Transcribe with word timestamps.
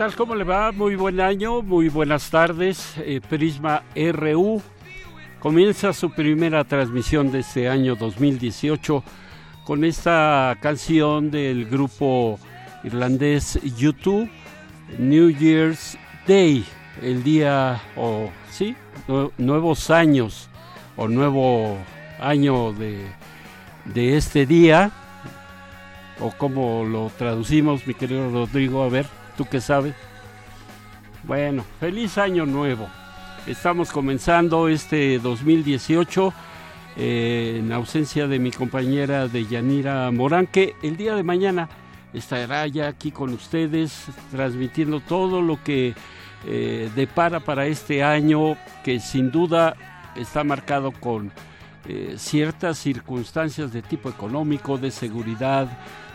Tal? 0.00 0.16
¿Cómo 0.16 0.34
le 0.34 0.44
va? 0.44 0.72
Muy 0.72 0.96
buen 0.96 1.20
año, 1.20 1.60
muy 1.60 1.90
buenas 1.90 2.30
tardes. 2.30 2.94
Eh, 3.04 3.20
Prisma 3.20 3.82
RU 3.94 4.62
comienza 5.40 5.92
su 5.92 6.10
primera 6.10 6.64
transmisión 6.64 7.30
de 7.30 7.40
este 7.40 7.68
año 7.68 7.96
2018 7.96 9.04
con 9.66 9.84
esta 9.84 10.56
canción 10.62 11.30
del 11.30 11.66
grupo 11.66 12.38
irlandés 12.82 13.60
YouTube, 13.76 14.30
New 14.98 15.28
Year's 15.28 15.98
Day, 16.26 16.64
el 17.02 17.22
día, 17.22 17.82
o 17.94 18.30
sí, 18.50 18.74
nuevos 19.36 19.90
años, 19.90 20.48
o 20.96 21.08
nuevo 21.08 21.76
año 22.18 22.72
de, 22.72 23.04
de 23.84 24.16
este 24.16 24.46
día, 24.46 24.92
o 26.20 26.30
como 26.30 26.86
lo 26.86 27.12
traducimos, 27.18 27.86
mi 27.86 27.92
querido 27.92 28.30
Rodrigo, 28.30 28.82
a 28.82 28.88
ver. 28.88 29.19
¿Tú 29.40 29.46
qué 29.50 29.62
sabes? 29.62 29.94
Bueno, 31.22 31.64
feliz 31.80 32.18
año 32.18 32.44
nuevo. 32.44 32.86
Estamos 33.46 33.90
comenzando 33.90 34.68
este 34.68 35.18
2018 35.18 36.34
eh, 36.98 37.56
en 37.58 37.72
ausencia 37.72 38.28
de 38.28 38.38
mi 38.38 38.50
compañera 38.50 39.28
de 39.28 39.46
Yanira 39.46 40.10
Morán, 40.10 40.46
que 40.46 40.74
el 40.82 40.98
día 40.98 41.14
de 41.14 41.22
mañana 41.22 41.70
estará 42.12 42.66
ya 42.66 42.88
aquí 42.88 43.12
con 43.12 43.32
ustedes 43.32 44.08
transmitiendo 44.30 45.00
todo 45.00 45.40
lo 45.40 45.64
que 45.64 45.94
eh, 46.46 46.90
depara 46.94 47.40
para 47.40 47.64
este 47.64 48.02
año, 48.02 48.58
que 48.84 49.00
sin 49.00 49.30
duda 49.30 49.74
está 50.16 50.44
marcado 50.44 50.92
con 50.92 51.32
eh, 51.88 52.16
ciertas 52.18 52.76
circunstancias 52.76 53.72
de 53.72 53.80
tipo 53.80 54.10
económico, 54.10 54.76
de 54.76 54.90
seguridad, 54.90 55.66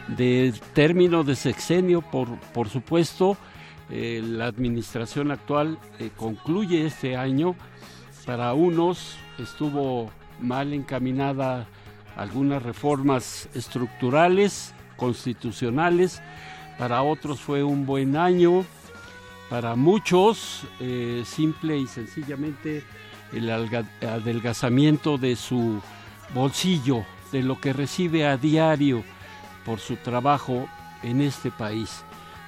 de 0.08 0.54
término 0.74 1.24
de 1.24 1.36
sexenio, 1.36 2.02
por, 2.02 2.38
por 2.54 2.70
supuesto, 2.70 3.38
eh, 3.90 4.22
la 4.24 4.46
administración 4.46 5.32
actual 5.32 5.78
eh, 6.00 6.10
concluye 6.16 6.86
este 6.86 7.16
año. 7.16 7.56
Para 8.26 8.54
unos 8.54 9.18
estuvo 9.38 10.10
mal 10.40 10.74
encaminada 10.74 11.68
algunas 12.16 12.64
reformas 12.64 13.50
estructurales, 13.54 14.74
constitucionales, 14.98 16.22
para 16.78 17.04
otros 17.04 17.40
fue 17.40 17.64
un 17.64 17.86
buen 17.86 18.16
año, 18.16 18.66
para 19.50 19.76
muchos 19.76 20.64
eh, 20.80 21.24
simple 21.26 21.78
y 21.78 21.88
sencillamente 21.88 22.84
el 23.34 23.50
adelgazamiento 23.50 25.18
de 25.18 25.36
su 25.36 25.82
bolsillo, 26.34 27.06
de 27.32 27.44
lo 27.44 27.60
que 27.60 27.74
recibe 27.74 28.26
a 28.26 28.38
diario 28.38 29.04
por 29.66 29.80
su 29.80 29.98
trabajo 29.98 30.68
en 31.04 31.22
este 31.22 31.52
país. 31.52 32.04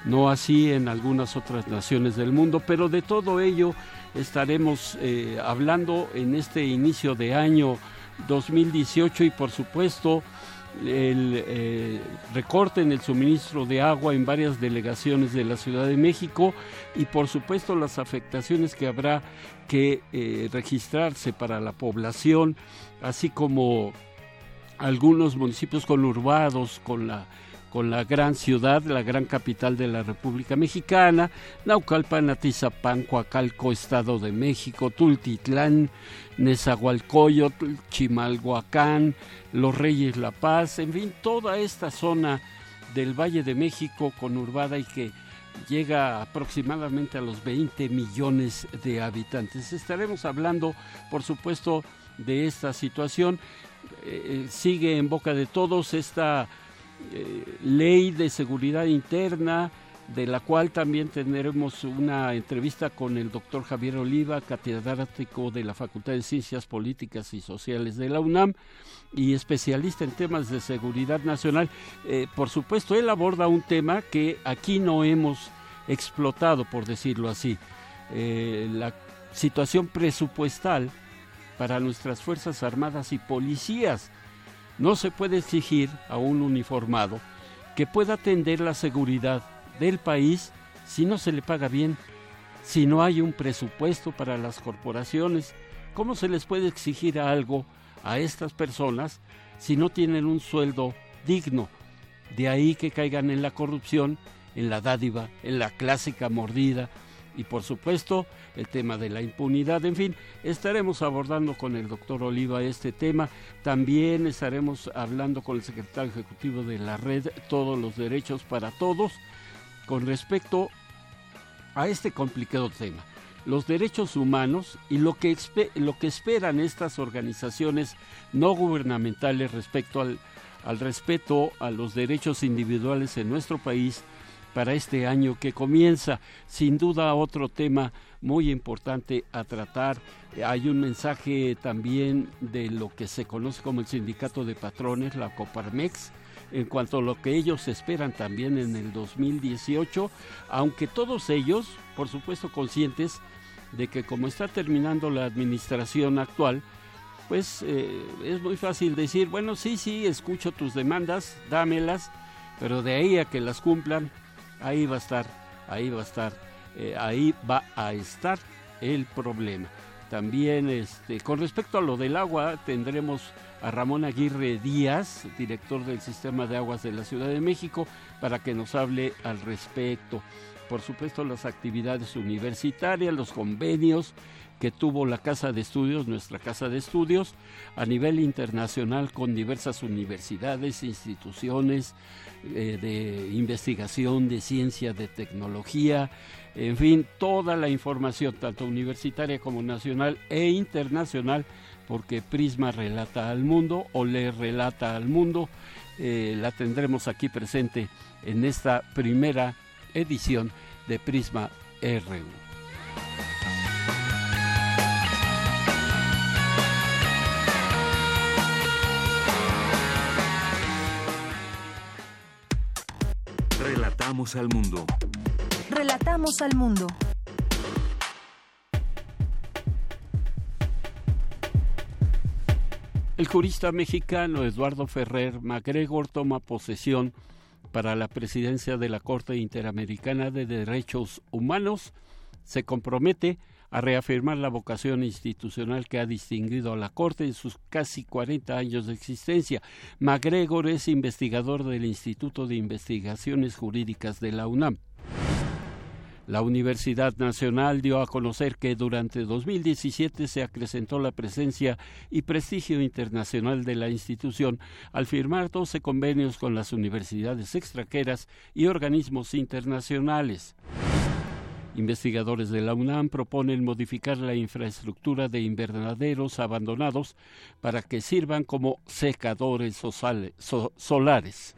No 0.05 0.29
así 0.29 0.71
en 0.71 0.87
algunas 0.87 1.35
otras 1.35 1.67
naciones 1.67 2.15
del 2.15 2.31
mundo, 2.31 2.61
pero 2.65 2.87
de 2.87 3.01
todo 3.01 3.41
ello 3.41 3.73
estaremos 4.15 4.97
eh, 5.01 5.37
hablando 5.43 6.09
en 6.13 6.35
este 6.35 6.63
inicio 6.63 7.15
de 7.15 7.33
año 7.35 7.77
2018 8.27 9.25
y 9.25 9.29
por 9.31 9.51
supuesto 9.51 10.23
el 10.85 11.43
eh, 11.45 11.99
recorte 12.33 12.81
en 12.81 12.91
el 12.91 13.01
suministro 13.01 13.65
de 13.65 13.81
agua 13.81 14.13
en 14.13 14.25
varias 14.25 14.61
delegaciones 14.61 15.33
de 15.33 15.43
la 15.43 15.57
Ciudad 15.57 15.87
de 15.87 15.97
México 15.97 16.53
y 16.95 17.05
por 17.05 17.27
supuesto 17.27 17.75
las 17.75 17.97
afectaciones 17.97 18.75
que 18.75 18.87
habrá 18.87 19.23
que 19.67 20.01
eh, 20.13 20.49
registrarse 20.51 21.33
para 21.33 21.59
la 21.59 21.71
población, 21.71 22.55
así 23.01 23.29
como 23.29 23.91
algunos 24.77 25.35
municipios 25.35 25.85
conurbados 25.85 26.81
con 26.83 27.07
la 27.07 27.25
con 27.69 27.89
la 27.89 28.05
gran 28.05 28.33
ciudad, 28.33 28.81
la 28.83 29.03
gran 29.03 29.25
capital 29.25 29.77
de 29.77 29.87
la 29.87 30.01
República 30.01 30.55
Mexicana, 30.55 31.29
Naucalpan, 31.65 32.29
Atizapán, 32.29 33.03
Coacalco, 33.03 33.71
Estado 33.71 34.19
de 34.19 34.31
México, 34.31 34.89
Tultitlán, 34.89 35.89
Nezahualcóyotl, 36.37 37.75
Chimalhuacán, 37.89 39.15
Los 39.51 39.77
Reyes 39.77 40.17
La 40.17 40.31
Paz, 40.31 40.79
en 40.79 40.93
fin, 40.93 41.13
toda 41.21 41.57
esta 41.57 41.91
zona 41.91 42.41
del 42.95 43.13
Valle 43.13 43.43
de 43.43 43.53
México 43.53 44.13
conurbada 44.19 44.77
y 44.77 44.83
que 44.85 45.11
llega 45.67 46.21
aproximadamente 46.21 47.17
a 47.17 47.21
los 47.21 47.43
20 47.43 47.89
millones 47.89 48.67
de 48.83 49.01
habitantes. 49.01 49.73
Estaremos 49.73 50.25
hablando, 50.25 50.73
por 51.11 51.21
supuesto, 51.21 51.83
de 52.17 52.47
esta 52.47 52.73
situación 52.73 53.39
eh, 54.03 54.47
sigue 54.49 54.97
en 54.97 55.09
boca 55.09 55.33
de 55.33 55.45
todos 55.45 55.93
esta 55.93 56.47
eh, 57.11 57.57
ley 57.63 58.11
de 58.11 58.29
seguridad 58.29 58.85
interna, 58.85 59.71
de 60.07 60.25
la 60.25 60.39
cual 60.39 60.71
también 60.71 61.09
tendremos 61.09 61.83
una 61.83 62.33
entrevista 62.33 62.89
con 62.89 63.17
el 63.17 63.29
doctor 63.29 63.63
Javier 63.63 63.97
Oliva, 63.97 64.39
catedrático 64.39 65.51
de 65.51 65.65
la 65.65 65.73
Facultad 65.73 66.13
de 66.13 66.21
Ciencias 66.21 66.65
Políticas 66.65 67.33
y 67.33 67.41
Sociales 67.41 67.97
de 67.97 68.09
la 68.09 68.21
UNAM 68.21 68.53
y 69.13 69.33
especialista 69.33 70.05
en 70.05 70.11
temas 70.11 70.49
de 70.49 70.61
seguridad 70.61 71.19
nacional. 71.19 71.69
Eh, 72.05 72.27
por 72.35 72.49
supuesto, 72.49 72.95
él 72.95 73.09
aborda 73.09 73.47
un 73.47 73.61
tema 73.61 74.01
que 74.01 74.39
aquí 74.45 74.79
no 74.79 75.03
hemos 75.03 75.49
explotado, 75.87 76.63
por 76.65 76.85
decirlo 76.85 77.29
así. 77.29 77.57
la 78.09 78.93
situación 79.33 79.87
presupuestal 79.87 80.89
para 81.57 81.79
nuestras 81.79 82.21
Fuerzas 82.21 82.63
Armadas 82.63 83.11
y 83.13 83.17
policías. 83.17 84.11
No 84.77 84.95
se 84.95 85.11
puede 85.11 85.37
exigir 85.37 85.89
a 86.09 86.17
un 86.17 86.41
uniformado 86.41 87.19
que 87.75 87.87
pueda 87.87 88.15
atender 88.15 88.59
la 88.59 88.73
seguridad 88.73 89.43
del 89.79 89.97
país 89.97 90.51
si 90.85 91.05
no 91.05 91.17
se 91.17 91.31
le 91.31 91.41
paga 91.41 91.67
bien, 91.67 91.97
si 92.63 92.85
no 92.85 93.03
hay 93.03 93.21
un 93.21 93.33
presupuesto 93.33 94.11
para 94.11 94.37
las 94.37 94.59
corporaciones. 94.59 95.53
¿Cómo 95.93 96.15
se 96.15 96.29
les 96.29 96.45
puede 96.45 96.67
exigir 96.67 97.19
algo 97.19 97.65
a 98.03 98.19
estas 98.19 98.53
personas 98.53 99.19
si 99.59 99.75
no 99.75 99.89
tienen 99.89 100.25
un 100.25 100.39
sueldo 100.39 100.93
digno? 101.25 101.69
De 102.35 102.49
ahí 102.49 102.75
que 102.75 102.91
caigan 102.91 103.29
en 103.31 103.41
la 103.41 103.51
corrupción, 103.51 104.17
en 104.55 104.69
la 104.69 104.81
dádiva, 104.81 105.29
en 105.43 105.59
la 105.59 105.69
clásica 105.69 106.29
mordida, 106.29 106.89
y 107.37 107.43
por 107.43 107.63
supuesto 107.63 108.25
el 108.55 108.67
tema 108.67 108.97
de 108.97 109.09
la 109.09 109.21
impunidad. 109.21 109.85
En 109.85 109.95
fin, 109.95 110.15
estaremos 110.43 111.01
abordando 111.01 111.53
con 111.53 111.75
el 111.75 111.87
doctor 111.87 112.23
Oliva 112.23 112.61
este 112.63 112.91
tema. 112.91 113.29
También 113.63 114.27
estaremos 114.27 114.91
hablando 114.95 115.41
con 115.41 115.55
el 115.57 115.63
secretario 115.63 116.11
ejecutivo 116.11 116.63
de 116.63 116.79
la 116.79 116.97
red 116.97 117.27
Todos 117.47 117.79
los 117.79 117.95
Derechos 117.95 118.43
para 118.43 118.71
Todos 118.71 119.13
con 119.85 120.05
respecto 120.05 120.69
a 121.75 121.87
este 121.87 122.11
complicado 122.11 122.69
tema. 122.69 123.03
los 123.45 123.65
derechos 123.65 124.17
humanos 124.17 124.77
y 124.89 124.97
lo 124.97 125.13
que, 125.13 125.37
lo 125.75 125.97
que 125.97 126.07
esperan 126.07 126.59
estas 126.59 126.99
organizaciones 126.99 127.95
no 128.33 128.51
gubernamentales 128.51 129.53
respecto 129.53 130.01
al, 130.01 130.19
al 130.65 130.79
respeto 130.79 131.53
a 131.59 131.71
los 131.71 131.95
derechos 131.95 132.43
individuales 132.43 133.15
en 133.15 133.29
nuestro 133.29 133.57
país 133.57 134.03
para 134.57 134.73
este 134.73 135.05
año 135.05 135.37
que 135.39 135.53
comienza. 135.53 136.19
Sin 136.47 136.79
duda 136.79 137.13
otro 137.13 137.47
tema 137.47 137.93
muy 138.21 138.49
importante 138.49 139.23
a 139.31 139.43
tratar. 139.43 139.99
Hay 140.43 140.67
un 140.67 140.79
mensaje 140.79 141.55
también 141.61 142.27
de 142.41 142.71
lo 142.71 142.89
que 142.89 143.07
se 143.07 143.25
conoce 143.25 143.61
como 143.61 143.81
el 143.81 143.85
sindicato 143.85 144.45
de 144.45 144.55
patrones, 144.55 145.15
la 145.15 145.35
Coparmex, 145.35 146.11
en 146.51 146.65
cuanto 146.65 146.97
a 146.97 147.01
lo 147.03 147.21
que 147.21 147.35
ellos 147.35 147.67
esperan 147.67 148.13
también 148.13 148.57
en 148.57 148.75
el 148.75 148.91
2018, 148.93 150.09
aunque 150.49 150.87
todos 150.87 151.29
ellos, 151.29 151.67
por 151.95 152.07
supuesto, 152.07 152.51
conscientes 152.51 153.21
de 153.73 153.87
que 153.87 154.05
como 154.05 154.25
está 154.25 154.47
terminando 154.47 155.11
la 155.11 155.25
administración 155.25 156.17
actual, 156.17 156.63
pues 157.27 157.61
eh, 157.61 158.01
es 158.25 158.41
muy 158.41 158.57
fácil 158.57 158.95
decir, 158.95 159.27
bueno, 159.27 159.55
sí, 159.55 159.77
sí, 159.77 160.07
escucho 160.07 160.51
tus 160.51 160.73
demandas, 160.73 161.37
dámelas, 161.51 162.09
pero 162.59 162.81
de 162.81 162.95
ahí 162.95 163.19
a 163.19 163.25
que 163.25 163.39
las 163.39 163.61
cumplan, 163.61 164.09
ahí 164.59 164.85
va 164.85 164.95
a 164.95 164.99
estar, 164.99 165.25
ahí 165.67 165.89
va 165.89 166.01
a 166.01 166.03
estar, 166.03 166.33
eh, 166.77 166.95
ahí 166.97 167.33
va 167.49 167.63
a 167.75 167.93
estar 167.93 168.39
el 168.81 169.05
problema. 169.05 169.67
También, 170.09 170.69
este, 170.69 171.19
con 171.19 171.39
respecto 171.39 171.77
a 171.77 171.81
lo 171.81 171.97
del 171.97 172.15
agua, 172.15 172.61
tendremos 172.65 173.21
a 173.61 173.71
Ramón 173.71 174.05
Aguirre 174.05 174.57
Díaz, 174.57 175.25
director 175.37 175.83
del 175.83 175.99
Sistema 175.99 176.47
de 176.47 176.57
Aguas 176.57 176.83
de 176.83 176.93
la 176.93 177.03
Ciudad 177.03 177.27
de 177.27 177.41
México, 177.41 177.87
para 178.21 178.39
que 178.39 178.53
nos 178.53 178.75
hable 178.75 179.13
al 179.23 179.41
respecto 179.41 180.21
por 180.67 180.81
supuesto 180.81 181.23
las 181.23 181.45
actividades 181.45 182.15
universitarias, 182.15 183.13
los 183.13 183.31
convenios 183.31 184.13
que 184.59 184.71
tuvo 184.71 185.05
la 185.05 185.19
Casa 185.19 185.51
de 185.51 185.61
Estudios, 185.61 186.07
nuestra 186.07 186.39
Casa 186.39 186.69
de 186.69 186.77
Estudios, 186.77 187.35
a 187.75 187.85
nivel 187.85 188.19
internacional 188.19 189.11
con 189.11 189.35
diversas 189.35 189.83
universidades, 189.83 190.83
instituciones 190.83 191.93
eh, 192.55 192.77
de 192.81 193.29
investigación, 193.33 194.29
de 194.29 194.41
ciencia, 194.41 194.93
de 194.93 195.07
tecnología, 195.07 196.09
en 196.55 196.75
fin, 196.75 197.05
toda 197.19 197.55
la 197.55 197.69
información, 197.69 198.33
tanto 198.33 198.65
universitaria 198.65 199.37
como 199.37 199.61
nacional 199.61 200.17
e 200.29 200.49
internacional, 200.49 201.45
porque 201.87 202.23
Prisma 202.23 202.71
relata 202.71 203.29
al 203.29 203.43
mundo 203.43 203.85
o 203.93 204.05
le 204.05 204.31
relata 204.31 204.95
al 204.95 205.05
mundo, 205.05 205.49
eh, 205.99 206.35
la 206.35 206.51
tendremos 206.51 207.07
aquí 207.07 207.29
presente 207.29 207.89
en 208.23 208.43
esta 208.43 208.81
primera 208.95 209.55
edición 209.93 210.51
de 210.87 210.97
Prisma 210.97 211.49
RU. 211.81 212.25
Relatamos 224.07 224.35
al 224.37 224.47
mundo. 224.47 224.85
Relatamos 225.69 226.41
al 226.41 226.55
mundo. 226.55 226.87
El 233.17 233.27
jurista 233.27 233.73
mexicano 233.73 234.45
Eduardo 234.45 234.87
Ferrer 234.87 235.41
MacGregor 235.41 236.07
toma 236.07 236.39
posesión 236.39 237.11
para 237.73 237.97
la 237.97 238.07
presidencia 238.07 238.77
de 238.77 238.87
la 238.87 239.01
Corte 239.01 239.35
Interamericana 239.35 240.31
de 240.31 240.45
Derechos 240.45 241.21
Humanos, 241.31 241.91
se 242.45 242.63
compromete 242.63 243.31
a 243.31 243.37
reafirmar 243.71 244.37
la 244.37 244.49
vocación 244.49 245.03
institucional 245.03 245.87
que 245.87 245.99
ha 245.99 246.05
distinguido 246.05 246.73
a 246.73 246.77
la 246.77 246.89
Corte 246.89 247.25
en 247.25 247.33
sus 247.33 247.57
casi 247.69 248.03
40 248.03 248.57
años 248.57 248.87
de 248.87 248.93
existencia. 248.93 249.61
MacGregor 249.99 250.67
es 250.67 250.87
investigador 250.87 251.63
del 251.63 251.85
Instituto 251.85 252.47
de 252.47 252.55
Investigaciones 252.55 253.55
Jurídicas 253.55 254.19
de 254.19 254.31
la 254.31 254.47
UNAM. 254.47 254.77
La 256.27 256.41
Universidad 256.41 257.15
Nacional 257.15 257.81
dio 257.81 258.01
a 258.01 258.05
conocer 258.05 258.57
que 258.57 258.75
durante 258.75 259.23
2017 259.23 260.27
se 260.27 260.43
acrecentó 260.43 260.99
la 260.99 261.13
presencia 261.13 261.77
y 262.09 262.23
prestigio 262.23 262.81
internacional 262.81 263.63
de 263.63 263.75
la 263.75 263.87
institución 263.87 264.59
al 264.91 265.05
firmar 265.05 265.49
12 265.49 265.79
convenios 265.79 266.37
con 266.37 266.53
las 266.53 266.73
universidades 266.73 267.55
extranjeras 267.55 268.27
y 268.53 268.65
organismos 268.65 269.33
internacionales. 269.33 270.57
Investigadores 271.77 272.49
de 272.49 272.61
la 272.61 272.73
UNAM 272.73 273.07
proponen 273.07 273.63
modificar 273.63 274.17
la 274.17 274.33
infraestructura 274.33 275.29
de 275.29 275.41
invernaderos 275.41 276.39
abandonados 276.39 277.15
para 277.61 277.83
que 277.83 278.01
sirvan 278.01 278.43
como 278.43 278.79
secadores 278.87 279.79
solares. 280.75 281.55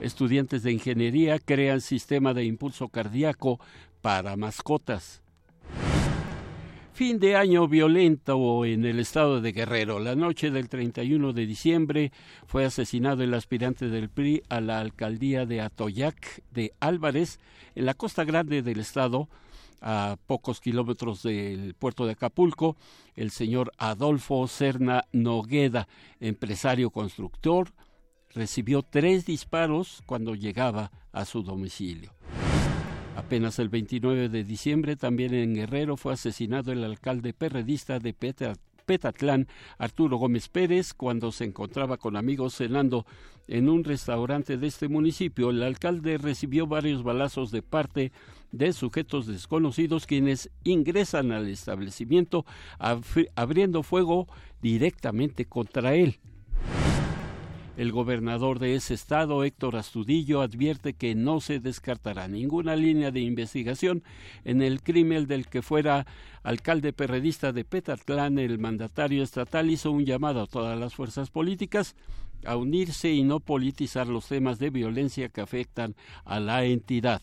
Estudiantes 0.00 0.62
de 0.62 0.72
ingeniería 0.72 1.38
crean 1.38 1.82
sistema 1.82 2.32
de 2.32 2.44
impulso 2.44 2.88
cardíaco 2.88 3.60
para 4.00 4.34
mascotas. 4.36 5.21
Fin 6.94 7.18
de 7.18 7.36
año 7.36 7.68
violento 7.68 8.66
en 8.66 8.84
el 8.84 8.98
estado 8.98 9.40
de 9.40 9.52
Guerrero. 9.52 9.98
La 9.98 10.14
noche 10.14 10.50
del 10.50 10.68
31 10.68 11.32
de 11.32 11.46
diciembre 11.46 12.12
fue 12.46 12.66
asesinado 12.66 13.22
el 13.22 13.32
aspirante 13.32 13.88
del 13.88 14.10
PRI 14.10 14.42
a 14.50 14.60
la 14.60 14.78
alcaldía 14.78 15.46
de 15.46 15.62
Atoyac 15.62 16.42
de 16.50 16.74
Álvarez, 16.80 17.40
en 17.74 17.86
la 17.86 17.94
costa 17.94 18.24
grande 18.24 18.60
del 18.60 18.78
estado, 18.78 19.30
a 19.80 20.18
pocos 20.26 20.60
kilómetros 20.60 21.22
del 21.22 21.74
puerto 21.74 22.04
de 22.04 22.12
Acapulco, 22.12 22.76
el 23.16 23.30
señor 23.30 23.72
Adolfo 23.78 24.46
Serna 24.46 25.06
Nogueda, 25.12 25.88
empresario 26.20 26.90
constructor, 26.90 27.72
recibió 28.34 28.82
tres 28.82 29.24
disparos 29.24 30.02
cuando 30.04 30.34
llegaba 30.34 30.92
a 31.10 31.24
su 31.24 31.42
domicilio. 31.42 32.12
Apenas 33.26 33.58
el 33.58 33.70
29 33.70 34.28
de 34.28 34.44
diciembre, 34.44 34.96
también 34.96 35.32
en 35.32 35.54
Guerrero, 35.54 35.96
fue 35.96 36.12
asesinado 36.12 36.70
el 36.70 36.84
alcalde 36.84 37.32
perredista 37.32 37.98
de 37.98 38.12
Petatlán, 38.12 39.48
Arturo 39.78 40.18
Gómez 40.18 40.48
Pérez, 40.48 40.92
cuando 40.92 41.32
se 41.32 41.44
encontraba 41.44 41.96
con 41.96 42.16
amigos 42.16 42.56
cenando 42.56 43.06
en 43.48 43.70
un 43.70 43.84
restaurante 43.84 44.58
de 44.58 44.66
este 44.66 44.88
municipio. 44.88 45.48
El 45.48 45.62
alcalde 45.62 46.18
recibió 46.18 46.66
varios 46.66 47.02
balazos 47.02 47.50
de 47.50 47.62
parte 47.62 48.12
de 48.50 48.74
sujetos 48.74 49.26
desconocidos 49.26 50.06
quienes 50.06 50.50
ingresan 50.62 51.32
al 51.32 51.48
establecimiento 51.48 52.44
abriendo 53.34 53.82
fuego 53.82 54.28
directamente 54.60 55.46
contra 55.46 55.94
él. 55.94 56.18
El 57.76 57.90
gobernador 57.90 58.58
de 58.58 58.74
ese 58.74 58.92
estado, 58.92 59.44
Héctor 59.44 59.76
Astudillo, 59.76 60.42
advierte 60.42 60.92
que 60.92 61.14
no 61.14 61.40
se 61.40 61.58
descartará 61.58 62.28
ninguna 62.28 62.76
línea 62.76 63.10
de 63.10 63.20
investigación 63.20 64.02
en 64.44 64.60
el 64.60 64.82
crimen 64.82 65.26
del 65.26 65.46
que 65.46 65.62
fuera 65.62 66.06
alcalde 66.42 66.92
perredista 66.92 67.52
de 67.52 67.64
Petatlán. 67.64 68.38
El 68.38 68.58
mandatario 68.58 69.22
estatal 69.22 69.70
hizo 69.70 69.90
un 69.90 70.04
llamado 70.04 70.42
a 70.42 70.46
todas 70.46 70.78
las 70.78 70.94
fuerzas 70.94 71.30
políticas 71.30 71.96
a 72.44 72.56
unirse 72.56 73.10
y 73.10 73.22
no 73.22 73.40
politizar 73.40 74.06
los 74.06 74.28
temas 74.28 74.58
de 74.58 74.68
violencia 74.68 75.30
que 75.30 75.40
afectan 75.40 75.94
a 76.26 76.40
la 76.40 76.64
entidad. 76.64 77.22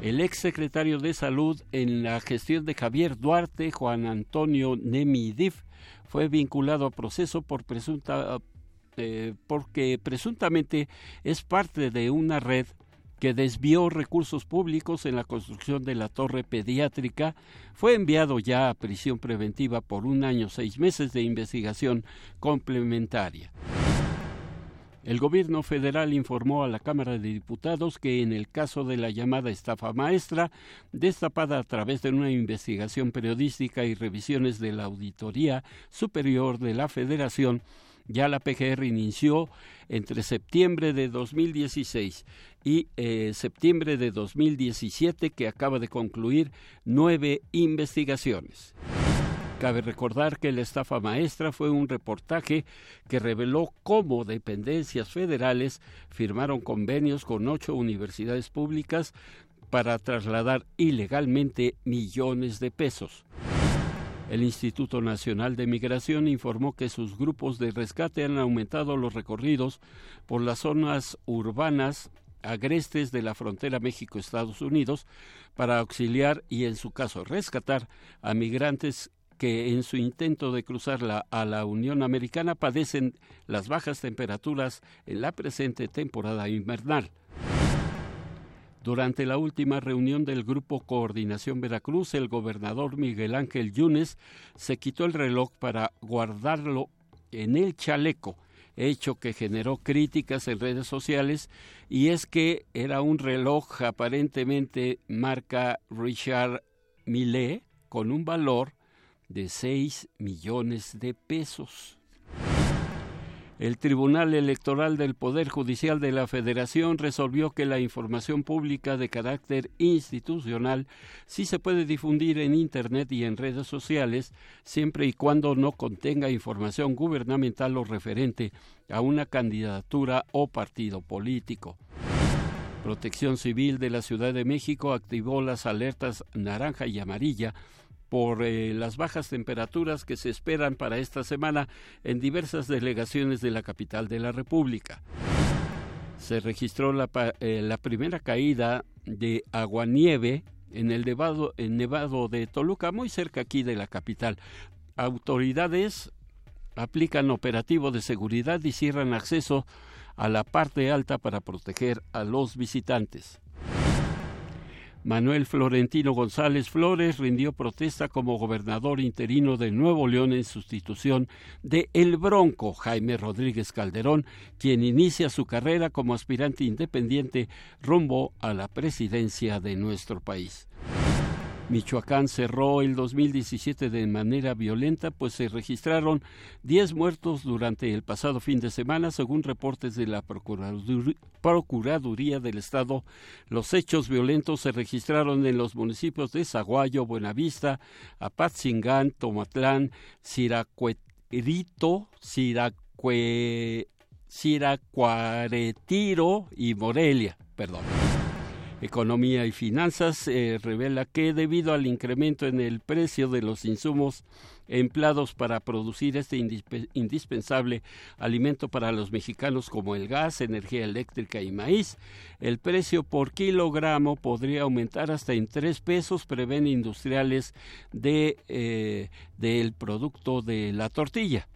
El 0.00 0.20
ex 0.20 0.38
secretario 0.38 0.98
de 0.98 1.12
Salud 1.12 1.60
en 1.72 2.04
la 2.04 2.20
gestión 2.20 2.64
de 2.64 2.74
Javier 2.74 3.18
Duarte, 3.18 3.72
Juan 3.72 4.06
Antonio 4.06 4.76
Nemidif, 4.80 5.64
fue 6.06 6.28
vinculado 6.28 6.86
a 6.86 6.90
proceso 6.90 7.42
por 7.42 7.64
presunta 7.64 8.38
este, 8.98 9.34
porque 9.46 9.98
presuntamente 10.02 10.88
es 11.22 11.42
parte 11.42 11.90
de 11.90 12.10
una 12.10 12.40
red 12.40 12.66
que 13.20 13.34
desvió 13.34 13.88
recursos 13.88 14.44
públicos 14.44 15.06
en 15.06 15.16
la 15.16 15.24
construcción 15.24 15.84
de 15.84 15.94
la 15.94 16.08
torre 16.08 16.44
pediátrica, 16.44 17.34
fue 17.74 17.94
enviado 17.94 18.38
ya 18.38 18.70
a 18.70 18.74
prisión 18.74 19.18
preventiva 19.18 19.80
por 19.80 20.04
un 20.06 20.24
año 20.24 20.48
seis 20.48 20.78
meses 20.78 21.12
de 21.12 21.22
investigación 21.22 22.04
complementaria. 22.38 23.52
El 25.04 25.18
gobierno 25.18 25.62
federal 25.62 26.12
informó 26.12 26.64
a 26.64 26.68
la 26.68 26.80
Cámara 26.80 27.12
de 27.12 27.28
Diputados 27.32 27.98
que 27.98 28.20
en 28.20 28.32
el 28.32 28.48
caso 28.48 28.84
de 28.84 28.98
la 28.98 29.10
llamada 29.10 29.50
estafa 29.50 29.92
maestra, 29.92 30.50
destapada 30.92 31.58
a 31.58 31.64
través 31.64 32.02
de 32.02 32.10
una 32.10 32.30
investigación 32.30 33.10
periodística 33.10 33.84
y 33.84 33.94
revisiones 33.94 34.58
de 34.58 34.72
la 34.72 34.84
Auditoría 34.84 35.64
Superior 35.88 36.58
de 36.58 36.74
la 36.74 36.88
Federación, 36.88 37.62
ya 38.08 38.28
la 38.28 38.40
PGR 38.40 38.84
inició 38.84 39.48
entre 39.88 40.22
septiembre 40.22 40.92
de 40.92 41.08
2016 41.08 42.24
y 42.64 42.88
eh, 42.96 43.32
septiembre 43.34 43.96
de 43.96 44.10
2017, 44.10 45.30
que 45.30 45.48
acaba 45.48 45.78
de 45.78 45.88
concluir 45.88 46.50
nueve 46.84 47.42
investigaciones. 47.52 48.74
Cabe 49.60 49.80
recordar 49.80 50.38
que 50.38 50.52
la 50.52 50.60
estafa 50.60 51.00
maestra 51.00 51.50
fue 51.50 51.70
un 51.70 51.88
reportaje 51.88 52.64
que 53.08 53.18
reveló 53.18 53.72
cómo 53.82 54.24
dependencias 54.24 55.08
federales 55.08 55.80
firmaron 56.10 56.60
convenios 56.60 57.24
con 57.24 57.48
ocho 57.48 57.74
universidades 57.74 58.50
públicas 58.50 59.14
para 59.68 59.98
trasladar 59.98 60.64
ilegalmente 60.76 61.74
millones 61.84 62.60
de 62.60 62.70
pesos. 62.70 63.24
El 64.28 64.42
Instituto 64.42 65.00
Nacional 65.00 65.56
de 65.56 65.66
Migración 65.66 66.28
informó 66.28 66.74
que 66.74 66.90
sus 66.90 67.16
grupos 67.16 67.58
de 67.58 67.70
rescate 67.70 68.24
han 68.24 68.36
aumentado 68.36 68.98
los 68.98 69.14
recorridos 69.14 69.80
por 70.26 70.42
las 70.42 70.58
zonas 70.58 71.16
urbanas 71.24 72.10
agrestes 72.42 73.10
de 73.10 73.22
la 73.22 73.34
frontera 73.34 73.80
México-Estados 73.80 74.60
Unidos 74.60 75.06
para 75.54 75.78
auxiliar 75.78 76.44
y, 76.50 76.64
en 76.64 76.76
su 76.76 76.90
caso, 76.90 77.24
rescatar 77.24 77.88
a 78.20 78.34
migrantes 78.34 79.10
que 79.38 79.72
en 79.72 79.82
su 79.82 79.96
intento 79.96 80.52
de 80.52 80.62
cruzar 80.62 81.24
a 81.30 81.44
la 81.46 81.64
Unión 81.64 82.02
Americana 82.02 82.54
padecen 82.54 83.14
las 83.46 83.68
bajas 83.68 84.00
temperaturas 84.00 84.82
en 85.06 85.22
la 85.22 85.32
presente 85.32 85.88
temporada 85.88 86.50
invernal. 86.50 87.10
Durante 88.88 89.26
la 89.26 89.36
última 89.36 89.80
reunión 89.80 90.24
del 90.24 90.44
Grupo 90.44 90.80
Coordinación 90.80 91.60
Veracruz, 91.60 92.14
el 92.14 92.26
gobernador 92.26 92.96
Miguel 92.96 93.34
Ángel 93.34 93.70
Yunes 93.70 94.16
se 94.56 94.78
quitó 94.78 95.04
el 95.04 95.12
reloj 95.12 95.50
para 95.58 95.92
guardarlo 96.00 96.88
en 97.30 97.58
el 97.58 97.76
chaleco, 97.76 98.38
hecho 98.76 99.16
que 99.16 99.34
generó 99.34 99.76
críticas 99.76 100.48
en 100.48 100.58
redes 100.58 100.86
sociales, 100.86 101.50
y 101.90 102.08
es 102.08 102.24
que 102.24 102.64
era 102.72 103.02
un 103.02 103.18
reloj 103.18 103.82
aparentemente 103.82 105.00
marca 105.06 105.80
Richard 105.90 106.62
Millet 107.04 107.64
con 107.90 108.10
un 108.10 108.24
valor 108.24 108.72
de 109.28 109.50
6 109.50 110.08
millones 110.16 110.98
de 110.98 111.12
pesos. 111.12 111.97
El 113.58 113.76
Tribunal 113.76 114.34
Electoral 114.34 114.96
del 114.96 115.14
Poder 115.14 115.48
Judicial 115.48 115.98
de 115.98 116.12
la 116.12 116.28
Federación 116.28 116.96
resolvió 116.96 117.50
que 117.50 117.66
la 117.66 117.80
información 117.80 118.44
pública 118.44 118.96
de 118.96 119.08
carácter 119.08 119.72
institucional 119.78 120.86
sí 121.26 121.44
se 121.44 121.58
puede 121.58 121.84
difundir 121.84 122.38
en 122.38 122.54
Internet 122.54 123.10
y 123.10 123.24
en 123.24 123.36
redes 123.36 123.66
sociales 123.66 124.32
siempre 124.62 125.06
y 125.06 125.12
cuando 125.12 125.56
no 125.56 125.72
contenga 125.72 126.30
información 126.30 126.94
gubernamental 126.94 127.76
o 127.76 127.82
referente 127.82 128.52
a 128.88 129.00
una 129.00 129.26
candidatura 129.26 130.24
o 130.30 130.46
partido 130.46 131.00
político. 131.00 131.76
Protección 132.84 133.38
Civil 133.38 133.78
de 133.78 133.90
la 133.90 134.02
Ciudad 134.02 134.32
de 134.32 134.44
México 134.44 134.92
activó 134.92 135.42
las 135.42 135.66
alertas 135.66 136.24
naranja 136.32 136.86
y 136.86 137.00
amarilla 137.00 137.54
por 138.08 138.42
eh, 138.42 138.72
las 138.74 138.96
bajas 138.96 139.28
temperaturas 139.28 140.04
que 140.04 140.16
se 140.16 140.30
esperan 140.30 140.74
para 140.74 140.98
esta 140.98 141.24
semana 141.24 141.68
en 142.04 142.20
diversas 142.20 142.68
delegaciones 142.68 143.40
de 143.40 143.50
la 143.50 143.62
capital 143.62 144.08
de 144.08 144.18
la 144.18 144.32
República. 144.32 145.02
Se 146.18 146.40
registró 146.40 146.92
la, 146.92 147.08
eh, 147.40 147.60
la 147.62 147.78
primera 147.78 148.20
caída 148.20 148.84
de 149.04 149.44
aguanieve 149.52 150.44
en 150.72 150.90
el 150.90 151.04
nevado, 151.04 152.28
de 152.28 152.46
Toluca, 152.46 152.92
muy 152.92 153.08
cerca 153.08 153.40
aquí 153.40 153.62
de 153.62 153.76
la 153.76 153.86
capital. 153.86 154.38
Autoridades 154.96 156.12
aplican 156.76 157.30
operativo 157.30 157.90
de 157.90 158.02
seguridad 158.02 158.62
y 158.62 158.72
cierran 158.72 159.14
acceso 159.14 159.66
a 160.16 160.28
la 160.28 160.44
parte 160.44 160.90
alta 160.90 161.18
para 161.18 161.40
proteger 161.40 162.02
a 162.12 162.24
los 162.24 162.56
visitantes. 162.56 163.40
Manuel 165.04 165.46
Florentino 165.46 166.12
González 166.12 166.68
Flores 166.68 167.18
rindió 167.18 167.52
protesta 167.52 168.08
como 168.08 168.36
gobernador 168.36 169.00
interino 169.00 169.56
de 169.56 169.70
Nuevo 169.70 170.08
León 170.08 170.32
en 170.32 170.44
sustitución 170.44 171.28
de 171.62 171.88
El 171.92 172.16
Bronco 172.16 172.74
Jaime 172.74 173.16
Rodríguez 173.16 173.72
Calderón, 173.72 174.26
quien 174.58 174.82
inicia 174.82 175.30
su 175.30 175.46
carrera 175.46 175.90
como 175.90 176.14
aspirante 176.14 176.64
independiente 176.64 177.48
rumbo 177.80 178.32
a 178.40 178.54
la 178.54 178.68
presidencia 178.68 179.60
de 179.60 179.76
nuestro 179.76 180.20
país. 180.20 180.68
Michoacán 181.68 182.28
cerró 182.28 182.80
el 182.80 182.94
2017 182.94 183.90
de 183.90 184.06
manera 184.06 184.54
violenta, 184.54 185.10
pues 185.10 185.34
se 185.34 185.48
registraron 185.48 186.22
10 186.62 186.94
muertos 186.94 187.42
durante 187.42 187.92
el 187.92 188.02
pasado 188.02 188.40
fin 188.40 188.58
de 188.58 188.70
semana, 188.70 189.10
según 189.10 189.42
reportes 189.42 189.94
de 189.94 190.06
la 190.06 190.24
Procuraduría 191.42 192.40
del 192.40 192.56
Estado. 192.56 193.04
Los 193.48 193.74
hechos 193.74 194.08
violentos 194.08 194.62
se 194.62 194.72
registraron 194.72 195.44
en 195.44 195.58
los 195.58 195.74
municipios 195.74 196.32
de 196.32 196.46
Zaguayo, 196.46 197.04
Buenavista, 197.04 197.80
Apatzingán, 198.18 199.10
Tomatlán, 199.10 199.90
Siracuerito, 200.22 202.08
Siracue, 202.18 203.88
Siracuaretiro 204.26 206.46
y 206.56 206.74
Morelia. 206.74 207.36
Perdón. 207.56 207.97
Economía 208.80 209.44
y 209.44 209.50
Finanzas 209.50 210.28
eh, 210.28 210.58
revela 210.62 211.04
que 211.04 211.34
debido 211.34 211.74
al 211.74 211.86
incremento 211.86 212.46
en 212.46 212.60
el 212.60 212.78
precio 212.78 213.28
de 213.28 213.42
los 213.42 213.64
insumos 213.64 214.22
empleados 214.68 215.34
para 215.34 215.58
producir 215.58 216.16
este 216.16 216.36
indispensable 216.92 217.82
alimento 218.18 218.68
para 218.68 218.92
los 218.92 219.10
mexicanos 219.10 219.68
como 219.68 219.96
el 219.96 220.06
gas, 220.06 220.40
energía 220.40 220.84
eléctrica 220.84 221.40
y 221.40 221.50
maíz, 221.50 221.96
el 222.38 222.58
precio 222.58 223.02
por 223.02 223.32
kilogramo 223.32 224.14
podría 224.14 224.62
aumentar 224.62 225.10
hasta 225.10 225.32
en 225.32 225.48
tres 225.48 225.80
pesos, 225.80 226.24
prevén 226.24 226.68
industriales 226.68 227.54
eh, 228.04 229.08
del 229.38 229.72
producto 229.72 230.40
de 230.40 230.72
la 230.72 230.88
tortilla. 230.88 231.48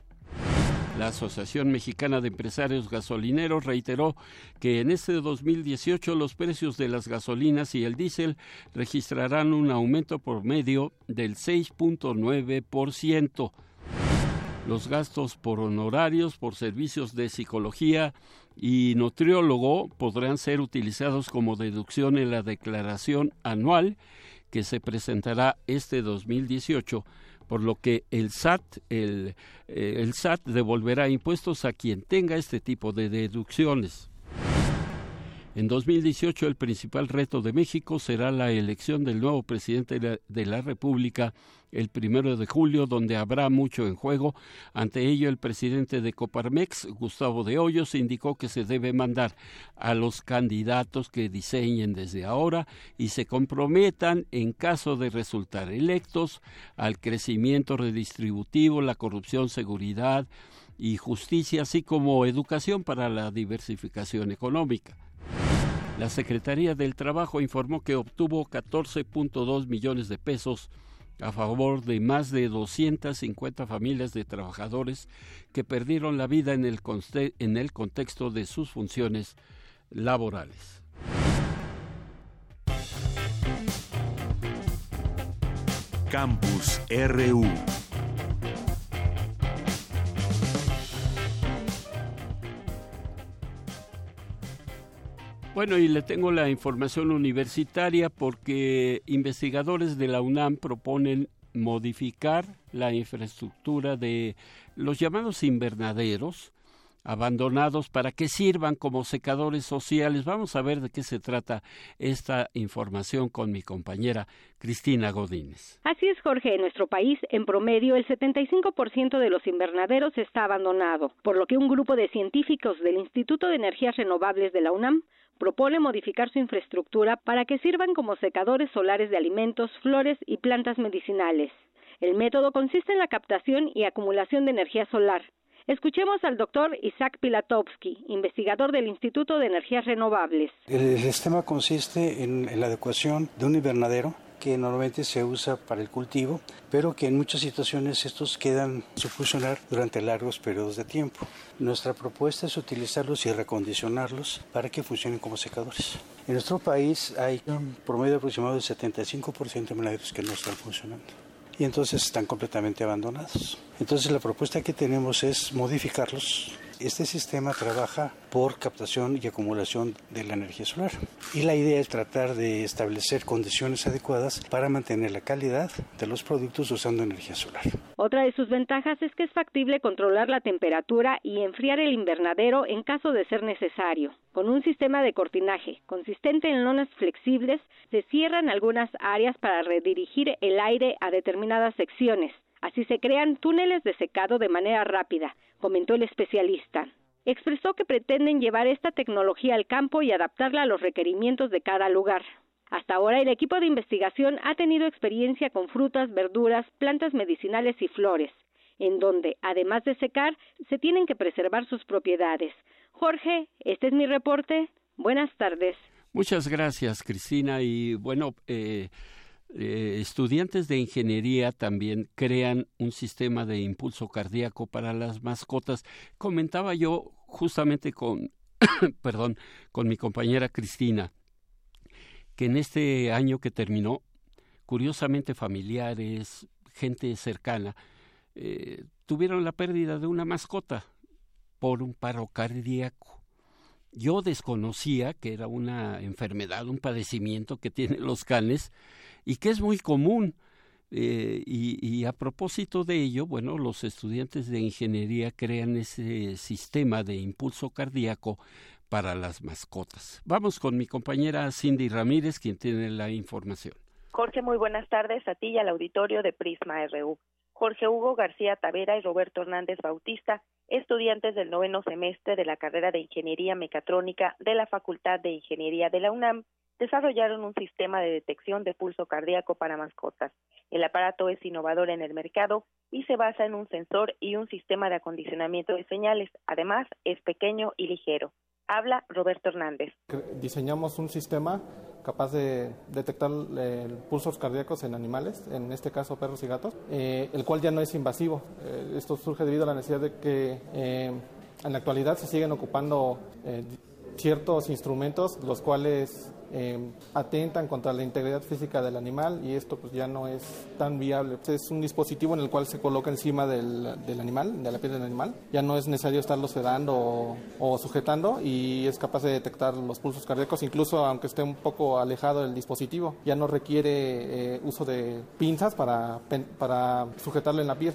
La 0.99 1.07
Asociación 1.09 1.73
Mexicana 1.73 2.21
de 2.21 2.29
Empresarios 2.29 2.91
Gasolineros 2.91 3.65
reiteró 3.65 4.15
que 4.61 4.81
en 4.81 4.91
este 4.91 5.15
2018 5.15 6.15
los 6.15 6.35
precios 6.35 6.77
de 6.77 6.89
las 6.89 7.09
gasolinas 7.09 7.75
y 7.75 7.85
el 7.85 7.95
diésel 7.95 8.37
registrarán 8.75 9.55
un 9.55 9.71
aumento 9.71 10.19
por 10.19 10.45
medio 10.45 10.93
del 11.09 11.37
6.9%. 11.37 13.53
Los 14.69 14.89
gastos 14.89 15.37
por 15.37 15.61
honorarios, 15.61 16.37
por 16.37 16.55
servicios 16.55 17.15
de 17.15 17.31
psicología 17.31 18.13
y 18.55 18.93
nutriólogo 18.97 19.89
podrán 19.89 20.37
ser 20.37 20.61
utilizados 20.61 21.31
como 21.31 21.57
deducción 21.57 22.19
en 22.19 22.31
la 22.31 22.43
declaración 22.43 23.33
anual 23.43 23.97
que 24.51 24.63
se 24.63 24.79
presentará 24.79 25.57
este 25.67 26.03
2018 26.03 27.07
por 27.53 27.61
lo 27.61 27.75
que 27.75 28.05
el 28.11 28.31
SAT, 28.31 28.79
el, 28.89 29.35
eh, 29.69 29.97
el 29.99 30.15
SAT 30.15 30.41
devolverá 30.47 31.11
impuestos 31.11 31.67
a 31.67 31.75
quien 31.75 32.01
tenga 32.01 32.37
este 32.37 32.61
tipo 32.61 32.95
de 32.95 33.11
deducciones. 33.11 34.09
En 35.55 35.69
2018 35.69 36.47
el 36.47 36.57
principal 36.57 37.09
reto 37.09 37.43
de 37.43 37.53
México 37.53 37.99
será 37.99 38.31
la 38.31 38.51
elección 38.51 39.05
del 39.05 39.21
nuevo 39.21 39.43
presidente 39.43 40.01
de 40.01 40.47
la, 40.47 40.63
República 40.63 41.35
el 41.73 41.91
primero 41.91 42.39
de 42.39 42.47
julio, 42.47 42.87
donde 42.87 43.17
habrá 43.17 43.51
mucho 43.51 43.87
en 43.87 43.95
juego. 43.95 44.35
Ante 44.73 45.07
ello, 45.07 45.29
el 45.29 45.37
presidente 45.37 46.01
de 46.01 46.15
Coparmex, 46.15 46.87
Gustavo 46.87 47.45
de 47.45 47.59
Hoyos, 47.59 47.95
indicó 47.95 48.37
que 48.37 48.49
se 48.49 48.65
debe 48.65 48.95
mandar 48.95 49.37
a 49.77 49.93
los 49.93 50.23
candidatos 50.23 51.11
que 51.11 51.29
diseñen 51.29 51.93
desde 51.93 52.25
ahora 52.25 52.67
y 52.97 53.09
se 53.09 53.27
comprometan, 53.27 54.27
en 54.31 54.55
caso 54.55 54.97
de 54.97 55.11
resultar 55.11 55.71
electos, 55.71 56.41
al 56.77 56.99
crecimiento 56.99 57.77
redistributivo, 57.77 58.81
la 58.81 58.95
corrupción, 58.95 59.51
seguridad 59.51 60.27
y 60.79 60.97
justicia, 60.97 61.63
así 61.63 61.83
como 61.83 62.25
educación 62.25 62.85
para 62.85 63.11
la 63.11 63.31
diversificación 63.31 64.33
económica. 64.33 64.97
La 66.03 66.11
Secretaría 66.11 66.75
del 66.75 66.97
Trabajo 66.97 67.41
informó 67.41 67.81
que 67.81 67.95
obtuvo 67.95 68.45
14.2 68.51 69.69
millones 69.69 70.09
de 70.09 70.19
pesos 70.19 70.69
a 71.21 71.31
favor 71.31 71.85
de 71.85 72.01
más 72.01 72.33
de 72.33 72.49
250 72.49 73.69
familias 73.69 74.13
de 74.13 74.25
trabajadores 74.25 75.09
que 75.53 75.63
perdieron 75.63 76.19
la 76.19 76.27
vida 76.27 76.55
en 76.55 76.65
el, 76.65 76.83
contexto 77.73 78.31
de 78.31 78.47
sus 78.47 78.69
funciones 78.73 79.37
laborales. 79.91 80.83
Campus 86.11 86.81
RU 86.91 87.45
Bueno, 95.55 95.77
y 95.77 95.87
le 95.87 96.01
tengo 96.01 96.33
la 96.33 96.49
información 96.49 97.11
universitaria 97.11 98.09
porque 98.09 99.03
investigadores 99.05 99.99
de 99.99 100.09
la 100.09 100.23
UNAM 100.23 100.57
proponen 100.57 101.29
modificar 101.53 102.47
la 102.73 102.95
infraestructura 102.95 103.99
de 103.99 104.35
los 104.77 104.99
llamados 104.99 105.43
invernaderos 105.43 106.55
abandonados 107.05 107.91
para 107.91 108.13
que 108.13 108.29
sirvan 108.29 108.77
como 108.77 109.05
secadores 109.05 109.65
sociales. 109.65 110.25
Vamos 110.25 110.57
a 110.57 110.63
ver 110.63 110.81
de 110.81 110.89
qué 110.89 111.03
se 111.03 111.21
trata 111.21 111.63
esta 111.99 112.49
información 112.55 113.29
con 113.29 113.51
mi 113.51 113.61
compañera 113.61 114.27
Cristina 114.59 115.11
Godínez. 115.11 115.81
Así 115.85 116.07
es, 116.07 116.21
Jorge. 116.23 116.55
En 116.55 116.61
nuestro 116.63 116.87
país, 116.87 117.19
en 117.31 117.45
promedio, 117.45 117.97
el 117.97 118.07
75% 118.07 119.19
de 119.19 119.31
los 119.31 119.47
invernaderos 119.47 120.17
está 120.17 120.45
abandonado, 120.45 121.13
por 121.23 121.37
lo 121.37 121.47
que 121.47 121.57
un 121.57 121.69
grupo 121.69 121.97
de 121.97 122.09
científicos 122.09 122.79
del 122.81 122.97
Instituto 122.97 123.49
de 123.49 123.57
Energías 123.57 123.97
Renovables 123.97 124.53
de 124.53 124.61
la 124.61 124.73
UNAM 124.73 125.03
propone 125.39 125.81
modificar 125.81 126.31
su 126.31 126.39
infraestructura 126.39 127.17
para 127.17 127.45
que 127.45 127.59
sirvan 127.59 127.95
como 127.95 128.17
secadores 128.17 128.71
solares 128.73 129.11
de 129.11 129.17
alimentos, 129.17 129.71
flores 129.83 130.19
y 130.27 130.39
plantas 130.39 130.79
medicinales. 130.79 131.51
El 132.01 132.15
método 132.15 132.53
consiste 132.53 132.93
en 132.93 132.99
la 132.99 133.09
captación 133.09 133.71
y 133.75 133.85
acumulación 133.85 134.45
de 134.45 134.51
energía 134.51 134.87
solar, 134.87 135.23
Escuchemos 135.69 136.23
al 136.25 136.37
doctor 136.37 136.77
Isaac 136.83 137.19
Pilatowski, 137.21 138.05
investigador 138.09 138.73
del 138.73 138.89
Instituto 138.89 139.39
de 139.39 139.47
Energías 139.47 139.85
Renovables. 139.85 140.51
El 140.67 140.99
sistema 140.99 141.43
consiste 141.43 142.25
en, 142.25 142.61
la 142.61 142.67
adecuación 142.67 143.31
de 143.39 143.47
un 143.47 143.55
invernadero 143.55 144.15
que 144.43 144.59
normalmente 144.59 145.05
se 145.05 145.23
usa 145.23 145.55
para 145.55 145.81
el 145.81 145.89
cultivo, 145.89 146.41
pero 146.69 146.97
que 146.97 147.07
en 147.07 147.17
muchas 147.17 147.43
situaciones 147.43 148.05
estos 148.05 148.37
quedan 148.37 148.83
sin 148.97 149.09
funcionar 149.09 149.61
durante 149.71 150.03
largos 150.03 150.41
periodos 150.41 150.75
de 150.75 150.85
tiempo. 150.85 151.29
Nuestra 151.61 151.95
propuesta 151.95 152.47
es 152.47 152.57
utilizarlos 152.57 153.25
y 153.27 153.33
recondicionarlos 153.33 154.41
para 154.53 154.69
que 154.69 154.83
funcionen 154.83 155.21
como 155.21 155.37
secadores. 155.37 155.93
En 156.27 156.35
nuestro 156.35 156.59
país 156.59 157.15
hay 157.17 157.41
un 157.47 157.77
promedio 157.87 158.17
aproximado 158.17 158.55
del 158.55 158.63
75% 158.63 159.53
de 159.53 159.59
invernaderos 159.61 160.13
que 160.13 160.25
no 160.25 160.33
están 160.33 160.55
funcionando 160.55 161.05
y 161.57 161.63
entonces 161.63 162.03
están 162.03 162.27
completamente 162.27 162.83
abandonados. 162.83 163.59
Entonces 163.79 164.11
la 164.11 164.19
propuesta 164.19 164.61
que 164.61 164.73
tenemos 164.73 165.23
es 165.23 165.53
modificarlos. 165.53 166.51
Este 166.85 167.05
sistema 167.05 167.53
trabaja 167.53 168.13
por 168.33 168.59
captación 168.59 169.17
y 169.23 169.29
acumulación 169.29 169.95
de 170.11 170.25
la 170.25 170.35
energía 170.35 170.67
solar 170.67 170.91
y 171.33 171.43
la 171.43 171.55
idea 171.55 171.79
es 171.79 171.89
tratar 171.89 172.35
de 172.35 172.65
establecer 172.65 173.25
condiciones 173.25 173.87
adecuadas 173.87 174.45
para 174.51 174.69
mantener 174.69 175.13
la 175.13 175.21
calidad 175.21 175.71
de 176.01 176.07
los 176.09 176.25
productos 176.25 176.73
usando 176.73 177.05
energía 177.05 177.37
solar. 177.37 177.63
Otra 177.95 178.25
de 178.25 178.33
sus 178.33 178.49
ventajas 178.49 179.01
es 179.01 179.15
que 179.15 179.23
es 179.23 179.31
factible 179.31 179.79
controlar 179.79 180.29
la 180.29 180.41
temperatura 180.41 181.21
y 181.23 181.43
enfriar 181.43 181.79
el 181.79 181.93
invernadero 181.93 182.67
en 182.67 182.83
caso 182.83 183.13
de 183.13 183.27
ser 183.27 183.45
necesario. 183.45 184.13
Con 184.33 184.49
un 184.49 184.65
sistema 184.65 185.05
de 185.05 185.13
cortinaje 185.13 185.81
consistente 185.87 186.51
en 186.51 186.65
lonas 186.65 186.89
flexibles, 186.97 187.61
se 187.93 188.03
cierran 188.11 188.49
algunas 188.49 188.91
áreas 188.99 189.39
para 189.39 189.63
redirigir 189.63 190.37
el 190.41 190.59
aire 190.59 190.97
a 191.01 191.13
determinadas 191.13 191.77
secciones. 191.77 192.33
Así 192.63 192.85
se 192.85 193.01
crean 193.01 193.37
túneles 193.37 193.83
de 193.83 193.95
secado 193.97 194.39
de 194.39 194.49
manera 194.49 194.85
rápida, 194.85 195.37
comentó 195.59 195.95
el 195.95 196.05
especialista. 196.05 196.89
Expresó 197.25 197.75
que 197.75 197.85
pretenden 197.85 198.41
llevar 198.41 198.69
esta 198.69 198.93
tecnología 198.93 199.57
al 199.57 199.67
campo 199.67 200.01
y 200.01 200.13
adaptarla 200.13 200.63
a 200.63 200.67
los 200.67 200.81
requerimientos 200.81 201.51
de 201.51 201.61
cada 201.61 201.89
lugar. 201.89 202.23
Hasta 202.71 202.95
ahora 202.95 203.21
el 203.21 203.29
equipo 203.29 203.59
de 203.59 203.67
investigación 203.67 204.39
ha 204.45 204.55
tenido 204.55 204.87
experiencia 204.87 205.51
con 205.51 205.69
frutas, 205.69 206.13
verduras, 206.15 206.65
plantas 206.79 207.13
medicinales 207.13 207.77
y 207.83 207.89
flores, 207.89 208.31
en 208.79 209.01
donde, 209.01 209.37
además 209.43 209.83
de 209.85 209.97
secar, 209.97 210.39
se 210.69 210.79
tienen 210.79 211.07
que 211.07 211.17
preservar 211.17 211.67
sus 211.67 211.85
propiedades. 211.85 212.55
Jorge, 212.93 213.49
este 213.61 213.89
es 213.89 213.93
mi 213.93 214.07
reporte. 214.07 214.71
Buenas 214.97 215.31
tardes. 215.37 215.77
Muchas 216.13 216.47
gracias, 216.47 217.03
Cristina. 217.03 217.61
Y 217.61 217.95
bueno, 217.95 218.35
eh, 218.47 218.89
eh, 219.55 219.99
estudiantes 220.01 220.67
de 220.69 220.79
ingeniería 220.79 221.53
también 221.53 222.09
crean 222.15 222.69
un 222.79 222.93
sistema 222.93 223.45
de 223.45 223.61
impulso 223.61 224.09
cardíaco 224.09 224.67
para 224.67 224.93
las 224.93 225.23
mascotas. 225.23 225.85
Comentaba 226.19 226.75
yo 226.75 227.13
justamente 227.27 227.93
con, 227.93 228.33
perdón, 229.03 229.37
con 229.71 229.89
mi 229.89 229.97
compañera 229.97 230.49
Cristina 230.49 231.13
que 232.37 232.47
en 232.47 232.57
este 232.57 233.13
año 233.13 233.39
que 233.39 233.51
terminó, 233.51 234.03
curiosamente 234.67 235.35
familiares, 235.35 236.47
gente 236.73 237.15
cercana, 237.17 237.77
eh, 238.35 238.85
tuvieron 239.07 239.45
la 239.45 239.53
pérdida 239.53 239.99
de 239.99 240.07
una 240.07 240.25
mascota 240.25 240.87
por 241.59 241.83
un 241.83 241.95
paro 241.95 242.29
cardíaco. 242.29 243.22
Yo 243.93 244.23
desconocía 244.23 245.15
que 245.15 245.35
era 245.35 245.47
una 245.47 246.01
enfermedad, 246.01 246.67
un 246.67 246.79
padecimiento 246.79 247.59
que 247.59 247.71
tienen 247.71 248.05
los 248.05 248.25
canes 248.25 248.73
y 249.25 249.37
que 249.37 249.51
es 249.51 249.61
muy 249.61 249.79
común. 249.79 250.35
Eh, 250.95 251.43
y, 251.47 251.79
y, 251.81 252.05
a 252.05 252.13
propósito 252.13 252.85
de 252.85 252.97
ello, 252.97 253.27
bueno, 253.27 253.57
los 253.57 253.83
estudiantes 253.83 254.51
de 254.51 254.61
ingeniería 254.61 255.31
crean 255.31 255.75
ese 255.77 256.37
sistema 256.37 257.03
de 257.03 257.17
impulso 257.17 257.71
cardíaco 257.71 258.39
para 258.91 259.15
las 259.15 259.43
mascotas. 259.43 260.21
Vamos 260.27 260.61
con 260.61 260.77
mi 260.77 260.87
compañera 260.87 261.51
Cindy 261.51 261.89
Ramírez, 261.89 262.39
quien 262.39 262.59
tiene 262.59 262.91
la 262.91 263.09
información. 263.09 263.73
Jorge, 264.11 264.43
muy 264.43 264.59
buenas 264.59 264.87
tardes 264.91 265.27
a 265.27 265.35
ti 265.35 265.49
y 265.49 265.59
al 265.59 265.71
auditorio 265.71 266.23
de 266.23 266.35
Prisma 266.35 266.87
RU. 266.89 267.19
Jorge 267.63 267.87
Hugo 267.87 268.17
García 268.17 268.57
Tavera 268.57 268.99
y 268.99 269.03
Roberto 269.03 269.43
Hernández 269.43 269.79
Bautista, 269.81 270.43
estudiantes 270.67 271.37
del 271.37 271.49
noveno 271.49 271.85
semestre 271.85 272.35
de 272.35 272.45
la 272.45 272.57
carrera 272.57 272.91
de 272.91 272.99
Ingeniería 272.99 273.55
Mecatrónica 273.55 274.35
de 274.41 274.57
la 274.57 274.67
Facultad 274.67 275.21
de 275.21 275.31
Ingeniería 275.31 275.89
de 275.89 276.01
la 276.01 276.11
UNAM, 276.11 276.43
desarrollaron 276.81 277.45
un 277.45 277.55
sistema 277.55 278.01
de 278.01 278.11
detección 278.11 278.65
de 278.65 278.75
pulso 278.75 279.07
cardíaco 279.07 279.55
para 279.55 279.77
mascotas. 279.77 280.33
El 280.73 280.83
aparato 280.83 281.29
es 281.29 281.39
innovador 281.45 281.91
en 281.91 282.03
el 282.03 282.15
mercado 282.15 282.65
y 282.91 283.05
se 283.05 283.15
basa 283.15 283.47
en 283.47 283.55
un 283.55 283.69
sensor 283.69 284.17
y 284.19 284.35
un 284.35 284.49
sistema 284.49 284.91
de 284.91 284.97
acondicionamiento 284.97 285.77
de 285.77 285.85
señales. 285.85 286.31
Además, 286.49 286.89
es 287.05 287.21
pequeño 287.21 287.75
y 287.77 287.87
ligero. 287.87 288.33
Habla 288.69 289.05
Roberto 289.09 289.49
Hernández. 289.49 289.93
Diseñamos 290.41 290.99
un 290.99 291.09
sistema 291.09 291.61
capaz 292.03 292.33
de 292.33 292.75
detectar 292.89 293.31
eh, 293.57 293.89
pulsos 294.11 294.39
cardíacos 294.39 294.83
en 294.85 294.95
animales, 294.95 295.45
en 295.51 295.73
este 295.73 295.91
caso 295.91 296.17
perros 296.17 296.43
y 296.43 296.47
gatos, 296.47 296.75
eh, 296.91 297.31
el 297.33 297.45
cual 297.45 297.61
ya 297.61 297.71
no 297.71 297.81
es 297.81 297.95
invasivo. 297.95 298.43
Eh, 298.65 298.95
esto 298.97 299.17
surge 299.17 299.45
debido 299.45 299.65
a 299.65 299.67
la 299.67 299.75
necesidad 299.75 300.01
de 300.01 300.15
que 300.17 300.59
en 300.73 301.73
la 301.73 301.79
actualidad 301.79 302.19
se 302.19 302.27
siguen 302.27 302.51
ocupando 302.53 303.19
ciertos 304.17 304.69
instrumentos 304.69 305.39
los 305.45 305.61
cuales 305.61 306.33
eh, 306.55 306.79
atentan 307.15 307.67
contra 307.67 307.93
la 307.93 308.03
integridad 308.03 308.43
física 308.43 308.83
del 308.83 308.97
animal 308.97 309.41
y 309.43 309.55
esto 309.55 309.77
pues 309.77 309.93
ya 309.93 310.07
no 310.07 310.29
es 310.29 310.43
tan 310.79 310.99
viable. 310.99 311.39
Es 311.47 311.71
un 311.71 311.81
dispositivo 311.81 312.35
en 312.35 312.41
el 312.41 312.51
cual 312.51 312.67
se 312.67 312.79
coloca 312.79 313.11
encima 313.11 313.47
del, 313.47 313.87
animal, 314.21 314.63
de 314.63 314.71
la 314.71 314.79
piel 314.79 314.93
del 314.93 315.03
animal. 315.03 315.35
Ya 315.53 315.63
no 315.63 315.79
es 315.79 315.89
necesario 315.89 316.21
estarlo 316.21 316.49
sedando 316.49 317.37
o, 317.59 317.79
sujetando 317.79 318.41
y 318.43 318.87
es 318.87 318.99
capaz 318.99 319.23
de 319.23 319.31
detectar 319.31 319.75
los 319.75 319.99
pulsos 319.99 320.27
cardíacos 320.27 320.63
incluso 320.63 321.05
aunque 321.07 321.27
esté 321.27 321.43
un 321.43 321.55
poco 321.55 321.99
alejado 321.99 322.43
del 322.43 322.55
dispositivo. 322.55 323.17
Ya 323.25 323.35
no 323.35 323.47
requiere 323.47 324.57
eh, 324.57 324.61
uso 324.63 324.85
de 324.85 325.23
pinzas 325.39 325.75
para, 325.75 326.21
para 326.59 327.07
sujetarlo 327.23 327.63
en 327.63 327.69
la 327.69 327.79
piel. 327.79 327.95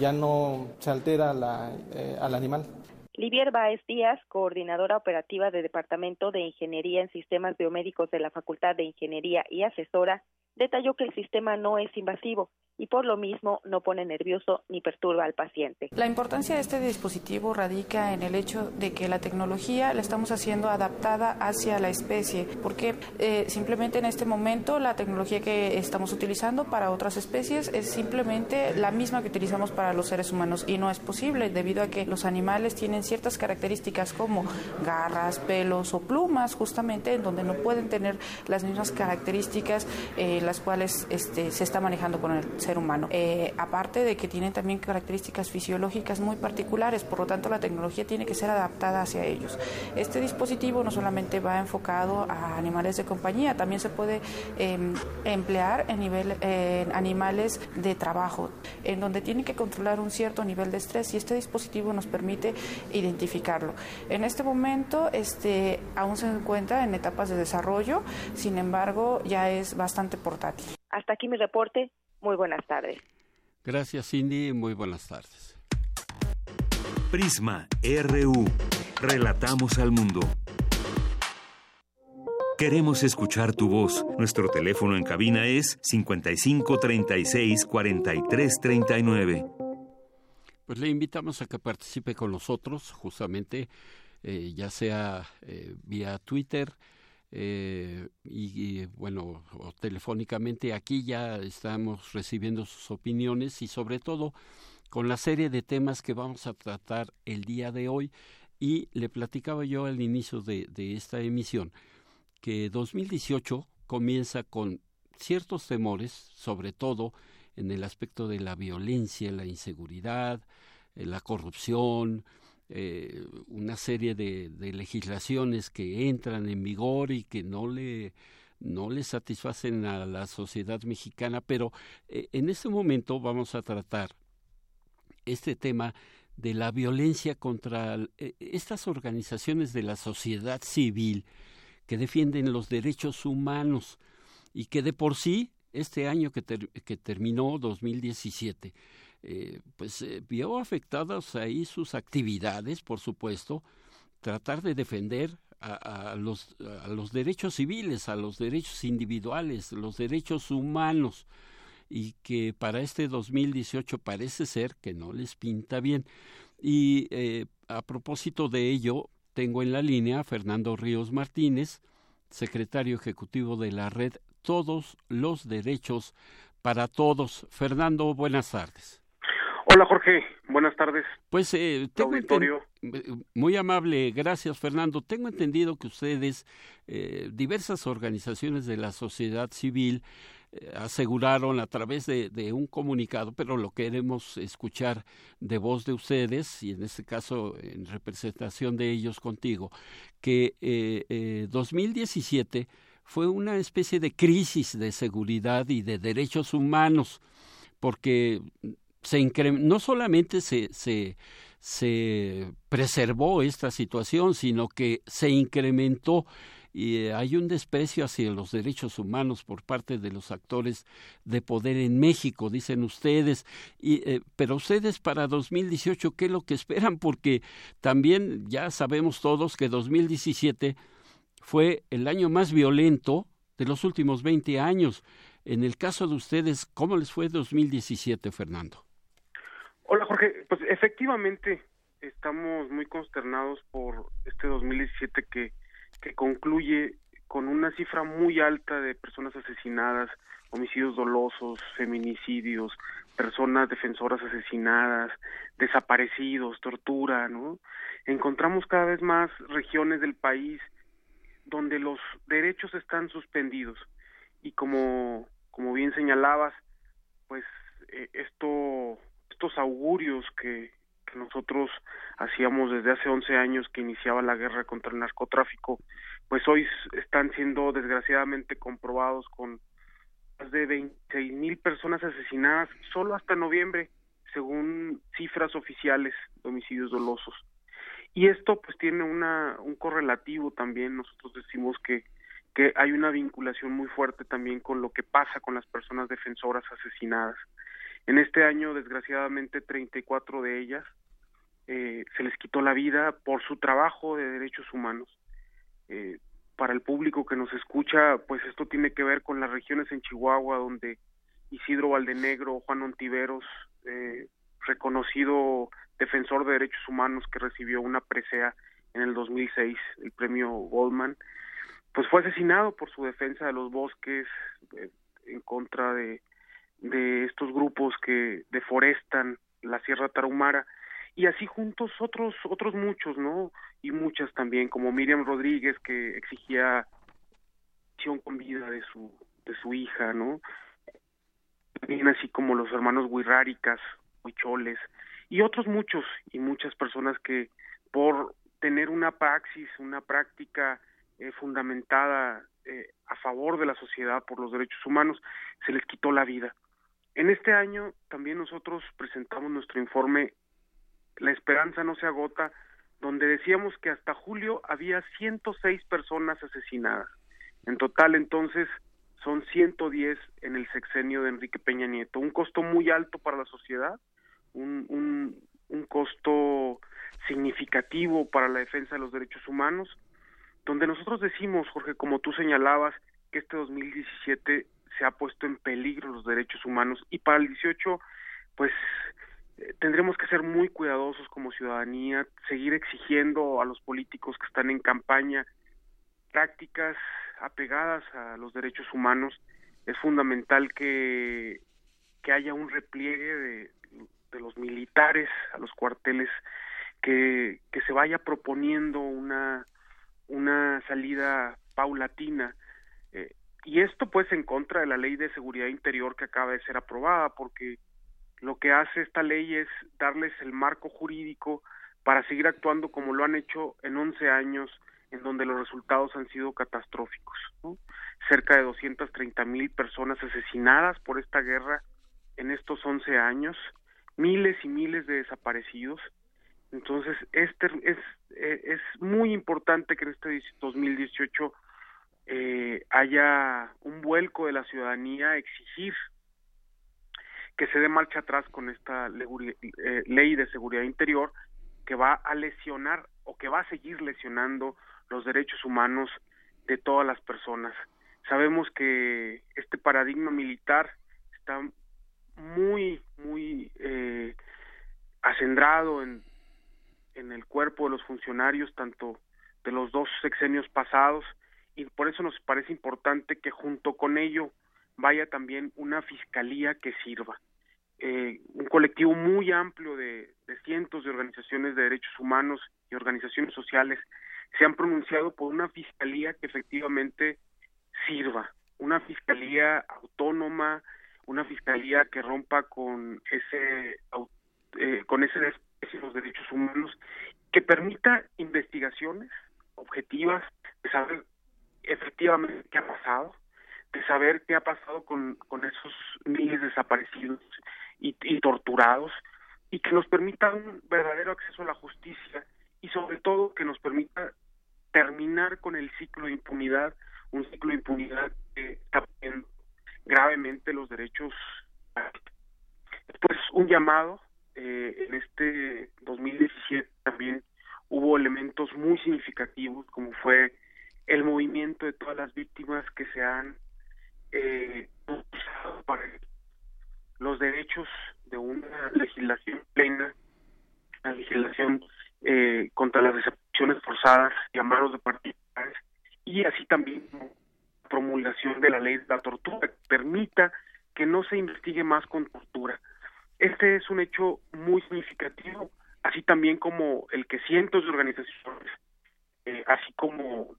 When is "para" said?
26.64-26.90, 29.70-29.92, 162.52-162.80, 176.62-176.88, 224.98-225.28, 306.56-306.72, 373.18-373.36, 378.28-378.48, 387.18-387.38, 422.02-422.26, 535.86-536.02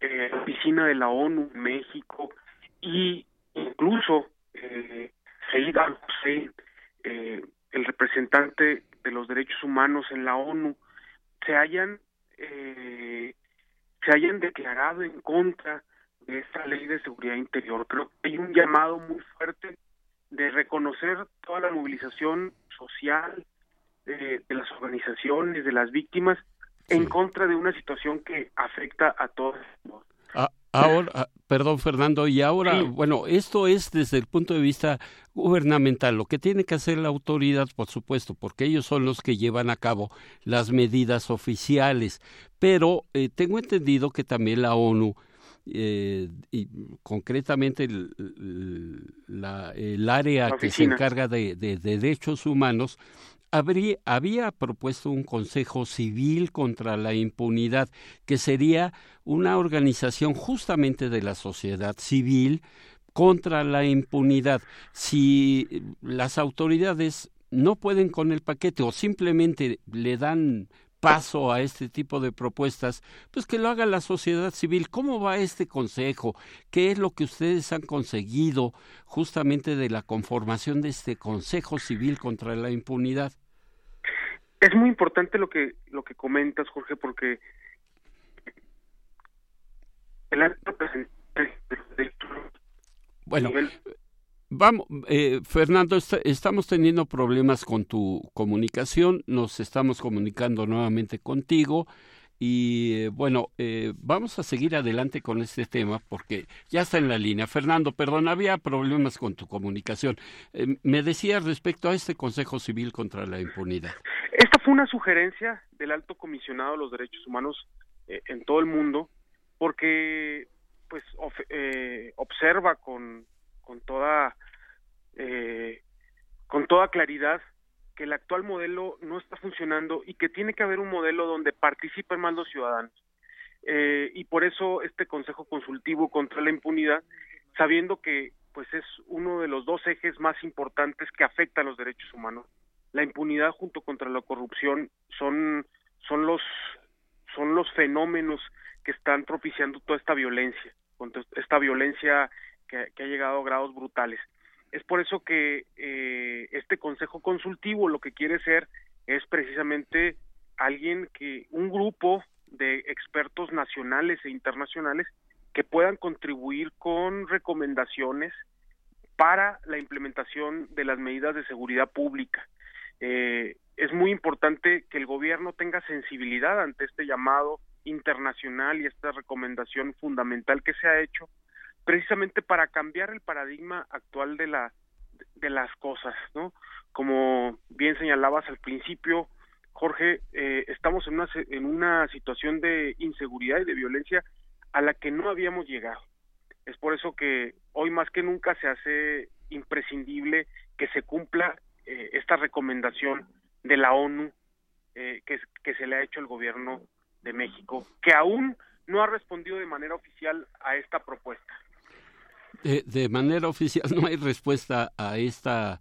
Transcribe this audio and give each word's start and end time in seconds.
eh, 0.00 0.28
la 0.30 0.42
oficina 0.42 0.86
de 0.86 0.94
la 0.94 1.08
ONU 1.08 1.50
en 1.54 1.60
México 1.60 2.30
y 2.80 3.26
incluso 3.54 4.26
eh, 4.54 5.10
eh, 7.04 7.42
el 7.72 7.84
representante 7.84 8.82
de 9.04 9.10
los 9.10 9.28
derechos 9.28 9.62
humanos 9.62 10.06
en 10.10 10.24
la 10.24 10.36
ONU, 10.36 10.76
se 11.44 11.54
hayan 11.56 12.00
eh, 12.38 13.34
se 14.04 14.14
hayan 14.14 14.40
declarado 14.40 15.02
en 15.02 15.20
contra 15.20 15.82
de 16.26 16.40
esta 16.40 16.66
ley 16.66 16.86
de 16.86 17.00
seguridad 17.00 17.34
interior. 17.34 17.86
Creo 17.86 18.08
que 18.08 18.28
hay 18.28 18.38
un 18.38 18.52
llamado 18.52 18.98
muy 18.98 19.20
fuerte 19.36 19.76
de 20.30 20.50
reconocer 20.50 21.18
toda 21.46 21.60
la 21.60 21.70
movilización 21.70 22.52
social 22.76 23.44
de, 24.04 24.42
de 24.48 24.54
las 24.54 24.70
organizaciones, 24.72 25.64
de 25.64 25.72
las 25.72 25.90
víctimas, 25.90 26.38
en 26.88 27.06
contra 27.06 27.46
de 27.46 27.54
una 27.54 27.72
situación 27.72 28.20
que 28.20 28.50
afecta 28.56 29.14
a 29.18 29.28
todos. 29.28 29.56
Ah, 30.34 30.50
ahora, 30.72 31.10
ah, 31.14 31.28
perdón 31.46 31.78
Fernando, 31.78 32.28
y 32.28 32.42
ahora, 32.42 32.82
bueno, 32.82 33.26
esto 33.26 33.66
es 33.66 33.90
desde 33.90 34.18
el 34.18 34.26
punto 34.26 34.54
de 34.54 34.60
vista 34.60 34.98
gubernamental, 35.34 36.16
lo 36.16 36.26
que 36.26 36.38
tiene 36.38 36.64
que 36.64 36.74
hacer 36.74 36.98
la 36.98 37.08
autoridad, 37.08 37.68
por 37.74 37.88
supuesto, 37.88 38.34
porque 38.34 38.64
ellos 38.66 38.86
son 38.86 39.04
los 39.04 39.22
que 39.22 39.36
llevan 39.36 39.70
a 39.70 39.76
cabo 39.76 40.10
las 40.44 40.70
medidas 40.70 41.30
oficiales, 41.30 42.20
pero 42.58 43.04
eh, 43.14 43.28
tengo 43.34 43.58
entendido 43.58 44.10
que 44.10 44.24
también 44.24 44.62
la 44.62 44.74
ONU 44.74 45.14
eh, 45.68 46.28
y 46.52 46.68
concretamente 47.02 47.84
el, 47.84 48.14
la, 49.26 49.72
el 49.72 50.08
área 50.08 50.52
que 50.52 50.70
se 50.70 50.84
encarga 50.84 51.26
de, 51.26 51.56
de, 51.56 51.76
de 51.76 51.98
derechos 51.98 52.46
humanos 52.46 52.98
había 53.50 54.50
propuesto 54.52 55.10
un 55.10 55.24
Consejo 55.24 55.86
Civil 55.86 56.52
contra 56.52 56.96
la 56.96 57.14
Impunidad, 57.14 57.88
que 58.24 58.38
sería 58.38 58.92
una 59.24 59.58
organización 59.58 60.34
justamente 60.34 61.08
de 61.08 61.22
la 61.22 61.34
sociedad 61.34 61.96
civil 61.98 62.62
contra 63.12 63.64
la 63.64 63.84
impunidad. 63.84 64.60
Si 64.92 65.82
las 66.02 66.36
autoridades 66.36 67.30
no 67.50 67.76
pueden 67.76 68.10
con 68.10 68.30
el 68.30 68.42
paquete 68.42 68.82
o 68.82 68.92
simplemente 68.92 69.80
le 69.90 70.16
dan 70.18 70.68
paso 71.00 71.52
a 71.52 71.60
este 71.60 71.88
tipo 71.88 72.20
de 72.20 72.32
propuestas, 72.32 73.02
pues 73.30 73.46
que 73.46 73.58
lo 73.58 73.68
haga 73.68 73.86
la 73.86 74.00
sociedad 74.00 74.52
civil. 74.52 74.88
¿Cómo 74.88 75.20
va 75.20 75.38
este 75.38 75.66
consejo? 75.66 76.34
¿Qué 76.70 76.90
es 76.90 76.98
lo 76.98 77.10
que 77.10 77.24
ustedes 77.24 77.72
han 77.72 77.82
conseguido 77.82 78.72
justamente 79.04 79.76
de 79.76 79.90
la 79.90 80.02
conformación 80.02 80.80
de 80.80 80.88
este 80.88 81.16
Consejo 81.16 81.78
Civil 81.78 82.18
contra 82.18 82.56
la 82.56 82.70
Impunidad? 82.70 83.32
Es 84.60 84.74
muy 84.74 84.88
importante 84.88 85.38
lo 85.38 85.48
que 85.48 85.74
lo 85.90 86.02
que 86.02 86.14
comentas, 86.14 86.68
Jorge, 86.70 86.96
porque 86.96 87.38
el 90.30 90.42
alto 90.42 90.76
bueno, 93.26 93.50
Vamos, 94.48 94.86
eh, 95.08 95.40
Fernando, 95.44 95.96
estamos 95.96 96.66
teniendo 96.66 97.06
problemas 97.06 97.64
con 97.64 97.84
tu 97.84 98.22
comunicación, 98.32 99.22
nos 99.26 99.58
estamos 99.58 100.00
comunicando 100.00 100.66
nuevamente 100.66 101.18
contigo 101.18 101.86
y 102.38 103.04
eh, 103.04 103.08
bueno, 103.08 103.48
eh, 103.58 103.92
vamos 103.96 104.38
a 104.38 104.42
seguir 104.42 104.76
adelante 104.76 105.20
con 105.20 105.40
este 105.40 105.66
tema 105.66 106.00
porque 106.08 106.46
ya 106.68 106.82
está 106.82 106.98
en 106.98 107.08
la 107.08 107.18
línea. 107.18 107.46
Fernando, 107.46 107.92
perdón, 107.92 108.28
había 108.28 108.56
problemas 108.58 109.18
con 109.18 109.34
tu 109.34 109.46
comunicación. 109.46 110.16
me 110.82 111.02
decías 111.02 111.44
respecto 111.44 111.88
a 111.88 111.94
este 111.94 112.14
Consejo 112.14 112.60
Civil 112.60 112.92
contra 112.92 113.26
la 113.26 113.40
Impunidad. 113.40 113.94
Esta 114.32 114.58
fue 114.62 114.74
una 114.74 114.86
sugerencia 114.86 115.62
del 115.72 115.92
alto 115.92 116.14
comisionado 116.14 116.72
de 116.72 116.78
los 116.78 116.90
derechos 116.90 117.26
humanos 117.26 117.66
eh, 118.06 118.20
en 118.26 118.44
todo 118.44 118.60
el 118.60 118.66
mundo 118.66 119.08
porque 119.58 120.46
pues 120.88 121.02
eh, 121.48 122.12
observa 122.16 122.76
con, 122.76 123.26
con 123.66 123.80
toda 123.80 124.36
eh, 125.16 125.82
con 126.46 126.66
toda 126.66 126.88
claridad 126.88 127.42
que 127.96 128.04
el 128.04 128.12
actual 128.12 128.44
modelo 128.44 128.98
no 129.00 129.18
está 129.18 129.36
funcionando 129.36 130.02
y 130.06 130.14
que 130.14 130.28
tiene 130.28 130.54
que 130.54 130.62
haber 130.62 130.78
un 130.78 130.90
modelo 130.90 131.26
donde 131.26 131.52
participen 131.52 132.20
más 132.20 132.34
los 132.34 132.48
ciudadanos. 132.48 132.92
Eh, 133.62 134.12
y 134.14 134.24
por 134.24 134.44
eso 134.44 134.82
este 134.82 135.06
Consejo 135.06 135.44
Consultivo 135.46 136.08
contra 136.08 136.40
la 136.40 136.50
Impunidad, 136.50 137.02
sabiendo 137.56 138.00
que 138.00 138.32
pues 138.52 138.72
es 138.72 138.84
uno 139.06 139.40
de 139.40 139.48
los 139.48 139.66
dos 139.66 139.84
ejes 139.86 140.18
más 140.20 140.36
importantes 140.44 141.10
que 141.10 141.24
afectan 141.24 141.66
los 141.66 141.76
derechos 141.76 142.12
humanos. 142.14 142.46
La 142.92 143.02
impunidad 143.02 143.50
junto 143.50 143.82
contra 143.82 144.08
la 144.08 144.22
corrupción 144.22 144.88
son 145.18 145.66
son 146.08 146.24
los 146.24 146.40
son 147.34 147.54
los 147.54 147.70
fenómenos 147.72 148.40
que 148.82 148.92
están 148.92 149.24
propiciando 149.24 149.80
toda 149.80 149.98
esta 149.98 150.14
violencia, 150.14 150.72
esta 151.34 151.58
violencia 151.58 152.30
que, 152.68 152.92
ha 152.98 153.06
llegado 153.06 153.40
a 153.40 153.44
grados 153.44 153.74
brutales. 153.74 154.20
Es 154.72 154.82
por 154.84 155.00
eso 155.00 155.20
que 155.20 155.64
eh, 155.76 156.48
este 156.52 156.78
Consejo 156.78 157.20
Consultivo 157.20 157.88
lo 157.88 157.98
que 157.98 158.12
quiere 158.12 158.38
ser 158.40 158.68
es 159.06 159.24
precisamente 159.26 160.16
alguien 160.56 161.08
que, 161.14 161.46
un 161.50 161.70
grupo 161.70 162.22
de 162.46 162.78
expertos 162.86 163.52
nacionales 163.52 164.18
e 164.24 164.30
internacionales 164.30 165.06
que 165.54 165.64
puedan 165.64 165.96
contribuir 165.96 166.72
con 166.78 167.28
recomendaciones 167.28 168.32
para 169.16 169.58
la 169.64 169.78
implementación 169.78 170.68
de 170.74 170.84
las 170.84 170.98
medidas 170.98 171.34
de 171.34 171.46
seguridad 171.46 171.90
pública. 171.90 172.46
Eh, 173.00 173.56
es 173.76 173.92
muy 173.92 174.10
importante 174.10 174.84
que 174.90 174.98
el 174.98 175.06
gobierno 175.06 175.52
tenga 175.52 175.80
sensibilidad 175.82 176.60
ante 176.60 176.84
este 176.84 177.06
llamado 177.06 177.60
internacional 177.84 178.80
y 178.80 178.86
esta 178.86 179.12
recomendación 179.12 179.94
fundamental 179.94 180.62
que 180.62 180.74
se 180.74 180.86
ha 180.88 181.00
hecho 181.00 181.28
precisamente 181.86 182.42
para 182.42 182.66
cambiar 182.66 183.10
el 183.10 183.20
paradigma 183.20 183.86
actual 183.90 184.36
de 184.36 184.48
la 184.48 184.72
de 185.36 185.48
las 185.48 185.74
cosas, 185.76 186.14
¿no? 186.34 186.52
Como 186.92 187.58
bien 187.70 187.96
señalabas 187.96 188.46
al 188.48 188.58
principio, 188.58 189.28
Jorge, 189.72 190.20
eh, 190.32 190.64
estamos 190.66 191.06
en 191.06 191.14
una 191.14 191.28
en 191.34 191.64
una 191.64 192.08
situación 192.08 192.60
de 192.60 192.96
inseguridad 192.98 193.60
y 193.60 193.64
de 193.64 193.74
violencia 193.74 194.24
a 194.72 194.82
la 194.82 194.94
que 194.94 195.10
no 195.10 195.30
habíamos 195.30 195.66
llegado. 195.68 196.02
Es 196.66 196.76
por 196.76 196.92
eso 196.92 197.14
que 197.14 197.54
hoy 197.72 197.90
más 197.90 198.10
que 198.10 198.22
nunca 198.22 198.56
se 198.56 198.66
hace 198.66 199.28
imprescindible 199.48 200.48
que 200.76 200.88
se 200.88 201.02
cumpla 201.02 201.56
eh, 201.86 202.10
esta 202.14 202.34
recomendación 202.36 203.28
de 203.62 203.76
la 203.76 203.92
ONU 203.92 204.32
eh, 204.96 205.22
que, 205.24 205.38
que 205.62 205.74
se 205.74 205.86
le 205.86 205.96
ha 205.96 206.02
hecho 206.02 206.18
al 206.18 206.26
gobierno 206.26 206.82
de 207.22 207.32
México, 207.32 207.86
que 208.02 208.12
aún 208.12 208.56
no 208.88 209.02
ha 209.02 209.06
respondido 209.06 209.58
de 209.58 209.66
manera 209.66 209.94
oficial 209.94 210.48
a 210.60 210.76
esta 210.76 210.98
propuesta. 210.98 211.54
De 212.62 213.08
manera 213.08 213.48
oficial 213.48 213.90
no 213.94 214.06
hay 214.06 214.16
respuesta 214.16 214.92
a 214.96 215.18
esta 215.18 215.80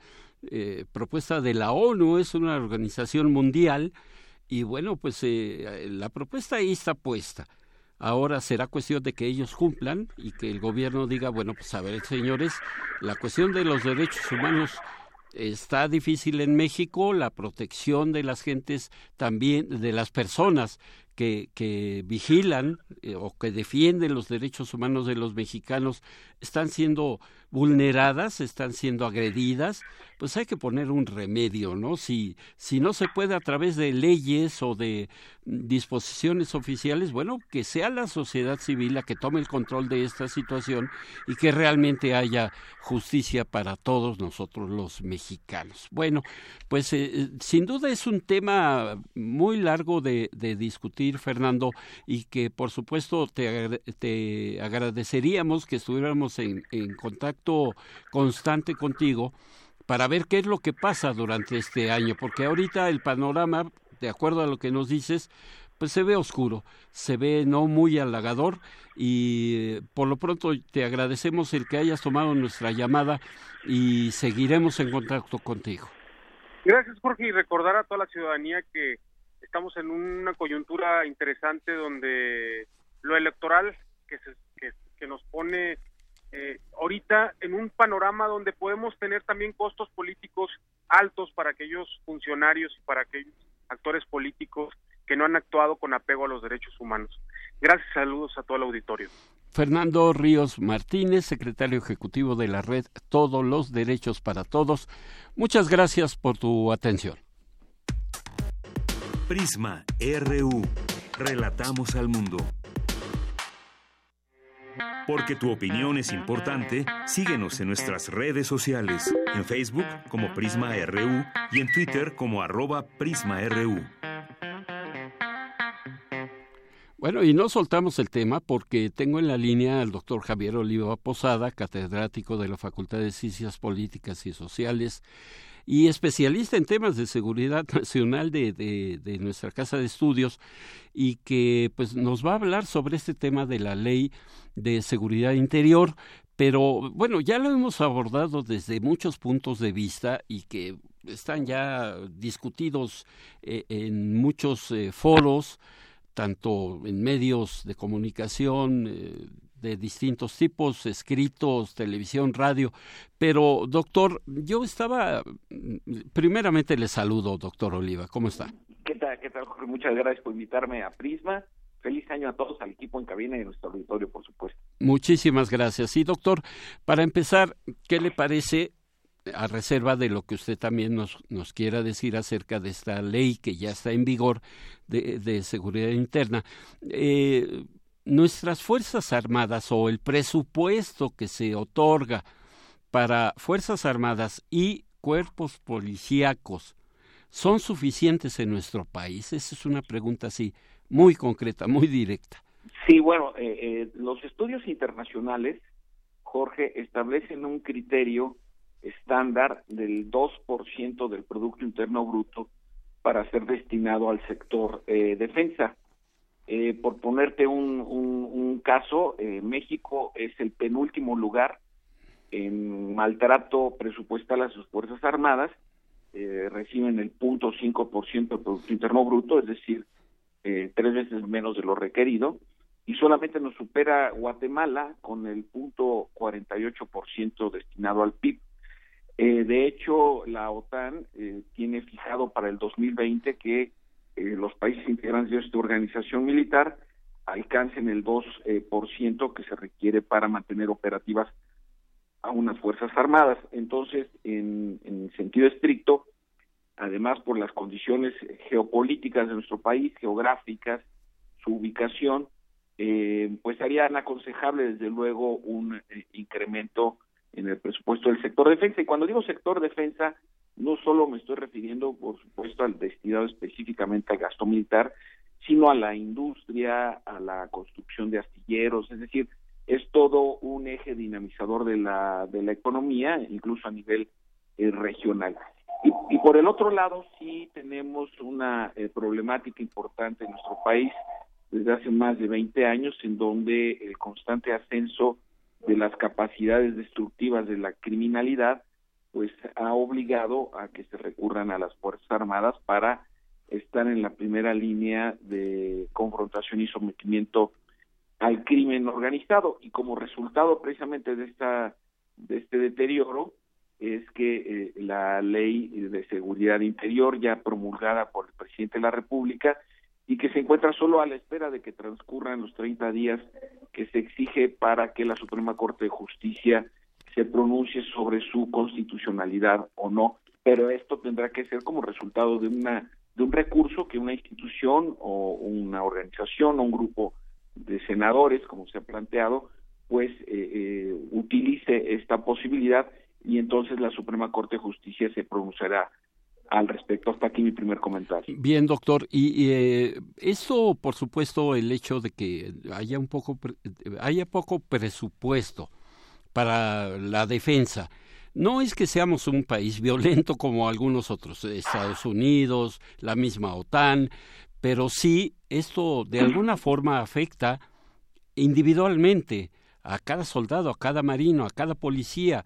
eh, 0.51 0.85
propuesta 0.91 1.41
de 1.41 1.53
la 1.53 1.71
ONU, 1.71 2.17
es 2.19 2.35
una 2.35 2.55
organización 2.55 3.31
mundial 3.31 3.93
y 4.47 4.63
bueno, 4.63 4.95
pues 4.95 5.19
eh, 5.23 5.88
la 5.89 6.09
propuesta 6.09 6.57
ahí 6.57 6.71
está 6.71 6.93
puesta. 6.93 7.47
Ahora 7.97 8.41
será 8.41 8.67
cuestión 8.67 9.01
de 9.01 9.13
que 9.13 9.25
ellos 9.25 9.55
cumplan 9.55 10.09
y 10.17 10.33
que 10.33 10.51
el 10.51 10.59
gobierno 10.59 11.07
diga, 11.07 11.29
bueno, 11.29 11.53
pues 11.53 11.73
a 11.73 11.81
ver, 11.81 12.05
señores, 12.05 12.53
la 13.01 13.15
cuestión 13.15 13.53
de 13.53 13.63
los 13.63 13.83
derechos 13.83 14.31
humanos 14.31 14.73
está 15.35 15.87
difícil 15.87 16.41
en 16.41 16.55
México, 16.55 17.13
la 17.13 17.29
protección 17.29 18.11
de 18.11 18.23
las 18.23 18.41
gentes 18.41 18.91
también, 19.17 19.81
de 19.81 19.91
las 19.91 20.09
personas 20.09 20.79
que, 21.15 21.49
que 21.53 22.03
vigilan 22.05 22.79
eh, 23.01 23.15
o 23.15 23.35
que 23.37 23.51
defienden 23.51 24.13
los 24.13 24.27
derechos 24.27 24.73
humanos 24.73 25.07
de 25.07 25.15
los 25.15 25.33
mexicanos 25.33 26.03
están 26.41 26.69
siendo 26.69 27.19
vulneradas, 27.51 28.41
están 28.41 28.73
siendo 28.73 29.05
agredidas, 29.05 29.81
pues 30.17 30.38
hay 30.38 30.45
que 30.45 30.58
poner 30.58 30.91
un 30.91 31.06
remedio, 31.06 31.75
¿no? 31.75 31.97
Si, 31.97 32.36
si 32.58 32.80
no 32.80 32.93
se 32.93 33.08
puede 33.08 33.36
a 33.36 33.39
través 33.39 33.75
de 33.75 33.91
leyes 33.93 34.62
o 34.62 34.75
de 34.75 35.10
disposiciones 35.45 36.56
oficiales, 36.56 37.12
bueno, 37.12 37.39
que 37.51 37.63
sea 37.63 37.89
la 37.89 38.08
sociedad 38.08 38.60
civil 38.60 38.95
la 38.95 39.04
que 39.04 39.15
tome 39.15 39.39
el 39.39 39.47
control 39.47 39.89
de 39.89 40.04
esta 40.04 40.28
situación 40.28 40.89
y 41.28 41.36
que 41.36 41.51
realmente 41.51 42.15
haya 42.15 42.51
justicia 42.80 43.45
para 43.45 43.75
todos 43.75 44.19
nosotros 44.19 44.69
los 44.69 45.01
mexicanos. 45.01 45.88
Bueno, 45.91 46.23
pues 46.67 46.91
eh, 46.93 47.12
eh, 47.13 47.30
sin 47.39 47.65
duda 47.65 47.89
es 47.89 48.08
un 48.08 48.21
tema 48.21 49.01
muy 49.13 49.58
largo 49.58 50.01
de, 50.01 50.30
de 50.34 50.56
discutir, 50.56 51.19
Fernando, 51.19 51.71
y 52.08 52.23
que 52.25 52.49
por 52.49 52.71
supuesto 52.71 53.28
te, 53.28 53.80
te 53.99 54.62
agradeceríamos 54.62 55.65
que 55.65 55.75
estuviéramos 55.75 56.39
en 56.39 56.63
contacto 56.95 57.75
constante 58.12 58.75
contigo 58.75 59.34
para 59.85 60.07
ver 60.07 60.25
qué 60.25 60.39
es 60.39 60.45
lo 60.45 60.59
que 60.59 60.73
pasa 60.73 61.13
durante 61.13 61.57
este 61.57 61.91
año, 61.91 62.15
porque 62.19 62.45
ahorita 62.45 62.89
el 62.89 63.01
panorama, 63.01 63.71
de 64.01 64.09
acuerdo 64.09 64.41
a 64.41 64.47
lo 64.47 64.57
que 64.57 64.71
nos 64.71 64.89
dices, 64.89 65.29
pues 65.77 65.91
se 65.91 66.03
ve 66.03 66.15
oscuro, 66.15 66.63
se 66.91 67.17
ve 67.17 67.43
no 67.45 67.67
muy 67.67 67.99
halagador 67.99 68.59
y 68.95 69.81
por 69.93 70.07
lo 70.07 70.17
pronto 70.17 70.51
te 70.71 70.85
agradecemos 70.85 71.53
el 71.53 71.67
que 71.67 71.77
hayas 71.77 72.01
tomado 72.01 72.33
nuestra 72.33 72.71
llamada 72.71 73.19
y 73.65 74.11
seguiremos 74.11 74.79
en 74.79 74.91
contacto 74.91 75.37
contigo. 75.39 75.89
Gracias 76.63 76.97
Jorge 77.01 77.27
y 77.27 77.31
recordar 77.31 77.75
a 77.75 77.83
toda 77.83 78.05
la 78.05 78.07
ciudadanía 78.07 78.63
que 78.73 78.95
estamos 79.41 79.75
en 79.77 79.91
una 79.91 80.33
coyuntura 80.33 81.05
interesante 81.05 81.73
donde 81.73 82.67
lo 83.01 83.17
electoral 83.17 83.77
que, 84.07 84.17
se, 84.19 84.33
que 84.97 85.07
nos 85.07 85.23
pone 85.25 85.77
eh, 86.31 86.59
ahorita 86.79 87.33
en 87.41 87.53
un 87.53 87.69
panorama 87.69 88.27
donde 88.27 88.53
podemos 88.53 88.97
tener 88.99 89.23
también 89.23 89.53
costos 89.53 89.89
políticos 89.91 90.51
altos 90.88 91.31
para 91.33 91.51
aquellos 91.51 91.88
funcionarios 92.05 92.73
y 92.77 92.85
para 92.85 93.01
aquellos 93.01 93.33
actores 93.69 94.05
políticos 94.05 94.73
que 95.07 95.15
no 95.15 95.25
han 95.25 95.35
actuado 95.35 95.75
con 95.75 95.93
apego 95.93 96.25
a 96.25 96.27
los 96.27 96.41
derechos 96.41 96.73
humanos. 96.79 97.19
Gracias, 97.61 97.88
saludos 97.93 98.33
a 98.38 98.43
todo 98.43 98.57
el 98.57 98.63
auditorio. 98.63 99.09
Fernando 99.51 100.11
Ríos 100.11 100.59
Martínez, 100.59 101.25
secretario 101.25 101.77
ejecutivo 101.77 102.35
de 102.35 102.49
la 102.49 102.61
red 102.61 102.85
Todos 103.07 103.45
los 103.45 103.71
Derechos 103.71 104.19
para 104.19 104.43
Todos. 104.43 104.89
Muchas 105.35 105.69
gracias 105.69 106.17
por 106.17 106.38
tu 106.38 106.73
atención. 106.73 107.17
Prisma 109.27 109.85
RU. 109.99 110.61
Relatamos 111.17 111.95
al 111.95 112.09
mundo. 112.09 112.38
Porque 115.07 115.35
tu 115.35 115.51
opinión 115.51 115.97
es 115.97 116.11
importante, 116.11 116.85
síguenos 117.05 117.59
en 117.59 117.67
nuestras 117.67 118.09
redes 118.09 118.47
sociales, 118.47 119.13
en 119.33 119.45
Facebook 119.45 119.85
como 120.09 120.33
Prisma 120.33 120.75
RU 120.85 121.23
y 121.51 121.59
en 121.59 121.71
Twitter 121.71 122.15
como 122.15 122.41
arroba 122.41 122.85
PrismaRU. 122.85 123.83
Bueno, 126.97 127.23
y 127.23 127.35
no 127.35 127.49
soltamos 127.49 127.99
el 127.99 128.09
tema 128.09 128.39
porque 128.39 128.89
tengo 128.89 129.19
en 129.19 129.27
la 129.27 129.38
línea 129.38 129.81
al 129.81 129.91
doctor 129.91 130.21
Javier 130.21 130.55
Oliva 130.55 130.95
Posada, 130.95 131.51
catedrático 131.51 132.38
de 132.38 132.47
la 132.47 132.57
Facultad 132.57 132.97
de 132.97 133.11
Ciencias 133.11 133.59
Políticas 133.59 134.25
y 134.25 134.33
Sociales 134.33 135.03
y 135.65 135.88
especialista 135.88 136.58
en 136.58 136.65
temas 136.65 136.95
de 136.95 137.08
seguridad 137.08 137.65
nacional 137.73 138.32
de, 138.32 138.54
de, 138.54 139.17
nuestra 139.19 139.51
casa 139.51 139.78
de 139.78 139.86
estudios 139.86 140.39
y 140.93 141.17
que 141.17 141.71
pues 141.75 141.95
nos 141.95 142.25
va 142.25 142.32
a 142.32 142.36
hablar 142.36 142.65
sobre 142.65 142.97
este 142.97 143.13
tema 143.13 143.45
de 143.45 143.60
la 143.60 143.75
ley 143.75 144.12
de 144.56 144.82
seguridad 144.82 145.34
interior. 145.34 145.95
Pero 146.36 146.91
bueno 146.91 147.21
ya 147.21 147.39
lo 147.39 147.49
hemos 147.49 147.82
abordado 147.82 148.43
desde 148.43 148.80
muchos 148.80 149.17
puntos 149.17 149.60
de 149.60 149.71
vista 149.71 150.21
y 150.28 150.43
que 150.43 150.78
están 151.08 151.45
ya 151.45 151.95
discutidos 152.17 153.06
eh, 153.41 153.63
en 153.69 154.17
muchos 154.17 154.71
eh, 154.71 154.91
foros 154.91 155.60
tanto 156.15 156.82
en 156.86 157.04
medios 157.04 157.63
de 157.65 157.75
comunicación 157.75 158.88
eh, 158.88 159.28
de 159.65 159.78
distintos 159.78 160.38
tipos, 160.38 160.86
escritos, 160.86 161.73
televisión, 161.73 162.34
radio. 162.34 162.71
Pero, 163.17 163.65
doctor, 163.67 164.21
yo 164.25 164.63
estaba, 164.63 165.23
primeramente 166.13 166.78
le 166.78 166.88
saludo, 166.88 167.38
doctor 167.38 167.73
Oliva, 167.73 168.08
¿cómo 168.08 168.28
está? 168.28 168.47
¿Qué 168.86 168.95
tal, 168.95 169.19
qué 169.19 169.30
tal, 169.30 169.45
Jorge? 169.45 169.65
Muchas 169.65 169.95
gracias 169.95 170.23
por 170.23 170.34
invitarme 170.34 170.84
a 170.84 170.91
Prisma. 170.91 171.43
Feliz 171.82 172.10
año 172.10 172.30
a 172.30 172.34
todos, 172.34 172.60
al 172.62 172.71
equipo 172.71 172.99
en 172.99 173.06
cabina 173.06 173.38
y 173.38 173.41
a 173.41 173.45
nuestro 173.45 173.69
auditorio, 173.71 174.10
por 174.10 174.23
supuesto. 174.23 174.60
Muchísimas 174.80 175.49
gracias. 175.49 175.97
Y, 175.97 176.04
doctor, 176.04 176.41
para 176.84 177.04
empezar, 177.04 177.58
¿qué 177.88 177.99
le 177.99 178.11
parece 178.11 178.72
a 179.34 179.47
reserva 179.47 179.95
de 179.95 180.09
lo 180.09 180.22
que 180.22 180.36
usted 180.36 180.57
también 180.57 180.95
nos, 180.95 181.18
nos 181.30 181.53
quiera 181.53 181.82
decir 181.82 182.16
acerca 182.16 182.59
de 182.59 182.70
esta 182.70 183.01
ley 183.01 183.38
que 183.38 183.55
ya 183.55 183.72
está 183.72 183.91
en 183.91 184.05
vigor 184.05 184.41
de, 184.88 185.20
de 185.20 185.41
seguridad 185.41 185.89
interna. 185.89 186.43
Eh, 186.88 187.66
nuestras 188.06 188.62
Fuerzas 188.62 189.12
Armadas 189.14 189.72
o 189.72 189.89
el 189.89 189.99
presupuesto 189.99 191.12
que 191.16 191.28
se 191.28 191.56
otorga 191.56 192.24
para 192.91 193.34
Fuerzas 193.38 193.86
Armadas 193.86 194.45
y 194.49 194.86
cuerpos 195.01 195.60
policíacos 195.60 196.76
¿son 197.36 197.60
suficientes 197.60 198.39
en 198.39 198.49
nuestro 198.49 198.86
país? 198.86 199.34
Esa 199.34 199.56
es 199.56 199.66
una 199.66 199.82
pregunta 199.82 200.28
así, 200.28 200.53
muy 200.89 201.16
concreta, 201.16 201.68
muy 201.68 201.88
directa. 201.88 202.41
Sí, 202.88 203.01
bueno, 203.01 203.34
eh, 203.36 203.60
eh, 203.62 203.89
los 203.95 204.24
estudios 204.24 204.66
internacionales, 204.70 205.62
Jorge, 206.24 206.80
establecen 206.80 207.43
un 207.43 207.60
criterio 207.60 208.38
estándar 208.82 209.66
del 209.68 210.10
2% 210.10 211.10
del 211.10 211.24
Producto 211.24 211.66
Interno 211.66 212.06
Bruto 212.06 212.47
para 213.01 213.30
ser 213.32 213.45
destinado 213.45 214.10
al 214.10 214.26
sector 214.28 214.84
eh, 214.88 215.18
defensa. 215.18 215.76
Eh, 216.47 216.77
por 216.79 216.97
ponerte 216.97 217.47
un, 217.47 217.81
un, 217.81 218.59
caso, 218.59 219.15
eh, 219.17 219.41
México 219.41 220.11
es 220.15 220.39
el 220.39 220.51
penúltimo 220.51 221.15
lugar 221.15 221.57
en 222.31 222.93
maltrato 222.95 223.75
presupuestal 223.77 224.43
a 224.43 224.49
sus 224.49 224.67
Fuerzas 224.67 225.03
Armadas, 225.03 225.49
eh, 226.13 226.47
reciben 226.51 226.99
el 226.99 227.11
0.5% 227.17 228.27
del 228.29 228.39
Producto 228.39 228.73
Interno 228.73 229.05
Bruto, 229.05 229.39
es 229.39 229.45
decir, 229.45 229.85
tres 230.43 230.93
veces 230.93 231.27
menos 231.27 231.55
de 231.55 231.63
lo 231.63 231.73
requerido, 231.73 232.37
y 232.85 232.93
solamente 232.95 233.39
nos 233.39 233.55
supera 233.55 234.11
Guatemala 234.11 234.93
con 235.01 235.25
el 235.25 235.51
0.48% 235.51 237.49
destinado 237.49 238.03
al 238.03 238.13
PIB. 238.13 238.39
de 239.17 239.65
hecho, 239.65 240.23
la 240.27 240.51
OTAN 240.51 241.07
tiene 241.55 241.81
fijado 241.81 242.29
para 242.29 242.49
el 242.49 242.59
2020 242.59 243.37
que 243.37 243.71
eh, 244.16 244.36
los 244.38 244.53
países 244.55 244.88
integrantes 244.88 245.32
de 245.32 245.39
esta 245.39 245.57
organización 245.57 246.26
militar 246.26 246.78
alcancen 247.26 247.89
el 247.89 248.03
2% 248.03 248.24
eh, 248.45 248.61
por 248.61 248.88
ciento 248.89 249.34
que 249.34 249.43
se 249.43 249.55
requiere 249.55 250.01
para 250.01 250.28
mantener 250.28 250.70
operativas 250.70 251.28
a 252.22 252.32
unas 252.32 252.59
Fuerzas 252.59 252.91
Armadas. 252.95 253.38
Entonces, 253.51 254.07
en, 254.24 254.80
en 254.84 255.11
sentido 255.18 255.47
estricto, 255.47 256.05
además 256.78 257.20
por 257.22 257.38
las 257.38 257.51
condiciones 257.51 258.13
geopolíticas 258.49 259.28
de 259.28 259.34
nuestro 259.36 259.59
país, 259.59 259.93
geográficas, 259.99 260.82
su 261.43 261.55
ubicación, 261.55 262.28
eh, 262.78 263.38
pues 263.41 263.59
harían 263.61 263.95
aconsejable 263.95 264.74
desde 264.74 264.89
luego 264.89 265.38
un 265.38 265.76
eh, 265.76 266.05
incremento 266.11 266.97
en 267.34 267.47
el 267.47 267.57
presupuesto 267.57 268.09
del 268.09 268.22
sector 268.22 268.49
defensa. 268.49 268.82
Y 268.82 268.86
cuando 268.86 269.07
digo 269.07 269.22
sector 269.22 269.61
defensa, 269.61 270.16
no 270.58 270.78
solo 270.78 271.08
me 271.08 271.18
estoy 271.18 271.36
refiriendo, 271.36 271.93
por 271.93 272.20
supuesto, 272.20 272.64
al 272.64 272.80
destinado 272.80 273.26
específicamente 273.26 274.14
al 274.14 274.20
gasto 274.20 274.45
militar, 274.45 274.93
sino 275.45 275.70
a 275.70 275.76
la 275.76 275.95
industria, 275.95 277.01
a 277.06 277.20
la 277.20 277.47
construcción 277.49 278.10
de 278.10 278.20
astilleros, 278.20 278.89
es 278.91 278.99
decir, 278.99 279.30
es 279.68 279.89
todo 279.91 280.38
un 280.38 280.68
eje 280.68 280.95
dinamizador 280.95 281.66
de 281.66 281.78
la, 281.78 282.28
de 282.28 282.43
la 282.43 282.51
economía, 282.51 283.20
incluso 283.30 283.68
a 283.68 283.72
nivel 283.72 284.08
eh, 284.58 284.72
regional. 284.72 285.36
Y, 286.10 286.18
por 286.20 286.38
el 286.38 286.47
otro 286.47 286.72
lado, 286.72 287.06
sí 287.20 287.49
tenemos 287.53 288.10
una 288.20 288.72
eh, 288.76 288.89
problemática 288.89 289.62
importante 289.62 290.24
en 290.24 290.32
nuestro 290.32 290.58
país 290.64 290.91
desde 291.51 291.74
hace 291.74 291.91
más 291.91 292.18
de 292.18 292.28
20 292.28 292.66
años, 292.66 292.97
en 293.03 293.18
donde 293.18 293.74
el 293.74 293.97
constante 293.97 294.51
ascenso 294.51 295.18
de 295.68 295.78
las 295.78 295.95
capacidades 295.97 296.76
destructivas 296.76 297.47
de 297.47 297.58
la 297.58 297.74
criminalidad 297.74 298.64
pues 299.16 299.32
ha 299.55 299.74
obligado 299.74 300.51
a 300.59 300.68
que 300.68 300.84
se 300.84 300.97
recurran 300.97 301.49
a 301.49 301.57
las 301.57 301.74
Fuerzas 301.76 302.05
Armadas 302.11 302.55
para 302.66 303.05
estar 303.47 303.88
en 303.88 304.01
la 304.01 304.09
primera 304.09 304.53
línea 304.53 305.16
de 305.22 305.88
confrontación 305.93 306.59
y 306.59 306.68
sometimiento 306.68 307.53
al 308.20 308.43
crimen 308.43 308.89
organizado. 308.89 309.57
Y 309.61 309.70
como 309.70 309.95
resultado 309.95 310.61
precisamente 310.61 311.16
de 311.16 311.24
esta 311.24 311.78
de 312.18 312.39
este 312.39 312.57
deterioro 312.57 313.32
es 313.80 314.03
que 314.11 314.36
eh, 314.36 314.74
la 314.82 315.22
ley 315.22 315.70
de 315.70 316.05
seguridad 316.07 316.59
interior 316.59 317.18
ya 317.18 317.38
promulgada 317.38 318.11
por 318.11 318.26
el 318.28 318.34
presidente 318.34 318.80
de 318.80 318.82
la 318.82 318.91
República 318.91 319.57
y 320.07 320.18
que 320.18 320.28
se 320.28 320.39
encuentra 320.39 320.74
solo 320.74 320.99
a 320.99 321.05
la 321.05 321.16
espera 321.16 321.49
de 321.51 321.61
que 321.61 321.72
transcurran 321.72 322.41
los 322.41 322.53
30 322.55 322.91
días 322.91 323.22
que 323.72 323.86
se 323.86 323.99
exige 323.99 324.49
para 324.49 324.91
que 324.91 325.05
la 325.05 325.16
Suprema 325.16 325.55
Corte 325.55 325.86
de 325.86 325.89
Justicia 325.89 326.66
se 327.16 327.26
pronuncie 327.26 327.82
sobre 327.93 328.20
su 328.32 328.51
constitucionalidad 328.51 329.68
o 329.76 329.89
no, 329.89 330.18
pero 330.43 330.70
esto 330.70 330.99
tendrá 330.99 331.30
que 331.30 331.45
ser 331.45 331.63
como 331.63 331.82
resultado 331.82 332.38
de 332.38 332.49
una 332.49 332.91
de 333.16 333.24
un 333.24 333.32
recurso 333.32 333.88
que 333.88 333.97
una 333.97 334.13
institución 334.13 334.97
o 334.99 335.32
una 335.39 335.84
organización 335.84 336.59
o 336.59 336.63
un 336.63 336.72
grupo 336.72 337.13
de 337.55 337.80
senadores, 337.88 338.45
como 338.45 338.68
se 338.68 338.80
ha 338.80 338.82
planteado, 338.82 339.49
pues 339.88 340.11
eh, 340.11 340.26
eh, 340.28 340.95
utilice 341.11 341.93
esta 341.93 342.26
posibilidad 342.26 342.86
y 343.24 343.39
entonces 343.39 343.80
la 343.80 343.89
Suprema 343.91 344.32
Corte 344.34 344.57
de 344.57 344.61
Justicia 344.63 345.09
se 345.13 345.24
pronunciará 345.24 345.89
al 346.49 346.68
respecto. 346.68 347.11
Hasta 347.11 347.28
aquí 347.28 347.41
mi 347.41 347.53
primer 347.53 347.80
comentario. 347.80 348.36
Bien, 348.38 348.66
doctor. 348.66 349.07
Y, 349.09 349.49
eh, 349.49 350.01
eso, 350.18 350.78
por 350.80 350.95
supuesto, 350.95 351.55
el 351.55 351.72
hecho 351.72 352.01
de 352.01 352.11
que 352.11 352.53
haya 352.74 352.99
un 352.99 353.07
poco, 353.07 353.39
haya 354.01 354.26
poco 354.26 354.59
presupuesto 354.59 355.70
para 356.36 356.97
la 356.97 357.25
defensa. 357.25 357.89
No 358.33 358.59
es 358.59 358.75
que 358.75 358.88
seamos 358.88 359.29
un 359.29 359.45
país 359.45 359.79
violento 359.79 360.36
como 360.36 360.67
algunos 360.67 361.09
otros, 361.09 361.45
Estados 361.45 362.05
Unidos, 362.05 362.81
la 362.99 363.15
misma 363.15 363.55
OTAN, 363.55 364.09
pero 364.59 364.89
sí 364.89 365.36
esto 365.47 366.03
de 366.03 366.19
alguna 366.19 366.57
forma 366.57 366.99
afecta 366.99 367.61
individualmente 368.36 369.49
a 369.81 369.97
cada 369.97 370.25
soldado, 370.25 370.69
a 370.69 370.77
cada 370.77 371.03
marino, 371.03 371.45
a 371.45 371.51
cada 371.51 371.73
policía, 371.73 372.43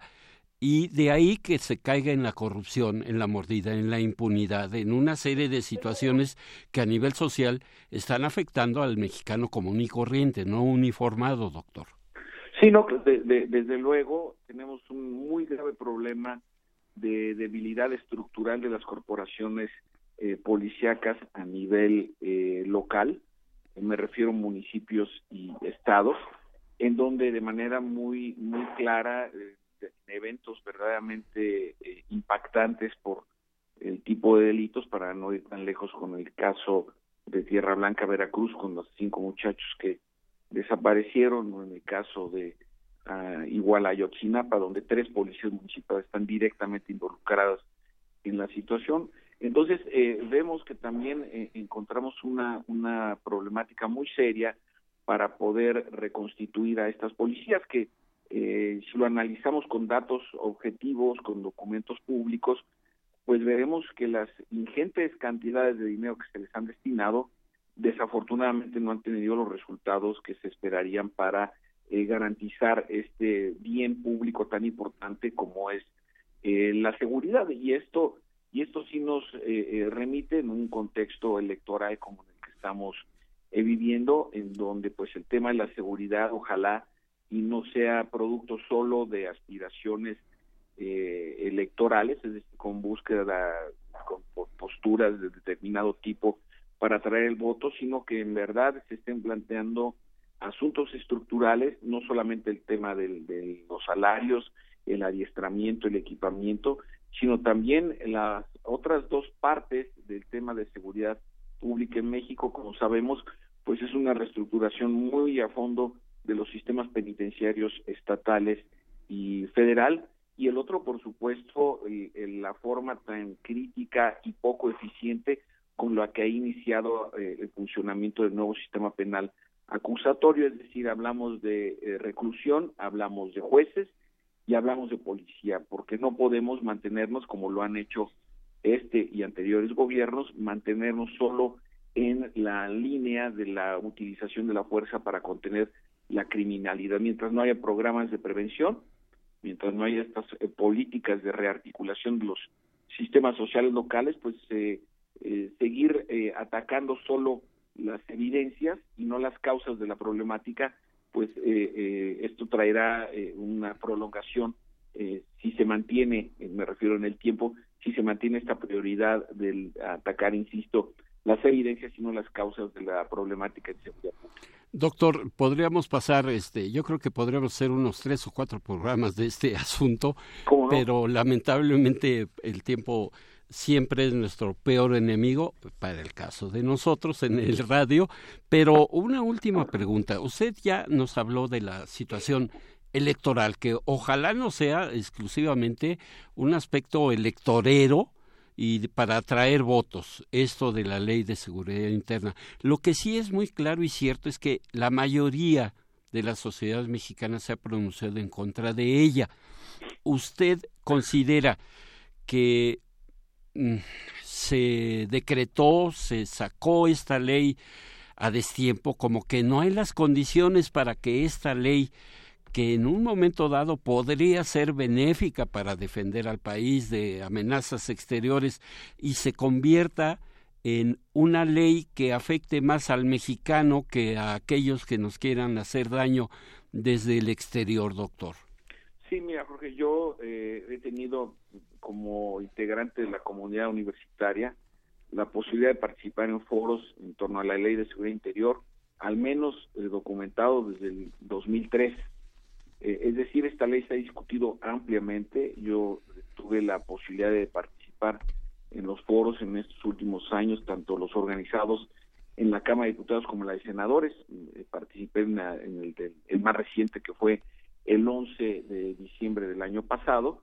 y 0.60 0.86
de 0.86 1.10
ahí 1.10 1.36
que 1.36 1.58
se 1.58 1.78
caiga 1.78 2.12
en 2.12 2.22
la 2.22 2.30
corrupción, 2.32 3.02
en 3.04 3.18
la 3.18 3.26
mordida, 3.26 3.74
en 3.74 3.90
la 3.90 3.98
impunidad, 3.98 4.72
en 4.76 4.92
una 4.92 5.16
serie 5.16 5.48
de 5.48 5.62
situaciones 5.62 6.38
que 6.70 6.80
a 6.80 6.86
nivel 6.86 7.14
social 7.14 7.64
están 7.90 8.24
afectando 8.24 8.84
al 8.84 8.98
mexicano 8.98 9.48
común 9.48 9.80
y 9.80 9.88
corriente, 9.88 10.44
no 10.44 10.62
uniformado, 10.62 11.50
doctor. 11.50 11.99
Sí, 12.60 12.70
no, 12.70 12.86
desde 13.04 13.78
luego 13.78 14.36
tenemos 14.46 14.82
un 14.90 15.28
muy 15.28 15.46
grave 15.46 15.72
problema 15.72 16.42
de 16.94 17.34
debilidad 17.34 17.90
estructural 17.92 18.60
de 18.60 18.68
las 18.68 18.84
corporaciones 18.84 19.70
eh, 20.18 20.36
policíacas 20.36 21.16
a 21.32 21.44
nivel 21.46 22.14
eh, 22.20 22.64
local, 22.66 23.22
me 23.76 23.96
refiero 23.96 24.30
a 24.30 24.34
municipios 24.34 25.08
y 25.30 25.52
estados, 25.62 26.16
en 26.78 26.96
donde 26.96 27.32
de 27.32 27.40
manera 27.40 27.80
muy 27.80 28.34
muy 28.36 28.66
clara 28.76 29.28
eh, 29.28 29.56
eventos 30.08 30.62
verdaderamente 30.64 31.76
eh, 31.80 32.04
impactantes 32.10 32.92
por 33.02 33.24
el 33.80 34.02
tipo 34.02 34.36
de 34.36 34.46
delitos, 34.46 34.86
para 34.88 35.14
no 35.14 35.32
ir 35.32 35.44
tan 35.44 35.64
lejos 35.64 35.90
con 35.92 36.18
el 36.18 36.32
caso 36.34 36.88
de 37.24 37.42
Tierra 37.42 37.74
Blanca, 37.74 38.04
Veracruz, 38.04 38.52
con 38.56 38.74
los 38.74 38.86
cinco 38.96 39.20
muchachos 39.20 39.76
que 39.78 40.00
desaparecieron, 40.50 41.64
en 41.64 41.72
el 41.72 41.82
caso 41.82 42.28
de 42.28 42.56
uh, 43.06 43.44
igual 43.46 43.86
Ayotzinapa, 43.86 44.58
donde 44.58 44.82
tres 44.82 45.08
policías 45.08 45.52
municipales 45.52 46.04
están 46.04 46.26
directamente 46.26 46.92
involucrados 46.92 47.64
en 48.24 48.36
la 48.36 48.48
situación. 48.48 49.10
Entonces, 49.40 49.80
eh, 49.86 50.20
vemos 50.28 50.62
que 50.64 50.74
también 50.74 51.24
eh, 51.32 51.50
encontramos 51.54 52.14
una, 52.22 52.62
una 52.66 53.16
problemática 53.24 53.88
muy 53.88 54.06
seria 54.08 54.54
para 55.06 55.38
poder 55.38 55.88
reconstituir 55.92 56.78
a 56.78 56.88
estas 56.88 57.12
policías 57.14 57.62
que, 57.68 57.88
eh, 58.28 58.80
si 58.90 58.98
lo 58.98 59.06
analizamos 59.06 59.64
con 59.66 59.88
datos 59.88 60.22
objetivos, 60.38 61.18
con 61.22 61.42
documentos 61.42 61.98
públicos, 62.04 62.58
pues 63.24 63.42
veremos 63.44 63.86
que 63.96 64.08
las 64.08 64.28
ingentes 64.50 65.16
cantidades 65.16 65.78
de 65.78 65.86
dinero 65.86 66.16
que 66.16 66.30
se 66.32 66.40
les 66.40 66.54
han 66.54 66.66
destinado 66.66 67.30
desafortunadamente 67.80 68.78
no 68.78 68.90
han 68.90 69.02
tenido 69.02 69.36
los 69.36 69.48
resultados 69.48 70.20
que 70.22 70.34
se 70.34 70.48
esperarían 70.48 71.08
para 71.08 71.52
eh, 71.88 72.04
garantizar 72.04 72.86
este 72.88 73.54
bien 73.58 74.02
público 74.02 74.46
tan 74.46 74.64
importante 74.64 75.34
como 75.34 75.70
es 75.70 75.82
eh, 76.42 76.72
la 76.74 76.96
seguridad. 76.98 77.48
Y 77.48 77.72
esto 77.72 78.16
y 78.52 78.62
esto 78.62 78.84
sí 78.86 78.98
nos 78.98 79.24
eh, 79.46 79.88
remite 79.90 80.40
en 80.40 80.50
un 80.50 80.68
contexto 80.68 81.38
electoral 81.38 81.98
como 81.98 82.24
el 82.24 82.44
que 82.44 82.50
estamos 82.50 82.96
viviendo 83.52 84.30
en 84.32 84.52
donde 84.52 84.90
pues 84.90 85.14
el 85.16 85.24
tema 85.24 85.48
de 85.48 85.56
la 85.56 85.74
seguridad 85.74 86.32
ojalá 86.32 86.86
y 87.30 87.40
no 87.42 87.64
sea 87.72 88.04
producto 88.04 88.58
solo 88.68 89.06
de 89.06 89.26
aspiraciones 89.28 90.18
electorales 90.76 92.18
es 92.24 92.32
decir 92.34 92.56
con 92.56 92.80
búsqueda 92.80 93.52
con 94.06 94.22
posturas 94.56 95.20
de 95.20 95.30
determinado 95.30 95.94
tipo 95.94 96.38
para 96.80 96.96
atraer 96.96 97.24
el 97.24 97.36
voto, 97.36 97.70
sino 97.78 98.04
que 98.06 98.20
en 98.20 98.32
verdad 98.32 98.82
se 98.88 98.94
estén 98.94 99.22
planteando 99.22 99.94
asuntos 100.40 100.92
estructurales, 100.94 101.76
no 101.82 102.00
solamente 102.00 102.50
el 102.50 102.62
tema 102.62 102.94
de 102.94 103.62
los 103.68 103.84
salarios, 103.84 104.50
el 104.86 105.02
adiestramiento, 105.02 105.86
el 105.86 105.96
equipamiento, 105.96 106.78
sino 107.20 107.38
también 107.40 107.98
las 108.06 108.46
otras 108.62 109.06
dos 109.10 109.26
partes 109.40 109.88
del 110.08 110.24
tema 110.26 110.54
de 110.54 110.64
seguridad 110.70 111.18
pública 111.60 111.98
en 111.98 112.08
México, 112.08 112.50
como 112.50 112.72
sabemos, 112.72 113.22
pues 113.64 113.82
es 113.82 113.92
una 113.92 114.14
reestructuración 114.14 114.90
muy 114.90 115.40
a 115.40 115.50
fondo 115.50 115.94
de 116.24 116.34
los 116.34 116.48
sistemas 116.48 116.88
penitenciarios 116.88 117.74
estatales 117.86 118.64
y 119.06 119.46
federal, 119.54 120.06
y 120.38 120.48
el 120.48 120.56
otro, 120.56 120.82
por 120.82 121.02
supuesto, 121.02 121.82
la 122.14 122.54
forma 122.54 122.96
tan 122.96 123.34
crítica 123.42 124.18
y 124.24 124.32
poco 124.32 124.70
eficiente 124.70 125.42
con 125.76 125.94
la 125.94 126.12
que 126.12 126.22
ha 126.22 126.26
iniciado 126.26 127.12
eh, 127.18 127.36
el 127.40 127.48
funcionamiento 127.50 128.22
del 128.22 128.34
nuevo 128.34 128.54
sistema 128.54 128.92
penal 128.94 129.32
acusatorio, 129.68 130.46
es 130.46 130.58
decir, 130.58 130.88
hablamos 130.88 131.40
de 131.42 131.78
eh, 131.80 131.98
reclusión, 131.98 132.72
hablamos 132.76 133.32
de 133.34 133.40
jueces 133.40 133.88
y 134.46 134.54
hablamos 134.54 134.90
de 134.90 134.98
policía, 134.98 135.60
porque 135.68 135.96
no 135.96 136.16
podemos 136.16 136.62
mantenernos 136.62 137.26
como 137.26 137.50
lo 137.50 137.62
han 137.62 137.76
hecho 137.76 138.10
este 138.62 139.08
y 139.10 139.22
anteriores 139.22 139.72
gobiernos, 139.72 140.34
mantenernos 140.36 141.08
solo 141.16 141.56
en 141.94 142.30
la 142.34 142.68
línea 142.68 143.30
de 143.30 143.46
la 143.46 143.78
utilización 143.78 144.46
de 144.46 144.54
la 144.54 144.64
fuerza 144.64 145.00
para 145.00 145.22
contener 145.22 145.70
la 146.08 146.24
criminalidad. 146.24 147.00
Mientras 147.00 147.32
no 147.32 147.42
haya 147.42 147.54
programas 147.54 148.10
de 148.10 148.18
prevención, 148.18 148.80
mientras 149.42 149.72
no 149.72 149.84
haya 149.84 150.02
estas 150.02 150.26
eh, 150.40 150.48
políticas 150.48 151.22
de 151.22 151.32
rearticulación 151.32 152.18
de 152.18 152.26
los 152.26 152.38
sistemas 152.96 153.36
sociales 153.36 153.72
locales, 153.72 154.16
pues 154.20 154.34
eh, 154.50 154.80
eh, 155.20 155.50
seguir 155.58 156.06
atacando 156.36 156.98
solo 157.06 157.42
las 157.76 158.00
evidencias 158.08 158.78
y 158.96 159.04
no 159.04 159.18
las 159.18 159.38
causas 159.38 159.78
de 159.78 159.86
la 159.86 159.96
problemática, 159.96 160.74
pues 161.12 161.30
esto 161.36 162.46
traerá 162.46 163.10
una 163.36 163.74
prolongación 163.74 164.54
si 164.94 165.52
se 165.52 165.64
mantiene, 165.64 166.30
me 166.38 166.64
refiero 166.64 166.96
en 166.96 167.04
el 167.04 167.16
tiempo, 167.16 167.54
si 167.82 167.92
se 167.92 168.02
mantiene 168.02 168.38
esta 168.38 168.56
prioridad 168.56 169.28
del 169.30 169.72
atacar, 169.84 170.34
insisto, 170.34 170.92
las 171.24 171.42
evidencias 171.44 171.92
y 171.96 172.02
no 172.02 172.12
las 172.12 172.28
causas 172.30 172.72
de 172.74 172.82
la 172.82 173.08
problemática 173.08 173.72
de 173.72 173.78
seguridad 173.80 174.12
pública. 174.20 174.46
Doctor, 174.72 175.30
podríamos 175.32 175.88
pasar, 175.88 176.28
este, 176.28 176.70
yo 176.70 176.84
creo 176.84 176.98
que 176.98 177.10
podríamos 177.10 177.54
hacer 177.54 177.70
unos 177.70 178.00
tres 178.00 178.26
o 178.26 178.30
cuatro 178.30 178.60
programas 178.60 179.16
de 179.16 179.26
este 179.26 179.56
asunto, 179.56 180.16
pero 180.68 181.08
lamentablemente 181.08 182.28
el 182.42 182.62
tiempo 182.62 183.12
siempre 183.50 184.06
es 184.06 184.14
nuestro 184.14 184.54
peor 184.54 184.96
enemigo 184.96 185.54
para 185.78 186.00
el 186.00 186.14
caso 186.14 186.48
de 186.48 186.62
nosotros 186.62 187.22
en 187.22 187.38
el 187.38 187.58
radio. 187.58 188.08
Pero 188.48 188.86
una 188.86 189.22
última 189.22 189.66
pregunta. 189.66 190.20
Usted 190.20 190.54
ya 190.62 190.86
nos 190.88 191.18
habló 191.18 191.48
de 191.48 191.60
la 191.60 191.86
situación 191.86 192.50
electoral, 192.92 193.58
que 193.58 193.76
ojalá 193.84 194.32
no 194.32 194.50
sea 194.50 194.92
exclusivamente 194.92 195.98
un 196.34 196.54
aspecto 196.54 197.12
electorero, 197.12 198.12
y 198.62 198.88
para 198.88 199.16
atraer 199.16 199.62
votos, 199.62 200.26
esto 200.32 200.70
de 200.70 200.84
la 200.84 201.00
ley 201.00 201.22
de 201.22 201.34
seguridad 201.34 201.88
interna. 201.88 202.34
Lo 202.60 202.76
que 202.76 202.92
sí 202.92 203.16
es 203.16 203.32
muy 203.32 203.48
claro 203.48 203.82
y 203.82 203.88
cierto 203.88 204.28
es 204.28 204.38
que 204.38 204.60
la 204.72 204.90
mayoría 204.90 205.72
de 206.12 206.22
la 206.22 206.36
sociedad 206.36 206.84
mexicana 206.84 207.40
se 207.40 207.54
ha 207.54 207.56
pronunciado 207.56 208.18
en 208.18 208.28
contra 208.28 208.74
de 208.74 209.00
ella. 209.00 209.30
¿Usted 210.02 210.60
considera 210.84 211.58
que 212.26 212.80
se 214.22 215.06
decretó, 215.10 215.92
se 215.92 216.26
sacó 216.26 216.88
esta 216.88 217.18
ley 217.18 217.56
a 218.16 218.30
destiempo, 218.30 218.94
como 218.94 219.22
que 219.22 219.42
no 219.42 219.60
hay 219.60 219.70
las 219.70 219.92
condiciones 219.92 220.70
para 220.70 220.94
que 220.94 221.24
esta 221.24 221.54
ley 221.54 221.90
que 222.52 222.74
en 222.74 222.86
un 222.86 223.02
momento 223.02 223.48
dado 223.48 223.76
podría 223.76 224.44
ser 224.44 224.72
benéfica 224.72 225.46
para 225.46 225.76
defender 225.76 226.28
al 226.28 226.38
país 226.38 226.90
de 226.90 227.22
amenazas 227.22 227.88
exteriores 227.90 228.60
y 228.98 229.14
se 229.14 229.32
convierta 229.32 230.18
en 230.64 230.98
una 231.12 231.44
ley 231.44 231.86
que 231.94 232.12
afecte 232.12 232.60
más 232.60 232.90
al 232.90 233.04
mexicano 233.04 233.86
que 233.88 234.16
a 234.16 234.34
aquellos 234.34 234.84
que 234.84 234.98
nos 234.98 235.18
quieran 235.18 235.58
hacer 235.58 235.88
daño 235.88 236.28
desde 236.72 237.18
el 237.18 237.28
exterior, 237.28 237.94
doctor. 237.94 238.36
Sí, 239.08 239.20
mira, 239.20 239.44
Jorge, 239.44 239.74
yo 239.74 240.16
eh, 240.22 240.64
he 240.70 240.78
tenido 240.78 241.34
como 241.80 242.40
integrante 242.40 243.02
de 243.02 243.10
la 243.10 243.18
comunidad 243.18 243.68
universitaria 243.68 244.54
la 245.10 245.24
posibilidad 245.24 245.70
de 245.70 245.80
participar 245.80 246.28
en 246.28 246.40
foros 246.40 246.94
en 247.00 247.14
torno 247.14 247.40
a 247.40 247.44
la 247.44 247.58
ley 247.58 247.74
de 247.74 247.86
seguridad 247.86 248.14
interior, 248.14 248.60
al 249.00 249.16
menos 249.16 249.68
eh, 249.74 249.82
documentado 249.82 250.70
desde 250.70 250.86
el 250.86 251.12
2003 251.20 251.94
eh, 252.80 252.98
es 253.02 253.14
decir, 253.14 253.44
esta 253.46 253.66
ley 253.66 253.82
se 253.82 253.94
ha 253.94 253.96
discutido 253.96 254.58
ampliamente. 254.62 255.54
Yo 255.58 256.00
tuve 256.34 256.62
la 256.62 256.78
posibilidad 256.80 257.30
de 257.30 257.46
participar 257.46 258.20
en 258.70 258.86
los 258.86 259.00
foros 259.02 259.40
en 259.42 259.56
estos 259.56 259.84
últimos 259.84 260.32
años, 260.32 260.64
tanto 260.64 260.96
los 260.96 261.14
organizados 261.14 261.88
en 262.36 262.50
la 262.50 262.62
Cámara 262.62 262.86
de 262.86 262.92
Diputados 262.92 263.26
como 263.26 263.42
en 263.42 263.48
la 263.48 263.52
de 263.54 263.62
Senadores. 263.62 264.12
Eh, 264.30 264.64
participé 264.70 265.20
en, 265.20 265.38
el, 265.38 266.40
más 266.40 266.56
reciente 266.56 267.00
que 267.00 267.12
fue 267.12 267.42
el 267.84 268.06
11 268.08 268.64
de 268.68 268.94
diciembre 268.94 269.46
del 269.46 269.62
año 269.62 269.82
pasado. 269.82 270.42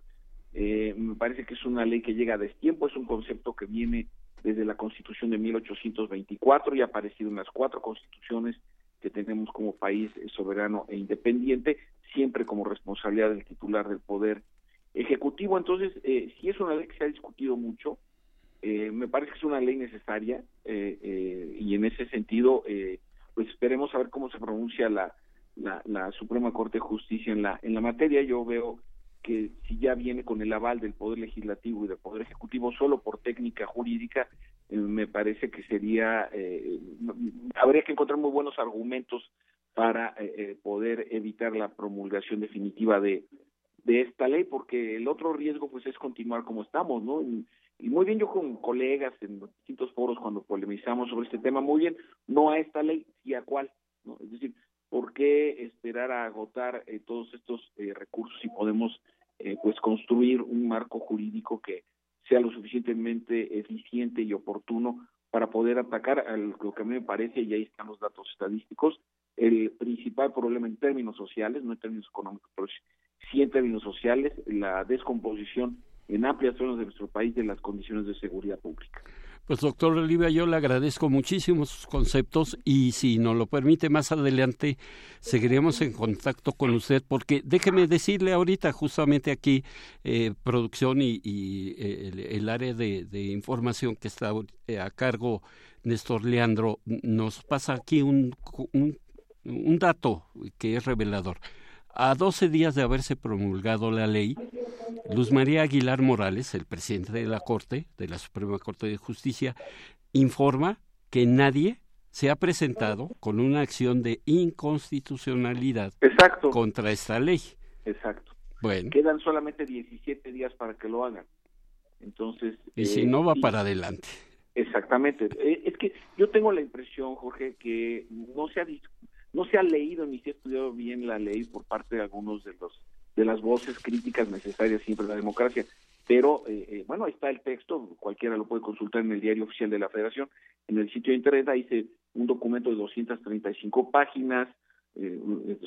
Eh, 0.59 0.95
me 0.97 1.13
parece 1.13 1.45
que 1.45 1.53
es 1.53 1.63
una 1.65 1.85
ley 1.85 2.01
que 2.01 2.15
llega 2.15 2.33
a 2.33 2.39
destiempo, 2.39 2.87
es 2.87 2.95
un 2.95 3.05
concepto 3.05 3.53
que 3.53 3.67
viene 3.67 4.07
desde 4.43 4.65
la 4.65 4.75
Constitución 4.75 5.29
de 5.29 5.37
1824 5.37 6.75
y 6.75 6.81
ha 6.81 6.85
aparecido 6.85 7.29
en 7.29 7.35
las 7.35 7.49
cuatro 7.51 7.79
constituciones 7.79 8.55
que 8.99 9.11
tenemos 9.11 9.51
como 9.51 9.75
país 9.75 10.09
soberano 10.35 10.85
e 10.89 10.97
independiente, 10.97 11.77
siempre 12.11 12.43
como 12.45 12.63
responsabilidad 12.63 13.29
del 13.29 13.45
titular 13.45 13.87
del 13.87 13.99
poder 13.99 14.41
ejecutivo. 14.95 15.59
Entonces, 15.59 15.93
eh, 16.03 16.33
si 16.39 16.49
es 16.49 16.59
una 16.59 16.75
ley 16.75 16.87
que 16.87 16.97
se 16.97 17.03
ha 17.03 17.07
discutido 17.07 17.55
mucho, 17.55 17.99
eh, 18.61 18.89
me 18.91 19.07
parece 19.07 19.33
que 19.33 19.37
es 19.37 19.43
una 19.43 19.61
ley 19.61 19.75
necesaria 19.75 20.43
eh, 20.65 20.97
eh, 21.01 21.57
y 21.59 21.75
en 21.75 21.85
ese 21.85 22.07
sentido, 22.07 22.63
pues 23.33 23.47
esperemos 23.49 23.93
a 23.93 23.99
ver 23.99 24.09
cómo 24.09 24.31
se 24.31 24.39
pronuncia 24.39 24.89
la, 24.89 25.13
la, 25.55 25.81
la, 25.85 26.11
Suprema 26.13 26.51
Corte 26.51 26.77
de 26.77 26.81
Justicia 26.81 27.33
en 27.33 27.43
la, 27.43 27.59
en 27.61 27.75
la 27.75 27.81
materia. 27.81 28.21
Yo 28.23 28.43
veo 28.43 28.79
que 29.23 29.51
si 29.67 29.77
ya 29.79 29.95
viene 29.95 30.23
con 30.23 30.41
el 30.41 30.53
aval 30.53 30.79
del 30.79 30.93
Poder 30.93 31.19
Legislativo 31.19 31.85
y 31.85 31.87
del 31.87 31.97
Poder 31.97 32.21
Ejecutivo 32.21 32.71
solo 32.71 33.01
por 33.01 33.19
técnica 33.19 33.65
jurídica, 33.65 34.27
me 34.69 35.07
parece 35.07 35.49
que 35.49 35.63
sería, 35.63 36.29
habría 37.55 37.83
que 37.83 37.93
encontrar 37.93 38.19
muy 38.19 38.31
buenos 38.31 38.57
argumentos 38.59 39.31
para 39.77 40.15
eh, 40.17 40.33
eh, 40.37 40.57
poder 40.63 41.07
evitar 41.11 41.55
la 41.55 41.69
promulgación 41.69 42.39
definitiva 42.39 42.99
de, 42.99 43.25
de 43.83 44.01
esta 44.01 44.27
ley, 44.27 44.43
porque 44.43 44.95
el 44.95 45.07
otro 45.07 45.33
riesgo 45.33 45.69
pues 45.69 45.85
es 45.85 45.95
continuar 45.99 46.43
como 46.43 46.63
estamos, 46.63 47.03
¿no? 47.03 47.21
Y, 47.21 47.45
muy 47.79 48.05
bien 48.05 48.17
yo 48.17 48.27
con 48.27 48.57
colegas 48.57 49.13
en 49.21 49.39
distintos 49.39 49.93
foros 49.93 50.17
cuando 50.19 50.41
polemizamos 50.41 51.09
sobre 51.09 51.27
este 51.27 51.37
tema, 51.37 51.61
muy 51.61 51.81
bien, 51.81 51.97
no 52.25 52.49
a 52.49 52.57
esta 52.57 52.81
ley, 52.81 53.05
y 53.23 53.35
a 53.35 53.43
cuál, 53.43 53.71
¿no? 54.03 54.17
Es 54.19 54.31
decir, 54.31 54.55
¿por 54.89 55.13
qué 55.13 55.63
esperar 55.63 56.11
a 56.11 56.25
agotar 56.25 56.83
eh, 56.87 56.99
todos 57.05 57.33
estos 57.33 57.61
recursos 57.95 58.37
si 58.41 58.49
podemos 58.49 58.99
pues 59.61 59.79
construir 59.81 60.41
un 60.41 60.67
marco 60.67 60.99
jurídico 60.99 61.61
que 61.61 61.83
sea 62.27 62.39
lo 62.39 62.51
suficientemente 62.51 63.59
eficiente 63.59 64.23
y 64.23 64.33
oportuno 64.33 65.07
para 65.29 65.49
poder 65.49 65.77
atacar 65.77 66.19
a 66.19 66.37
lo 66.37 66.73
que 66.73 66.81
a 66.81 66.85
mí 66.85 66.95
me 66.95 67.01
parece, 67.01 67.41
y 67.41 67.53
ahí 67.53 67.63
están 67.63 67.87
los 67.87 67.99
datos 67.99 68.27
estadísticos, 68.31 68.99
el 69.35 69.71
principal 69.71 70.33
problema 70.33 70.67
en 70.67 70.77
términos 70.77 71.15
sociales, 71.15 71.63
no 71.63 71.73
en 71.73 71.79
términos 71.79 72.07
económicos, 72.09 72.49
pero 72.55 72.67
sí 73.29 73.41
en 73.41 73.51
términos 73.51 73.83
sociales, 73.83 74.33
la 74.45 74.83
descomposición 74.83 75.77
en 76.07 76.25
amplias 76.25 76.55
zonas 76.55 76.77
de 76.77 76.85
nuestro 76.85 77.07
país 77.07 77.35
de 77.35 77.43
las 77.43 77.59
condiciones 77.61 78.05
de 78.05 78.15
seguridad 78.15 78.59
pública. 78.59 79.01
Pues 79.47 79.61
doctor 79.61 79.97
Olivia, 79.97 80.29
yo 80.29 80.45
le 80.45 80.57
agradezco 80.57 81.09
muchísimo 81.09 81.65
sus 81.65 81.87
conceptos 81.87 82.57
y 82.65 82.91
si 82.91 83.17
nos 83.17 83.35
lo 83.35 83.45
permite 83.47 83.89
más 83.89 84.11
adelante 84.11 84.77
seguiremos 85.21 85.79
en 85.81 85.93
contacto 85.93 86.51
con 86.51 86.71
usted 86.71 87.01
porque 87.07 87.41
déjeme 87.45 87.87
decirle 87.87 88.33
ahorita 88.33 88.73
justamente 88.73 89.31
aquí 89.31 89.63
eh, 90.03 90.33
producción 90.43 91.01
y, 91.01 91.21
eh, 91.23 92.27
el, 92.31 92.49
área 92.49 92.73
de, 92.73 93.07
información 93.31 93.95
que 93.95 94.09
está 94.09 94.33
eh, 94.67 94.79
a 94.79 94.89
cargo 94.89 95.41
Néstor 95.83 96.25
Leandro 96.25 96.81
nos 96.85 97.41
pasa 97.43 97.73
aquí 97.73 98.01
un, 98.01 98.35
un 98.73 98.97
un 99.47 99.79
dato 99.79 100.25
que 100.57 100.75
es 100.75 100.85
revelador. 100.85 101.39
A 101.99 102.13
12 102.13 102.49
días 102.49 102.75
de 102.75 102.83
haberse 102.83 103.15
promulgado 103.15 103.89
la 103.89 104.05
ley, 104.05 104.35
Luz 105.15 105.31
María 105.31 105.63
Aguilar 105.63 106.03
Morales, 106.03 106.53
el 106.53 106.65
presidente 106.65 107.11
de 107.11 107.25
la 107.25 107.39
Corte, 107.39 107.87
de 107.97 108.07
la 108.07 108.19
Suprema 108.19 108.59
Corte 108.59 108.85
de 108.85 108.97
Justicia, 108.97 109.55
informa 110.13 110.77
que 111.09 111.25
nadie 111.25 111.79
se 112.11 112.29
ha 112.29 112.35
presentado 112.35 113.09
con 113.19 113.39
una 113.39 113.61
acción 113.61 114.03
de 114.03 114.21
inconstitucionalidad 114.25 115.91
contra 116.51 116.91
esta 116.91 117.19
ley. 117.19 117.41
Exacto. 117.83 118.33
Bueno. 118.61 118.91
Quedan 118.91 119.19
solamente 119.19 119.65
17 119.65 120.31
días 120.31 120.53
para 120.53 120.75
que 120.75 120.87
lo 120.87 121.03
hagan. 121.03 121.25
Entonces. 121.99 122.59
Y 122.75 122.85
si 122.85 123.07
no 123.07 123.23
va 123.23 123.33
eh, 123.33 123.41
para 123.41 123.61
adelante. 123.61 124.07
Exactamente. 124.53 125.29
Eh, 125.39 125.63
es 125.65 125.75
que 125.79 125.93
yo 126.15 126.29
tengo 126.29 126.51
la 126.51 126.61
impresión, 126.61 127.15
Jorge, 127.15 127.55
que 127.55 128.05
no 128.11 128.49
se 128.49 128.61
ha 128.61 128.65
no 129.37 129.45
se 129.45 129.59
ha 129.59 129.61
leído 129.61 130.07
ni 130.07 130.17
se 130.17 130.31
ha 130.31 130.33
estudiado 130.33 130.73
bien 130.73 131.05
la 131.05 131.19
ley 131.19 131.43
por 131.43 131.63
parte 131.63 131.95
de 131.95 132.01
algunos 132.01 132.43
de 132.43 132.55
los 132.59 132.81
de 133.15 133.23
las 133.23 133.39
voces 133.39 133.77
críticas 133.79 134.29
necesarias 134.31 134.81
siempre 134.81 135.05
a 135.05 135.09
la 135.09 135.15
democracia. 135.15 135.63
Pero 136.07 136.41
eh, 136.47 136.65
eh, 136.69 136.85
bueno, 136.87 137.05
ahí 137.05 137.11
está 137.11 137.29
el 137.29 137.41
texto, 137.41 137.95
cualquiera 137.99 138.35
lo 138.35 138.47
puede 138.47 138.63
consultar 138.63 139.03
en 139.03 139.11
el 139.11 139.21
diario 139.21 139.43
oficial 139.43 139.69
de 139.69 139.77
la 139.77 139.89
Federación, 139.89 140.27
en 140.67 140.79
el 140.79 140.91
sitio 140.91 141.11
de 141.11 141.17
internet, 141.17 141.49
ahí 141.49 141.63
dice 141.63 141.85
un 142.15 142.25
documento 142.25 142.71
de 142.71 142.77
235 142.77 143.91
páginas, 143.91 144.47
eh, 144.95 145.19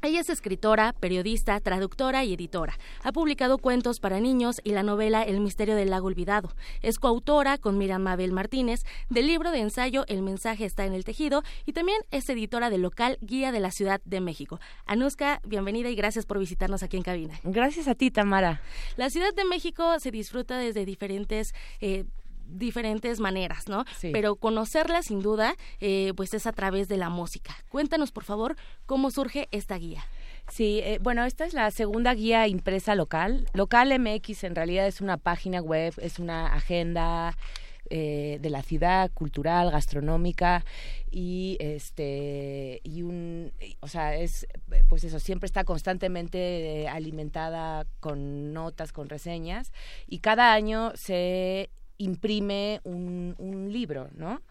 Ella 0.06 0.20
es 0.20 0.30
escritora, 0.30 0.92
periodista, 1.00 1.58
traductora 1.62 2.26
y 2.26 2.34
editora. 2.34 2.78
Ha 3.04 3.14
publicado 3.14 3.58
cuentos 3.58 4.02
para 4.02 4.20
niños 4.20 4.60
y 4.62 4.74
la 4.74 4.84
novela 4.84 5.24
El 5.24 5.40
misterio 5.40 5.78
del 5.78 5.92
lago 5.92 6.08
olvidado. 6.08 6.52
Es 6.82 7.00
coautora 7.00 7.58
con 7.58 7.78
Miriam 7.78 8.02
Mabel 8.02 8.34
Martínez 8.34 8.82
del 9.10 9.28
libro 9.28 9.52
de 9.52 9.62
ensayo 9.62 10.04
El 10.10 10.22
mensaje 10.22 10.66
está 10.66 10.84
en 10.84 10.94
el 10.94 11.06
tejido 11.06 11.42
y 11.66 11.72
también 11.72 12.02
es 12.12 12.28
editora 12.28 12.70
del 12.70 12.82
local 12.82 13.18
Guía 13.22 13.54
de 13.54 13.62
la 13.62 13.72
Ciudad 13.72 14.02
de 14.04 14.20
México. 14.20 14.60
Anuska, 14.86 15.40
bienvenida 15.46 15.90
y 15.90 15.96
gracias 15.96 16.26
por 16.26 16.38
visitarnos 16.38 16.84
aquí 16.84 16.98
en 16.98 17.04
cabina. 17.04 17.40
Gracias 17.46 17.88
a 17.88 17.96
ti, 17.96 18.12
Tamara. 18.12 18.60
La 18.98 19.10
Ciudad 19.10 19.34
de 19.34 19.46
México 19.46 20.02
se 20.02 20.12
disfruta 20.12 20.58
desde 20.58 20.84
diferentes 20.84 21.56
eh, 21.80 22.04
diferentes 22.46 23.20
maneras, 23.20 23.68
¿no? 23.68 23.86
Pero 24.02 24.36
conocerla 24.36 25.02
sin 25.02 25.22
duda, 25.22 25.56
eh, 25.80 26.14
pues 26.16 26.34
es 26.34 26.48
a 26.48 26.52
través 26.52 26.88
de 26.88 26.98
la 26.98 27.10
música. 27.10 27.56
Cuéntanos, 27.70 28.12
por 28.12 28.24
favor, 28.24 28.56
cómo 28.86 29.12
surge 29.12 29.48
esta 29.52 29.78
guía. 29.78 30.06
Sí, 30.50 30.82
eh, 30.84 31.00
bueno, 31.02 31.24
esta 31.24 31.46
es 31.46 31.54
la 31.54 31.72
segunda 31.72 32.14
guía 32.14 32.48
impresa 32.48 32.96
local. 32.96 33.48
Local 33.54 33.98
MX 33.98 34.44
en 34.44 34.56
realidad 34.56 34.88
es 34.88 35.02
una 35.02 35.18
página 35.18 35.62
web, 35.62 35.94
es 35.98 36.20
una 36.20 36.48
agenda 36.48 37.36
eh, 37.90 38.40
de 38.42 38.50
la 38.50 38.62
ciudad 38.62 39.12
cultural, 39.12 39.70
gastronómica 39.70 40.66
y 41.12 41.58
este 41.60 42.82
y 42.84 43.04
un, 43.04 43.52
o 43.82 43.88
sea, 43.88 44.16
es 44.16 44.48
pues 44.88 45.04
eso 45.04 45.20
siempre 45.20 45.48
está 45.48 45.64
constantemente 45.64 46.88
alimentada 46.88 47.86
con 48.00 48.54
notas, 48.54 48.94
con 48.94 49.10
reseñas 49.10 49.72
y 50.08 50.20
cada 50.20 50.54
año 50.54 50.92
se 50.96 51.70
imprime 51.98 52.82
un, 52.84 53.36
un 53.38 53.72
libro, 53.72 54.10
¿no? 54.16 54.42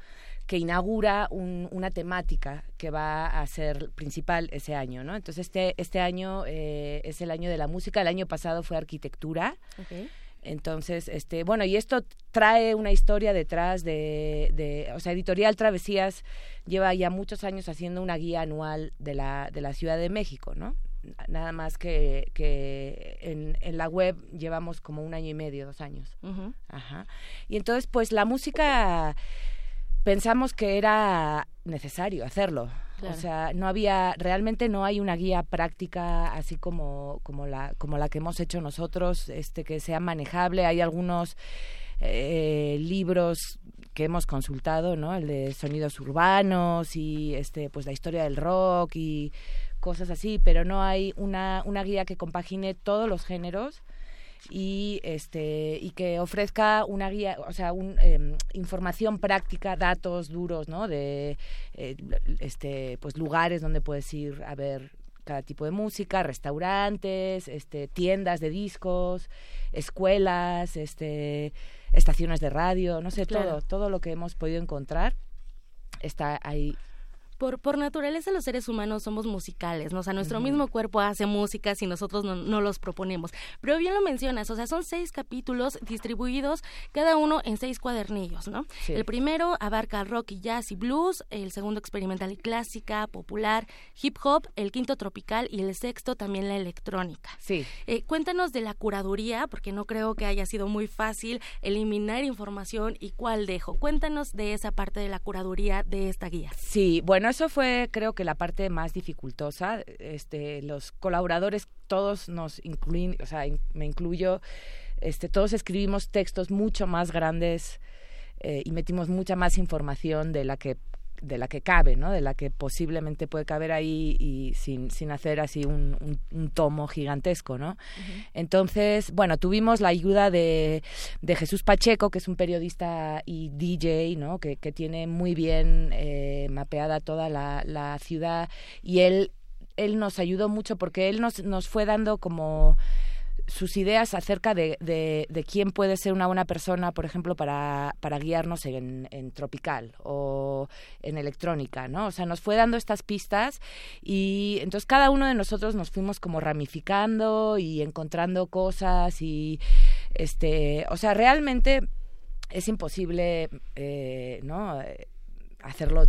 que 0.47 0.59
inaugura 0.59 1.29
una 1.31 1.91
temática 1.91 2.65
que 2.77 2.91
va 2.91 3.27
a 3.27 3.47
ser 3.47 3.91
principal 3.95 4.49
ese 4.53 4.75
año, 4.75 5.05
¿no? 5.05 5.15
Entonces 5.17 5.47
este 5.47 5.75
este 5.79 6.01
año 6.01 6.45
eh, 6.47 7.01
es 7.05 7.21
el 7.21 7.31
año 7.31 7.49
de 7.49 7.57
la 7.57 7.69
música, 7.69 8.01
el 8.01 8.09
año 8.09 8.27
pasado 8.27 8.63
fue 8.63 8.77
arquitectura. 8.77 9.57
Entonces, 10.45 11.07
este, 11.07 11.45
bueno, 11.45 11.65
y 11.65 11.77
esto 11.77 12.05
trae 12.33 12.75
una 12.75 12.91
historia 12.91 13.33
detrás 13.33 13.85
de, 13.85 14.51
de, 14.55 14.93
o 14.93 14.99
sea, 14.99 15.13
Editorial 15.13 15.55
Travesías 15.55 16.25
lleva 16.67 16.93
ya 16.95 17.11
muchos 17.11 17.45
años 17.45 17.69
haciendo 17.69 18.03
una 18.03 18.17
guía 18.17 18.41
anual 18.41 18.93
de 18.99 19.15
la, 19.15 19.51
de 19.53 19.61
la 19.61 19.73
Ciudad 19.73 19.97
de 19.97 20.09
México, 20.09 20.55
¿no? 20.57 20.75
Nada 21.29 21.53
más 21.53 21.79
que, 21.79 22.31
que 22.35 23.19
en, 23.21 23.59
en, 23.61 23.77
la 23.77 23.89
web 23.89 24.17
llevamos 24.31 24.81
como 24.81 25.03
un 25.03 25.15
año 25.15 25.29
y 25.29 25.35
medio, 25.35 25.67
dos 25.67 25.81
años. 25.81 26.17
Ajá. 26.69 27.07
Y 27.49 27.57
entonces, 27.57 27.87
pues 27.87 28.13
la 28.13 28.25
música 28.25 29.17
pensamos 30.05 30.53
que 30.53 30.79
era 30.79 31.49
necesario 31.65 32.25
hacerlo. 32.25 32.71
O 33.03 33.15
sea, 33.15 33.53
no 33.53 33.67
había, 33.67 34.15
realmente 34.17 34.69
no 34.69 34.85
hay 34.85 35.01
una 35.01 35.17
guía 35.17 35.43
práctica 35.43 36.33
así 36.35 36.57
como, 36.57 37.19
como, 37.25 37.49
la, 37.49 37.75
como 37.77 37.99
la 37.99 38.09
que 38.09 38.19
hemos 38.19 38.39
hecho 38.39 38.61
nosotros, 38.61 39.29
este, 39.29 39.65
que 39.65 39.81
sea 39.81 39.99
manejable. 39.99 40.67
Hay 40.67 40.81
algunos 40.81 41.37
eh, 41.99 42.77
libros 42.81 43.59
que 43.93 44.05
hemos 44.05 44.27
consultado, 44.27 44.97
¿no? 44.97 45.15
El 45.15 45.27
de 45.27 45.53
sonidos 45.53 45.99
urbanos 46.01 46.95
y 46.95 47.35
este, 47.35 47.71
pues 47.71 47.87
la 47.87 47.93
historia 47.93 48.23
del 48.23 48.37
rock 48.37 48.95
y 48.95 49.33
cosas 49.83 50.11
así, 50.11 50.41
pero 50.43 50.65
no 50.65 50.81
hay 50.81 51.13
una, 51.17 51.63
una 51.67 51.83
guía 51.83 52.05
que 52.05 52.17
compagine 52.17 52.73
todos 52.73 53.09
los 53.09 53.25
géneros 53.25 53.83
y 54.49 55.01
este 55.03 55.79
y 55.81 55.91
que 55.91 56.21
ofrezca 56.21 56.85
una 56.85 57.11
guía 57.11 57.37
o 57.47 57.53
sea 57.53 57.73
un, 57.73 57.97
em, 58.01 58.37
información 58.55 59.19
práctica 59.19 59.77
datos 59.77 60.29
duros 60.29 60.69
no 60.69 60.89
de 60.89 61.39
eh, 61.75 61.97
este 62.41 62.99
pues 63.01 63.17
lugares 63.17 63.61
donde 63.61 63.81
puedes 63.81 64.13
ir 64.13 64.43
a 64.45 64.55
ver 64.55 64.91
cada 65.25 65.43
tipo 65.43 65.65
de 65.65 65.71
música 65.71 66.25
restaurantes 66.25 67.47
este 67.47 67.87
tiendas 67.87 68.41
de 68.41 68.51
discos 68.51 69.31
escuelas 69.71 70.77
este 70.77 71.53
estaciones 71.93 72.41
de 72.41 72.51
radio 72.51 73.01
no 73.01 73.13
sé 73.13 73.27
todo 73.27 73.61
todo 73.63 73.91
lo 73.91 74.01
que 74.01 74.11
hemos 74.11 74.35
podido 74.35 74.61
encontrar 74.61 75.15
está 76.01 76.41
ahí 76.43 76.77
por, 77.43 77.59
por 77.59 77.77
naturaleza 77.77 78.31
los 78.31 78.45
seres 78.45 78.69
humanos 78.69 79.03
somos 79.03 79.27
musicales, 79.27 79.93
¿no? 79.93 79.99
O 79.99 80.03
sea, 80.05 80.13
nuestro 80.13 80.39
mismo 80.39 80.69
cuerpo 80.69 81.01
hace 81.01 81.27
música 81.27 81.75
si 81.75 81.89
nosotros 81.89 82.25
no, 82.25 82.61
los 82.61 82.79
proponemos. 82.79 83.33
Pero 83.61 83.79
bien 83.79 83.95
lo 83.95 84.01
mencionas, 84.01 84.49
o 84.49 84.55
sea, 84.55 84.69
son 84.69 84.85
seis 84.85 85.11
capítulos 85.11 85.77
distribuidos 85.83 86.63
cada 86.93 87.17
uno 87.17 87.41
en 87.45 87.57
seis 87.57 87.81
cuadernillos, 87.81 88.47
¿no? 88.47 88.65
El 88.87 89.05
primero 89.05 89.57
abarca 89.59 90.05
rock 90.05 90.31
y 90.31 90.41
jazz 90.41 90.71
y 90.71 90.77
blues, 90.77 91.25
el 91.31 91.51
segundo 91.51 91.81
experimental 91.81 92.31
y 92.31 92.37
clásica, 92.37 93.09
popular, 93.09 93.67
hip 94.01 94.19
hop, 94.23 94.47
el 94.55 94.71
quinto 94.71 94.95
tropical 94.95 95.49
y 95.51 95.63
el 95.63 95.75
sexto 95.75 96.15
también 96.15 96.47
la 96.47 96.55
electrónica. 96.55 97.31
Sí. 97.41 97.67
Eh, 97.89 98.05
cuéntanos 98.05 98.53
de 98.53 98.61
la 98.61 98.75
curaduría, 98.75 99.49
porque 99.49 99.73
no 99.73 99.85
creo 99.85 100.15
que 100.15 100.27
haya 100.27 100.47
sido 100.47 100.69
muy 100.69 100.87
fácil 100.87 101.41
eliminar 101.61 102.23
información 102.23 102.95
y 103.01 103.11
cuál 103.11 103.47
dejo. 103.47 103.75
Cuéntanos 103.75 104.33
de 104.33 104.53
esa 104.53 104.71
parte 104.71 105.01
de 105.01 105.09
la 105.09 105.19
curaduría 105.19 105.83
de 105.83 106.09
esta 106.09 106.29
guía. 106.29 106.53
Sí, 106.57 107.03
bueno, 107.05 107.32
eso 107.33 107.49
fue 107.49 107.89
creo 107.91 108.13
que 108.13 108.25
la 108.25 108.35
parte 108.35 108.69
más 108.69 108.93
dificultosa. 108.93 109.81
Este, 109.99 110.61
los 110.61 110.93
colaboradores, 110.93 111.67
todos 111.87 112.29
nos 112.29 112.63
incluyen, 112.63 113.17
o 113.23 113.27
sea, 113.27 113.45
me 113.73 113.87
incluyo, 113.87 114.43
este, 115.01 115.31
todos 115.31 115.55
escribimos 115.55 116.11
textos 116.11 116.51
mucho 116.51 116.87
más 116.87 117.11
grandes 117.11 117.81
eh, 118.41 118.61
y 118.67 118.73
metimos 118.73 119.09
mucha 119.09 119.35
más 119.35 119.57
información 119.57 120.33
de 120.33 120.45
la 120.45 120.59
que 120.59 120.77
de 121.23 121.39
la 121.39 121.49
que 121.49 121.61
cabe, 121.61 121.97
¿no? 121.97 122.11
De 122.11 122.21
la 122.21 122.35
que 122.35 122.51
posiblemente 122.51 123.27
puede 123.27 123.45
caber 123.45 123.73
ahí 123.73 124.17
y 124.19 124.53
sin, 124.55 124.91
sin 124.91 125.11
hacer 125.11 125.41
así 125.41 125.65
un, 125.65 125.97
un, 126.31 126.51
tomo 126.51 126.89
gigantesco, 126.89 127.57
¿no? 127.57 127.79
Entonces, 128.35 129.13
bueno, 129.13 129.39
tuvimos 129.39 129.81
la 129.81 129.89
ayuda 129.89 130.31
de, 130.31 130.83
de, 131.23 131.37
Jesús 131.37 131.63
Pacheco, 131.63 132.11
que 132.11 132.19
es 132.19 132.29
un 132.29 132.37
periodista 132.37 133.23
y 133.25 133.51
DJ, 133.55 134.17
¿no? 134.17 134.39
Que, 134.39 134.57
que 134.57 134.73
tiene 134.73 135.07
muy 135.07 135.35
bien 135.35 135.91
eh, 135.93 136.49
mapeada 136.51 137.01
toda 137.01 137.29
la, 137.29 137.63
la 137.65 137.99
ciudad 138.01 138.49
y 138.83 139.01
él, 139.01 139.31
él 139.77 139.99
nos 139.99 140.19
ayudó 140.19 140.49
mucho 140.49 140.77
porque 140.77 141.09
él 141.09 141.21
nos, 141.21 141.43
nos 141.45 141.69
fue 141.69 141.87
dando 141.87 142.19
como 142.19 142.77
sus 143.53 143.77
ideas 143.77 144.15
acerca 144.15 144.55
de, 144.55 144.79
de, 144.81 145.45
quién 145.45 145.73
puede 145.73 145.99
ser 145.99 146.15
una 146.15 146.27
buena 146.27 146.47
persona, 146.47 146.93
por 146.93 147.05
ejemplo, 147.05 147.37
para, 147.37 147.95
para 148.01 148.19
guiarnos 148.19 148.65
en, 148.65 149.09
en, 149.11 149.31
tropical 149.31 149.95
o 150.03 150.69
en 151.03 151.19
electrónica, 151.19 151.87
¿no? 151.87 152.07
O 152.07 152.11
sea, 152.11 152.25
nos 152.25 152.41
fue 152.41 152.57
dando 152.57 152.79
estas 152.79 153.03
pistas 153.03 153.61
y 154.01 154.59
entonces 154.63 154.87
cada 154.87 155.11
uno 155.11 155.27
de 155.27 155.35
nosotros 155.35 155.75
nos 155.75 155.91
fuimos 155.91 156.19
como 156.19 156.41
ramificando 156.41 157.59
y 157.59 157.83
encontrando 157.83 158.47
cosas 158.47 159.21
y, 159.21 159.61
este, 160.15 160.87
o 160.89 160.97
sea, 160.97 161.13
realmente 161.13 161.83
es 162.49 162.69
imposible, 162.69 163.51
eh, 163.77 164.41
¿no? 164.45 164.81
Hacerlo, 165.63 166.05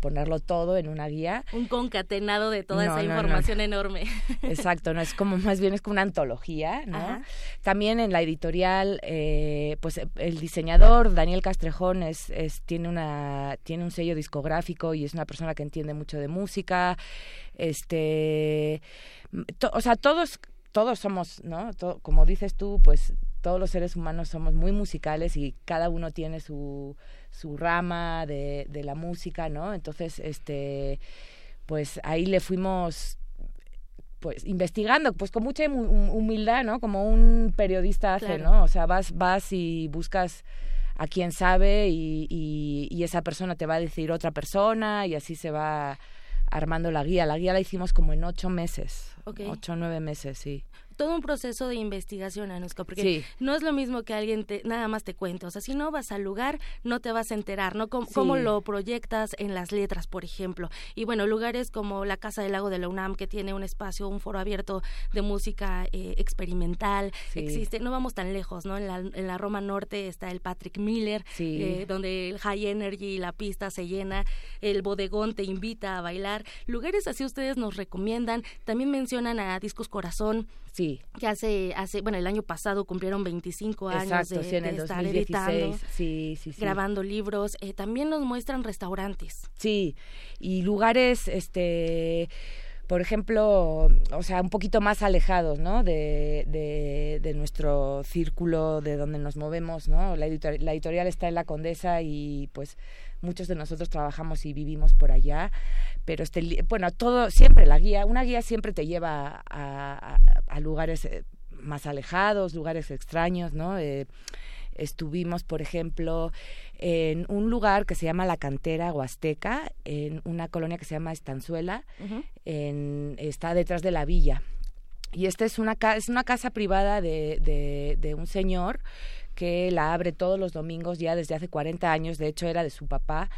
ponerlo 0.00 0.40
todo 0.40 0.76
en 0.76 0.88
una 0.88 1.08
guía. 1.08 1.44
Un 1.52 1.66
concatenado 1.66 2.50
de 2.50 2.62
toda 2.62 2.84
esa 2.84 3.02
información 3.02 3.60
enorme. 3.60 4.04
Exacto, 4.42 4.94
no 4.94 5.00
es 5.00 5.14
como 5.14 5.38
más 5.38 5.60
bien 5.60 5.74
es 5.74 5.82
como 5.82 5.92
una 5.92 6.02
antología, 6.02 6.82
¿no? 6.86 7.22
También 7.62 8.00
en 8.00 8.12
la 8.12 8.22
editorial, 8.22 9.00
eh, 9.02 9.76
pues 9.80 10.00
el 10.16 10.40
diseñador 10.40 11.14
Daniel 11.14 11.42
Castrejón 11.42 12.02
es, 12.02 12.30
es 12.30 12.62
tiene 12.62 12.88
una 12.88 13.56
tiene 13.62 13.84
un 13.84 13.90
sello 13.90 14.14
discográfico 14.14 14.94
y 14.94 15.04
es 15.04 15.14
una 15.14 15.26
persona 15.26 15.54
que 15.54 15.62
entiende 15.62 15.94
mucho 15.94 16.18
de 16.18 16.28
música, 16.28 16.96
este, 17.56 18.82
o 19.72 19.80
sea 19.80 19.96
todos 19.96 20.38
todos 20.72 21.00
somos, 21.00 21.42
¿no? 21.42 21.70
como 22.02 22.26
dices 22.26 22.54
tú, 22.54 22.80
pues 22.82 23.12
todos 23.40 23.58
los 23.58 23.70
seres 23.70 23.96
humanos 23.96 24.28
somos 24.28 24.54
muy 24.54 24.72
musicales 24.72 25.36
y 25.36 25.54
cada 25.64 25.88
uno 25.88 26.10
tiene 26.10 26.40
su, 26.40 26.96
su 27.30 27.56
rama 27.56 28.26
de, 28.26 28.66
de 28.68 28.84
la 28.84 28.94
música, 28.94 29.48
¿no? 29.48 29.74
Entonces, 29.74 30.18
este, 30.18 31.00
pues 31.66 32.00
ahí 32.02 32.26
le 32.26 32.40
fuimos 32.40 33.18
pues 34.20 34.44
investigando, 34.44 35.14
pues 35.14 35.30
con 35.30 35.42
mucha 35.42 35.66
humildad, 35.66 36.62
¿no? 36.62 36.78
Como 36.78 37.08
un 37.08 37.54
periodista 37.56 38.14
hace, 38.14 38.38
¿no? 38.38 38.62
O 38.62 38.68
sea, 38.68 38.84
vas, 38.84 39.16
vas 39.16 39.50
y 39.52 39.88
buscas 39.88 40.44
a 40.96 41.06
quien 41.06 41.32
sabe 41.32 41.88
y, 41.88 42.26
y, 42.28 42.88
y, 42.90 43.04
esa 43.04 43.22
persona 43.22 43.54
te 43.54 43.64
va 43.64 43.76
a 43.76 43.80
decir 43.80 44.12
otra 44.12 44.30
persona 44.30 45.06
y 45.06 45.14
así 45.14 45.34
se 45.36 45.50
va 45.50 45.98
armando 46.50 46.90
la 46.90 47.02
guía. 47.02 47.24
La 47.24 47.38
guía 47.38 47.54
la 47.54 47.60
hicimos 47.60 47.94
como 47.94 48.12
en 48.12 48.22
ocho 48.24 48.50
meses, 48.50 49.10
ocho 49.24 49.72
o 49.72 49.76
nueve 49.76 50.00
meses, 50.00 50.36
sí 50.36 50.64
todo 51.00 51.14
un 51.14 51.22
proceso 51.22 51.66
de 51.66 51.76
investigación, 51.76 52.50
Anuska, 52.50 52.84
porque 52.84 53.24
no 53.38 53.54
es 53.54 53.62
lo 53.62 53.72
mismo 53.72 54.02
que 54.02 54.12
alguien 54.12 54.44
te, 54.44 54.60
nada 54.66 54.86
más 54.86 55.02
te 55.02 55.14
cuente. 55.14 55.46
O 55.46 55.50
sea, 55.50 55.62
si 55.62 55.74
no 55.74 55.90
vas 55.90 56.12
al 56.12 56.20
lugar, 56.20 56.58
no 56.84 57.00
te 57.00 57.10
vas 57.10 57.30
a 57.30 57.34
enterar, 57.36 57.74
¿no? 57.74 57.88
Cómo, 57.88 58.36
lo 58.36 58.60
proyectas 58.60 59.34
en 59.38 59.54
las 59.54 59.72
letras, 59.72 60.06
por 60.06 60.26
ejemplo. 60.26 60.68
Y 60.94 61.06
bueno, 61.06 61.26
lugares 61.26 61.70
como 61.70 62.04
la 62.04 62.18
Casa 62.18 62.42
del 62.42 62.52
Lago 62.52 62.68
de 62.68 62.76
la 62.76 62.86
UNAM, 62.86 63.14
que 63.14 63.26
tiene 63.26 63.54
un 63.54 63.62
espacio, 63.62 64.08
un 64.08 64.20
foro 64.20 64.38
abierto 64.38 64.82
de 65.14 65.22
música 65.22 65.86
eh, 65.90 66.16
experimental, 66.18 67.12
existe, 67.34 67.80
no 67.80 67.90
vamos 67.90 68.12
tan 68.12 68.34
lejos, 68.34 68.66
¿no? 68.66 68.76
En 68.76 68.86
la, 68.86 68.98
en 68.98 69.26
la 69.26 69.38
Roma 69.38 69.62
Norte 69.62 70.06
está 70.06 70.30
el 70.30 70.40
Patrick 70.40 70.76
Miller, 70.76 71.24
eh, 71.38 71.86
donde 71.88 72.28
el 72.28 72.38
High 72.38 72.66
Energy, 72.66 73.16
la 73.16 73.32
pista 73.32 73.70
se 73.70 73.86
llena, 73.86 74.26
el 74.60 74.82
bodegón 74.82 75.32
te 75.32 75.44
invita 75.44 75.96
a 75.96 76.02
bailar. 76.02 76.44
Lugares 76.66 77.06
así 77.06 77.24
ustedes 77.24 77.56
nos 77.56 77.76
recomiendan. 77.76 78.42
También 78.64 78.90
mencionan 78.90 79.40
a 79.40 79.58
Discos 79.60 79.88
Corazón, 79.88 80.46
Sí. 80.72 81.00
Que 81.18 81.26
hace, 81.26 81.72
hace, 81.76 82.00
bueno, 82.00 82.18
el 82.18 82.26
año 82.26 82.42
pasado 82.42 82.84
cumplieron 82.84 83.24
25 83.24 83.88
años 83.88 84.28
de, 84.28 84.40
estar 84.40 85.04
editando, 85.04 85.78
sí, 85.92 86.38
sí, 86.40 86.52
grabando 86.58 87.02
libros. 87.02 87.56
Eh, 87.60 87.72
también 87.72 88.08
nos 88.10 88.22
muestran 88.22 88.64
restaurantes. 88.64 89.42
Sí, 89.58 89.96
y 90.38 90.62
lugares, 90.62 91.28
este 91.28 92.28
por 92.90 93.00
ejemplo, 93.00 93.88
o 94.10 94.22
sea, 94.24 94.40
un 94.40 94.50
poquito 94.50 94.80
más 94.80 95.04
alejados, 95.04 95.60
¿no? 95.60 95.84
De, 95.84 96.44
de, 96.48 97.20
de 97.22 97.34
nuestro 97.34 98.02
círculo, 98.02 98.80
de 98.80 98.96
donde 98.96 99.20
nos 99.20 99.36
movemos, 99.36 99.86
¿no? 99.86 100.16
La, 100.16 100.26
la 100.26 100.72
editorial 100.72 101.06
está 101.06 101.28
en 101.28 101.36
La 101.36 101.44
Condesa 101.44 102.02
y 102.02 102.48
pues 102.52 102.76
muchos 103.20 103.48
de 103.48 103.54
nosotros 103.54 103.88
trabajamos 103.88 104.46
y 104.46 104.52
vivimos 104.52 104.94
por 104.94 105.12
allá, 105.12 105.50
pero 106.04 106.22
este, 106.22 106.64
bueno, 106.68 106.90
todo, 106.90 107.30
siempre 107.30 107.66
la 107.66 107.78
guía, 107.78 108.06
una 108.06 108.22
guía 108.22 108.42
siempre 108.42 108.72
te 108.72 108.86
lleva 108.86 109.42
a, 109.48 110.18
a, 110.46 110.60
lugares 110.60 111.04
eh, 111.04 111.24
más 111.50 111.86
alejados, 111.86 112.54
lugares 112.54 112.90
extraños, 112.90 113.52
¿no? 113.52 113.78
Eh, 113.78 114.06
estuvimos, 114.74 115.44
por 115.44 115.60
ejemplo, 115.60 116.32
en 116.78 117.26
un 117.28 117.50
lugar 117.50 117.84
que 117.84 117.94
se 117.94 118.06
llama 118.06 118.24
La 118.24 118.38
Cantera 118.38 118.92
Huasteca, 118.92 119.72
en 119.84 120.22
una 120.24 120.48
colonia 120.48 120.78
que 120.78 120.86
se 120.86 120.94
llama 120.94 121.12
Estanzuela, 121.12 121.84
en, 122.46 123.16
está 123.18 123.52
detrás 123.52 123.82
de 123.82 123.90
la 123.90 124.06
villa. 124.06 124.42
Y 125.12 125.26
esta 125.26 125.44
es 125.44 125.58
una, 125.58 125.76
es 125.96 126.08
una 126.08 126.24
casa 126.24 126.50
privada 126.50 127.00
de, 127.00 127.40
de, 127.42 127.98
de 128.00 128.14
un 128.14 128.26
señor 128.26 128.80
que 129.34 129.70
la 129.70 129.94
abre 129.94 130.12
todos 130.12 130.38
los 130.38 130.52
domingos 130.52 130.98
ya 130.98 131.16
desde 131.16 131.34
hace 131.34 131.48
40 131.48 131.90
años, 131.90 132.18
de 132.18 132.28
hecho 132.28 132.46
era 132.46 132.62
de 132.62 132.70
su 132.70 132.86
papá, 132.86 133.30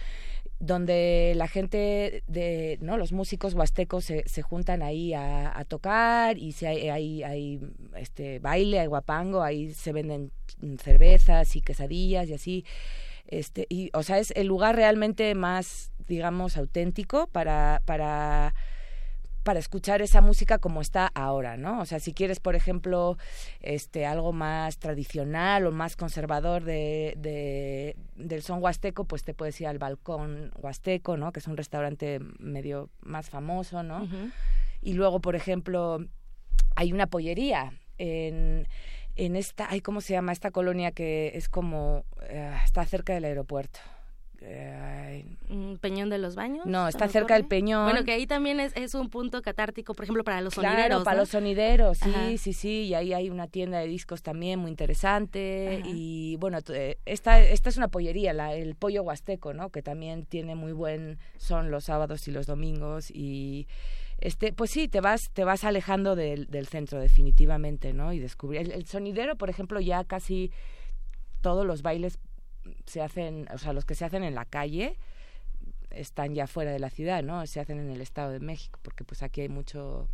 donde 0.62 1.32
la 1.36 1.48
gente 1.48 2.22
de 2.28 2.78
no 2.80 2.96
los 2.96 3.12
músicos 3.12 3.54
huastecos 3.54 4.04
se, 4.04 4.22
se 4.28 4.42
juntan 4.42 4.82
ahí 4.82 5.12
a, 5.12 5.64
tocar 5.68 6.38
y 6.38 6.52
si 6.52 6.66
hay, 6.66 6.88
hay, 6.88 7.22
hay, 7.22 7.60
este 7.96 8.38
baile, 8.38 8.78
hay 8.78 8.86
guapango, 8.86 9.42
ahí 9.42 9.72
se 9.74 9.92
venden 9.92 10.30
cervezas 10.80 11.56
y 11.56 11.62
quesadillas 11.62 12.28
y 12.28 12.34
así 12.34 12.64
este 13.26 13.66
y 13.68 13.90
o 13.94 14.02
sea 14.02 14.18
es 14.18 14.32
el 14.32 14.46
lugar 14.46 14.76
realmente 14.76 15.34
más 15.34 15.92
digamos 16.06 16.56
auténtico 16.56 17.28
para 17.28 17.82
para 17.84 18.54
para 19.42 19.58
escuchar 19.58 20.02
esa 20.02 20.20
música 20.20 20.58
como 20.58 20.80
está 20.80 21.10
ahora, 21.14 21.56
¿no? 21.56 21.80
O 21.80 21.86
sea, 21.86 22.00
si 22.00 22.12
quieres, 22.12 22.40
por 22.40 22.54
ejemplo, 22.54 23.16
este 23.60 24.06
algo 24.06 24.32
más 24.32 24.78
tradicional 24.78 25.66
o 25.66 25.72
más 25.72 25.96
conservador 25.96 26.64
de, 26.64 27.14
de 27.16 27.96
del 28.16 28.42
son 28.42 28.62
huasteco, 28.62 29.04
pues 29.04 29.24
te 29.24 29.34
puedes 29.34 29.60
ir 29.60 29.66
al 29.66 29.78
balcón 29.78 30.52
huasteco, 30.60 31.16
¿no? 31.16 31.32
Que 31.32 31.40
es 31.40 31.46
un 31.46 31.56
restaurante 31.56 32.20
medio 32.38 32.90
más 33.00 33.30
famoso, 33.30 33.82
¿no? 33.82 34.08
Y 34.80 34.94
luego, 34.94 35.20
por 35.20 35.36
ejemplo, 35.36 35.98
hay 36.76 36.92
una 36.92 37.06
pollería 37.06 37.72
en 37.98 38.66
en 39.16 39.36
esta, 39.36 39.66
ay, 39.70 39.80
¿cómo 39.80 40.00
se 40.00 40.14
llama? 40.14 40.32
Esta 40.32 40.50
colonia 40.50 40.92
que 40.92 41.32
es 41.34 41.48
como, 41.48 42.04
eh, 42.22 42.54
está 42.64 42.84
cerca 42.86 43.12
del 43.12 43.24
aeropuerto. 43.24 43.80
Peñón 45.80 46.10
de 46.10 46.18
los 46.18 46.34
Baños. 46.34 46.66
No, 46.66 46.88
está 46.88 47.08
cerca 47.08 47.34
del 47.34 47.46
Peñón. 47.46 47.84
Bueno, 47.84 48.04
que 48.04 48.12
ahí 48.12 48.26
también 48.26 48.60
es, 48.60 48.72
es, 48.76 48.94
un 48.94 49.10
punto 49.10 49.42
catártico, 49.42 49.94
por 49.94 50.04
ejemplo, 50.04 50.24
para 50.24 50.40
los 50.40 50.54
claro, 50.54 50.76
sonideros. 50.76 51.04
para 51.04 51.16
los 51.18 51.28
sonideros, 51.28 51.98
sí, 51.98 52.38
sí, 52.38 52.52
sí. 52.52 52.82
Y 52.84 52.94
ahí 52.94 53.12
hay 53.12 53.30
una 53.30 53.48
tienda 53.48 53.78
de 53.78 53.86
discos 53.86 54.22
también 54.22 54.60
muy 54.60 54.70
interesante. 54.70 55.82
Y 55.84 56.36
bueno, 56.36 56.58
eh, 56.72 56.98
esta, 57.04 57.40
esta 57.40 57.68
es 57.68 57.76
una 57.76 57.88
pollería, 57.88 58.32
la, 58.32 58.54
el 58.54 58.74
Pollo 58.74 59.02
Huasteco, 59.02 59.52
¿no? 59.52 59.70
Que 59.70 59.82
también 59.82 60.24
tiene 60.24 60.54
muy 60.54 60.72
buen 60.72 61.18
son 61.36 61.70
los 61.70 61.84
sábados 61.84 62.26
y 62.28 62.30
los 62.30 62.46
domingos. 62.46 63.10
Y 63.10 63.66
este 64.22 64.52
pues 64.52 64.70
sí 64.70 64.86
te 64.88 65.00
vas 65.00 65.20
te 65.32 65.44
vas 65.44 65.64
alejando 65.64 66.14
del, 66.14 66.46
del 66.46 66.68
centro 66.68 67.00
definitivamente 67.00 67.92
no 67.92 68.12
y 68.12 68.20
descubrir 68.20 68.72
el, 68.72 68.86
sonidero 68.86 69.34
por 69.34 69.50
ejemplo 69.50 69.80
ya 69.80 70.04
casi 70.04 70.52
todos 71.40 71.66
los 71.66 71.82
bailes 71.82 72.20
se 72.86 73.02
hacen, 73.02 73.48
o 73.52 73.58
sea, 73.58 73.72
los 73.72 73.84
que 73.84 73.94
se 73.94 74.04
hacen 74.04 74.24
en 74.24 74.34
la 74.34 74.44
calle 74.44 74.96
están 75.90 76.34
ya 76.34 76.46
fuera 76.46 76.72
de 76.72 76.78
la 76.78 76.90
ciudad, 76.90 77.22
¿no? 77.22 77.46
Se 77.46 77.60
hacen 77.60 77.78
en 77.78 77.90
el 77.90 78.00
Estado 78.00 78.30
de 78.30 78.40
México, 78.40 78.78
porque 78.82 79.04
pues 79.04 79.22
aquí 79.22 79.42
hay 79.42 79.48
mucho 79.48 80.08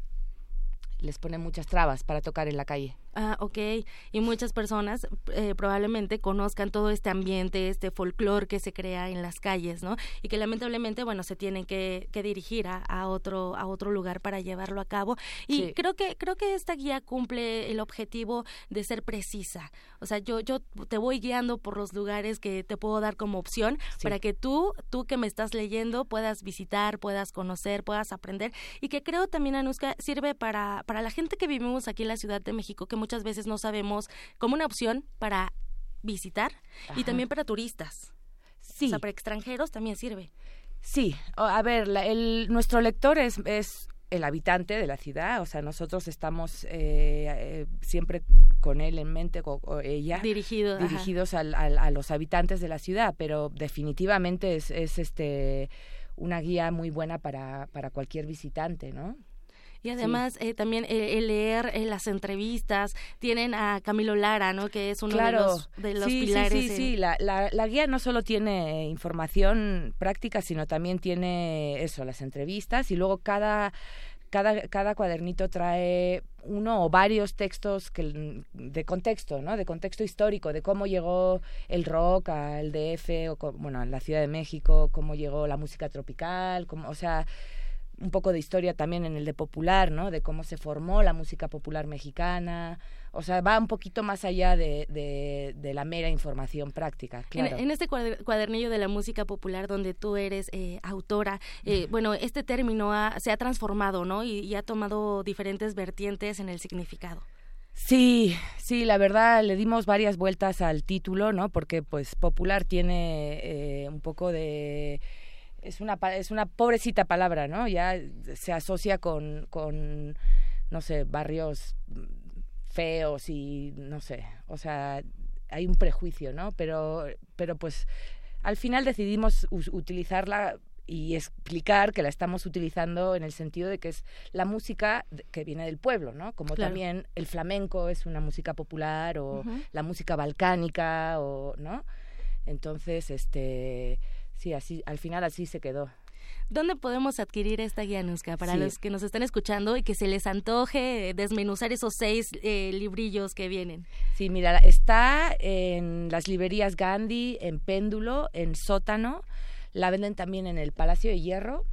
les 1.01 1.19
ponen 1.19 1.41
muchas 1.41 1.67
trabas 1.67 2.05
para 2.05 2.21
tocar 2.21 2.49
en 2.49 2.57
la 2.57 2.65
calle. 2.65 2.97
Ah, 3.15 3.37
ok. 3.41 3.59
Y 4.13 4.21
muchas 4.21 4.53
personas 4.53 5.09
eh, 5.33 5.55
probablemente 5.57 6.21
conozcan 6.21 6.71
todo 6.71 6.91
este 6.91 7.11
ambiente, 7.11 7.69
este 7.69 7.91
folclore 7.91 8.47
que 8.47 8.61
se 8.61 8.73
crea 8.73 9.09
en 9.11 9.23
las 9.23 9.41
calles, 9.41 9.83
¿no? 9.83 9.97
Y 10.23 10.29
que 10.29 10.37
lamentablemente, 10.37 11.03
bueno, 11.03 11.25
se 11.25 11.35
tienen 11.35 11.65
que, 11.65 12.09
que 12.13 12.23
dirigir 12.23 12.69
a, 12.69 12.77
a, 12.77 13.09
otro 13.09 13.57
a 13.57 13.67
otro 13.67 13.91
lugar 13.91 14.21
para 14.21 14.41
llevarlo 14.41 14.81
a 14.81 14.85
cabo. 14.85 15.17
Y 15.49 15.73
creo 15.73 15.95
que 15.95 16.17
creo 16.17 16.37
que 16.37 16.55
esta 16.55 16.77
guía 16.77 17.01
cumple 17.01 17.73
el 17.73 17.81
objetivo 17.81 18.45
de 18.71 18.85
ser 18.85 19.03
precisa. 19.03 19.73
O 19.99 20.07
sea, 20.07 20.19
yo 20.19 20.39
yo 20.39 20.61
te 20.89 20.99
voy 20.99 21.19
guiando 21.19 21.59
por 21.59 21.77
los 21.77 21.93
lugares 21.93 22.39
que 22.39 22.63
te 22.63 22.77
puedo 22.77 23.01
dar 23.01 23.17
como 23.17 23.39
opción 23.39 23.79
para 24.01 24.21
que 24.21 24.33
tú 24.33 24.75
tú 24.91 25.07
que 25.07 25.17
me 25.17 25.27
estás 25.27 25.55
leyendo 25.55 26.05
puedas 26.05 26.45
visitar, 26.45 27.01
puedas 27.01 27.33
conocer, 27.33 27.83
puedas 27.83 28.13
aprender 28.13 28.53
y 28.81 28.89
que 28.91 29.03
creo 29.03 29.27
también 29.27 29.57
Anuska 29.57 29.97
sirve 29.99 30.37
para 30.37 30.85
para 30.89 31.03
la 31.03 31.11
gente 31.11 31.37
que 31.37 31.47
vivimos 31.47 31.87
aquí 31.87 32.03
en 32.03 32.09
la 32.09 32.17
Ciudad 32.17 32.41
de 32.41 32.55
México 32.55 32.87
que 32.87 32.97
muchas 32.97 33.23
veces 33.23 33.47
no 33.47 33.59
sabemos 33.59 34.09
como 34.39 34.55
una 34.55 34.65
opción 34.65 35.05
para 35.19 35.53
visitar 36.03 36.51
y 36.97 37.05
también 37.05 37.29
para 37.29 37.45
turistas. 37.45 38.15
Sí. 38.63 38.87
O 38.87 38.89
sea, 38.89 38.99
para 38.99 39.11
extranjeros 39.11 39.71
también 39.71 39.97
sirve. 39.97 40.33
Sí, 40.81 41.15
a 41.37 41.61
ver, 41.61 41.89
el, 41.89 42.47
nuestro 42.49 42.81
lector 42.81 43.19
es, 43.19 43.37
es 43.45 43.89
el 44.09 44.25
habitante 44.25 44.79
de 44.79 44.87
la 44.87 44.97
ciudad, 44.97 45.43
o 45.43 45.47
sea, 45.47 45.61
nosotros 45.61 46.09
estamos 46.09 46.65
eh, 46.65 46.71
eh, 46.71 47.67
siempre 47.83 48.23
con 48.61 48.81
él 48.81 48.99
en 48.99 49.13
mente, 49.13 49.43
o, 49.45 49.81
ella, 49.81 50.21
dirigidos 50.21 51.35
a 51.35 51.91
los 51.91 52.11
habitantes 52.11 52.63
de 52.63 52.69
la 52.69 52.79
ciudad, 52.79 53.15
pero 53.19 53.51
definitivamente 53.51 54.57
es, 54.57 54.71
es 54.71 54.99
este 54.99 55.69
una 56.17 56.41
guía 56.41 56.71
muy 56.71 56.91
buena 56.91 57.19
para, 57.19 57.69
para 57.73 57.91
cualquier 57.91 58.25
visitante, 58.25 58.93
¿no? 58.93 59.17
Y 59.83 59.91
además 59.91 60.37
eh, 60.41 60.55
también 60.55 60.85
el 60.89 61.29
leer 61.29 61.73
las 61.87 62.07
entrevistas, 62.07 62.95
tienen 63.19 63.55
a 63.55 63.81
Camilo 63.83 64.17
Lara, 64.17 64.53
¿no? 64.53 64.69
Que 64.69 64.91
es 64.91 65.03
uno 65.03 65.17
de 65.17 65.33
los, 65.33 65.71
de 65.77 65.95
los 65.95 66.07
pilares. 66.07 66.53
Sí, 66.53 66.69
sí, 66.69 66.77
sí, 66.77 66.97
la, 66.97 67.17
la, 67.21 67.49
la, 67.53 67.67
guía 67.67 67.87
no 67.87 67.99
solo 67.99 68.23
tiene 68.23 68.87
información 68.89 69.95
práctica, 69.99 70.43
sino 70.43 70.67
también 70.67 70.99
tiene 70.99 71.83
eso, 71.83 72.05
las 72.05 72.23
entrevistas 72.23 72.91
y 72.91 72.97
luego 72.97 73.19
cada 73.19 73.73
cada, 74.31 74.69
cada 74.69 74.95
cuadernito 74.95 75.49
trae 75.49 76.23
uno 76.43 76.85
o 76.85 76.91
varios 76.91 77.35
textos 77.35 77.91
que, 77.91 78.43
de 78.53 78.85
contexto, 78.85 79.43
¿no? 79.43 79.57
De 79.57 79.65
contexto 79.65 80.05
histórico, 80.05 80.53
de 80.53 80.63
cómo 80.63 80.87
llegó 80.87 81.41
el 81.69 81.85
rock 81.85 82.31
al 82.31 82.73
DF, 82.73 83.11
o 83.31 83.53
bueno, 83.53 83.81
a 83.81 83.87
la 83.87 84.01
Ciudad 84.01 84.21
de 84.21 84.29
México, 84.29 84.91
cómo 84.93 85.15
llegó 85.15 85.47
la 85.47 85.57
música 85.57 85.89
tropical, 85.89 86.67
como, 86.67 86.89
o 86.89 86.95
sea, 86.95 87.27
un 88.01 88.11
poco 88.11 88.33
de 88.33 88.39
historia 88.39 88.75
también 88.75 89.05
en 89.05 89.17
el 89.17 89.25
de 89.25 89.35
popular, 89.35 89.91
¿no? 89.91 90.11
De 90.11 90.21
cómo 90.21 90.45
se 90.45 90.57
formó 90.57 91.03
la 91.03 91.13
música 91.13 91.49
popular 91.49 91.87
mexicana. 91.87 92.79
O 93.13 93.23
sea, 93.23 93.41
va 93.41 93.59
un 93.59 93.67
poquito 93.67 94.03
más 94.03 94.25
allá 94.25 94.57
de, 94.57 94.87
de, 94.89 95.75
la 95.75 95.85
mera 95.85 96.09
información 96.09 96.73
práctica. 96.73 97.25
Claro. 97.29 97.57
En, 97.57 97.71
este 97.71 97.89
cuadernillo 97.89 98.71
de 98.71 98.79
la 98.79 98.89
música 98.89 99.25
popular 99.25 99.67
donde 99.67 99.95
tú 99.95 100.17
eres 100.17 100.49
eh, 100.53 100.81
autora, 100.83 101.41
eh, 101.65 101.87
bueno, 101.91 102.15
este 102.15 102.43
término 102.43 102.93
se 103.19 103.31
ha 103.31 103.37
transformado, 103.37 104.05
¿no? 104.05 104.25
Y, 104.25 104.55
ha 104.55 104.63
tomado 104.63 105.23
diferentes 105.23 105.75
vertientes 105.75 106.41
en 106.41 106.49
el 106.49 106.59
significado. 106.59 107.23
Sí, 107.75 108.35
sí, 108.57 108.85
la 108.85 108.99
verdad 108.99 109.45
le 109.45 109.55
dimos 109.55 109.87
varias 109.87 110.17
vueltas 110.17 110.61
al 110.61 110.83
título, 110.83 111.33
¿no? 111.33 111.49
Porque 111.49 111.83
pues 111.83 112.17
popular 112.17 112.65
tiene 112.65 113.41
eh, 113.43 113.89
un 113.89 114.01
poco 114.01 114.33
de 114.33 115.01
es 115.63 115.81
una, 115.81 115.99
es 116.15 116.31
una 116.31 116.47
pobrecita 116.47 117.05
palabra, 117.05 117.49
¿no? 117.49 117.69
Ya 117.69 117.95
se 118.35 118.53
asocia 118.53 118.99
con, 118.99 119.47
con, 119.51 120.17
no 120.71 120.81
sé, 120.81 121.05
barrios 121.05 121.75
feos 122.65 123.29
y 123.29 123.73
no 123.77 124.01
sé, 124.01 124.25
o 124.47 124.57
sea, 124.57 125.03
hay 125.51 125.67
un 125.67 125.75
prejuicio, 125.75 126.33
¿no? 126.33 126.53
Pero, 126.53 127.07
pero 127.37 127.57
pues 127.57 127.87
al 128.43 128.57
final 128.57 128.85
decidimos 128.85 129.47
utilizarla 129.51 130.59
y 130.87 131.17
explicar 131.17 131.93
que 131.93 132.03
la 132.03 132.09
estamos 132.09 132.47
utilizando 132.47 133.15
en 133.15 133.23
el 133.23 133.33
sentido 133.33 133.69
de 133.69 133.79
que 133.79 133.89
es 133.89 134.05
la 134.33 134.47
música 134.47 135.05
que 135.31 135.45
viene 135.45 135.67
del 135.67 135.77
pueblo, 135.77 136.15
¿no? 136.15 136.33
Como 136.33 136.57
también 136.57 137.07
el 137.15 137.27
flamenco 137.27 137.91
es 137.91 138.07
una 138.07 138.21
música 138.21 138.55
popular 138.55 139.19
o 139.19 139.45
la 139.73 139.83
música 139.83 140.17
balcánica 140.17 141.21
o, 141.21 141.55
¿no? 141.59 141.85
Entonces, 142.47 143.11
este 143.11 144.01
sí, 144.39 144.53
así, 144.55 144.83
al 144.87 144.99
final 144.99 145.25
así 145.25 145.47
se 145.47 145.61
quedó. 145.61 145.91
¿Dónde 146.51 146.77
podemos 146.77 147.21
adquirir 147.21 147.61
esta 147.61 147.83
guía, 147.83 148.03
Nuska, 148.03 148.39
para 148.39 148.57
los 148.57 148.79
que 148.79 148.89
nos 148.89 149.03
están 149.03 149.23
escuchando 149.23 149.77
y 149.77 149.83
que 149.83 149.95
se 149.95 150.09
les 150.09 150.27
antoje 150.27 151.13
desmenuzar 151.15 151.73
esos 151.73 151.95
seis 151.95 152.31
eh, 152.43 152.71
librillos 152.73 153.35
que 153.35 153.49
vienen? 153.49 153.87
Sí, 154.15 154.31
mira, 154.31 154.57
está 154.57 155.35
en 155.41 156.09
las 156.11 156.27
librerías 156.27 156.75
Gandhi, 156.77 157.37
en 157.43 157.61
Péndulo, 157.61 158.31
en 158.33 158.55
Sótano, 158.55 159.23
la 159.75 159.91
venden 159.91 160.15
también 160.15 160.47
en 160.47 160.57
el 160.57 160.73
Palacio 160.73 161.11
de 161.11 161.21
Hierro 161.21 161.67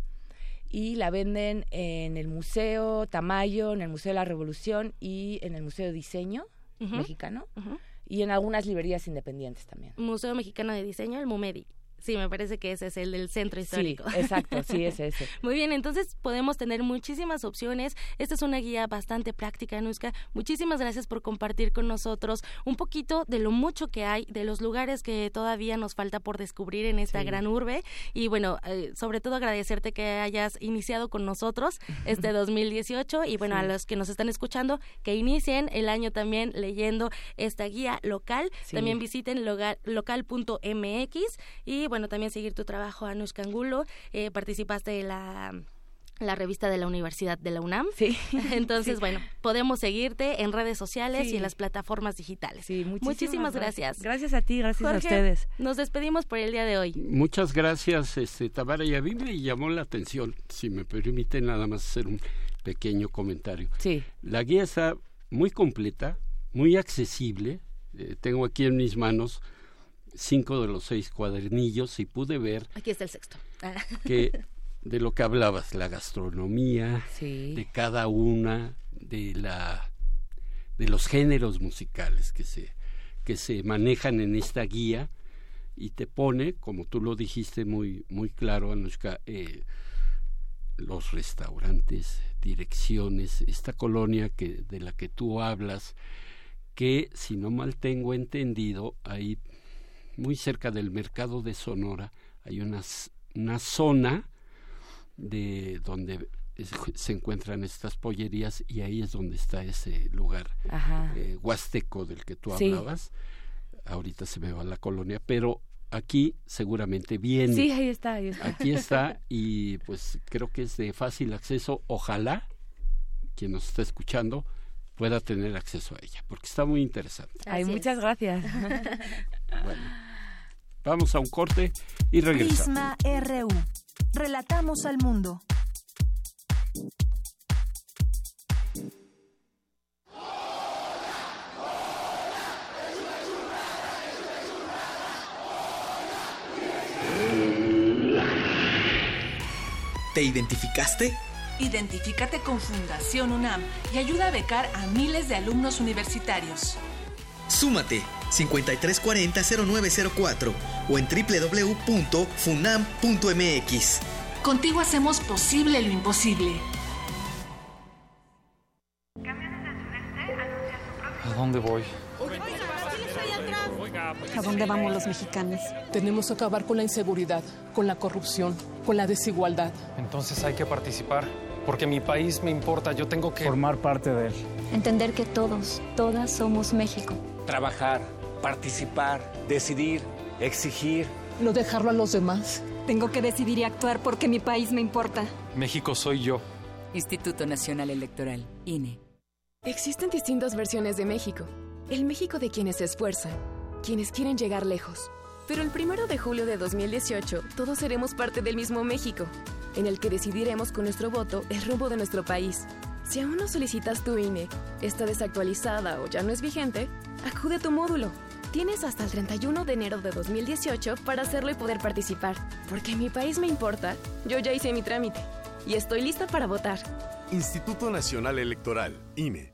y 0.69 0.95
la 0.95 1.09
venden 1.09 1.65
en 1.71 2.17
el 2.17 2.27
Museo 2.27 3.07
Tamayo, 3.07 3.71
en 3.71 3.81
el 3.81 3.87
Museo 3.87 4.09
de 4.09 4.15
la 4.15 4.25
Revolución 4.25 4.93
y 4.99 5.39
en 5.41 5.55
el 5.55 5.63
Museo 5.63 5.85
de 5.85 5.93
Diseño 5.93 6.47
Mexicano. 6.79 7.47
Y 8.07 8.23
en 8.23 8.29
algunas 8.29 8.65
librerías 8.65 9.07
independientes 9.07 9.65
también. 9.65 9.93
Museo 9.95 10.35
Mexicano 10.35 10.73
de 10.73 10.83
Diseño, 10.83 11.19
el 11.19 11.27
MUMEDI. 11.27 11.65
Sí, 12.05 12.17
me 12.17 12.29
parece 12.29 12.59
que 12.59 12.71
ese 12.71 12.87
es 12.87 12.97
el 12.97 13.11
del 13.13 13.29
centro 13.29 13.59
histórico. 13.59 14.07
Sí, 14.11 14.17
exacto, 14.19 14.61
sí, 14.61 14.85
es 14.85 14.99
ese. 14.99 15.27
Muy 15.41 15.55
bien, 15.55 15.71
entonces 15.71 16.15
podemos 16.21 16.55
tener 16.55 16.83
muchísimas 16.83 17.43
opciones. 17.43 17.95
Esta 18.19 18.35
es 18.35 18.43
una 18.43 18.57
guía 18.57 18.85
bastante 18.85 19.33
práctica, 19.33 19.81
Nuska. 19.81 20.13
Muchísimas 20.33 20.79
gracias 20.79 21.07
por 21.07 21.23
compartir 21.23 21.71
con 21.71 21.87
nosotros 21.87 22.43
un 22.63 22.75
poquito 22.75 23.25
de 23.27 23.39
lo 23.39 23.49
mucho 23.49 23.87
que 23.87 24.05
hay, 24.05 24.25
de 24.29 24.43
los 24.43 24.61
lugares 24.61 25.01
que 25.01 25.31
todavía 25.33 25.77
nos 25.77 25.95
falta 25.95 26.19
por 26.19 26.37
descubrir 26.37 26.85
en 26.85 26.99
esta 26.99 27.23
gran 27.23 27.47
urbe. 27.47 27.83
Y 28.13 28.27
bueno, 28.27 28.59
eh, 28.65 28.91
sobre 28.95 29.19
todo 29.19 29.35
agradecerte 29.35 29.91
que 29.91 30.19
hayas 30.19 30.57
iniciado 30.61 31.09
con 31.09 31.25
nosotros 31.25 31.79
este 32.05 32.31
2018 32.33 33.25
y 33.25 33.37
bueno, 33.37 33.55
a 33.55 33.63
los 33.63 33.87
que 33.87 33.95
nos 33.95 34.09
están 34.09 34.29
escuchando, 34.29 34.79
que 35.01 35.15
inicien 35.15 35.69
el 35.71 35.89
año 35.89 36.11
también 36.11 36.51
leyendo 36.53 37.09
esta 37.37 37.65
guía 37.65 37.99
local. 38.03 38.51
También 38.71 38.99
visiten 38.99 39.43
local.mx 39.85 41.19
y 41.65 41.87
bueno, 41.87 41.94
también 42.07 42.31
seguir 42.31 42.53
tu 42.53 42.65
trabajo, 42.65 43.05
Anushka 43.05 43.43
Angulo. 43.43 43.85
Eh, 44.13 44.31
participaste 44.31 44.91
de 44.91 45.03
la 45.03 45.53
la 46.19 46.35
revista 46.35 46.69
de 46.69 46.77
la 46.77 46.87
Universidad 46.87 47.37
de 47.37 47.51
la 47.51 47.61
UNAM. 47.61 47.87
Sí. 47.95 48.17
Entonces, 48.53 48.99
bueno, 48.99 49.19
podemos 49.41 49.79
seguirte 49.79 50.43
en 50.43 50.53
redes 50.53 50.77
sociales 50.77 51.27
y 51.27 51.35
en 51.35 51.41
las 51.41 51.55
plataformas 51.55 52.15
digitales. 52.15 52.65
Sí, 52.65 52.85
muchísimas, 52.85 53.53
gracias. 53.53 54.01
gracias. 54.01 54.33
a 54.33 54.41
ti, 54.41 54.59
gracias 54.59 54.93
a 54.93 54.97
ustedes. 54.97 55.47
Nos 55.57 55.77
despedimos 55.77 56.25
por 56.25 56.39
el 56.39 56.51
día 56.51 56.65
de 56.65 56.77
hoy. 56.77 56.93
Muchas 56.93 57.53
gracias, 57.53 58.17
este 58.17 58.49
Tabara. 58.49 58.85
Y 58.85 58.95
a 58.95 59.01
mí 59.01 59.13
me 59.15 59.39
llamó 59.39 59.69
la 59.69 59.81
atención, 59.81 60.35
si 60.49 60.69
me 60.69 60.85
permite 60.85 61.41
nada 61.41 61.67
más 61.67 61.85
hacer 61.85 62.07
un 62.07 62.19
pequeño 62.63 63.09
comentario. 63.09 63.69
Sí. 63.77 64.03
La 64.21 64.43
guía 64.43 64.63
está 64.63 64.95
muy 65.29 65.51
completa, 65.51 66.17
muy 66.53 66.77
accesible. 66.77 67.59
Eh, 67.97 68.15
tengo 68.19 68.45
aquí 68.45 68.65
en 68.65 68.77
mis 68.77 68.97
manos 68.97 69.41
cinco 70.15 70.61
de 70.61 70.67
los 70.67 70.83
seis 70.85 71.09
cuadernillos 71.09 71.99
y 71.99 72.05
pude 72.05 72.37
ver... 72.37 72.67
Aquí 72.75 72.91
está 72.91 73.03
el 73.03 73.09
sexto. 73.09 73.37
que 74.03 74.31
de 74.85 74.99
lo 74.99 75.13
que 75.13 75.23
hablabas, 75.23 75.73
la 75.73 75.87
gastronomía, 75.87 77.03
de 77.19 77.67
cada 77.73 78.07
una 78.07 78.77
de 78.91 79.33
la 79.33 79.91
de 80.77 80.87
los 80.89 81.07
géneros 81.07 81.59
musicales 81.59 82.31
que 82.31 82.43
se 82.43 82.73
que 83.23 83.37
se 83.37 83.63
manejan 83.63 84.19
en 84.19 84.35
esta 84.35 84.61
guía 84.63 85.09
y 85.75 85.91
te 85.91 86.05
pone, 86.05 86.53
como 86.53 86.85
tú 86.85 87.01
lo 87.01 87.15
dijiste 87.15 87.65
muy 87.65 88.05
muy 88.09 88.29
claro, 88.29 88.71
Anushka, 88.71 89.21
eh, 89.25 89.63
los 90.77 91.11
restaurantes, 91.11 92.21
direcciones, 92.41 93.41
esta 93.41 93.73
colonia 93.73 94.29
que 94.29 94.63
de 94.69 94.79
la 94.79 94.91
que 94.91 95.09
tú 95.09 95.41
hablas, 95.41 95.95
que 96.75 97.09
si 97.13 97.37
no 97.37 97.49
mal 97.49 97.75
tengo 97.75 98.13
entendido, 98.13 98.95
ahí 99.03 99.39
muy 100.17 100.35
cerca 100.35 100.71
del 100.71 100.91
mercado 100.91 101.41
de 101.41 101.53
Sonora, 101.53 102.11
hay 102.43 102.61
una, 102.61 102.81
una 103.35 103.59
zona 103.59 104.29
de 105.17 105.79
donde 105.83 106.27
se 106.95 107.11
encuentran 107.11 107.63
estas 107.63 107.97
pollerías 107.97 108.63
y 108.67 108.81
ahí 108.81 109.01
es 109.01 109.11
donde 109.11 109.35
está 109.35 109.63
ese 109.63 110.09
lugar 110.11 110.47
eh, 111.15 111.37
huasteco 111.41 112.05
del 112.05 112.23
que 112.23 112.35
tú 112.35 112.53
hablabas. 112.53 113.11
Ahorita 113.83 114.25
se 114.25 114.39
me 114.39 114.51
va 114.51 114.63
la 114.63 114.77
colonia, 114.77 115.21
pero 115.23 115.61
aquí 115.91 116.35
seguramente 116.45 117.17
viene. 117.17 117.53
Sí, 117.53 117.71
ahí 117.71 117.89
está, 117.89 118.13
ahí 118.13 118.29
está. 118.29 118.47
Aquí 118.47 118.71
está 118.71 119.19
y 119.29 119.77
pues 119.79 120.19
creo 120.25 120.49
que 120.49 120.63
es 120.63 120.77
de 120.77 120.93
fácil 120.93 121.33
acceso. 121.33 121.83
Ojalá 121.87 122.47
quien 123.35 123.51
nos 123.51 123.67
está 123.67 123.81
escuchando 123.81 124.45
pueda 124.95 125.19
tener 125.19 125.55
acceso 125.57 125.95
a 125.95 125.99
ella, 126.01 126.23
porque 126.27 126.47
está 126.47 126.63
muy 126.63 126.81
interesante. 126.81 127.33
Ay, 127.45 127.65
muchas 127.65 127.99
gracias. 127.99 128.43
bueno, 129.63 129.81
vamos 130.85 131.15
a 131.15 131.19
un 131.19 131.27
corte 131.27 131.73
y 132.11 132.21
regresamos. 132.21 132.57
Prisma 132.57 132.97
RU. 133.03 133.47
Relatamos 134.13 134.85
al 134.85 134.97
mundo. 134.97 135.41
¿Te 150.13 150.23
identificaste? 150.23 151.13
Identifícate 151.59 152.39
con 152.39 152.61
Fundación 152.61 153.33
UNAM 153.33 153.61
y 153.93 153.97
ayuda 153.97 154.27
a 154.27 154.31
becar 154.31 154.65
a 154.73 154.87
miles 154.87 155.27
de 155.27 155.35
alumnos 155.35 155.81
universitarios. 155.81 156.77
Súmate 157.47 158.01
5340-0904 158.31 160.53
o 160.89 160.97
en 160.97 161.07
www.funam.mx. 161.07 163.99
Contigo 164.43 164.79
hacemos 164.79 165.19
posible 165.21 165.81
lo 165.81 165.89
imposible. 165.89 166.51
¿A 171.23 171.33
dónde 171.35 171.59
voy? 171.59 171.83
¿A 174.37 174.41
dónde 174.41 174.65
vamos 174.65 174.93
los 174.93 175.07
mexicanos? 175.07 175.59
Tenemos 175.91 176.27
que 176.27 176.33
acabar 176.33 176.65
con 176.65 176.77
la 176.77 176.83
inseguridad, 176.83 177.43
con 177.73 177.87
la 177.87 177.95
corrupción, 177.95 178.55
con 178.85 178.97
la 178.97 179.07
desigualdad. 179.07 179.71
Entonces 179.97 180.43
hay 180.43 180.53
que 180.53 180.65
participar, 180.65 181.25
porque 181.65 181.87
mi 181.87 181.99
país 181.99 182.43
me 182.43 182.51
importa, 182.51 182.91
yo 182.91 183.07
tengo 183.07 183.33
que... 183.33 183.45
Formar 183.45 183.77
parte 183.77 184.13
de 184.13 184.27
él. 184.27 184.33
Entender 184.73 185.13
que 185.13 185.25
todos, 185.25 185.81
todas 185.95 186.31
somos 186.31 186.73
México. 186.73 187.15
Trabajar, 187.45 188.01
participar, 188.41 189.21
decidir, 189.47 190.01
exigir. 190.39 191.07
No 191.39 191.53
dejarlo 191.53 191.89
a 191.89 191.93
los 191.93 192.11
demás. 192.11 192.63
Tengo 192.87 193.11
que 193.11 193.21
decidir 193.21 193.59
y 193.59 193.63
actuar 193.63 193.99
porque 194.01 194.27
mi 194.27 194.39
país 194.39 194.71
me 194.71 194.81
importa. 194.81 195.25
México 195.55 195.95
soy 195.95 196.21
yo. 196.21 196.41
Instituto 196.93 197.45
Nacional 197.45 197.89
Electoral, 197.89 198.45
INE. 198.65 198.99
Existen 199.63 200.09
distintas 200.09 200.55
versiones 200.55 200.97
de 200.97 201.05
México. 201.05 201.45
El 201.89 202.05
México 202.05 202.39
de 202.39 202.49
quienes 202.49 202.77
se 202.77 202.85
esfuerzan, 202.85 203.33
quienes 203.83 204.11
quieren 204.11 204.37
llegar 204.37 204.65
lejos. 204.65 205.11
Pero 205.47 205.61
el 205.61 205.69
primero 205.69 206.07
de 206.07 206.17
julio 206.17 206.45
de 206.45 206.57
2018, 206.57 207.41
todos 207.55 207.77
seremos 207.79 208.15
parte 208.15 208.41
del 208.41 208.55
mismo 208.55 208.83
México, 208.83 209.25
en 209.75 209.85
el 209.85 209.99
que 209.99 210.09
decidiremos 210.09 210.71
con 210.71 210.85
nuestro 210.85 211.11
voto 211.11 211.43
el 211.49 211.61
rumbo 211.63 211.89
de 211.89 211.97
nuestro 211.97 212.23
país. 212.23 212.65
Si 213.07 213.19
aún 213.19 213.37
no 213.37 213.47
solicitas 213.47 214.03
tu 214.03 214.17
INE, 214.17 214.49
está 214.81 215.05
desactualizada 215.05 216.01
o 216.01 216.07
ya 216.07 216.23
no 216.23 216.31
es 216.31 216.41
vigente, 216.41 216.87
acude 217.25 217.55
a 217.55 217.59
tu 217.59 217.71
módulo. 217.71 218.11
Tienes 218.51 218.83
hasta 218.83 219.03
el 219.03 219.11
31 219.11 219.65
de 219.65 219.73
enero 219.73 220.01
de 220.01 220.11
2018 220.11 220.95
para 221.05 221.21
hacerlo 221.21 221.51
y 221.51 221.55
poder 221.55 221.79
participar. 221.79 222.35
Porque 222.69 222.95
mi 222.95 223.09
país 223.09 223.37
me 223.37 223.47
importa, 223.47 223.95
yo 224.25 224.39
ya 224.39 224.53
hice 224.53 224.73
mi 224.73 224.81
trámite 224.81 225.19
y 225.67 225.75
estoy 225.75 226.01
lista 226.01 226.25
para 226.27 226.47
votar. 226.47 226.79
Instituto 227.31 227.89
Nacional 227.89 228.39
Electoral, 228.39 228.97
INE. 229.15 229.53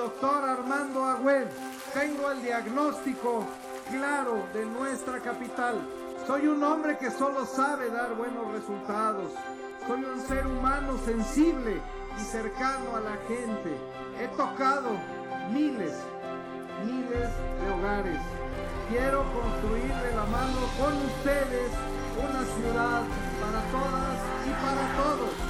Doctor 0.00 0.48
Armando 0.48 1.04
Agüed. 1.04 1.46
Tengo 1.92 2.30
el 2.30 2.42
diagnóstico 2.42 3.44
claro 3.90 4.46
de 4.54 4.64
nuestra 4.64 5.20
capital. 5.20 5.76
Soy 6.26 6.46
un 6.46 6.62
hombre 6.62 6.96
que 6.96 7.10
solo 7.10 7.44
sabe 7.44 7.90
dar 7.90 8.14
buenos 8.14 8.50
resultados. 8.50 9.30
Soy 9.86 10.02
un 10.02 10.20
ser 10.20 10.46
humano 10.46 10.96
sensible 11.04 11.82
y 12.18 12.20
cercano 12.22 12.96
a 12.96 13.00
la 13.00 13.16
gente. 13.28 13.76
He 14.18 14.28
tocado 14.38 14.88
miles, 15.52 15.92
miles 16.86 17.28
de 17.60 17.70
hogares. 17.70 18.20
Quiero 18.88 19.22
construir 19.34 19.92
de 19.92 20.16
la 20.16 20.24
mano 20.24 20.60
con 20.80 20.96
ustedes 20.96 21.72
una 22.16 22.42
ciudad 22.56 23.02
para 23.42 23.60
todas 23.70 24.16
y 24.46 24.52
para 24.64 25.04
todos. 25.04 25.49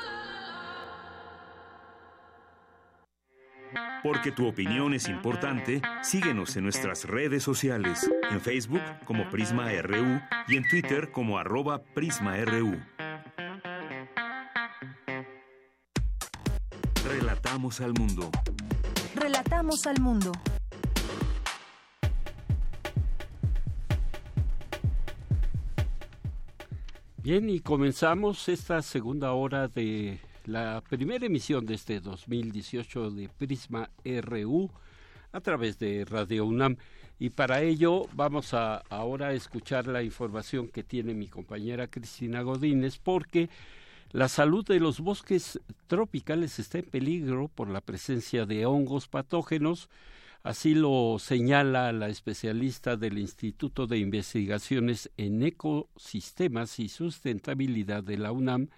Porque 4.03 4.31
tu 4.31 4.47
opinión 4.47 4.93
es 4.93 5.07
importante, 5.07 5.81
síguenos 6.01 6.55
en 6.55 6.63
nuestras 6.63 7.05
redes 7.05 7.43
sociales, 7.43 8.09
en 8.31 8.41
Facebook 8.41 8.81
como 9.05 9.29
Prisma 9.29 9.71
RU 9.81 10.19
y 10.47 10.57
en 10.57 10.67
Twitter 10.67 11.11
como 11.11 11.37
arroba 11.37 11.83
PrismaRU. 11.83 12.79
Relatamos 17.07 17.81
al 17.81 17.93
mundo. 17.93 18.29
Relatamos 19.15 19.85
al 19.85 20.01
mundo. 20.01 20.31
Bien, 27.23 27.47
y 27.51 27.59
comenzamos 27.59 28.49
esta 28.49 28.81
segunda 28.81 29.33
hora 29.33 29.67
de 29.67 30.19
la 30.45 30.81
primera 30.87 31.25
emisión 31.25 31.65
de 31.65 31.75
este 31.75 31.99
2018 31.99 33.11
de 33.11 33.29
Prisma 33.29 33.89
RU 34.03 34.69
a 35.31 35.41
través 35.41 35.79
de 35.79 36.05
Radio 36.05 36.45
UNAM. 36.45 36.77
Y 37.19 37.29
para 37.29 37.61
ello 37.61 38.07
vamos 38.13 38.53
a 38.53 38.77
ahora 38.89 39.33
escuchar 39.33 39.87
la 39.87 40.03
información 40.03 40.67
que 40.67 40.83
tiene 40.83 41.13
mi 41.13 41.27
compañera 41.27 41.87
Cristina 41.87 42.41
Godínez, 42.41 42.97
porque 42.97 43.49
la 44.11 44.27
salud 44.27 44.65
de 44.65 44.79
los 44.79 44.99
bosques 44.99 45.59
tropicales 45.87 46.59
está 46.59 46.79
en 46.79 46.85
peligro 46.85 47.47
por 47.47 47.69
la 47.69 47.81
presencia 47.81 48.45
de 48.45 48.65
hongos 48.65 49.07
patógenos. 49.07 49.87
Así 50.43 50.73
lo 50.73 51.17
señala 51.19 51.91
la 51.91 52.09
especialista 52.09 52.97
del 52.97 53.19
Instituto 53.19 53.85
de 53.85 53.99
Investigaciones 53.99 55.11
en 55.17 55.43
Ecosistemas 55.43 56.79
y 56.79 56.89
Sustentabilidad 56.89 58.03
de 58.03 58.17
la 58.17 58.31
UNAM. 58.31 58.69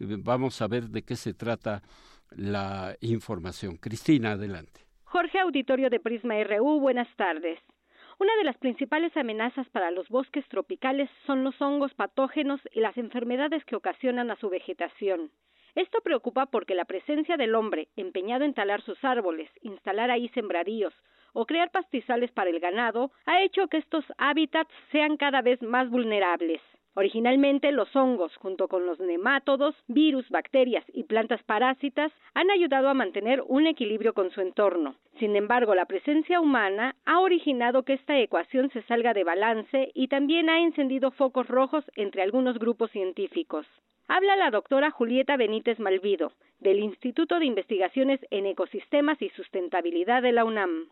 Vamos 0.00 0.60
a 0.62 0.68
ver 0.68 0.84
de 0.84 1.02
qué 1.02 1.16
se 1.16 1.34
trata 1.34 1.82
la 2.30 2.96
información. 3.00 3.76
Cristina, 3.76 4.32
adelante. 4.32 4.80
Jorge 5.04 5.40
Auditorio 5.40 5.90
de 5.90 6.00
Prisma 6.00 6.42
RU, 6.44 6.80
buenas 6.80 7.08
tardes. 7.16 7.58
Una 8.18 8.36
de 8.36 8.44
las 8.44 8.58
principales 8.58 9.16
amenazas 9.16 9.68
para 9.70 9.90
los 9.90 10.08
bosques 10.08 10.46
tropicales 10.48 11.08
son 11.26 11.42
los 11.42 11.60
hongos 11.60 11.94
patógenos 11.94 12.60
y 12.72 12.80
las 12.80 12.96
enfermedades 12.96 13.64
que 13.64 13.76
ocasionan 13.76 14.30
a 14.30 14.36
su 14.36 14.50
vegetación. 14.50 15.30
Esto 15.74 16.00
preocupa 16.02 16.46
porque 16.46 16.74
la 16.74 16.84
presencia 16.84 17.36
del 17.36 17.54
hombre, 17.54 17.88
empeñado 17.96 18.44
en 18.44 18.54
talar 18.54 18.82
sus 18.82 19.02
árboles, 19.04 19.50
instalar 19.62 20.10
ahí 20.10 20.28
sembradíos 20.30 20.92
o 21.32 21.46
crear 21.46 21.70
pastizales 21.70 22.30
para 22.32 22.50
el 22.50 22.60
ganado, 22.60 23.12
ha 23.24 23.42
hecho 23.42 23.68
que 23.68 23.78
estos 23.78 24.04
hábitats 24.18 24.70
sean 24.90 25.16
cada 25.16 25.42
vez 25.42 25.62
más 25.62 25.88
vulnerables. 25.88 26.60
Originalmente 26.94 27.70
los 27.70 27.94
hongos, 27.94 28.34
junto 28.36 28.66
con 28.66 28.84
los 28.84 28.98
nemátodos, 28.98 29.76
virus, 29.86 30.28
bacterias 30.28 30.84
y 30.92 31.04
plantas 31.04 31.42
parásitas, 31.44 32.12
han 32.34 32.50
ayudado 32.50 32.88
a 32.88 32.94
mantener 32.94 33.42
un 33.46 33.66
equilibrio 33.66 34.12
con 34.12 34.30
su 34.32 34.40
entorno. 34.40 34.96
Sin 35.18 35.36
embargo, 35.36 35.74
la 35.74 35.86
presencia 35.86 36.40
humana 36.40 36.96
ha 37.04 37.20
originado 37.20 37.84
que 37.84 37.92
esta 37.94 38.18
ecuación 38.18 38.70
se 38.70 38.82
salga 38.82 39.14
de 39.14 39.24
balance 39.24 39.92
y 39.94 40.08
también 40.08 40.50
ha 40.50 40.60
encendido 40.60 41.12
focos 41.12 41.46
rojos 41.46 41.84
entre 41.94 42.22
algunos 42.22 42.58
grupos 42.58 42.90
científicos. 42.90 43.66
Habla 44.08 44.34
la 44.34 44.50
doctora 44.50 44.90
Julieta 44.90 45.36
Benítez 45.36 45.78
Malvido, 45.78 46.32
del 46.58 46.80
Instituto 46.80 47.38
de 47.38 47.46
Investigaciones 47.46 48.18
en 48.30 48.46
Ecosistemas 48.46 49.22
y 49.22 49.28
Sustentabilidad 49.30 50.22
de 50.22 50.32
la 50.32 50.44
UNAM 50.44 50.88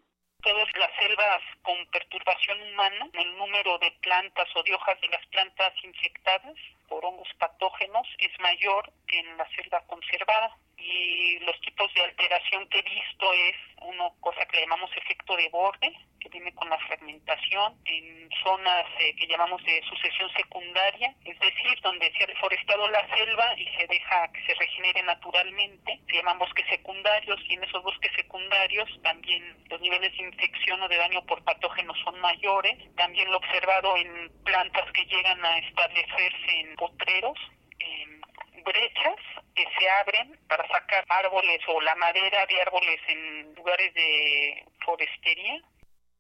las 0.55 0.91
selvas 0.99 1.43
con 1.63 1.87
perturbación 1.87 2.61
humana, 2.63 3.09
el 3.13 3.37
número 3.37 3.79
de 3.79 3.91
plantas 4.01 4.49
o 4.55 4.63
de 4.63 4.75
hojas 4.75 4.99
de 5.01 5.09
las 5.09 5.27
plantas 5.27 5.73
infectadas 5.83 6.57
por 6.89 7.05
hongos 7.05 7.29
patógenos 7.39 8.07
es 8.19 8.31
mayor 8.41 8.93
que 9.07 9.19
en 9.19 9.37
la 9.37 9.49
selva 9.51 9.83
conservada. 9.87 10.57
Y 10.77 11.39
los 11.41 11.61
tipos 11.61 11.93
de 11.95 12.03
alteración 12.03 12.69
que 12.69 12.79
he 12.79 12.83
visto 12.83 13.33
es 13.33 13.57
una 13.83 14.11
cosa 14.21 14.45
que 14.47 14.57
le 14.57 14.63
llamamos 14.63 14.91
efecto 14.97 15.37
de 15.37 15.49
borde, 15.49 15.93
que 16.21 16.29
viene 16.29 16.55
con 16.55 16.69
la 16.69 16.79
fragmentación 16.79 17.77
en 17.85 18.29
zonas 18.43 18.87
eh, 19.01 19.15
que 19.17 19.27
llamamos 19.27 19.63
de 19.65 19.83
sucesión 19.89 20.31
secundaria, 20.37 21.15
es 21.25 21.39
decir, 21.39 21.81
donde 21.83 22.13
se 22.13 22.25
ha 22.25 22.27
deforestado 22.27 22.89
la 22.89 23.07
selva 23.17 23.55
y 23.57 23.67
se 23.77 23.87
deja 23.87 24.31
que 24.33 24.45
se 24.47 24.55
regenere 24.55 25.03
naturalmente, 25.03 26.01
se 26.09 26.17
llaman 26.17 26.39
bosques 26.39 26.67
secundarios 26.69 27.41
y 27.49 27.55
en 27.55 27.65
esos 27.65 27.83
bosques 27.83 28.13
secundarios 28.17 28.89
también 29.03 29.57
los 29.69 29.81
niveles 29.81 30.13
de 30.17 30.25
infección 30.25 30.83
o 30.83 30.89
de 30.89 30.97
daño 30.97 31.25
por 31.27 31.43
patógenos 31.45 31.97
son 32.05 32.21
mayores, 32.21 32.77
también 32.97 33.31
lo 33.31 33.39
observado 33.39 33.97
en 33.97 34.31
plantas 34.45 34.91
que 34.93 35.05
llegan 35.07 35.45
a 35.45 35.59
establecerse 35.59 36.61
en 36.61 36.77
potreros, 36.79 37.39
en 37.81 38.63
brechas 38.65 39.17
que 39.55 39.65
se 39.79 39.91
abren 40.01 40.39
para 40.49 40.67
sacar 40.69 41.05
árboles 41.09 41.61
o 41.69 41.81
la 41.81 41.95
madera 41.97 42.47
de 42.47 42.61
árboles 42.61 43.01
en 43.09 43.55
lugares 43.55 43.93
de 43.95 44.65
forestería. 44.85 45.63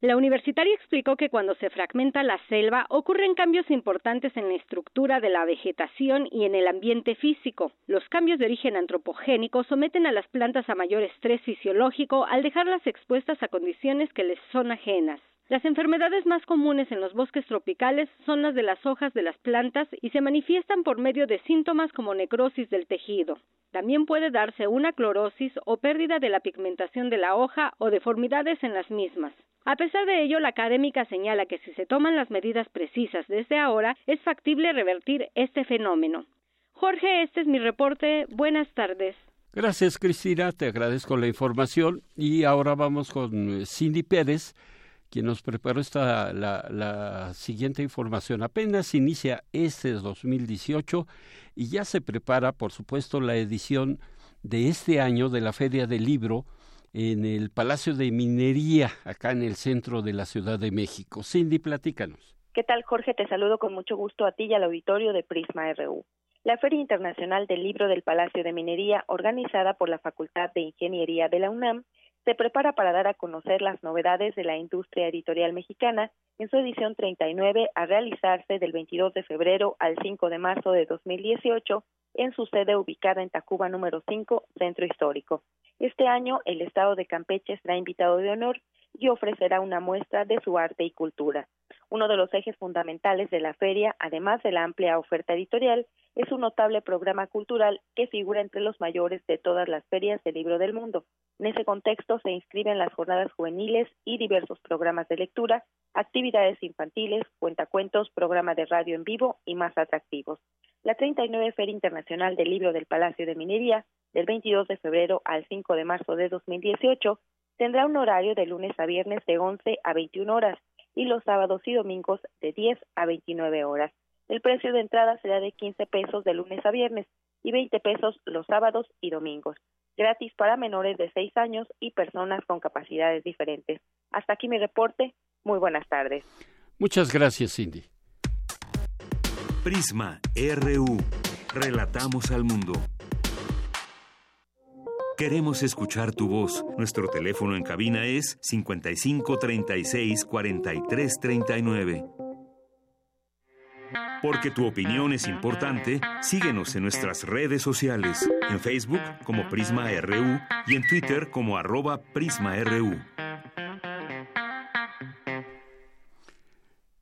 La 0.00 0.16
universitaria 0.16 0.74
explicó 0.74 1.16
que 1.16 1.28
cuando 1.28 1.56
se 1.56 1.70
fragmenta 1.70 2.22
la 2.22 2.38
selva 2.48 2.86
ocurren 2.88 3.34
cambios 3.34 3.68
importantes 3.68 4.36
en 4.36 4.48
la 4.48 4.54
estructura 4.54 5.18
de 5.18 5.28
la 5.28 5.44
vegetación 5.44 6.28
y 6.30 6.44
en 6.44 6.54
el 6.54 6.68
ambiente 6.68 7.16
físico. 7.16 7.72
Los 7.88 8.08
cambios 8.08 8.38
de 8.38 8.44
origen 8.44 8.76
antropogénico 8.76 9.64
someten 9.64 10.06
a 10.06 10.12
las 10.12 10.28
plantas 10.28 10.68
a 10.68 10.76
mayor 10.76 11.02
estrés 11.02 11.40
fisiológico 11.42 12.24
al 12.26 12.44
dejarlas 12.44 12.86
expuestas 12.86 13.42
a 13.42 13.48
condiciones 13.48 14.12
que 14.12 14.22
les 14.22 14.38
son 14.52 14.70
ajenas. 14.70 15.20
Las 15.48 15.64
enfermedades 15.64 16.26
más 16.26 16.44
comunes 16.44 16.92
en 16.92 17.00
los 17.00 17.14
bosques 17.14 17.46
tropicales 17.46 18.10
son 18.26 18.42
las 18.42 18.54
de 18.54 18.62
las 18.62 18.84
hojas 18.84 19.14
de 19.14 19.22
las 19.22 19.38
plantas 19.38 19.88
y 20.02 20.10
se 20.10 20.20
manifiestan 20.20 20.82
por 20.82 20.98
medio 20.98 21.26
de 21.26 21.38
síntomas 21.46 21.90
como 21.92 22.14
necrosis 22.14 22.68
del 22.68 22.86
tejido. 22.86 23.38
También 23.72 24.04
puede 24.04 24.30
darse 24.30 24.66
una 24.66 24.92
clorosis 24.92 25.52
o 25.64 25.78
pérdida 25.78 26.18
de 26.18 26.28
la 26.28 26.40
pigmentación 26.40 27.08
de 27.08 27.16
la 27.16 27.34
hoja 27.34 27.72
o 27.78 27.88
deformidades 27.88 28.62
en 28.62 28.74
las 28.74 28.90
mismas. 28.90 29.32
A 29.64 29.76
pesar 29.76 30.04
de 30.04 30.22
ello, 30.22 30.38
la 30.38 30.48
académica 30.48 31.06
señala 31.06 31.46
que 31.46 31.58
si 31.58 31.72
se 31.72 31.86
toman 31.86 32.16
las 32.16 32.30
medidas 32.30 32.68
precisas 32.68 33.26
desde 33.26 33.58
ahora, 33.58 33.96
es 34.06 34.20
factible 34.20 34.72
revertir 34.74 35.28
este 35.34 35.64
fenómeno. 35.64 36.26
Jorge, 36.72 37.22
este 37.22 37.40
es 37.40 37.46
mi 37.46 37.58
reporte. 37.58 38.26
Buenas 38.28 38.68
tardes. 38.74 39.16
Gracias, 39.52 39.98
Cristina. 39.98 40.52
Te 40.52 40.66
agradezco 40.66 41.16
la 41.16 41.26
información. 41.26 42.02
Y 42.16 42.44
ahora 42.44 42.74
vamos 42.74 43.10
con 43.10 43.66
Cindy 43.66 44.02
Pérez, 44.02 44.54
quien 45.10 45.26
nos 45.26 45.42
preparó 45.42 45.80
esta, 45.80 46.32
la, 46.32 46.66
la 46.70 47.32
siguiente 47.34 47.82
información. 47.82 48.42
Apenas 48.42 48.94
inicia 48.94 49.44
este 49.52 49.92
2018 49.92 51.06
y 51.54 51.70
ya 51.70 51.84
se 51.84 52.00
prepara, 52.00 52.52
por 52.52 52.72
supuesto, 52.72 53.20
la 53.20 53.36
edición 53.36 53.98
de 54.42 54.68
este 54.68 55.00
año 55.00 55.28
de 55.28 55.40
la 55.40 55.52
Feria 55.52 55.86
del 55.86 56.04
Libro 56.04 56.44
en 56.92 57.24
el 57.24 57.50
Palacio 57.50 57.94
de 57.94 58.10
Minería, 58.10 58.90
acá 59.04 59.32
en 59.32 59.42
el 59.42 59.56
centro 59.56 60.02
de 60.02 60.12
la 60.12 60.24
Ciudad 60.24 60.58
de 60.58 60.70
México. 60.70 61.22
Cindy, 61.22 61.58
platícanos. 61.58 62.36
¿Qué 62.54 62.64
tal, 62.64 62.82
Jorge? 62.82 63.14
Te 63.14 63.28
saludo 63.28 63.58
con 63.58 63.72
mucho 63.72 63.96
gusto 63.96 64.24
a 64.24 64.32
ti 64.32 64.44
y 64.44 64.54
al 64.54 64.64
auditorio 64.64 65.12
de 65.12 65.22
Prisma 65.22 65.72
RU. 65.74 66.04
La 66.44 66.56
Feria 66.56 66.80
Internacional 66.80 67.46
del 67.46 67.62
Libro 67.62 67.88
del 67.88 68.02
Palacio 68.02 68.42
de 68.42 68.52
Minería, 68.52 69.04
organizada 69.06 69.74
por 69.74 69.88
la 69.88 69.98
Facultad 69.98 70.50
de 70.54 70.62
Ingeniería 70.62 71.28
de 71.28 71.40
la 71.40 71.50
UNAM, 71.50 71.84
se 72.28 72.34
prepara 72.34 72.74
para 72.74 72.92
dar 72.92 73.06
a 73.06 73.14
conocer 73.14 73.62
las 73.62 73.82
novedades 73.82 74.34
de 74.34 74.44
la 74.44 74.58
industria 74.58 75.08
editorial 75.08 75.54
mexicana 75.54 76.12
en 76.38 76.50
su 76.50 76.58
edición 76.58 76.94
39 76.94 77.70
a 77.74 77.86
realizarse 77.86 78.58
del 78.58 78.70
22 78.70 79.14
de 79.14 79.22
febrero 79.22 79.76
al 79.78 79.96
5 80.02 80.28
de 80.28 80.36
marzo 80.36 80.72
de 80.72 80.84
2018 80.84 81.82
en 82.16 82.32
su 82.32 82.44
sede 82.44 82.76
ubicada 82.76 83.22
en 83.22 83.30
Tacuba 83.30 83.70
número 83.70 84.02
5, 84.06 84.44
Centro 84.58 84.84
Histórico. 84.84 85.42
Este 85.78 86.06
año 86.06 86.40
el 86.44 86.60
estado 86.60 86.96
de 86.96 87.06
Campeche 87.06 87.58
será 87.62 87.78
invitado 87.78 88.18
de 88.18 88.28
honor 88.28 88.60
y 88.92 89.08
ofrecerá 89.08 89.62
una 89.62 89.80
muestra 89.80 90.26
de 90.26 90.38
su 90.44 90.58
arte 90.58 90.84
y 90.84 90.90
cultura. 90.90 91.48
Uno 91.90 92.06
de 92.06 92.16
los 92.16 92.32
ejes 92.34 92.54
fundamentales 92.56 93.30
de 93.30 93.40
la 93.40 93.54
feria, 93.54 93.96
además 93.98 94.42
de 94.42 94.52
la 94.52 94.62
amplia 94.62 94.98
oferta 94.98 95.32
editorial, 95.32 95.86
es 96.16 96.30
un 96.30 96.42
notable 96.42 96.82
programa 96.82 97.26
cultural 97.28 97.80
que 97.94 98.08
figura 98.08 98.42
entre 98.42 98.60
los 98.60 98.78
mayores 98.78 99.24
de 99.26 99.38
todas 99.38 99.68
las 99.68 99.86
ferias 99.86 100.22
de 100.22 100.32
libro 100.32 100.58
del 100.58 100.74
mundo. 100.74 101.04
En 101.38 101.46
ese 101.46 101.64
contexto 101.64 102.18
se 102.18 102.30
inscriben 102.30 102.76
las 102.76 102.92
jornadas 102.92 103.32
juveniles 103.32 103.88
y 104.04 104.18
diversos 104.18 104.60
programas 104.60 105.08
de 105.08 105.16
lectura, 105.16 105.64
actividades 105.94 106.62
infantiles, 106.62 107.22
cuentacuentos, 107.38 108.10
programa 108.10 108.54
de 108.54 108.66
radio 108.66 108.94
en 108.94 109.04
vivo 109.04 109.38
y 109.46 109.54
más 109.54 109.72
atractivos. 109.78 110.40
La 110.82 110.94
39 110.94 111.52
Feria 111.52 111.72
Internacional 111.72 112.36
del 112.36 112.50
Libro 112.50 112.74
del 112.74 112.84
Palacio 112.84 113.24
de 113.24 113.34
Minería, 113.34 113.86
del 114.12 114.26
22 114.26 114.68
de 114.68 114.76
febrero 114.76 115.22
al 115.24 115.46
5 115.48 115.74
de 115.74 115.84
marzo 115.84 116.16
de 116.16 116.28
2018, 116.28 117.18
tendrá 117.56 117.86
un 117.86 117.96
horario 117.96 118.34
de 118.34 118.44
lunes 118.44 118.78
a 118.78 118.84
viernes 118.84 119.24
de 119.26 119.38
11 119.38 119.78
a 119.82 119.92
21 119.94 120.34
horas 120.34 120.58
y 120.98 121.04
los 121.04 121.22
sábados 121.22 121.62
y 121.64 121.74
domingos 121.74 122.20
de 122.40 122.50
10 122.52 122.76
a 122.96 123.06
29 123.06 123.64
horas. 123.64 123.92
El 124.26 124.40
precio 124.40 124.72
de 124.72 124.80
entrada 124.80 125.16
será 125.22 125.38
de 125.38 125.52
15 125.52 125.86
pesos 125.86 126.24
de 126.24 126.34
lunes 126.34 126.66
a 126.66 126.72
viernes 126.72 127.06
y 127.44 127.52
20 127.52 127.78
pesos 127.78 128.20
los 128.24 128.44
sábados 128.46 128.84
y 129.00 129.10
domingos. 129.10 129.54
Gratis 129.96 130.32
para 130.36 130.56
menores 130.56 130.98
de 130.98 131.08
6 131.12 131.36
años 131.36 131.68
y 131.78 131.92
personas 131.92 132.44
con 132.46 132.58
capacidades 132.58 133.22
diferentes. 133.22 133.80
Hasta 134.10 134.32
aquí 134.32 134.48
mi 134.48 134.58
reporte. 134.58 135.14
Muy 135.44 135.60
buenas 135.60 135.86
tardes. 135.88 136.24
Muchas 136.80 137.12
gracias, 137.12 137.54
Cindy. 137.54 137.84
Prisma 139.62 140.18
RU. 140.34 140.98
Relatamos 141.54 142.32
al 142.32 142.42
mundo. 142.42 142.72
Queremos 145.18 145.64
escuchar 145.64 146.14
tu 146.14 146.28
voz. 146.28 146.64
Nuestro 146.76 147.08
teléfono 147.08 147.56
en 147.56 147.64
cabina 147.64 148.06
es 148.06 148.38
55 148.40 149.36
36 149.36 150.24
43 150.24 151.18
39. 151.20 152.04
Porque 154.22 154.52
tu 154.52 154.64
opinión 154.64 155.12
es 155.12 155.26
importante, 155.26 156.00
síguenos 156.22 156.76
en 156.76 156.84
nuestras 156.84 157.24
redes 157.24 157.62
sociales, 157.62 158.30
en 158.48 158.60
Facebook 158.60 159.00
como 159.24 159.48
Prisma 159.48 159.90
RU 160.00 160.38
y 160.68 160.76
en 160.76 160.86
Twitter 160.86 161.32
como 161.32 161.58
arroba 161.58 162.00
PrismaRU. 162.00 162.96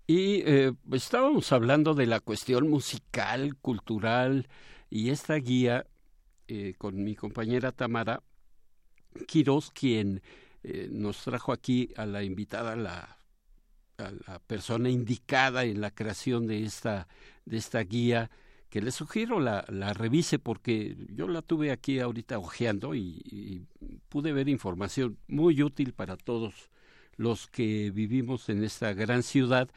Y 0.06 0.40
eh, 0.46 0.72
estábamos 0.92 1.52
hablando 1.52 1.92
de 1.92 2.06
la 2.06 2.20
cuestión 2.20 2.70
musical, 2.70 3.56
cultural, 3.56 4.48
y 4.88 5.10
esta 5.10 5.34
guía 5.34 5.84
eh, 6.48 6.74
con 6.78 7.02
mi 7.02 7.14
compañera 7.14 7.72
Tamara 7.72 8.22
Quiroz, 9.26 9.70
quien 9.70 10.22
eh, 10.62 10.88
nos 10.90 11.22
trajo 11.22 11.52
aquí 11.52 11.92
a 11.96 12.06
la 12.06 12.22
invitada, 12.22 12.76
la, 12.76 13.18
a 13.98 14.10
la 14.26 14.38
persona 14.40 14.90
indicada 14.90 15.64
en 15.64 15.80
la 15.80 15.90
creación 15.90 16.46
de 16.46 16.64
esta, 16.64 17.08
de 17.44 17.56
esta 17.56 17.80
guía, 17.80 18.30
que 18.68 18.82
le 18.82 18.90
sugiero 18.90 19.40
la, 19.40 19.62
revise 19.94 20.38
porque 20.38 20.96
yo 21.08 21.28
la 21.28 21.42
tuve 21.42 21.70
aquí 21.70 22.00
ahorita 22.00 22.38
ojeando 22.38 22.94
y, 22.94 23.22
y 23.24 23.62
pude 24.08 24.32
ver 24.32 24.48
información 24.48 25.18
muy 25.28 25.62
útil 25.62 25.92
para 25.92 26.16
todos 26.16 26.70
los 27.16 27.46
que 27.46 27.90
vivimos 27.90 28.48
en 28.48 28.62
esta 28.62 28.92
gran 28.92 29.22
ciudad 29.22 29.70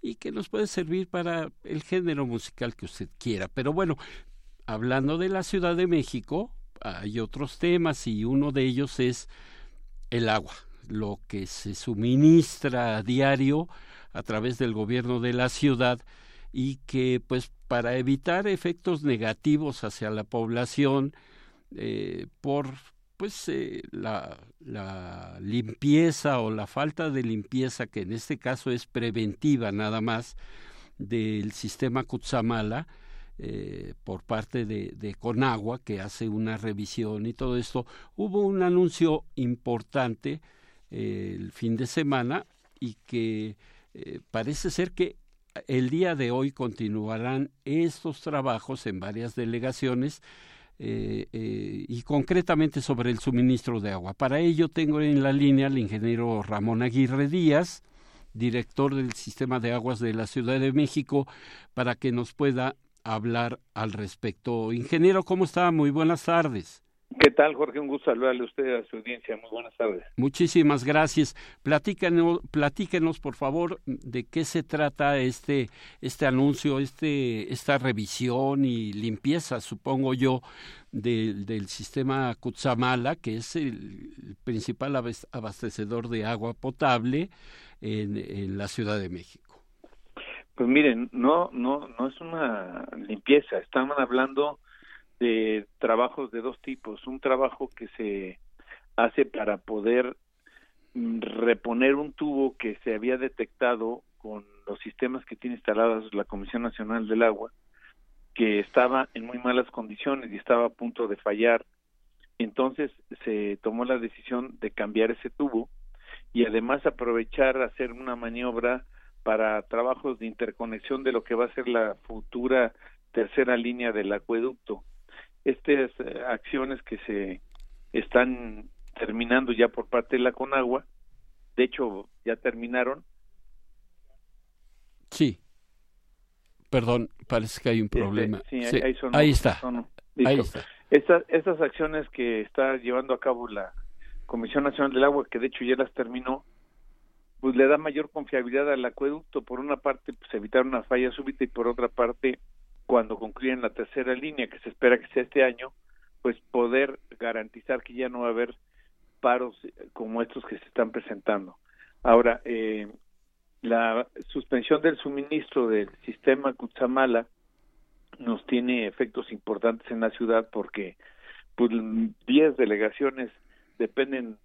y 0.00 0.14
que 0.14 0.32
nos 0.32 0.48
puede 0.48 0.66
servir 0.66 1.08
para 1.08 1.50
el 1.64 1.82
género 1.82 2.26
musical 2.26 2.74
que 2.74 2.86
usted 2.86 3.08
quiera. 3.18 3.48
Pero 3.48 3.72
bueno, 3.72 3.96
hablando 4.66 5.18
de 5.18 5.28
la 5.28 5.42
Ciudad 5.42 5.76
de 5.76 5.86
México, 5.86 6.52
hay 6.80 7.20
otros 7.20 7.58
temas 7.58 8.06
y 8.06 8.24
uno 8.24 8.52
de 8.52 8.64
ellos 8.64 9.00
es 9.00 9.28
el 10.10 10.28
agua, 10.28 10.54
lo 10.88 11.20
que 11.26 11.46
se 11.46 11.74
suministra 11.74 12.96
a 12.96 13.02
diario 13.02 13.68
a 14.12 14.22
través 14.22 14.58
del 14.58 14.72
gobierno 14.72 15.20
de 15.20 15.32
la 15.32 15.48
ciudad 15.48 16.00
y 16.52 16.76
que 16.86 17.20
pues 17.26 17.50
para 17.68 17.96
evitar 17.96 18.46
efectos 18.46 19.02
negativos 19.02 19.84
hacia 19.84 20.10
la 20.10 20.24
población 20.24 21.12
eh, 21.74 22.26
por 22.40 22.68
pues 23.16 23.48
eh, 23.48 23.82
la, 23.90 24.38
la 24.60 25.38
limpieza 25.40 26.40
o 26.40 26.50
la 26.50 26.66
falta 26.66 27.10
de 27.10 27.22
limpieza 27.22 27.86
que 27.86 28.02
en 28.02 28.12
este 28.12 28.38
caso 28.38 28.70
es 28.70 28.86
preventiva 28.86 29.72
nada 29.72 30.00
más 30.00 30.36
del 30.98 31.52
sistema 31.52 32.04
Kutsamala 32.04 32.86
eh, 33.38 33.92
por 34.02 34.22
parte 34.22 34.64
de, 34.64 35.14
Conagua, 35.18 35.78
que 35.84 36.00
hace 36.00 36.26
una 36.26 36.56
revisión 36.56 37.26
y 37.26 37.34
todo 37.34 37.58
esto, 37.58 37.84
hubo 38.16 38.40
un 38.40 38.62
anuncio 38.62 39.24
importante 39.34 40.40
eh, 40.90 41.36
el 41.38 41.52
fin 41.52 41.76
de 41.76 41.86
semana 41.86 42.46
y 42.80 42.96
que 43.04 43.56
eh, 43.92 44.20
parece 44.30 44.70
ser 44.70 44.92
que 44.92 45.16
el 45.68 45.90
día 45.90 46.14
de 46.14 46.30
hoy 46.30 46.50
continuarán 46.50 47.50
estos 47.66 48.22
trabajos 48.22 48.86
en 48.86 49.00
varias 49.00 49.34
delegaciones 49.34 50.22
y 50.78 52.02
concretamente 52.02 52.82
sobre 52.82 53.10
el 53.10 53.18
suministro 53.18 53.80
de 53.80 53.92
agua. 53.92 54.12
Para 54.12 54.40
ello 54.40 54.68
tengo 54.68 55.00
en 55.00 55.22
la 55.22 55.32
línea 55.32 55.68
al 55.68 55.78
ingeniero 55.78 56.42
Ramón 56.42 56.82
Aguirre 56.82 57.28
Díaz, 57.28 57.82
director 58.34 58.94
del 58.94 59.14
Sistema 59.14 59.58
de 59.58 59.72
Aguas 59.72 59.98
de 60.00 60.12
la 60.12 60.26
Ciudad 60.26 60.60
de 60.60 60.72
México, 60.72 61.26
para 61.72 61.94
que 61.94 62.12
nos 62.12 62.34
pueda 62.34 62.76
hablar 63.14 63.60
al 63.74 63.92
respecto. 63.92 64.72
Ingeniero, 64.72 65.22
¿cómo 65.22 65.44
está? 65.44 65.70
Muy 65.70 65.90
buenas 65.90 66.24
tardes. 66.24 66.82
¿Qué 67.20 67.30
tal, 67.30 67.54
Jorge? 67.54 67.78
Un 67.78 67.86
gusto 67.86 68.10
saludarle 68.10 68.42
a 68.42 68.44
usted 68.46 68.74
a 68.74 68.84
su 68.88 68.96
audiencia. 68.96 69.36
Muy 69.36 69.48
buenas 69.50 69.74
tardes. 69.76 70.02
Muchísimas 70.16 70.82
gracias. 70.84 71.36
Platícanos, 71.62 72.40
platíquenos, 72.50 73.20
por 73.20 73.34
favor, 73.34 73.80
de 73.86 74.24
qué 74.24 74.44
se 74.44 74.64
trata 74.64 75.16
este, 75.18 75.70
este 76.00 76.26
anuncio, 76.26 76.80
este, 76.80 77.52
esta 77.52 77.78
revisión 77.78 78.64
y 78.64 78.92
limpieza, 78.92 79.60
supongo 79.60 80.14
yo, 80.14 80.42
del, 80.90 81.46
del 81.46 81.68
sistema 81.68 82.34
Kutsamala, 82.34 83.14
que 83.14 83.36
es 83.36 83.54
el 83.54 84.36
principal 84.42 84.96
abastecedor 85.30 86.08
de 86.08 86.24
agua 86.24 86.54
potable 86.54 87.30
en, 87.80 88.16
en 88.16 88.58
la 88.58 88.66
Ciudad 88.66 88.98
de 88.98 89.10
México. 89.10 89.45
Pues 90.56 90.70
miren, 90.70 91.10
no, 91.12 91.50
no, 91.52 91.86
no 91.98 92.08
es 92.08 92.18
una 92.20 92.86
limpieza. 92.96 93.58
Estaban 93.58 93.92
hablando 93.98 94.58
de 95.20 95.66
trabajos 95.78 96.30
de 96.30 96.40
dos 96.40 96.58
tipos. 96.62 97.06
Un 97.06 97.20
trabajo 97.20 97.68
que 97.68 97.88
se 97.88 98.38
hace 98.96 99.26
para 99.26 99.58
poder 99.58 100.16
mm, 100.94 101.20
reponer 101.20 101.94
un 101.94 102.14
tubo 102.14 102.56
que 102.56 102.76
se 102.84 102.94
había 102.94 103.18
detectado 103.18 104.02
con 104.16 104.46
los 104.66 104.78
sistemas 104.80 105.26
que 105.26 105.36
tiene 105.36 105.56
instalados 105.56 106.12
la 106.14 106.24
Comisión 106.24 106.62
Nacional 106.62 107.06
del 107.06 107.22
Agua, 107.22 107.52
que 108.34 108.60
estaba 108.60 109.10
en 109.12 109.26
muy 109.26 109.38
malas 109.38 109.70
condiciones 109.70 110.32
y 110.32 110.36
estaba 110.36 110.66
a 110.66 110.70
punto 110.70 111.06
de 111.06 111.16
fallar. 111.16 111.66
Entonces 112.38 112.90
se 113.26 113.58
tomó 113.62 113.84
la 113.84 113.98
decisión 113.98 114.56
de 114.60 114.70
cambiar 114.70 115.10
ese 115.10 115.28
tubo 115.28 115.68
y 116.32 116.46
además 116.46 116.84
aprovechar 116.86 117.60
hacer 117.60 117.92
una 117.92 118.16
maniobra 118.16 118.86
para 119.26 119.60
trabajos 119.62 120.20
de 120.20 120.26
interconexión 120.26 121.02
de 121.02 121.10
lo 121.10 121.24
que 121.24 121.34
va 121.34 121.46
a 121.46 121.54
ser 121.54 121.66
la 121.66 121.96
futura 122.02 122.72
tercera 123.10 123.56
línea 123.56 123.90
del 123.90 124.12
acueducto. 124.12 124.84
Estas 125.44 125.90
eh, 125.98 126.22
acciones 126.28 126.80
que 126.84 126.96
se 126.98 127.40
están 127.92 128.68
terminando 128.96 129.50
ya 129.50 129.66
por 129.66 129.88
parte 129.88 130.14
de 130.14 130.22
la 130.22 130.30
Conagua, 130.30 130.84
de 131.56 131.64
hecho 131.64 132.08
ya 132.24 132.36
terminaron. 132.36 133.02
Sí. 135.10 135.40
Perdón, 136.70 137.10
parece 137.26 137.60
que 137.60 137.70
hay 137.70 137.82
un 137.82 137.88
problema. 137.88 138.38
Este, 138.44 138.62
sí, 138.62 138.76
Sí, 138.76 138.80
ahí, 138.84 138.94
sonó, 138.94 139.18
ahí 139.18 139.30
está. 139.30 139.54
sonó. 139.56 139.88
Ahí 140.24 140.38
está. 140.38 140.64
Estas, 140.92 141.24
estas 141.26 141.60
acciones 141.60 142.08
que 142.10 142.42
está 142.42 142.76
llevando 142.76 143.12
a 143.12 143.18
cabo 143.18 143.48
la 143.48 143.72
Comisión 144.26 144.62
Nacional 144.62 144.92
del 144.92 145.02
Agua, 145.02 145.26
que 145.28 145.40
de 145.40 145.48
hecho 145.48 145.64
ya 145.64 145.74
las 145.74 145.92
terminó, 145.94 146.44
pues 147.46 147.54
le 147.54 147.68
da 147.68 147.78
mayor 147.78 148.10
confiabilidad 148.10 148.72
al 148.72 148.84
acueducto. 148.84 149.40
Por 149.40 149.60
una 149.60 149.76
parte, 149.76 150.12
pues 150.12 150.34
evitar 150.34 150.66
una 150.66 150.82
falla 150.82 151.12
súbita 151.12 151.44
y 151.44 151.46
por 151.46 151.68
otra 151.68 151.86
parte, 151.86 152.40
cuando 152.86 153.20
concluyan 153.20 153.62
la 153.62 153.70
tercera 153.70 154.16
línea, 154.16 154.48
que 154.48 154.58
se 154.58 154.70
espera 154.70 154.98
que 154.98 155.06
sea 155.14 155.22
este 155.22 155.44
año, 155.44 155.72
pues 156.22 156.36
poder 156.50 156.98
garantizar 157.20 157.84
que 157.84 157.94
ya 157.94 158.08
no 158.08 158.22
va 158.22 158.26
a 158.26 158.30
haber 158.30 158.56
paros 159.20 159.56
eh, 159.64 159.70
como 159.92 160.22
estos 160.22 160.44
que 160.44 160.58
se 160.58 160.64
están 160.64 160.90
presentando. 160.90 161.54
Ahora, 162.02 162.40
eh, 162.44 162.88
la 163.62 164.08
suspensión 164.26 164.82
del 164.82 164.96
suministro 164.96 165.68
del 165.68 165.88
sistema 166.04 166.52
Cutzamala 166.52 167.28
nos 168.18 168.44
tiene 168.46 168.88
efectos 168.88 169.30
importantes 169.30 169.88
en 169.92 170.00
la 170.00 170.10
ciudad 170.10 170.48
porque 170.50 170.96
pues 171.54 171.70
10 172.26 172.56
delegaciones 172.56 173.30
dependen 173.78 174.36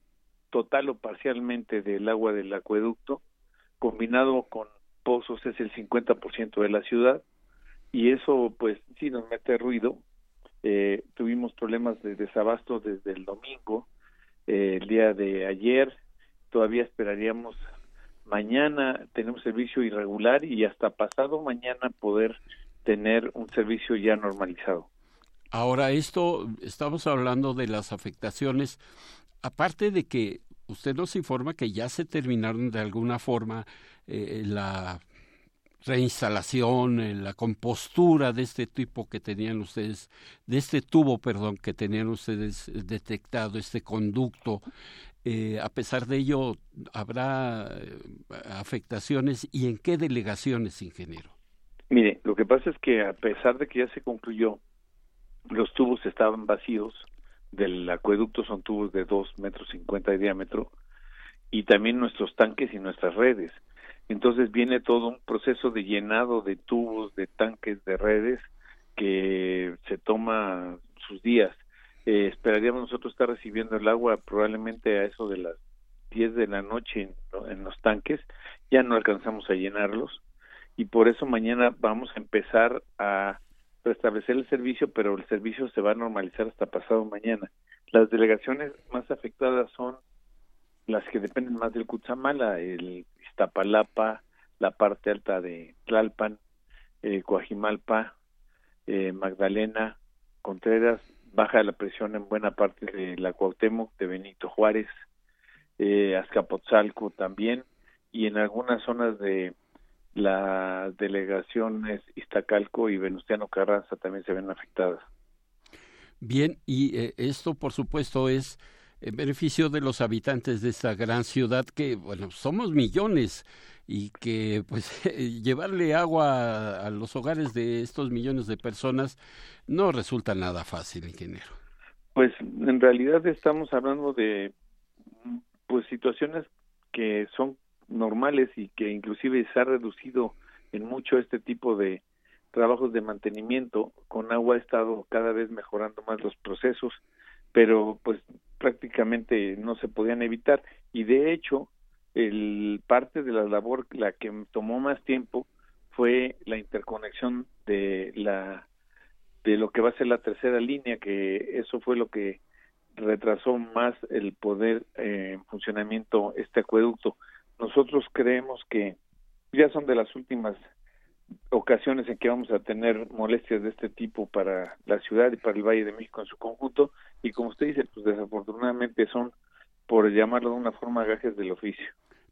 total 0.51 0.89
o 0.89 0.95
parcialmente 0.95 1.81
del 1.81 2.07
agua 2.07 2.33
del 2.33 2.53
acueducto, 2.53 3.21
combinado 3.79 4.43
con 4.43 4.67
pozos 5.03 5.43
es 5.45 5.59
el 5.59 5.71
50% 5.71 6.61
de 6.61 6.69
la 6.69 6.83
ciudad 6.83 7.23
y 7.91 8.11
eso 8.11 8.53
pues 8.59 8.77
sí 8.99 9.09
nos 9.09 9.27
mete 9.29 9.57
ruido. 9.57 9.97
Eh, 10.61 11.03
tuvimos 11.15 11.53
problemas 11.53 11.99
de 12.03 12.15
desabasto 12.15 12.79
desde 12.79 13.13
el 13.13 13.25
domingo, 13.25 13.87
eh, 14.45 14.77
el 14.79 14.87
día 14.87 15.13
de 15.15 15.47
ayer, 15.47 15.91
todavía 16.51 16.83
esperaríamos 16.83 17.55
mañana 18.31 19.07
tenemos 19.13 19.43
servicio 19.43 19.83
irregular 19.83 20.45
y 20.45 20.63
hasta 20.63 20.89
pasado 20.89 21.41
mañana 21.41 21.89
poder 21.99 22.39
tener 22.83 23.29
un 23.33 23.49
servicio 23.49 23.95
ya 23.95 24.15
normalizado. 24.15 24.87
Ahora, 25.51 25.91
esto, 25.91 26.47
estamos 26.61 27.07
hablando 27.07 27.53
de 27.53 27.67
las 27.67 27.91
afectaciones, 27.91 28.79
aparte 29.41 29.91
de 29.91 30.05
que 30.05 30.41
usted 30.67 30.95
nos 30.95 31.15
informa 31.15 31.53
que 31.53 31.71
ya 31.71 31.89
se 31.89 32.05
terminaron 32.05 32.71
de 32.71 32.79
alguna 32.79 33.19
forma 33.19 33.65
eh, 34.07 34.43
la 34.45 34.99
reinstalación, 35.85 36.99
eh, 36.99 37.15
la 37.15 37.33
compostura 37.33 38.33
de 38.33 38.43
este 38.43 38.67
tipo 38.67 39.09
que 39.09 39.19
tenían 39.19 39.59
ustedes, 39.59 40.09
de 40.45 40.57
este 40.57 40.81
tubo, 40.81 41.17
perdón, 41.17 41.57
que 41.57 41.73
tenían 41.73 42.07
ustedes 42.07 42.71
detectado, 42.73 43.57
este 43.57 43.81
conducto. 43.81 44.61
Eh, 45.23 45.59
a 45.59 45.69
pesar 45.69 46.05
de 46.05 46.17
ello, 46.17 46.55
¿habrá 46.93 47.67
eh, 47.67 47.97
afectaciones 48.49 49.47
y 49.51 49.67
en 49.67 49.77
qué 49.77 49.97
delegaciones, 49.97 50.81
ingeniero? 50.81 51.29
Mire, 51.89 52.21
lo 52.23 52.35
que 52.35 52.45
pasa 52.45 52.69
es 52.69 52.77
que 52.79 53.01
a 53.01 53.13
pesar 53.13 53.57
de 53.57 53.67
que 53.67 53.79
ya 53.79 53.93
se 53.93 54.01
concluyó, 54.01 54.59
los 55.49 55.73
tubos 55.73 56.03
estaban 56.05 56.45
vacíos, 56.45 56.93
del 57.51 57.89
acueducto 57.89 58.43
son 58.43 58.61
tubos 58.63 58.91
de 58.91 59.05
dos 59.05 59.29
metros 59.37 59.67
cincuenta 59.69 60.11
de 60.11 60.17
diámetro, 60.17 60.71
y 61.49 61.63
también 61.63 61.99
nuestros 61.99 62.35
tanques 62.35 62.73
y 62.73 62.79
nuestras 62.79 63.15
redes. 63.15 63.51
Entonces 64.07 64.51
viene 64.51 64.79
todo 64.79 65.07
un 65.07 65.19
proceso 65.25 65.69
de 65.69 65.83
llenado 65.83 66.41
de 66.41 66.55
tubos, 66.55 67.13
de 67.15 67.27
tanques, 67.27 67.83
de 67.85 67.97
redes, 67.97 68.39
que 68.95 69.75
se 69.87 69.97
toma 69.97 70.77
sus 71.07 71.21
días. 71.21 71.55
Eh, 72.05 72.27
esperaríamos 72.27 72.81
nosotros 72.81 73.13
estar 73.13 73.29
recibiendo 73.29 73.75
el 73.75 73.87
agua 73.87 74.17
probablemente 74.17 74.99
a 74.99 75.05
eso 75.05 75.29
de 75.29 75.37
las 75.37 75.55
10 76.11 76.35
de 76.35 76.47
la 76.47 76.61
noche 76.61 77.09
en 77.49 77.63
los 77.63 77.79
tanques, 77.81 78.19
ya 78.69 78.83
no 78.83 78.95
alcanzamos 78.95 79.49
a 79.49 79.53
llenarlos 79.53 80.21
y 80.77 80.85
por 80.85 81.07
eso 81.07 81.25
mañana 81.25 81.75
vamos 81.79 82.09
a 82.15 82.19
empezar 82.19 82.81
a 82.97 83.39
restablecer 83.83 84.35
el 84.35 84.47
servicio, 84.49 84.91
pero 84.91 85.17
el 85.17 85.25
servicio 85.27 85.69
se 85.69 85.81
va 85.81 85.91
a 85.91 85.95
normalizar 85.95 86.47
hasta 86.47 86.65
pasado 86.65 87.05
mañana. 87.05 87.51
Las 87.91 88.09
delegaciones 88.09 88.71
más 88.91 89.09
afectadas 89.11 89.69
son 89.71 89.97
las 90.87 91.03
que 91.09 91.19
dependen 91.19 91.55
más 91.55 91.73
del 91.73 91.85
Cutzamala, 91.85 92.59
el 92.59 93.05
Iztapalapa, 93.29 94.23
la 94.59 94.71
parte 94.71 95.09
alta 95.09 95.41
de 95.41 95.75
Tlalpan, 95.85 96.37
eh, 97.01 97.23
Coajimalpa, 97.23 98.15
eh, 98.87 99.11
Magdalena, 99.11 99.97
Contreras, 100.41 101.01
baja 101.33 101.63
la 101.63 101.71
presión 101.71 102.15
en 102.15 102.27
buena 102.27 102.51
parte 102.51 102.85
de 102.85 103.17
la 103.17 103.33
Cuauhtémoc, 103.33 103.95
de 103.97 104.07
Benito 104.07 104.49
Juárez, 104.49 104.87
eh, 105.79 106.15
Azcapotzalco 106.17 107.09
también, 107.09 107.63
y 108.11 108.27
en 108.27 108.37
algunas 108.37 108.83
zonas 108.83 109.17
de 109.19 109.53
las 110.13 110.95
delegaciones 110.97 112.01
Iztacalco 112.15 112.89
y 112.89 112.97
Venustiano 112.97 113.47
Carranza 113.47 113.95
también 113.95 114.23
se 114.25 114.33
ven 114.33 114.49
afectadas. 114.49 114.99
Bien, 116.19 116.57
y 116.65 116.97
eh, 116.97 117.13
esto 117.17 117.55
por 117.55 117.71
supuesto 117.71 118.29
es 118.29 118.59
en 119.01 119.15
beneficio 119.15 119.69
de 119.69 119.81
los 119.81 120.01
habitantes 120.01 120.61
de 120.61 120.69
esta 120.69 120.93
gran 120.93 121.23
ciudad 121.23 121.65
que, 121.65 121.95
bueno, 121.95 122.29
somos 122.29 122.71
millones 122.71 123.45
y 123.87 124.11
que 124.11 124.63
pues 124.67 125.03
llevarle 125.43 125.95
agua 125.95 126.77
a, 126.77 126.87
a 126.87 126.89
los 126.91 127.15
hogares 127.15 127.53
de 127.53 127.81
estos 127.81 128.11
millones 128.11 128.47
de 128.47 128.57
personas 128.57 129.17
no 129.65 129.91
resulta 129.91 130.35
nada 130.35 130.63
fácil, 130.63 131.05
ingeniero. 131.07 131.47
Pues 132.13 132.33
en 132.39 132.79
realidad 132.79 133.25
estamos 133.25 133.73
hablando 133.73 134.13
de 134.13 134.53
pues 135.67 135.87
situaciones 135.87 136.45
que 136.91 137.27
son 137.35 137.57
normales 137.91 138.49
y 138.55 138.69
que 138.69 138.89
inclusive 138.89 139.47
se 139.53 139.59
ha 139.59 139.63
reducido 139.63 140.33
en 140.71 140.85
mucho 140.85 141.17
este 141.17 141.39
tipo 141.39 141.75
de 141.75 142.01
trabajos 142.51 142.93
de 142.93 143.01
mantenimiento. 143.01 143.91
Con 144.07 144.31
agua 144.31 144.55
ha 144.55 144.59
estado 144.59 145.05
cada 145.09 145.31
vez 145.31 145.49
mejorando 145.49 146.03
más 146.07 146.21
los 146.21 146.35
procesos, 146.37 146.93
pero 147.51 147.99
pues 148.03 148.19
prácticamente 148.57 149.55
no 149.57 149.75
se 149.75 149.87
podían 149.87 150.21
evitar 150.21 150.61
y 150.93 151.03
de 151.03 151.33
hecho 151.33 151.67
el 152.13 152.81
parte 152.85 153.23
de 153.23 153.31
la 153.31 153.43
labor 153.43 153.87
la 153.91 154.11
que 154.11 154.31
tomó 154.51 154.79
más 154.79 155.01
tiempo 155.03 155.47
fue 155.91 156.35
la 156.45 156.57
interconexión 156.57 157.47
de 157.65 158.11
la 158.15 158.67
de 159.43 159.57
lo 159.57 159.71
que 159.71 159.81
va 159.81 159.89
a 159.89 159.97
ser 159.97 160.07
la 160.07 160.19
tercera 160.19 160.59
línea 160.59 160.97
que 160.97 161.57
eso 161.59 161.79
fue 161.79 161.95
lo 161.95 162.07
que 162.07 162.39
retrasó 162.95 163.57
más 163.57 163.95
el 164.11 164.33
poder 164.33 164.83
eh, 164.95 165.31
en 165.33 165.45
funcionamiento 165.45 166.33
este 166.35 166.59
acueducto 166.59 167.17
nosotros 167.61 168.05
creemos 168.11 168.61
que 168.69 168.97
ya 169.53 169.69
son 169.69 169.85
de 169.85 169.95
las 169.95 170.13
últimas 170.15 170.57
ocasiones 171.49 172.09
en 172.09 172.17
que 172.17 172.27
vamos 172.27 172.49
a 172.51 172.59
tener 172.59 173.09
molestias 173.11 173.61
de 173.63 173.69
este 173.69 173.87
tipo 173.87 174.25
para 174.25 174.77
la 174.85 174.99
ciudad 174.99 175.31
y 175.31 175.37
para 175.37 175.55
el 175.55 175.63
Valle 175.63 175.85
de 175.85 175.93
México 175.93 176.21
en 176.21 176.27
su 176.27 176.37
conjunto 176.37 176.91
y 177.21 177.31
como 177.31 177.49
usted 177.49 177.67
dice, 177.67 177.85
pues 177.93 178.05
desafortunadamente 178.05 179.07
son, 179.07 179.31
por 179.87 180.11
llamarlo 180.11 180.49
de 180.49 180.55
una 180.55 180.71
forma, 180.71 181.05
gajes 181.05 181.37
del 181.37 181.51
oficio. 181.51 181.85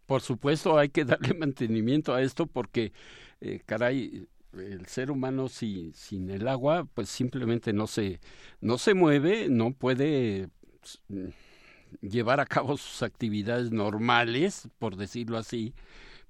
Por 0.05 0.21
supuesto, 0.21 0.77
hay 0.77 0.89
que 0.89 1.05
darle 1.05 1.33
mantenimiento 1.37 2.13
a 2.13 2.21
esto 2.21 2.47
porque, 2.47 2.91
eh, 3.39 3.61
caray, 3.65 4.27
el 4.53 4.87
ser 4.87 5.11
humano 5.11 5.47
sin, 5.47 5.93
sin 5.93 6.29
el 6.31 6.47
agua, 6.47 6.87
pues 6.95 7.07
simplemente 7.07 7.71
no 7.71 7.85
se, 7.85 8.19
no 8.61 8.79
se 8.79 8.95
mueve, 8.95 9.47
no 9.47 9.73
puede 9.73 10.49
llevar 12.01 12.39
a 12.39 12.45
cabo 12.45 12.77
sus 12.77 13.03
actividades 13.03 13.71
normales, 13.71 14.69
por 14.79 14.95
decirlo 14.95 15.37
así, 15.37 15.73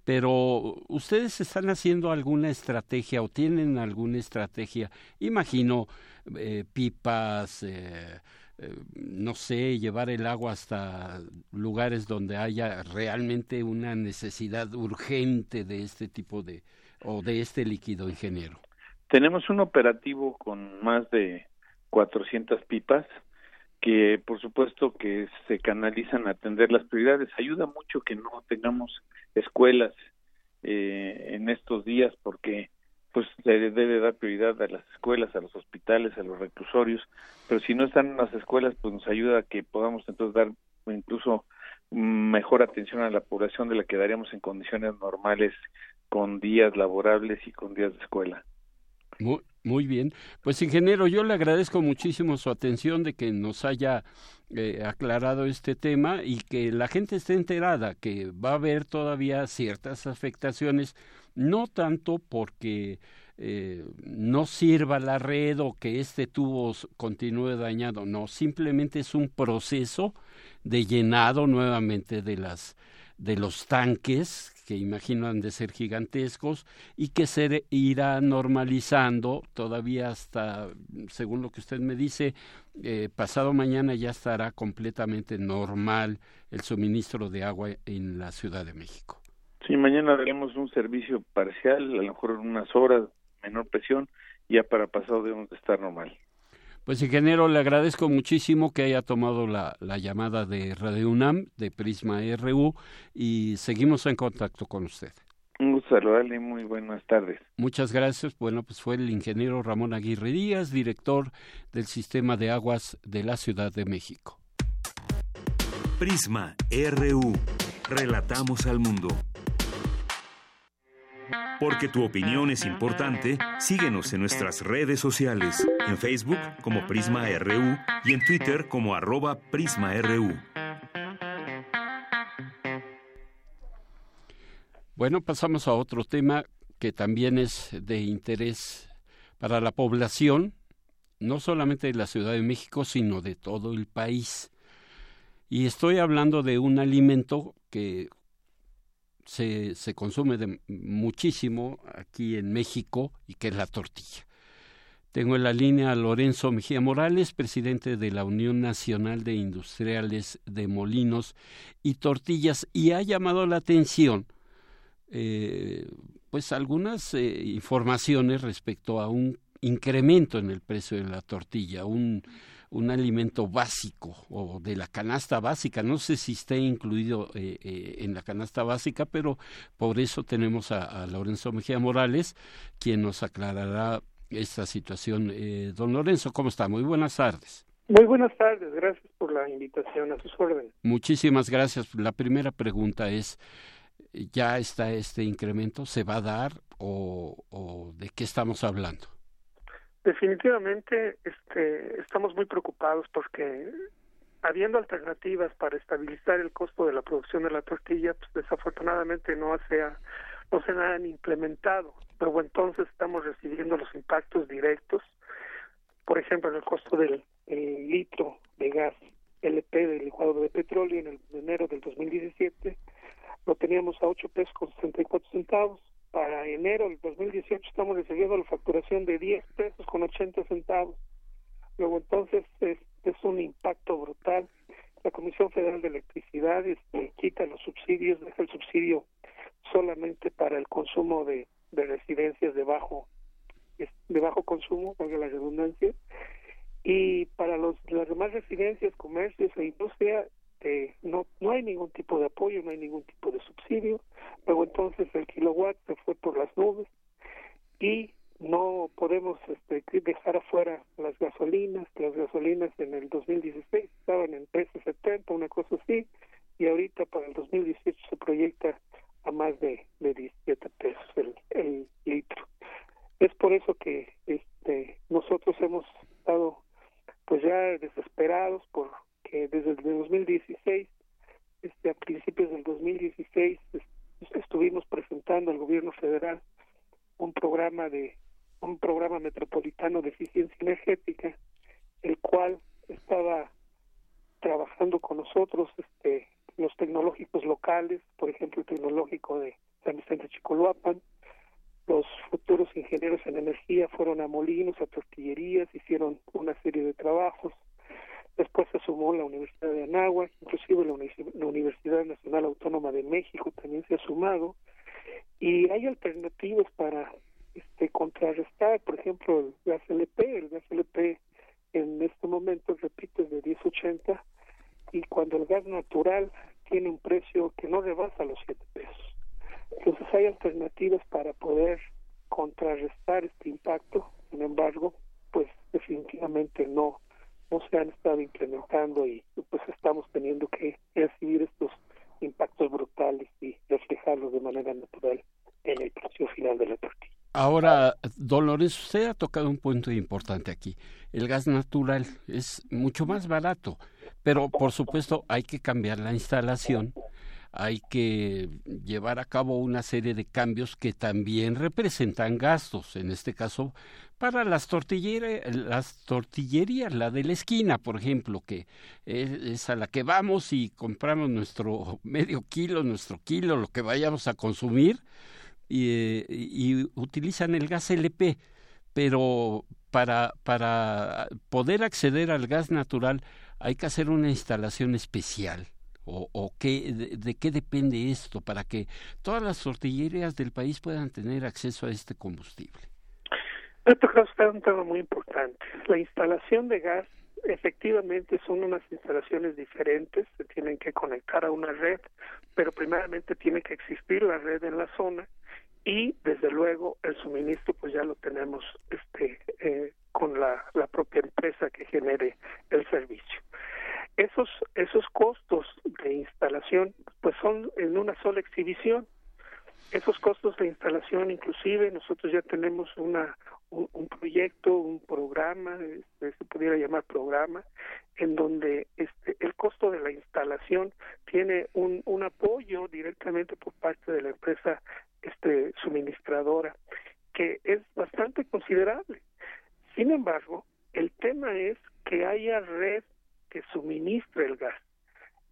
pero 0.04 0.76
ustedes 0.88 1.40
están 1.40 1.70
haciendo 1.70 2.12
alguna 2.12 2.50
estrategia 2.50 3.22
o 3.22 3.30
tienen 3.30 3.78
alguna 3.78 4.18
estrategia, 4.18 4.90
imagino 5.20 5.88
eh, 6.36 6.64
pipas, 6.74 7.64
eh, 7.64 8.20
eh, 8.58 8.76
no 8.96 9.36
sé, 9.36 9.78
llevar 9.80 10.10
el 10.10 10.26
agua 10.26 10.52
hasta 10.52 11.20
lugares 11.52 12.08
donde 12.08 12.38
haya 12.38 12.84
realmente 12.84 13.64
una 13.64 13.96
necesidad 13.96 14.74
urgente 14.74 15.64
de 15.64 15.84
este 15.84 16.08
tipo 16.08 16.42
de 16.42 16.64
o 17.06 17.22
de 17.22 17.42
este 17.42 17.64
líquido 17.64 18.10
ingeniero. 18.10 18.60
Tenemos 19.10 19.50
un 19.50 19.60
operativo 19.60 20.38
con 20.38 20.84
más 20.84 21.10
de 21.12 21.48
400 21.90 22.62
pipas 22.66 23.06
que 23.82 24.22
por 24.24 24.40
supuesto 24.40 24.94
que 24.94 25.28
se 25.48 25.60
canalizan 25.60 26.28
a 26.28 26.32
atender 26.32 26.72
las 26.72 26.86
prioridades. 26.86 27.30
Ayuda 27.38 27.66
mucho 27.66 28.02
que 28.02 28.16
no 28.16 28.44
tengamos 28.48 29.04
escuelas 29.36 29.94
eh, 30.64 31.30
en 31.32 31.50
estos 31.50 31.86
días 31.86 32.14
porque 32.22 32.70
pues 33.14 33.26
se 33.44 33.52
debe 33.52 34.00
dar 34.00 34.16
prioridad 34.16 34.62
a 34.62 34.68
las 34.68 34.84
escuelas, 34.94 35.36
a 35.36 35.42
los 35.42 35.56
hospitales, 35.56 36.16
a 36.18 36.24
los 36.24 36.38
reclusorios, 36.38 37.02
pero 37.48 37.60
si 37.62 37.74
no 37.74 37.86
están 37.86 38.08
en 38.08 38.18
las 38.18 38.34
escuelas, 38.34 38.76
pues 38.82 38.94
nos 38.94 39.08
ayuda 39.08 39.40
a 39.40 39.44
que 39.44 39.64
podamos 39.64 40.04
entonces 40.08 40.36
dar 40.36 40.52
incluso 40.94 41.46
mejor 41.92 42.62
atención 42.62 43.02
a 43.02 43.10
la 43.10 43.22
población 43.22 43.68
de 43.70 43.76
la 43.76 43.84
que 43.84 43.98
daríamos 43.98 44.32
en 44.34 44.40
condiciones 44.40 44.94
normales 45.00 45.54
con 46.08 46.40
días 46.40 46.76
laborables 46.78 47.40
y 47.48 47.52
con 47.52 47.74
días 47.74 47.94
de 47.94 48.04
escuela. 48.04 48.44
Muy 49.70 49.86
bien. 49.86 50.14
Pues 50.42 50.62
ingeniero, 50.64 51.06
yo 51.06 51.24
le 51.24 51.36
agradezco 51.36 51.82
muchísimo 51.84 52.38
su 52.38 52.50
atención 52.50 53.04
de 53.04 53.14
que 53.14 53.32
nos 53.32 53.66
haya 53.66 54.04
eh, 54.50 54.82
aclarado 54.84 55.46
este 55.46 55.76
tema 55.76 56.24
y 56.24 56.38
que 56.38 56.72
la 56.72 56.88
gente 56.88 57.16
esté 57.16 57.34
enterada 57.36 57.94
que 57.94 58.32
va 58.32 58.52
a 58.52 58.56
haber 58.56 58.84
todavía 58.84 59.46
ciertas 59.46 60.08
afectaciones, 60.08 60.96
no 61.36 61.68
tanto 61.68 62.18
porque 62.18 63.00
eh, 63.38 63.86
no 64.04 64.48
sirva 64.48 65.00
la 65.00 65.20
red 65.20 65.60
o 65.60 65.78
que 65.80 66.00
este 66.00 66.26
tubo 66.26 66.76
continúe 66.98 67.56
dañado, 67.56 68.08
no, 68.08 68.28
simplemente 68.28 69.00
es 69.00 69.14
un 69.14 69.30
proceso 69.30 70.16
de 70.64 70.88
llenado 70.88 71.46
nuevamente 71.46 72.24
de 72.24 72.38
las 72.38 72.76
de 73.20 73.36
los 73.36 73.68
tanques 73.68 74.54
que 74.70 74.78
imagino 74.78 75.34
de 75.34 75.50
ser 75.50 75.72
gigantescos 75.72 76.68
y 76.96 77.10
que 77.10 77.26
se 77.26 77.64
irá 77.72 78.22
normalizando 78.22 79.42
todavía 79.56 80.10
hasta, 80.10 80.68
según 81.08 81.42
lo 81.42 81.50
que 81.50 81.60
usted 81.60 81.80
me 81.80 81.96
dice, 81.96 82.36
eh, 82.84 83.10
pasado 83.16 83.52
mañana 83.52 83.96
ya 83.96 84.12
estará 84.12 84.52
completamente 84.52 85.40
normal 85.40 86.20
el 86.52 86.62
suministro 86.62 87.32
de 87.32 87.44
agua 87.44 87.70
en 87.88 88.20
la 88.20 88.32
Ciudad 88.32 88.64
de 88.64 88.76
México. 88.76 89.18
Sí, 89.66 89.76
mañana 89.76 90.16
daremos 90.16 90.56
un 90.56 90.70
servicio 90.70 91.24
parcial, 91.34 91.82
a 91.92 92.04
lo 92.04 92.04
mejor 92.04 92.38
en 92.40 92.48
unas 92.52 92.76
horas, 92.76 93.10
menor 93.42 93.66
presión, 93.70 94.08
ya 94.50 94.62
para 94.62 94.86
pasado 94.86 95.24
debemos 95.24 95.50
de 95.50 95.56
estar 95.56 95.80
normal. 95.80 96.16
Pues 96.90 97.04
ingeniero, 97.04 97.48
le 97.48 97.60
agradezco 97.60 98.10
muchísimo 98.10 98.74
que 98.74 98.82
haya 98.82 99.04
tomado 99.04 99.46
la, 99.46 99.76
la, 99.80 100.00
llamada 100.00 100.48
de 100.48 100.74
Radio 100.74 101.12
UNAM, 101.12 101.46
de 101.56 101.70
Prisma 101.70 102.20
RU, 102.36 102.74
y 103.14 103.58
seguimos 103.58 104.08
en 104.08 104.16
contacto 104.16 104.66
con 104.66 104.86
usted. 104.86 105.12
Un 105.60 105.74
gusto 105.74 105.90
saludarle 105.90 106.38
y 106.38 106.40
muy 106.40 106.64
buenas 106.64 107.04
tardes. 107.06 107.40
Muchas 107.58 107.94
gracias. 107.94 108.36
Bueno, 108.40 108.64
pues 108.64 108.82
fue 108.82 108.96
el 108.96 109.08
ingeniero 109.12 109.62
Ramón 109.62 109.94
Aguirre 109.94 110.32
Díaz, 110.32 110.72
director 110.72 111.28
del 111.74 111.86
Sistema 111.86 112.38
de 112.38 112.50
Aguas 112.50 112.98
de 113.04 113.24
la 113.24 113.38
Ciudad 113.38 113.72
de 113.72 113.86
México. 113.86 114.40
Prisma 116.00 116.56
RU. 116.72 117.34
Relatamos 117.88 118.66
al 118.66 118.80
mundo. 118.80 119.10
Porque 121.60 121.88
tu 121.88 122.04
opinión 122.04 122.52
es 122.52 122.66
importante, 122.66 123.38
síguenos 123.60 124.14
en 124.14 124.22
nuestras 124.22 124.62
redes 124.62 125.00
sociales, 125.00 125.68
en 125.88 125.98
Facebook 125.98 126.40
como 126.62 126.88
Prisma 126.88 127.28
RU 127.38 127.78
y 128.06 128.14
en 128.14 128.24
Twitter 128.26 128.68
como 128.68 128.96
arroba 128.96 129.40
PrismaRU. 129.40 130.38
Bueno, 134.96 135.22
pasamos 135.22 135.68
a 135.68 135.74
otro 135.74 136.04
tema 136.04 136.46
que 136.78 136.92
también 136.92 137.38
es 137.38 137.70
de 137.72 138.02
interés 138.02 138.90
para 139.38 139.62
la 139.62 139.72
población, 139.72 140.54
no 141.20 141.40
solamente 141.40 141.88
de 141.88 141.94
la 141.94 142.08
Ciudad 142.08 142.34
de 142.34 142.42
México, 142.42 142.86
sino 142.86 143.22
de 143.22 143.36
todo 143.36 143.74
el 143.74 143.86
país. 143.86 144.52
Y 145.50 145.66
estoy 145.66 146.00
hablando 146.00 146.44
de 146.44 146.60
un 146.60 146.80
alimento 146.80 147.56
que 147.70 148.10
se, 149.30 149.76
se 149.76 149.94
consume 149.94 150.38
de 150.38 150.60
muchísimo 150.68 151.78
aquí 151.94 152.36
en 152.36 152.52
México 152.52 153.12
y 153.28 153.36
que 153.36 153.50
es 153.50 153.56
la 153.56 153.68
tortilla. 153.68 154.26
Tengo 155.12 155.36
en 155.36 155.44
la 155.44 155.54
línea 155.54 155.92
a 155.92 155.96
Lorenzo 155.96 156.52
Mejía 156.52 156.82
Morales, 156.82 157.34
presidente 157.34 157.96
de 157.96 158.12
la 158.12 158.24
Unión 158.24 158.60
Nacional 158.60 159.24
de 159.24 159.36
Industriales 159.36 160.40
de 160.48 160.68
Molinos 160.68 161.36
y 161.84 161.96
Tortillas, 161.96 162.68
y 162.74 162.92
ha 162.92 163.04
llamado 163.04 163.46
la 163.46 163.58
atención 163.58 164.26
eh, 165.12 165.88
pues 166.32 166.52
algunas 166.52 167.14
eh, 167.14 167.44
informaciones 167.46 168.42
respecto 168.42 169.00
a 169.00 169.10
un 169.10 169.38
incremento 169.62 170.40
en 170.40 170.50
el 170.50 170.62
precio 170.62 170.98
de 170.98 171.08
la 171.08 171.22
tortilla, 171.22 171.86
un, 171.86 172.24
un 172.72 172.92
alimento 172.92 173.48
básico 173.48 174.16
o 174.30 174.60
de 174.60 174.76
la 174.76 174.88
canasta 174.88 175.40
básica. 175.40 175.84
No 175.84 175.98
sé 175.98 176.18
si 176.18 176.34
esté 176.34 176.58
incluido 176.58 177.30
eh, 177.34 177.58
eh, 177.64 177.96
en 178.00 178.14
la 178.14 178.22
canasta 178.22 178.64
básica, 178.64 179.06
pero 179.06 179.38
por 179.78 180.00
eso 180.00 180.24
tenemos 180.24 180.72
a, 180.72 181.04
a, 181.04 181.08
Lorenzo 181.08 181.52
Mejía 181.52 181.80
Morales, 181.80 182.36
quien 182.80 183.02
nos 183.02 183.24
aclarará 183.24 184.02
esta 184.30 184.66
situación. 184.66 185.32
Eh, 185.34 185.74
don 185.76 185.94
Lorenzo, 185.94 186.32
¿cómo 186.32 186.50
está? 186.50 186.68
Muy 186.68 186.84
buenas 186.84 187.16
tardes. 187.16 187.66
Muy 187.88 188.06
buenas 188.06 188.36
tardes, 188.38 188.72
gracias 188.76 189.12
por 189.18 189.34
la 189.34 189.50
invitación, 189.50 190.12
a 190.12 190.22
sus 190.22 190.32
órdenes. 190.38 190.72
Muchísimas 190.84 191.50
gracias. 191.50 191.96
La 191.96 192.12
primera 192.12 192.52
pregunta 192.52 193.10
es, 193.10 193.40
¿ya 194.14 194.60
está 194.60 194.92
este 194.92 195.24
incremento? 195.24 195.88
¿Se 195.88 196.04
va 196.04 196.18
a 196.18 196.22
dar 196.22 196.52
o, 196.78 197.44
o 197.50 197.92
de 197.98 198.10
qué 198.10 198.26
estamos 198.26 198.64
hablando? 198.64 199.08
Definitivamente 200.04 201.18
este, 201.24 202.00
estamos 202.00 202.36
muy 202.36 202.46
preocupados 202.46 203.08
porque 203.14 203.70
habiendo 204.42 204.78
alternativas 204.78 205.54
para 205.56 205.78
estabilizar 205.78 206.40
el 206.40 206.52
costo 206.52 206.86
de 206.86 206.94
la 206.94 207.02
producción 207.02 207.44
de 207.44 207.52
la 207.52 207.62
tortilla, 207.62 208.14
pues 208.14 208.34
desafortunadamente 208.34 209.36
no 209.36 209.58
se, 209.68 209.82
ha, 209.82 210.00
no 210.52 210.62
se 210.64 210.72
han 210.72 211.06
implementado. 211.06 211.94
Luego 212.20 212.42
entonces 212.42 212.88
estamos 212.90 213.26
recibiendo 213.26 213.78
los 213.78 213.94
impactos 213.94 214.48
directos, 214.48 215.02
por 216.06 216.18
ejemplo, 216.18 216.50
en 216.50 216.56
el 216.56 216.64
costo 216.64 216.96
del 216.98 217.24
el 217.48 217.88
litro 217.88 218.38
de 218.58 218.70
gas 218.70 218.94
LP 219.42 219.88
del 219.88 220.06
licuado 220.06 220.42
de 220.42 220.50
petróleo 220.50 221.00
en 221.00 221.08
el 221.08 221.20
enero 221.34 221.68
del 221.68 221.80
2017 221.82 222.78
lo 223.46 223.56
teníamos 223.56 223.96
a 224.02 224.08
8 224.08 224.30
pesos 224.30 224.54
con 224.54 224.70
64 224.76 225.30
centavos 225.32 225.80
para 226.12 226.48
enero 226.48 226.90
del 226.90 227.00
2018 227.02 227.70
estamos 227.70 227.96
recibiendo 227.96 228.38
la 228.38 228.44
facturación 228.46 229.06
de 229.06 229.20
10 229.20 229.46
pesos 229.56 229.86
con 229.86 230.04
80 230.04 230.44
centavos. 230.46 230.96
Luego 231.78 231.98
entonces 231.98 232.46
es, 232.62 232.78
un 233.24 233.40
impacto 233.40 233.98
brutal. 233.98 234.48
La 235.04 235.12
Comisión 235.12 235.50
Federal 235.52 235.82
de 235.82 235.88
Electricidad 235.88 236.66
este, 236.66 237.12
quita 237.18 237.46
los 237.46 237.60
subsidios, 237.62 238.20
deja 238.22 238.44
el 238.44 238.50
subsidio 238.50 239.06
solamente 239.72 240.30
para 240.32 240.58
el 240.58 240.68
consumo 240.68 241.26
de, 241.26 241.48
de 241.72 241.86
residencias 241.86 242.54
de 242.54 242.64
bajo 242.64 243.08
de 244.10 244.20
bajo 244.20 244.44
consumo, 244.44 244.96
valga 245.00 245.18
la 245.18 245.30
redundancia, 245.30 245.94
y 246.84 247.26
para 247.26 247.58
los 247.58 247.78
las 247.90 248.10
demás 248.10 248.34
residencias, 248.34 248.94
comercios 248.98 249.52
e 249.56 249.66
industria 249.66 250.26
eh, 250.62 250.96
no 251.02 251.26
no 251.40 251.52
hay 251.52 251.64
ningún 251.64 251.90
tipo 251.92 252.20
de 252.20 252.26
apoyo, 252.26 252.62
no 252.64 252.72
hay 252.72 252.78
ningún 252.78 253.04
tipo 253.04 253.32
de 253.32 253.40
subsidio. 253.40 254.02
Luego 254.46 254.64
entonces 254.64 255.08
el 255.14 255.26
kilowatt 255.28 255.78
se 255.88 255.96
fue 255.98 256.16
por 256.16 256.38
las 256.38 256.56
nubes 256.58 256.88
y 257.80 258.14
no 258.40 258.90
podemos 258.96 259.40
este, 259.48 259.84
dejar 260.02 260.38
afuera 260.38 260.84
las 260.98 261.18
gasolinas. 261.20 261.88
Las 261.96 262.14
gasolinas 262.16 262.72
en 262.80 262.94
el 262.94 263.10
2016 263.10 263.90
estaban 264.00 264.34
en 264.34 264.48
13.70, 264.48 265.24
una 265.34 265.50
cosa 265.50 265.76
así, 265.76 266.08
y 266.58 266.68
ahorita 266.68 267.06
para 267.06 267.28
el 267.28 267.34
2018 267.34 267.98
se 268.10 268.18
proyecta 268.18 268.80
a 269.24 269.32
más 269.32 269.60
de, 269.60 269.86
de 270.00 270.14
17 270.14 270.70
pesos 270.78 271.04
el, 271.16 271.36
el 271.52 271.88
litro. 272.06 272.48
Es 273.20 273.34
por 273.36 273.52
eso 273.52 273.74
que 273.74 274.14
este, 274.26 274.98
nosotros 275.10 275.56
hemos 275.60 275.86
estado 276.18 276.58
pues 277.26 277.44
ya 277.44 277.56
desesperados 277.78 278.66
por 278.72 278.90
que 279.30 279.48
desde 279.48 279.72
el 279.72 279.78
2016, 279.78 280.88
este, 281.62 281.90
a 281.90 281.94
principios 281.94 282.50
del 282.52 282.64
2016, 282.64 283.60
estuvimos 284.36 284.86
presentando 284.86 285.52
al 285.52 285.58
gobierno 285.58 285.92
federal 285.92 286.42
un 287.18 287.34
programa 287.34 287.90
de 287.90 288.16
un 288.62 288.78
programa 288.78 289.20
metropolitano 289.20 290.02
de 290.02 290.10
eficiencia 290.10 290.56
energética, 290.60 291.34
el 292.02 292.18
cual 292.18 292.60
estaba 292.90 293.50
trabajando 294.42 295.00
con 295.00 295.18
nosotros 295.18 295.70
este, 295.78 296.28
los 296.58 296.76
tecnológicos 296.76 297.46
locales, 297.46 298.02
por 298.18 298.30
ejemplo, 298.30 298.62
el 298.62 298.66
tecnológico 298.66 299.40
de 299.40 299.56
San 299.86 299.96
Vicente 299.96 300.28
Chicoloapan, 300.28 301.02
los 301.88 302.06
futuros 302.30 302.68
ingenieros 302.76 303.22
en 303.26 303.38
energía 303.38 303.88
fueron 303.88 304.20
a 304.20 304.28
molinos, 304.28 304.80
a 304.82 304.88
tortillerías, 304.88 305.74
hicieron 305.74 306.20
una 306.34 306.54
serie 306.62 306.84
de 306.84 306.94
trabajos, 306.94 307.54
Después 308.40 308.70
se 308.72 308.80
sumó 308.80 309.14
la 309.14 309.26
Universidad 309.26 309.70
de 309.70 309.84
Anáhuac, 309.84 310.32
inclusive 310.40 310.86
la, 310.86 310.94
Universidad 311.46 312.06
Nacional 312.06 312.46
Autónoma 312.46 312.90
de 312.94 313.04
México 313.04 313.52
también 313.52 313.84
se 313.90 313.96
ha 313.96 313.98
sumado. 313.98 314.56
Y 315.42 315.70
hay 315.70 315.86
alternativas 315.86 316.66
para 316.78 317.12
este, 317.54 317.90
contrarrestar, 317.90 318.80
por 318.80 318.98
ejemplo, 318.98 319.40
el 319.42 319.54
gas 319.66 319.82
LP. 319.90 320.38
El 320.38 320.48
gas 320.48 320.64
LP 320.70 321.20
en 321.74 322.02
este 322.02 322.28
momento, 322.28 322.78
repito, 322.82 323.24
es 323.24 323.30
de 323.30 323.44
10.80 323.44 324.22
y 324.94 325.02
cuando 325.02 325.36
el 325.36 325.46
gas 325.46 325.66
natural 325.66 326.32
tiene 326.70 326.88
un 326.88 326.98
precio 326.98 327.54
que 327.58 327.68
no 327.68 327.82
rebasa 327.82 328.24
los 328.24 328.40
7 328.46 328.64
pesos. 328.72 329.16
Entonces 329.80 330.08
hay 330.14 330.28
alternativas 330.28 331.06
para 331.08 331.34
poder 331.34 331.82
contrarrestar 332.30 333.26
este 333.26 333.50
impacto, 333.50 334.10
sin 334.32 334.42
embargo, 334.44 334.94
pues 335.30 335.50
definitivamente 335.74 336.66
no 336.66 337.02
no 337.52 337.62
se 337.70 337.78
han 337.78 337.90
estado 337.90 338.22
implementando 338.22 339.06
y 339.06 339.24
pues 339.50 339.62
estamos 339.68 340.06
teniendo 340.12 340.48
que 340.48 340.78
recibir 340.96 341.44
estos 341.44 341.72
impactos 342.22 342.72
brutales 342.72 343.28
y 343.42 343.56
reflejarlos 343.70 344.34
de 344.34 344.40
manera 344.42 344.74
natural 344.74 345.24
en 345.64 345.82
el 345.82 345.92
precio 345.92 346.28
final 346.30 346.58
de 346.58 346.68
la 346.68 346.78
tortilla. 346.78 347.14
Ahora, 347.34 347.96
Dolores, 348.18 348.78
usted 348.78 349.08
ha 349.08 349.14
tocado 349.14 349.50
un 349.50 349.58
punto 349.58 349.92
importante 349.92 350.52
aquí. 350.52 350.76
El 351.14 351.28
gas 351.28 351.48
natural 351.48 352.06
es 352.28 352.66
mucho 352.72 353.06
más 353.06 353.28
barato, 353.28 353.78
pero 354.24 354.50
por 354.50 354.72
supuesto 354.72 355.26
hay 355.28 355.44
que 355.44 355.60
cambiar 355.60 356.00
la 356.00 356.14
instalación 356.14 356.94
hay 357.52 357.82
que 357.90 358.50
llevar 358.84 359.20
a 359.20 359.26
cabo 359.26 359.58
una 359.58 359.84
serie 359.84 360.14
de 360.14 360.26
cambios 360.26 360.76
que 360.76 360.94
también 360.94 361.56
representan 361.56 362.38
gastos, 362.38 362.96
en 362.96 363.12
este 363.12 363.34
caso 363.34 363.74
para 364.20 364.44
las 364.44 364.68
las 364.72 366.06
tortillerías, 366.06 366.94
la 366.94 367.10
de 367.10 367.24
la 367.24 367.34
esquina, 367.34 367.78
por 367.78 367.96
ejemplo, 367.98 368.44
que 368.46 368.68
es, 369.06 369.70
a 369.70 369.76
la 369.78 369.88
que 369.88 370.04
vamos 370.04 370.52
y 370.54 370.70
compramos 370.70 371.30
nuestro 371.30 372.00
medio 372.04 372.44
kilo, 372.48 372.84
nuestro 372.84 373.20
kilo, 373.24 373.56
lo 373.56 373.68
que 373.70 373.82
vayamos 373.82 374.28
a 374.28 374.34
consumir, 374.34 375.02
y, 375.70 376.26
y 376.30 376.90
utilizan 376.96 377.56
el 377.56 377.68
gas 377.68 377.90
LP, 377.92 378.38
pero 378.94 379.66
para 379.90 380.34
poder 381.50 381.84
acceder 381.84 382.32
al 382.32 382.48
gas 382.48 382.72
natural 382.72 383.24
hay 383.60 383.76
que 383.76 383.86
hacer 383.88 384.10
una 384.10 384.30
instalación 384.30 384.96
especial 384.96 385.68
o, 386.10 386.52
qué, 386.60 386.92
de, 386.94 387.36
qué 387.36 387.52
depende 387.52 388.12
esto 388.12 388.42
para 388.42 388.64
que 388.64 388.88
todas 389.22 389.42
las 389.42 389.62
tortillerías 389.62 390.36
del 390.36 390.52
país 390.52 390.80
puedan 390.80 391.10
tener 391.10 391.46
acceso 391.46 391.86
a 391.86 391.92
este 391.92 392.16
combustible? 392.16 392.82
Creo 393.84 393.98
que 393.98 394.22
es 394.22 394.54
un 394.54 394.62
tema 394.62 394.84
muy 394.84 395.00
importante. 395.00 395.66
La 395.88 395.98
instalación 395.98 396.68
de 396.68 396.80
gas 396.80 397.08
efectivamente 397.46 398.40
son 398.46 398.64
unas 398.64 398.82
instalaciones 398.92 399.56
diferentes, 399.56 400.28
se 400.38 400.44
tienen 400.46 400.78
que 400.78 400.94
conectar 400.94 401.46
a 401.46 401.52
una 401.52 401.72
red, 401.72 402.00
pero 402.54 402.72
primeramente 402.72 403.36
tiene 403.36 403.62
que 403.62 403.74
existir 403.74 404.22
la 404.24 404.38
red 404.38 404.64
en 404.64 404.78
la 404.78 404.88
zona 404.98 405.28
y 405.86 406.14
desde 406.24 406.52
luego 406.52 406.98
el 407.04 407.16
suministro 407.18 407.74
pues 407.74 407.94
ya 407.94 408.04
lo 408.04 408.16
tenemos 408.16 408.64
este 408.90 409.40
eh, 409.60 409.94
con 410.12 410.38
la 410.40 410.88
propia 410.92 411.22
empresa 411.22 411.70
que 411.70 411.86
genere 411.86 412.36
el 412.70 412.86
servicio 412.90 413.40
esos 414.20 414.50
esos 414.76 415.06
costos 415.14 415.66
de 416.04 416.14
instalación 416.14 416.94
pues 417.22 417.36
son 417.42 417.72
en 417.78 417.98
una 417.98 418.22
sola 418.22 418.42
exhibición. 418.42 419.08
Esos 419.92 420.20
costos 420.20 420.56
de 420.58 420.68
instalación 420.68 421.32
inclusive 421.32 421.90
nosotros 421.92 422.34
ya 422.34 422.42
tenemos 422.42 422.90
una 422.98 423.38
un, 423.70 424.08
proyecto 424.08 424.76
un 424.76 425.00
programa 425.00 425.78
este, 425.82 426.34
se 426.38 426.46
pudiera 426.46 426.76
llamar 426.76 427.04
programa 427.04 427.64
en 428.18 428.36
donde 428.36 428.88
este 428.98 429.38
el 429.40 429.54
costo 429.56 429.90
de 429.90 430.02
la 430.02 430.12
instalación 430.12 430.92
tiene 431.32 431.68
un, 431.74 432.02
un 432.06 432.24
apoyo 432.24 432.90
directamente 432.90 433.56
por 433.56 433.72
parte 433.74 434.12
de 434.12 434.22
la 434.22 434.30
empresa 434.30 434.82
este 435.22 435.72
suministradora 435.82 436.76
que 437.34 437.62
es 437.64 437.80
bastante 437.96 438.44
considerable. 438.44 439.22
Sin 439.96 440.12
embargo 440.12 440.66
el 440.92 441.10
tema 441.12 441.54
es 441.54 441.78
que 442.04 442.26
haya 442.26 442.60
red 442.60 443.04
que 443.50 443.62
suministre 443.74 444.46
el 444.46 444.58
gas. 444.58 444.80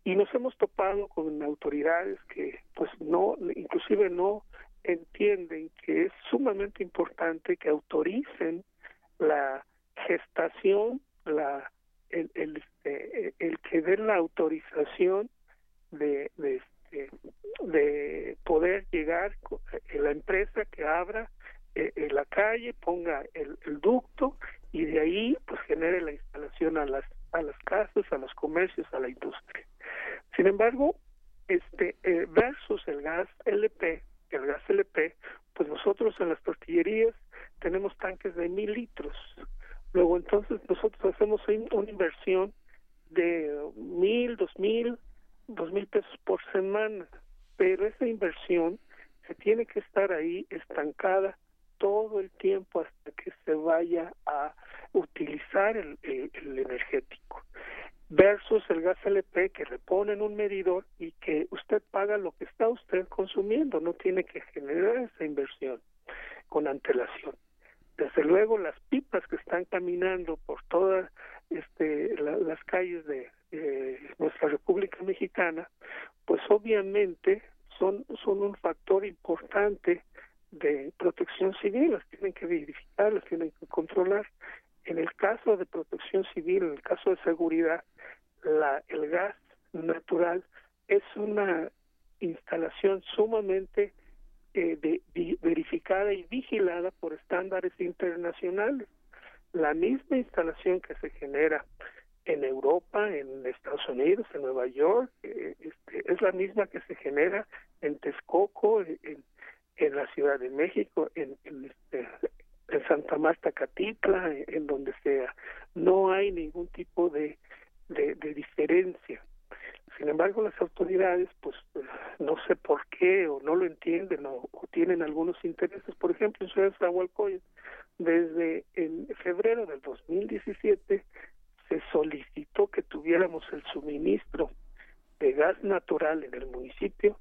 Y 0.03 0.15
nos 0.15 0.33
hemos 0.33 0.55
topado 0.57 1.07
con 1.09 1.41
autoridades 1.43 2.19
que 2.29 2.59
pues 2.75 2.89
no, 2.99 3.35
inclusive 3.55 4.09
no 4.09 4.43
entienden 4.83 5.69
que 5.83 6.05
es 6.05 6.11
sumamente 6.29 6.81
importante 6.81 7.57
que 7.57 7.69
autoricen 7.69 8.63
la 9.19 9.65
gestación, 10.07 11.01
la 11.25 11.69
el, 12.09 12.31
el, 12.35 12.57
este, 12.57 13.33
el 13.39 13.59
que 13.59 13.81
den 13.81 14.07
la 14.07 14.15
autorización 14.15 15.29
de, 15.91 16.31
de, 16.37 16.55
este, 16.55 17.09
de 17.63 18.37
poder 18.45 18.85
llegar 18.91 19.35
en 19.89 20.03
la 20.03 20.11
empresa 20.11 20.65
que 20.65 20.85
abra 20.85 21.29
eh, 21.75 21.91
en 21.95 22.15
la 22.15 22.25
calle, 22.25 22.73
ponga 22.73 23.25
el, 23.33 23.57
el 23.65 23.79
ducto 23.81 24.37
y 24.71 24.85
de 24.85 24.99
ahí 24.99 25.37
pues 25.45 25.59
genere 25.61 26.01
la 26.01 26.11
instalación 26.11 26.77
a 26.77 26.85
las 26.85 27.03
a 27.37 27.41
las 27.41 27.57
casas, 27.59 28.05
a 28.11 28.17
los 28.17 28.33
comercios, 28.33 28.87
a 28.93 28.99
la 28.99 29.09
industria. 29.09 29.65
Sin 30.35 30.47
embargo, 30.47 30.95
este 31.47 31.95
eh, 32.03 32.25
versus 32.29 32.85
el 32.87 33.01
gas 33.01 33.27
LP, 33.45 34.03
el 34.31 34.45
gas 34.45 34.61
LP, 34.67 35.15
pues 35.53 35.69
nosotros 35.69 36.15
en 36.19 36.29
las 36.29 36.41
tortillerías 36.43 37.15
tenemos 37.59 37.95
tanques 37.97 38.35
de 38.35 38.49
mil 38.49 38.73
litros. 38.73 39.15
Luego 39.93 40.17
entonces 40.17 40.59
nosotros 40.69 41.15
hacemos 41.15 41.41
una 41.71 41.89
inversión 41.89 42.53
de 43.09 43.57
mil, 43.75 44.35
dos 44.35 44.51
mil, 44.59 44.97
dos 45.47 45.71
mil 45.71 45.87
pesos 45.87 46.13
por 46.25 46.39
semana, 46.51 47.07
pero 47.55 47.85
esa 47.85 48.05
inversión 48.05 48.79
se 49.27 49.35
tiene 49.35 49.65
que 49.65 49.79
estar 49.79 50.11
ahí 50.11 50.45
estancada 50.49 51.37
todo 51.77 52.19
el 52.19 52.29
tiempo 52.31 52.81
hasta 52.81 53.11
que 53.11 53.31
se 53.45 53.53
vaya 53.53 54.11
a 54.25 54.53
utilizar 54.93 55.77
el, 55.77 55.97
el, 56.03 56.59
energético 56.59 57.43
versus 58.09 58.63
el 58.69 58.81
gas 58.81 58.97
LP 59.03 59.49
que 59.49 59.65
le 59.65 59.79
ponen 59.79 60.21
un 60.21 60.35
medidor 60.35 60.85
y 60.97 61.11
que 61.13 61.47
usted 61.51 61.81
paga 61.91 62.17
lo 62.17 62.31
que 62.31 62.45
está 62.45 62.69
usted 62.69 63.07
consumiendo, 63.07 63.81
no 63.81 63.93
tiene 63.93 64.23
que 64.23 64.41
generar 64.53 64.97
esa 64.97 65.25
inversión 65.25 65.81
con 66.47 66.67
antelación. 66.67 67.35
Desde 67.97 68.23
luego 68.23 68.57
las 68.57 68.79
pipas 68.89 69.25
que 69.27 69.35
están 69.35 69.65
caminando 69.65 70.37
por 70.45 70.63
todas 70.69 71.11
este, 71.49 72.15
las 72.17 72.63
calles 72.63 73.05
de 73.05 73.29
nuestra 74.19 74.49
República 74.49 75.03
Mexicana, 75.03 75.69
pues 76.25 76.41
obviamente 76.49 77.41
son, 77.77 78.05
son 78.23 78.41
un 78.41 78.55
factor 78.55 79.05
importante 79.05 80.03
de 80.51 80.91
protección 80.97 81.53
civil, 81.61 81.91
las 81.91 82.07
tienen 82.07 82.33
que 82.33 82.45
verificar, 82.45 83.13
las 83.13 83.23
tienen 83.25 83.51
que 83.59 83.67
controlar. 83.67 84.25
En 84.87 84.97
el 84.99 85.13
caso 85.15 85.57
de 85.57 85.65
protección 85.65 86.25
civil, 86.33 86.63
en 86.63 86.71
el 86.71 86.81
caso 86.81 87.09
de 87.09 87.17
seguridad, 87.17 87.83
la, 88.43 88.81
el 88.87 89.09
gas 89.09 89.35
natural 89.73 90.45
es 90.87 91.03
una 91.17 91.69
instalación 92.21 93.03
sumamente 93.13 93.93
eh, 94.53 94.77
de, 94.81 95.37
verificada 95.41 96.13
y 96.13 96.23
vigilada 96.23 96.91
por 96.91 97.11
estándares 97.11 97.73
internacionales. 97.79 98.87
La 99.51 99.73
misma 99.73 100.19
instalación 100.19 100.79
que 100.79 100.95
se 100.95 101.09
genera 101.09 101.65
en 102.23 102.45
Europa, 102.45 103.13
en 103.13 103.45
Estados 103.45 103.87
Unidos, 103.89 104.25
en 104.33 104.43
Nueva 104.43 104.67
York, 104.67 105.11
eh, 105.23 105.53
este, 105.59 106.13
es 106.13 106.21
la 106.21 106.31
misma 106.31 106.67
que 106.67 106.79
se 106.87 106.95
genera 106.95 107.45
en 107.81 107.99
Texcoco, 107.99 108.83
en, 108.83 109.23
la 109.79 110.07
Ciudad 110.13 110.39
de 110.39 110.49
México, 110.49 111.11
en, 111.13 111.37
en, 111.43 111.65
este, 111.65 112.07
en 112.69 112.87
Santa 112.87 113.17
Marta, 113.17 113.51
Catitla, 113.51 114.33
en, 114.47 114.67
donde 114.67 114.93
sea. 115.03 115.33
No 115.75 116.11
hay 116.11 116.31
ningún 116.31 116.67
tipo 116.67 117.09
de, 117.09 117.37
de, 117.89 118.15
diferencia. 118.33 119.21
Sin 119.97 120.09
embargo, 120.09 120.43
las 120.43 120.59
autoridades, 120.61 121.29
pues, 121.41 121.55
no 122.19 122.35
sé 122.47 122.55
por 122.55 122.85
qué, 122.87 123.27
o 123.27 123.39
no 123.41 123.55
lo 123.55 123.65
entienden, 123.65 124.25
o, 124.25 124.49
tienen 124.71 125.01
algunos 125.01 125.37
intereses. 125.43 125.95
Por 125.95 126.11
ejemplo, 126.11 126.45
en 126.45 126.53
Ciudad 126.53 126.73
de 126.79 127.41
desde 127.97 128.63
en 128.75 129.07
febrero 129.23 129.65
del 129.65 129.81
2017 129.81 131.03
se 131.67 131.81
solicitó 131.91 132.67
que 132.67 132.83
tuviéramos 132.83 133.43
el 133.51 133.63
suministro 133.73 134.51
de 135.19 135.31
gas 135.33 135.61
natural 135.63 136.23
en 136.23 136.33
el 136.35 136.45
municipio 136.45 137.17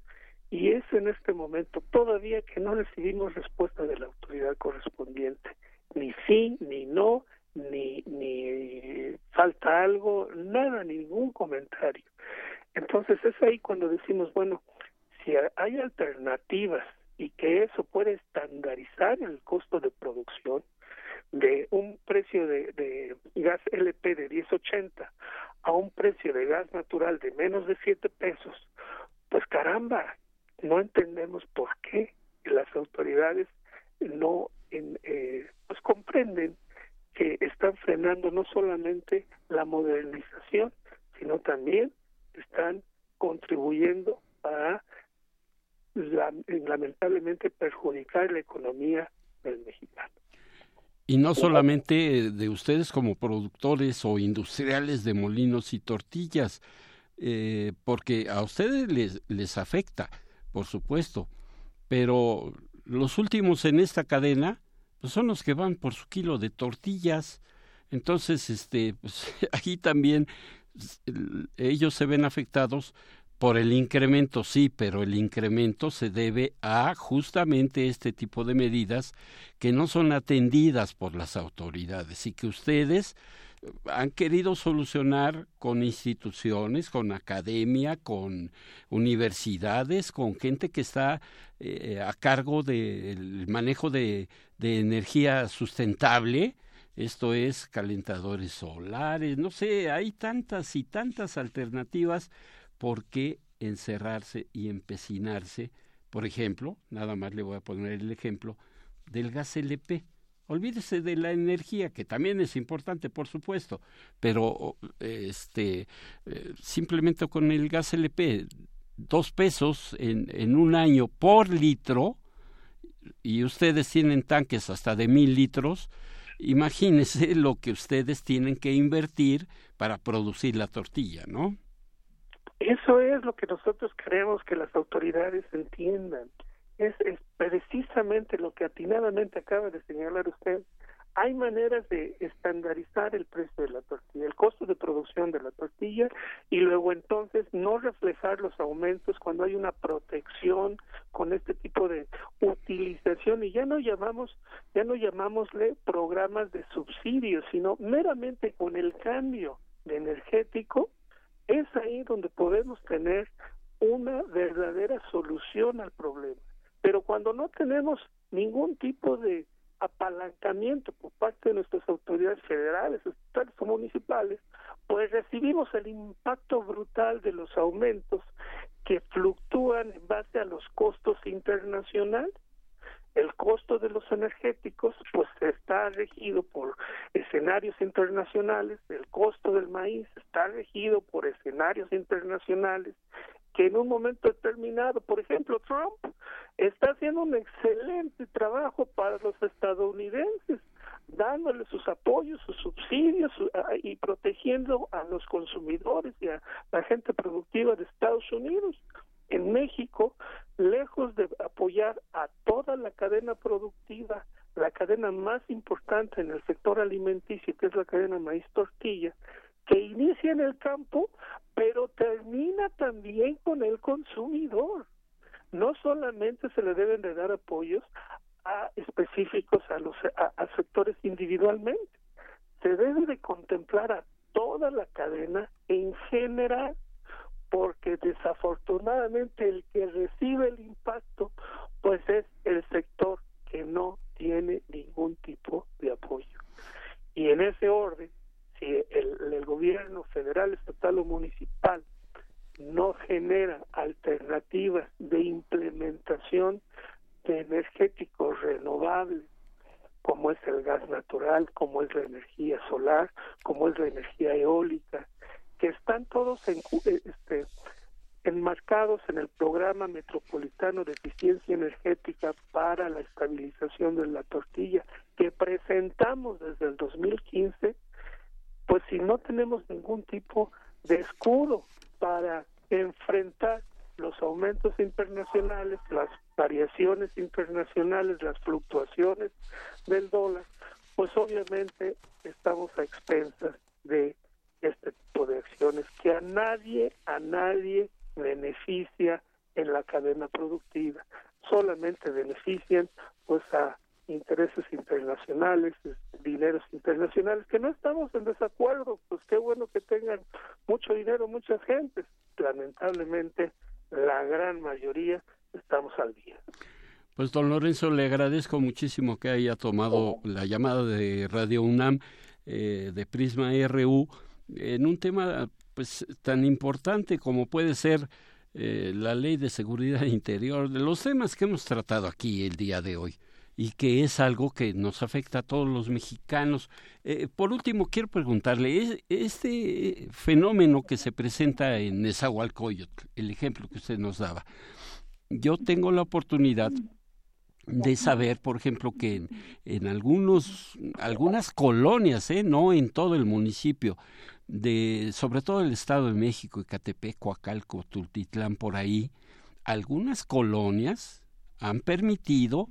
y 0.49 0.71
es 0.71 0.83
en 0.91 1.07
este 1.07 1.33
momento 1.33 1.81
todavía 1.91 2.41
que 2.41 2.59
no 2.59 2.75
recibimos 2.75 3.33
respuesta 3.33 3.83
de 3.83 3.97
la 3.97 4.05
autoridad 4.05 4.55
correspondiente, 4.57 5.49
ni 5.93 6.13
sí, 6.25 6.57
ni 6.59 6.85
no, 6.85 7.25
ni, 7.53 8.03
ni 8.05 9.15
falta 9.31 9.83
algo, 9.83 10.29
nada, 10.35 10.83
ningún 10.83 11.31
comentario. 11.31 12.05
Entonces 12.73 13.19
es 13.25 13.35
ahí 13.41 13.59
cuando 13.59 13.89
decimos, 13.89 14.33
bueno, 14.33 14.61
si 15.23 15.33
hay 15.55 15.77
alternativas 15.79 16.85
y 17.17 17.31
que 17.31 17.63
eso 17.63 17.83
puede 17.83 18.13
estandarizar 18.13 19.21
el 19.21 19.41
costo 19.41 19.79
de 19.79 19.89
producción 19.89 20.63
de 21.31 21.67
un 21.71 21.97
precio 22.05 22.47
de, 22.47 22.71
de 22.73 23.15
gas 23.35 23.59
LP 23.71 24.15
de 24.15 24.29
10.80 24.29 25.09
a 25.63 25.71
un 25.71 25.89
precio 25.89 26.31
de 26.31 26.45
gas 26.45 26.71
natural 26.73 27.19
de 27.19 27.31
menos 27.31 27.67
de 27.67 27.75
7 27.83 28.07
pesos, 28.09 28.67
pues 29.29 29.45
caramba, 29.47 30.15
no 30.61 30.79
entendemos 30.79 31.43
por 31.53 31.69
qué 31.81 32.13
las 32.45 32.67
autoridades 32.75 33.47
no 33.99 34.49
eh, 34.71 35.45
pues 35.67 35.81
comprenden 35.81 36.55
que 37.13 37.37
están 37.41 37.75
frenando 37.77 38.31
no 38.31 38.43
solamente 38.53 39.25
la 39.49 39.65
modernización, 39.65 40.71
sino 41.19 41.39
también 41.39 41.91
están 42.33 42.83
contribuyendo 43.17 44.19
a 44.43 44.81
lamentablemente 45.95 47.49
perjudicar 47.49 48.31
la 48.31 48.39
economía 48.39 49.09
del 49.43 49.59
mexicano. 49.65 50.13
Y 51.07 51.17
no 51.17 51.33
solamente 51.33 52.31
de 52.31 52.49
ustedes 52.49 52.91
como 52.91 53.15
productores 53.15 54.03
o 54.05 54.19
industriales 54.19 55.03
de 55.03 55.13
molinos 55.13 55.73
y 55.73 55.79
tortillas, 55.79 56.61
eh, 57.17 57.71
porque 57.83 58.27
a 58.29 58.43
ustedes 58.43 58.91
les, 58.91 59.21
les 59.27 59.57
afecta, 59.57 60.09
por 60.51 60.65
supuesto, 60.65 61.27
pero 61.87 62.53
los 62.85 63.17
últimos 63.17 63.65
en 63.65 63.79
esta 63.79 64.03
cadena 64.03 64.61
pues 64.99 65.13
son 65.13 65.27
los 65.27 65.43
que 65.43 65.53
van 65.53 65.75
por 65.75 65.93
su 65.93 66.07
kilo 66.07 66.37
de 66.37 66.49
tortillas. 66.49 67.41
Entonces, 67.91 68.49
este, 68.49 68.93
pues, 68.95 69.33
ahí 69.51 69.77
también 69.77 70.27
ellos 71.57 71.93
se 71.93 72.05
ven 72.05 72.25
afectados 72.25 72.93
por 73.37 73.57
el 73.57 73.71
incremento, 73.71 74.43
sí, 74.43 74.69
pero 74.69 75.03
el 75.03 75.13
incremento 75.13 75.91
se 75.91 76.09
debe 76.09 76.53
a 76.61 76.95
justamente 76.95 77.87
este 77.87 78.11
tipo 78.11 78.43
de 78.43 78.55
medidas 78.55 79.13
que 79.59 79.71
no 79.71 79.87
son 79.87 80.11
atendidas 80.11 80.95
por 80.95 81.15
las 81.15 81.37
autoridades 81.37 82.25
y 82.25 82.33
que 82.33 82.47
ustedes 82.47 83.15
han 83.85 84.11
querido 84.11 84.55
solucionar 84.55 85.47
con 85.59 85.83
instituciones, 85.83 86.89
con 86.89 87.11
academia, 87.11 87.95
con 87.97 88.51
universidades, 88.89 90.11
con 90.11 90.35
gente 90.35 90.69
que 90.69 90.81
está 90.81 91.21
eh, 91.59 92.01
a 92.01 92.13
cargo 92.13 92.63
del 92.63 93.47
manejo 93.47 93.89
de, 93.89 94.29
de 94.57 94.79
energía 94.79 95.47
sustentable, 95.47 96.55
esto 96.95 97.33
es 97.33 97.67
calentadores 97.67 98.51
solares, 98.51 99.37
no 99.37 99.51
sé, 99.51 99.91
hay 99.91 100.11
tantas 100.11 100.75
y 100.75 100.83
tantas 100.83 101.37
alternativas 101.37 102.31
por 102.77 103.05
qué 103.05 103.39
encerrarse 103.59 104.47
y 104.51 104.69
empecinarse, 104.69 105.71
por 106.09 106.25
ejemplo, 106.25 106.77
nada 106.89 107.15
más 107.15 107.33
le 107.33 107.43
voy 107.43 107.57
a 107.57 107.61
poner 107.61 107.93
el 107.93 108.11
ejemplo 108.11 108.57
del 109.11 109.31
gas 109.31 109.57
LP. 109.57 110.05
Olvídese 110.47 111.01
de 111.01 111.15
la 111.15 111.31
energía, 111.31 111.89
que 111.89 112.05
también 112.05 112.39
es 112.39 112.55
importante, 112.55 113.09
por 113.09 113.27
supuesto, 113.27 113.81
pero 114.19 114.77
este 114.99 115.87
eh, 116.25 116.53
simplemente 116.61 117.27
con 117.27 117.51
el 117.51 117.69
gas 117.69 117.93
LP, 117.93 118.47
dos 118.95 119.31
pesos 119.31 119.95
en, 119.99 120.27
en 120.29 120.55
un 120.55 120.75
año 120.75 121.07
por 121.07 121.49
litro, 121.49 122.17
y 123.23 123.43
ustedes 123.43 123.89
tienen 123.89 124.23
tanques 124.23 124.69
hasta 124.69 124.95
de 124.95 125.07
mil 125.07 125.35
litros, 125.35 125.89
imagínense 126.39 127.35
lo 127.35 127.55
que 127.55 127.71
ustedes 127.71 128.23
tienen 128.23 128.55
que 128.55 128.73
invertir 128.73 129.47
para 129.77 129.97
producir 129.97 130.55
la 130.55 130.67
tortilla, 130.67 131.23
¿no? 131.27 131.55
Eso 132.59 132.99
es 132.99 133.23
lo 133.23 133.33
que 133.33 133.45
nosotros 133.45 133.91
queremos 134.03 134.43
que 134.43 134.55
las 134.55 134.73
autoridades 134.75 135.45
entiendan. 135.53 136.29
Es, 136.77 136.95
precisamente 137.37 138.37
lo 138.37 138.51
que 138.51 138.65
atinadamente 138.65 139.39
acaba 139.39 139.69
de 139.69 139.81
señalar 139.83 140.27
usted. 140.27 140.61
Hay 141.15 141.33
maneras 141.33 141.89
de 141.89 142.15
estandarizar 142.19 143.15
el 143.15 143.25
precio 143.25 143.63
de 143.63 143.71
la 143.71 143.81
tortilla, 143.81 144.27
el 144.27 144.35
costo 144.35 144.67
de 144.67 144.75
producción 144.75 145.31
de 145.31 145.39
la 145.39 145.49
tortilla 145.49 146.09
y 146.51 146.59
luego 146.59 146.91
entonces 146.91 147.47
no 147.51 147.79
reflejar 147.79 148.39
los 148.39 148.59
aumentos 148.59 149.17
cuando 149.17 149.43
hay 149.43 149.55
una 149.55 149.71
protección 149.71 150.77
con 151.11 151.33
este 151.33 151.55
tipo 151.55 151.87
de 151.87 152.07
utilización 152.41 153.43
y 153.43 153.51
ya 153.51 153.65
no 153.65 153.79
llamamos 153.79 154.37
ya 154.75 154.83
no 154.83 154.93
llamámosle 154.93 155.75
programas 155.85 156.51
de 156.51 156.63
subsidios, 156.71 157.43
sino 157.49 157.77
meramente 157.79 158.53
con 158.53 158.75
el 158.77 158.93
cambio 158.97 159.57
de 159.85 159.97
energético 159.97 160.91
es 161.47 161.65
ahí 161.77 162.03
donde 162.03 162.29
podemos 162.29 162.79
tener 162.83 163.27
una 163.79 164.21
verdadera 164.23 165.01
solución 165.11 165.81
al 165.81 165.91
problema. 165.91 166.41
Pero 166.87 167.01
cuando 167.01 167.33
no 167.33 167.49
tenemos 167.49 167.99
ningún 168.31 168.77
tipo 168.77 169.17
de 169.17 169.45
apalancamiento 169.81 170.93
por 170.93 171.11
parte 171.11 171.49
de 171.49 171.55
nuestras 171.55 171.83
autoridades 171.89 172.41
federales, 172.43 173.05
estatales 173.05 173.53
o 173.59 173.65
municipales, 173.65 174.39
pues 174.87 175.11
recibimos 175.11 175.67
el 175.73 175.87
impacto 175.87 176.61
brutal 176.63 177.21
de 177.23 177.33
los 177.33 177.49
aumentos 177.57 178.21
que 178.85 179.01
fluctúan 179.01 179.91
en 179.91 180.07
base 180.07 180.39
a 180.39 180.45
los 180.45 180.63
costos 180.75 181.17
internacionales 181.25 182.33
el 183.17 183.33
costo 183.33 183.79
de 183.79 183.89
los 183.89 184.03
energéticos 184.11 184.95
pues 185.11 185.27
está 185.41 185.89
regido 185.89 186.43
por 186.43 186.75
escenarios 187.15 187.75
internacionales, 187.81 188.79
el 188.89 189.07
costo 189.07 189.53
del 189.53 189.67
maíz 189.69 190.07
está 190.15 190.47
regido 190.47 191.01
por 191.01 191.25
escenarios 191.25 191.91
internacionales 191.91 192.95
que 193.57 193.65
en 193.65 193.75
un 193.75 193.87
momento 193.87 194.27
determinado, 194.27 195.01
por 195.01 195.19
ejemplo, 195.19 195.59
Trump 195.67 195.95
está 196.57 196.91
haciendo 196.91 197.23
un 197.23 197.33
excelente 197.33 198.27
trabajo 198.27 198.85
para 198.85 199.17
los 199.17 199.33
estadounidenses, 199.41 200.59
dándole 201.07 201.65
sus 201.65 201.85
apoyos, 201.87 202.39
sus 202.45 202.55
subsidios 202.57 203.31
y 203.81 203.95
protegiendo 203.95 204.87
a 204.91 205.05
los 205.05 205.25
consumidores 205.25 206.13
y 206.21 206.27
a 206.27 206.39
la 206.71 206.83
gente 206.83 207.15
productiva 207.15 207.75
de 207.75 207.85
Estados 207.85 208.31
Unidos. 208.31 208.79
En 209.29 209.51
México, 209.51 210.13
lejos 210.59 211.15
de 211.15 211.27
apoyar 211.43 211.99
a 212.13 212.27
toda 212.45 212.75
la 212.75 212.91
cadena 212.91 213.33
productiva, 213.33 214.23
la 214.55 214.69
cadena 214.69 215.11
más 215.11 215.41
importante 215.47 216.21
en 216.21 216.29
el 216.29 216.43
sector 216.43 216.79
alimenticio, 216.79 217.57
que 217.57 217.65
es 217.65 217.75
la 217.75 217.85
cadena 217.85 218.19
maíz 218.19 218.45
tortilla, 218.53 219.15
que 219.65 219.79
inicia 219.79 220.31
en 220.31 220.41
el 220.41 220.57
campo, 220.59 221.09
termina 222.07 222.69
también 222.69 223.35
con 223.43 223.63
el 223.63 223.79
consumidor. 223.79 224.85
No 225.51 225.73
solamente 225.75 226.49
se 226.49 226.61
le 226.61 226.73
deben 226.73 227.01
de 227.01 227.13
dar 227.13 227.31
apoyos 227.31 227.83
a 228.45 228.71
específicos 228.75 229.61
a 229.69 229.79
los 229.79 229.95
sectores 230.55 230.95
individualmente, 231.03 231.99
se 232.61 232.75
debe 232.75 233.05
de 233.05 233.17
contemplar 233.17 233.91
a 233.91 234.03
toda 234.31 234.71
la 234.71 234.85
cadena 234.87 235.49
en 235.67 235.93
general 236.09 236.75
porque 237.49 237.97
desafortunadamente 237.97 239.47
el 239.47 239.63
que 239.73 239.85
recibe 239.87 240.49
el 240.49 240.59
impacto 240.59 241.31
pues 241.81 242.01
es 242.09 242.25
el 242.45 242.63
sector 242.69 243.19
que 243.51 243.63
no 243.63 243.99
tiene 244.15 244.61
ningún 244.69 245.15
tipo 245.17 245.65
de 245.79 245.91
apoyo. 245.91 246.39
Y 247.15 247.29
en 247.29 247.41
ese 247.41 247.69
orden, 247.69 248.09
si 248.59 248.65
el, 248.65 249.45
gobierno 249.45 250.03
federal, 250.03 250.53
estatal 250.53 250.99
o 250.99 251.05
municipal 251.05 251.36
genera 253.17 253.59
alternativas 253.71 254.87
de 254.99 255.19
implementación 255.19 256.61
de 257.23 257.39
energéticos 257.39 258.39
renovables, 258.41 259.23
como 260.03 260.29
es 260.29 260.37
el 260.45 260.61
gas 260.61 260.87
natural, 260.87 261.49
como 261.53 261.81
es 261.81 261.93
la 261.95 262.03
energía 262.03 262.59
solar, 262.69 263.09
como 263.43 263.69
es 263.69 263.79
la 263.79 263.87
energía 263.87 264.35
eólica, 264.35 265.07
que 265.57 265.69
están 265.69 266.05
todos 266.05 266.47
eh, 266.47 266.61
este, 266.85 267.47
enmarcados 268.23 269.01
en 269.07 269.17
el 269.17 269.29
programa 269.29 269.87
metropolitano 269.87 270.83
de 270.83 270.91
eficiencia 270.91 271.55
energética 271.55 272.35
para 272.51 272.87
la 272.87 272.99
estabilización 272.99 273.95
de 273.95 274.05
la 274.05 274.21
tortilla 274.23 274.85
que 275.15 275.31
presentamos 275.31 276.39
desde 276.39 276.67
el 276.67 276.77
2015, 276.77 277.75
pues 278.67 278.83
si 278.91 278.99
no 278.99 279.17
tenemos 279.17 279.67
ningún 279.69 280.03
tipo 280.03 280.51
de 280.83 281.01
escudo 281.01 281.63
para 281.97 282.45
los 284.37 284.43
aumentos 284.43 284.79
internacionales, 284.79 285.79
las 285.89 286.09
variaciones 286.35 287.09
internacionales, 287.17 288.21
las 288.21 288.37
fluctuaciones 288.39 289.31
del 289.87 290.09
dólar, 290.09 290.43
pues 290.95 291.11
obviamente 291.17 291.95
estamos 292.23 292.69
a 292.77 292.83
expensas 292.83 293.55
de 293.83 294.15
este 294.61 294.91
tipo 294.91 295.25
de 295.25 295.39
acciones 295.39 295.85
que 296.01 296.11
a 296.13 296.21
nadie, 296.21 296.93
a 297.05 297.19
nadie 297.19 297.89
beneficia 298.15 299.21
en 299.55 299.73
la 299.73 299.83
cadena 299.83 300.27
productiva, 300.27 301.03
solamente 301.49 302.11
benefician 302.11 302.89
pues 303.25 303.43
a 303.53 303.77
intereses 304.07 304.65
internacionales, 304.71 305.73
dineros 306.23 306.63
internacionales, 306.71 307.45
que 307.47 307.59
no 307.59 307.69
estamos 307.69 308.13
en 308.13 308.23
desacuerdo, 308.23 308.99
pues 309.09 309.21
qué 309.27 309.37
bueno 309.37 309.67
que 309.67 309.81
tengan 309.81 310.19
mucho 310.67 310.93
dinero 310.93 311.27
muchas 311.27 311.61
gentes, 311.63 312.05
lamentablemente 312.37 313.43
la 313.43 313.51
gran 314.27 314.61
mayoría 314.61 315.23
estamos 315.53 315.93
al 315.97 316.13
día. 316.13 316.39
Pues 317.15 317.31
don 317.31 317.49
Lorenzo, 317.49 317.89
le 317.89 318.05
agradezco 318.05 318.59
muchísimo 318.59 319.17
que 319.17 319.29
haya 319.29 319.55
tomado 319.55 320.17
la 320.23 320.45
llamada 320.45 320.83
de 320.83 321.27
Radio 321.27 321.63
UNAM 321.63 321.99
eh, 322.45 322.91
de 322.93 323.05
Prisma 323.07 323.51
RU 323.67 324.07
en 324.55 324.85
un 324.85 324.97
tema 324.99 325.49
pues 325.73 326.05
tan 326.21 326.45
importante 326.45 327.17
como 327.17 327.47
puede 327.47 327.75
ser 327.75 328.07
eh, 328.53 328.91
la 328.95 329.15
ley 329.15 329.37
de 329.37 329.49
seguridad 329.49 330.01
interior, 330.05 330.69
de 330.69 330.79
los 330.79 331.01
temas 331.01 331.35
que 331.35 331.45
hemos 331.45 331.65
tratado 331.65 332.07
aquí 332.07 332.45
el 332.45 332.55
día 332.55 332.81
de 332.81 332.97
hoy. 332.97 333.15
Y 333.59 333.71
que 333.71 334.03
es 334.03 334.19
algo 334.19 334.51
que 334.51 334.73
nos 334.75 335.01
afecta 335.01 335.39
a 335.39 335.43
todos 335.43 335.67
los 335.67 335.89
mexicanos. 335.89 336.69
Eh, 337.03 337.27
por 337.27 337.51
último, 337.51 337.87
quiero 337.87 338.07
preguntarle, 338.07 339.03
este 339.09 340.07
fenómeno 340.11 340.83
que 340.83 340.95
se 340.95 341.11
presenta 341.11 341.79
en 341.79 342.03
Nezahualcóyotl, 342.03 343.07
el 343.15 343.31
ejemplo 343.31 343.67
que 343.67 343.79
usted 343.79 343.97
nos 343.97 344.19
daba, 344.19 344.45
yo 345.31 345.57
tengo 345.57 345.91
la 345.91 346.03
oportunidad 346.03 346.71
de 347.65 347.95
saber, 347.95 348.39
por 348.39 348.57
ejemplo, 348.57 348.91
que 348.91 349.15
en, 349.15 349.29
en 349.65 349.87
algunos, 349.87 350.77
algunas 350.99 351.51
colonias, 351.51 352.29
¿eh? 352.29 352.43
no 352.43 352.73
en 352.73 352.91
todo 352.91 353.15
el 353.15 353.25
municipio, 353.25 353.97
de, 354.47 355.09
sobre 355.13 355.41
todo 355.41 355.61
el 355.61 355.73
Estado 355.73 356.07
de 356.07 356.13
México, 356.13 356.61
Ecatepec, 356.61 357.17
Coacalco, 357.17 357.83
Tultitlán, 357.89 358.55
por 358.55 358.75
ahí, 358.75 359.11
algunas 359.63 360.23
colonias 360.23 361.23
han 361.59 361.81
permitido 361.81 362.69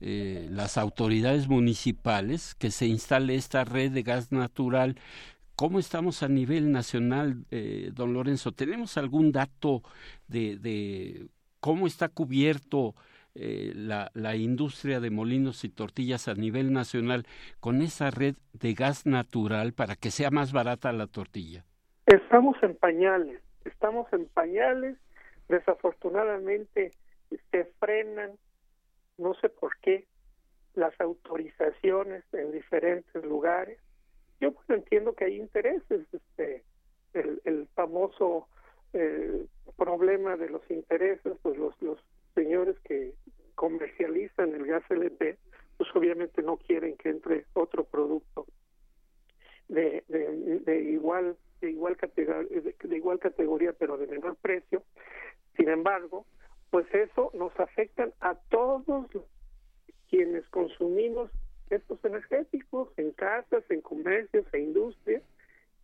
eh, 0.00 0.46
las 0.50 0.76
autoridades 0.76 1.48
municipales 1.48 2.54
que 2.54 2.70
se 2.70 2.86
instale 2.86 3.34
esta 3.34 3.64
red 3.64 3.90
de 3.92 4.02
gas 4.02 4.30
natural. 4.30 4.96
¿Cómo 5.54 5.78
estamos 5.78 6.22
a 6.22 6.28
nivel 6.28 6.70
nacional, 6.70 7.46
eh, 7.50 7.90
don 7.94 8.12
Lorenzo? 8.12 8.52
¿Tenemos 8.52 8.98
algún 8.98 9.32
dato 9.32 9.82
de, 10.28 10.58
de 10.58 11.28
cómo 11.60 11.86
está 11.86 12.08
cubierto 12.10 12.94
eh, 13.34 13.72
la, 13.74 14.10
la, 14.14 14.36
industria 14.36 15.00
de 15.00 15.10
molinos 15.10 15.64
y 15.64 15.70
tortillas 15.70 16.28
a 16.28 16.34
nivel 16.34 16.72
nacional 16.72 17.26
con 17.60 17.80
esa 17.80 18.10
red 18.10 18.34
de 18.52 18.74
gas 18.74 19.06
natural 19.06 19.72
para 19.72 19.94
que 19.94 20.10
sea 20.10 20.30
más 20.30 20.52
barata 20.52 20.92
la 20.92 21.06
tortilla? 21.06 21.64
Estamos 22.06 22.56
en 22.62 22.76
pañales, 22.76 23.40
estamos 23.64 24.10
en 24.12 24.26
pañales. 24.26 24.96
Desafortunadamente 25.48 26.92
se 27.50 27.64
frenan 27.78 28.32
no 29.18 29.34
sé 29.34 29.48
por 29.48 29.76
qué, 29.78 30.06
las 30.74 30.98
autorizaciones 31.00 32.24
en 32.32 32.52
diferentes 32.52 33.24
lugares. 33.24 33.78
Yo 34.40 34.52
pues 34.52 34.68
entiendo 34.70 35.14
que 35.14 35.24
hay 35.24 35.40
intereses, 35.40 36.06
este, 36.12 36.64
el, 37.14 37.66
famoso 37.74 38.48
eh, 38.92 39.46
problema 39.76 40.36
de 40.36 40.50
los 40.50 40.62
intereses, 40.70 41.32
pues 41.42 41.56
los, 41.56 41.80
los 41.80 41.98
señores 42.34 42.76
que 42.80 43.14
comercializan 43.54 44.54
el 44.54 44.66
gas 44.66 44.84
LP, 44.90 45.38
pues 45.78 45.88
obviamente 45.94 46.42
no 46.42 46.58
quieren 46.58 46.96
que 46.96 47.08
entre 47.10 47.46
otro 47.54 47.84
producto 47.84 48.46
de, 49.68 50.04
de 50.08 50.82
igual 50.82 51.36
de 51.60 51.70
igual 51.70 51.96
categoría 51.96 52.60
de 52.60 52.96
igual 52.96 53.18
categoría 53.18 53.72
pero 53.72 53.96
de 53.96 54.06
menor 54.06 54.36
precio 54.36 54.82
sin 55.56 55.68
embargo 55.68 56.26
pues 56.70 56.86
eso 56.94 57.30
nos 57.34 57.58
afecta 57.58 58.10
a 58.20 58.34
todos 58.50 59.06
quienes 60.08 60.46
consumimos 60.48 61.30
estos 61.70 62.04
energéticos 62.04 62.90
en 62.96 63.12
casas, 63.12 63.64
en 63.70 63.80
comercios, 63.80 64.46
e 64.52 64.60
industrias, 64.60 65.22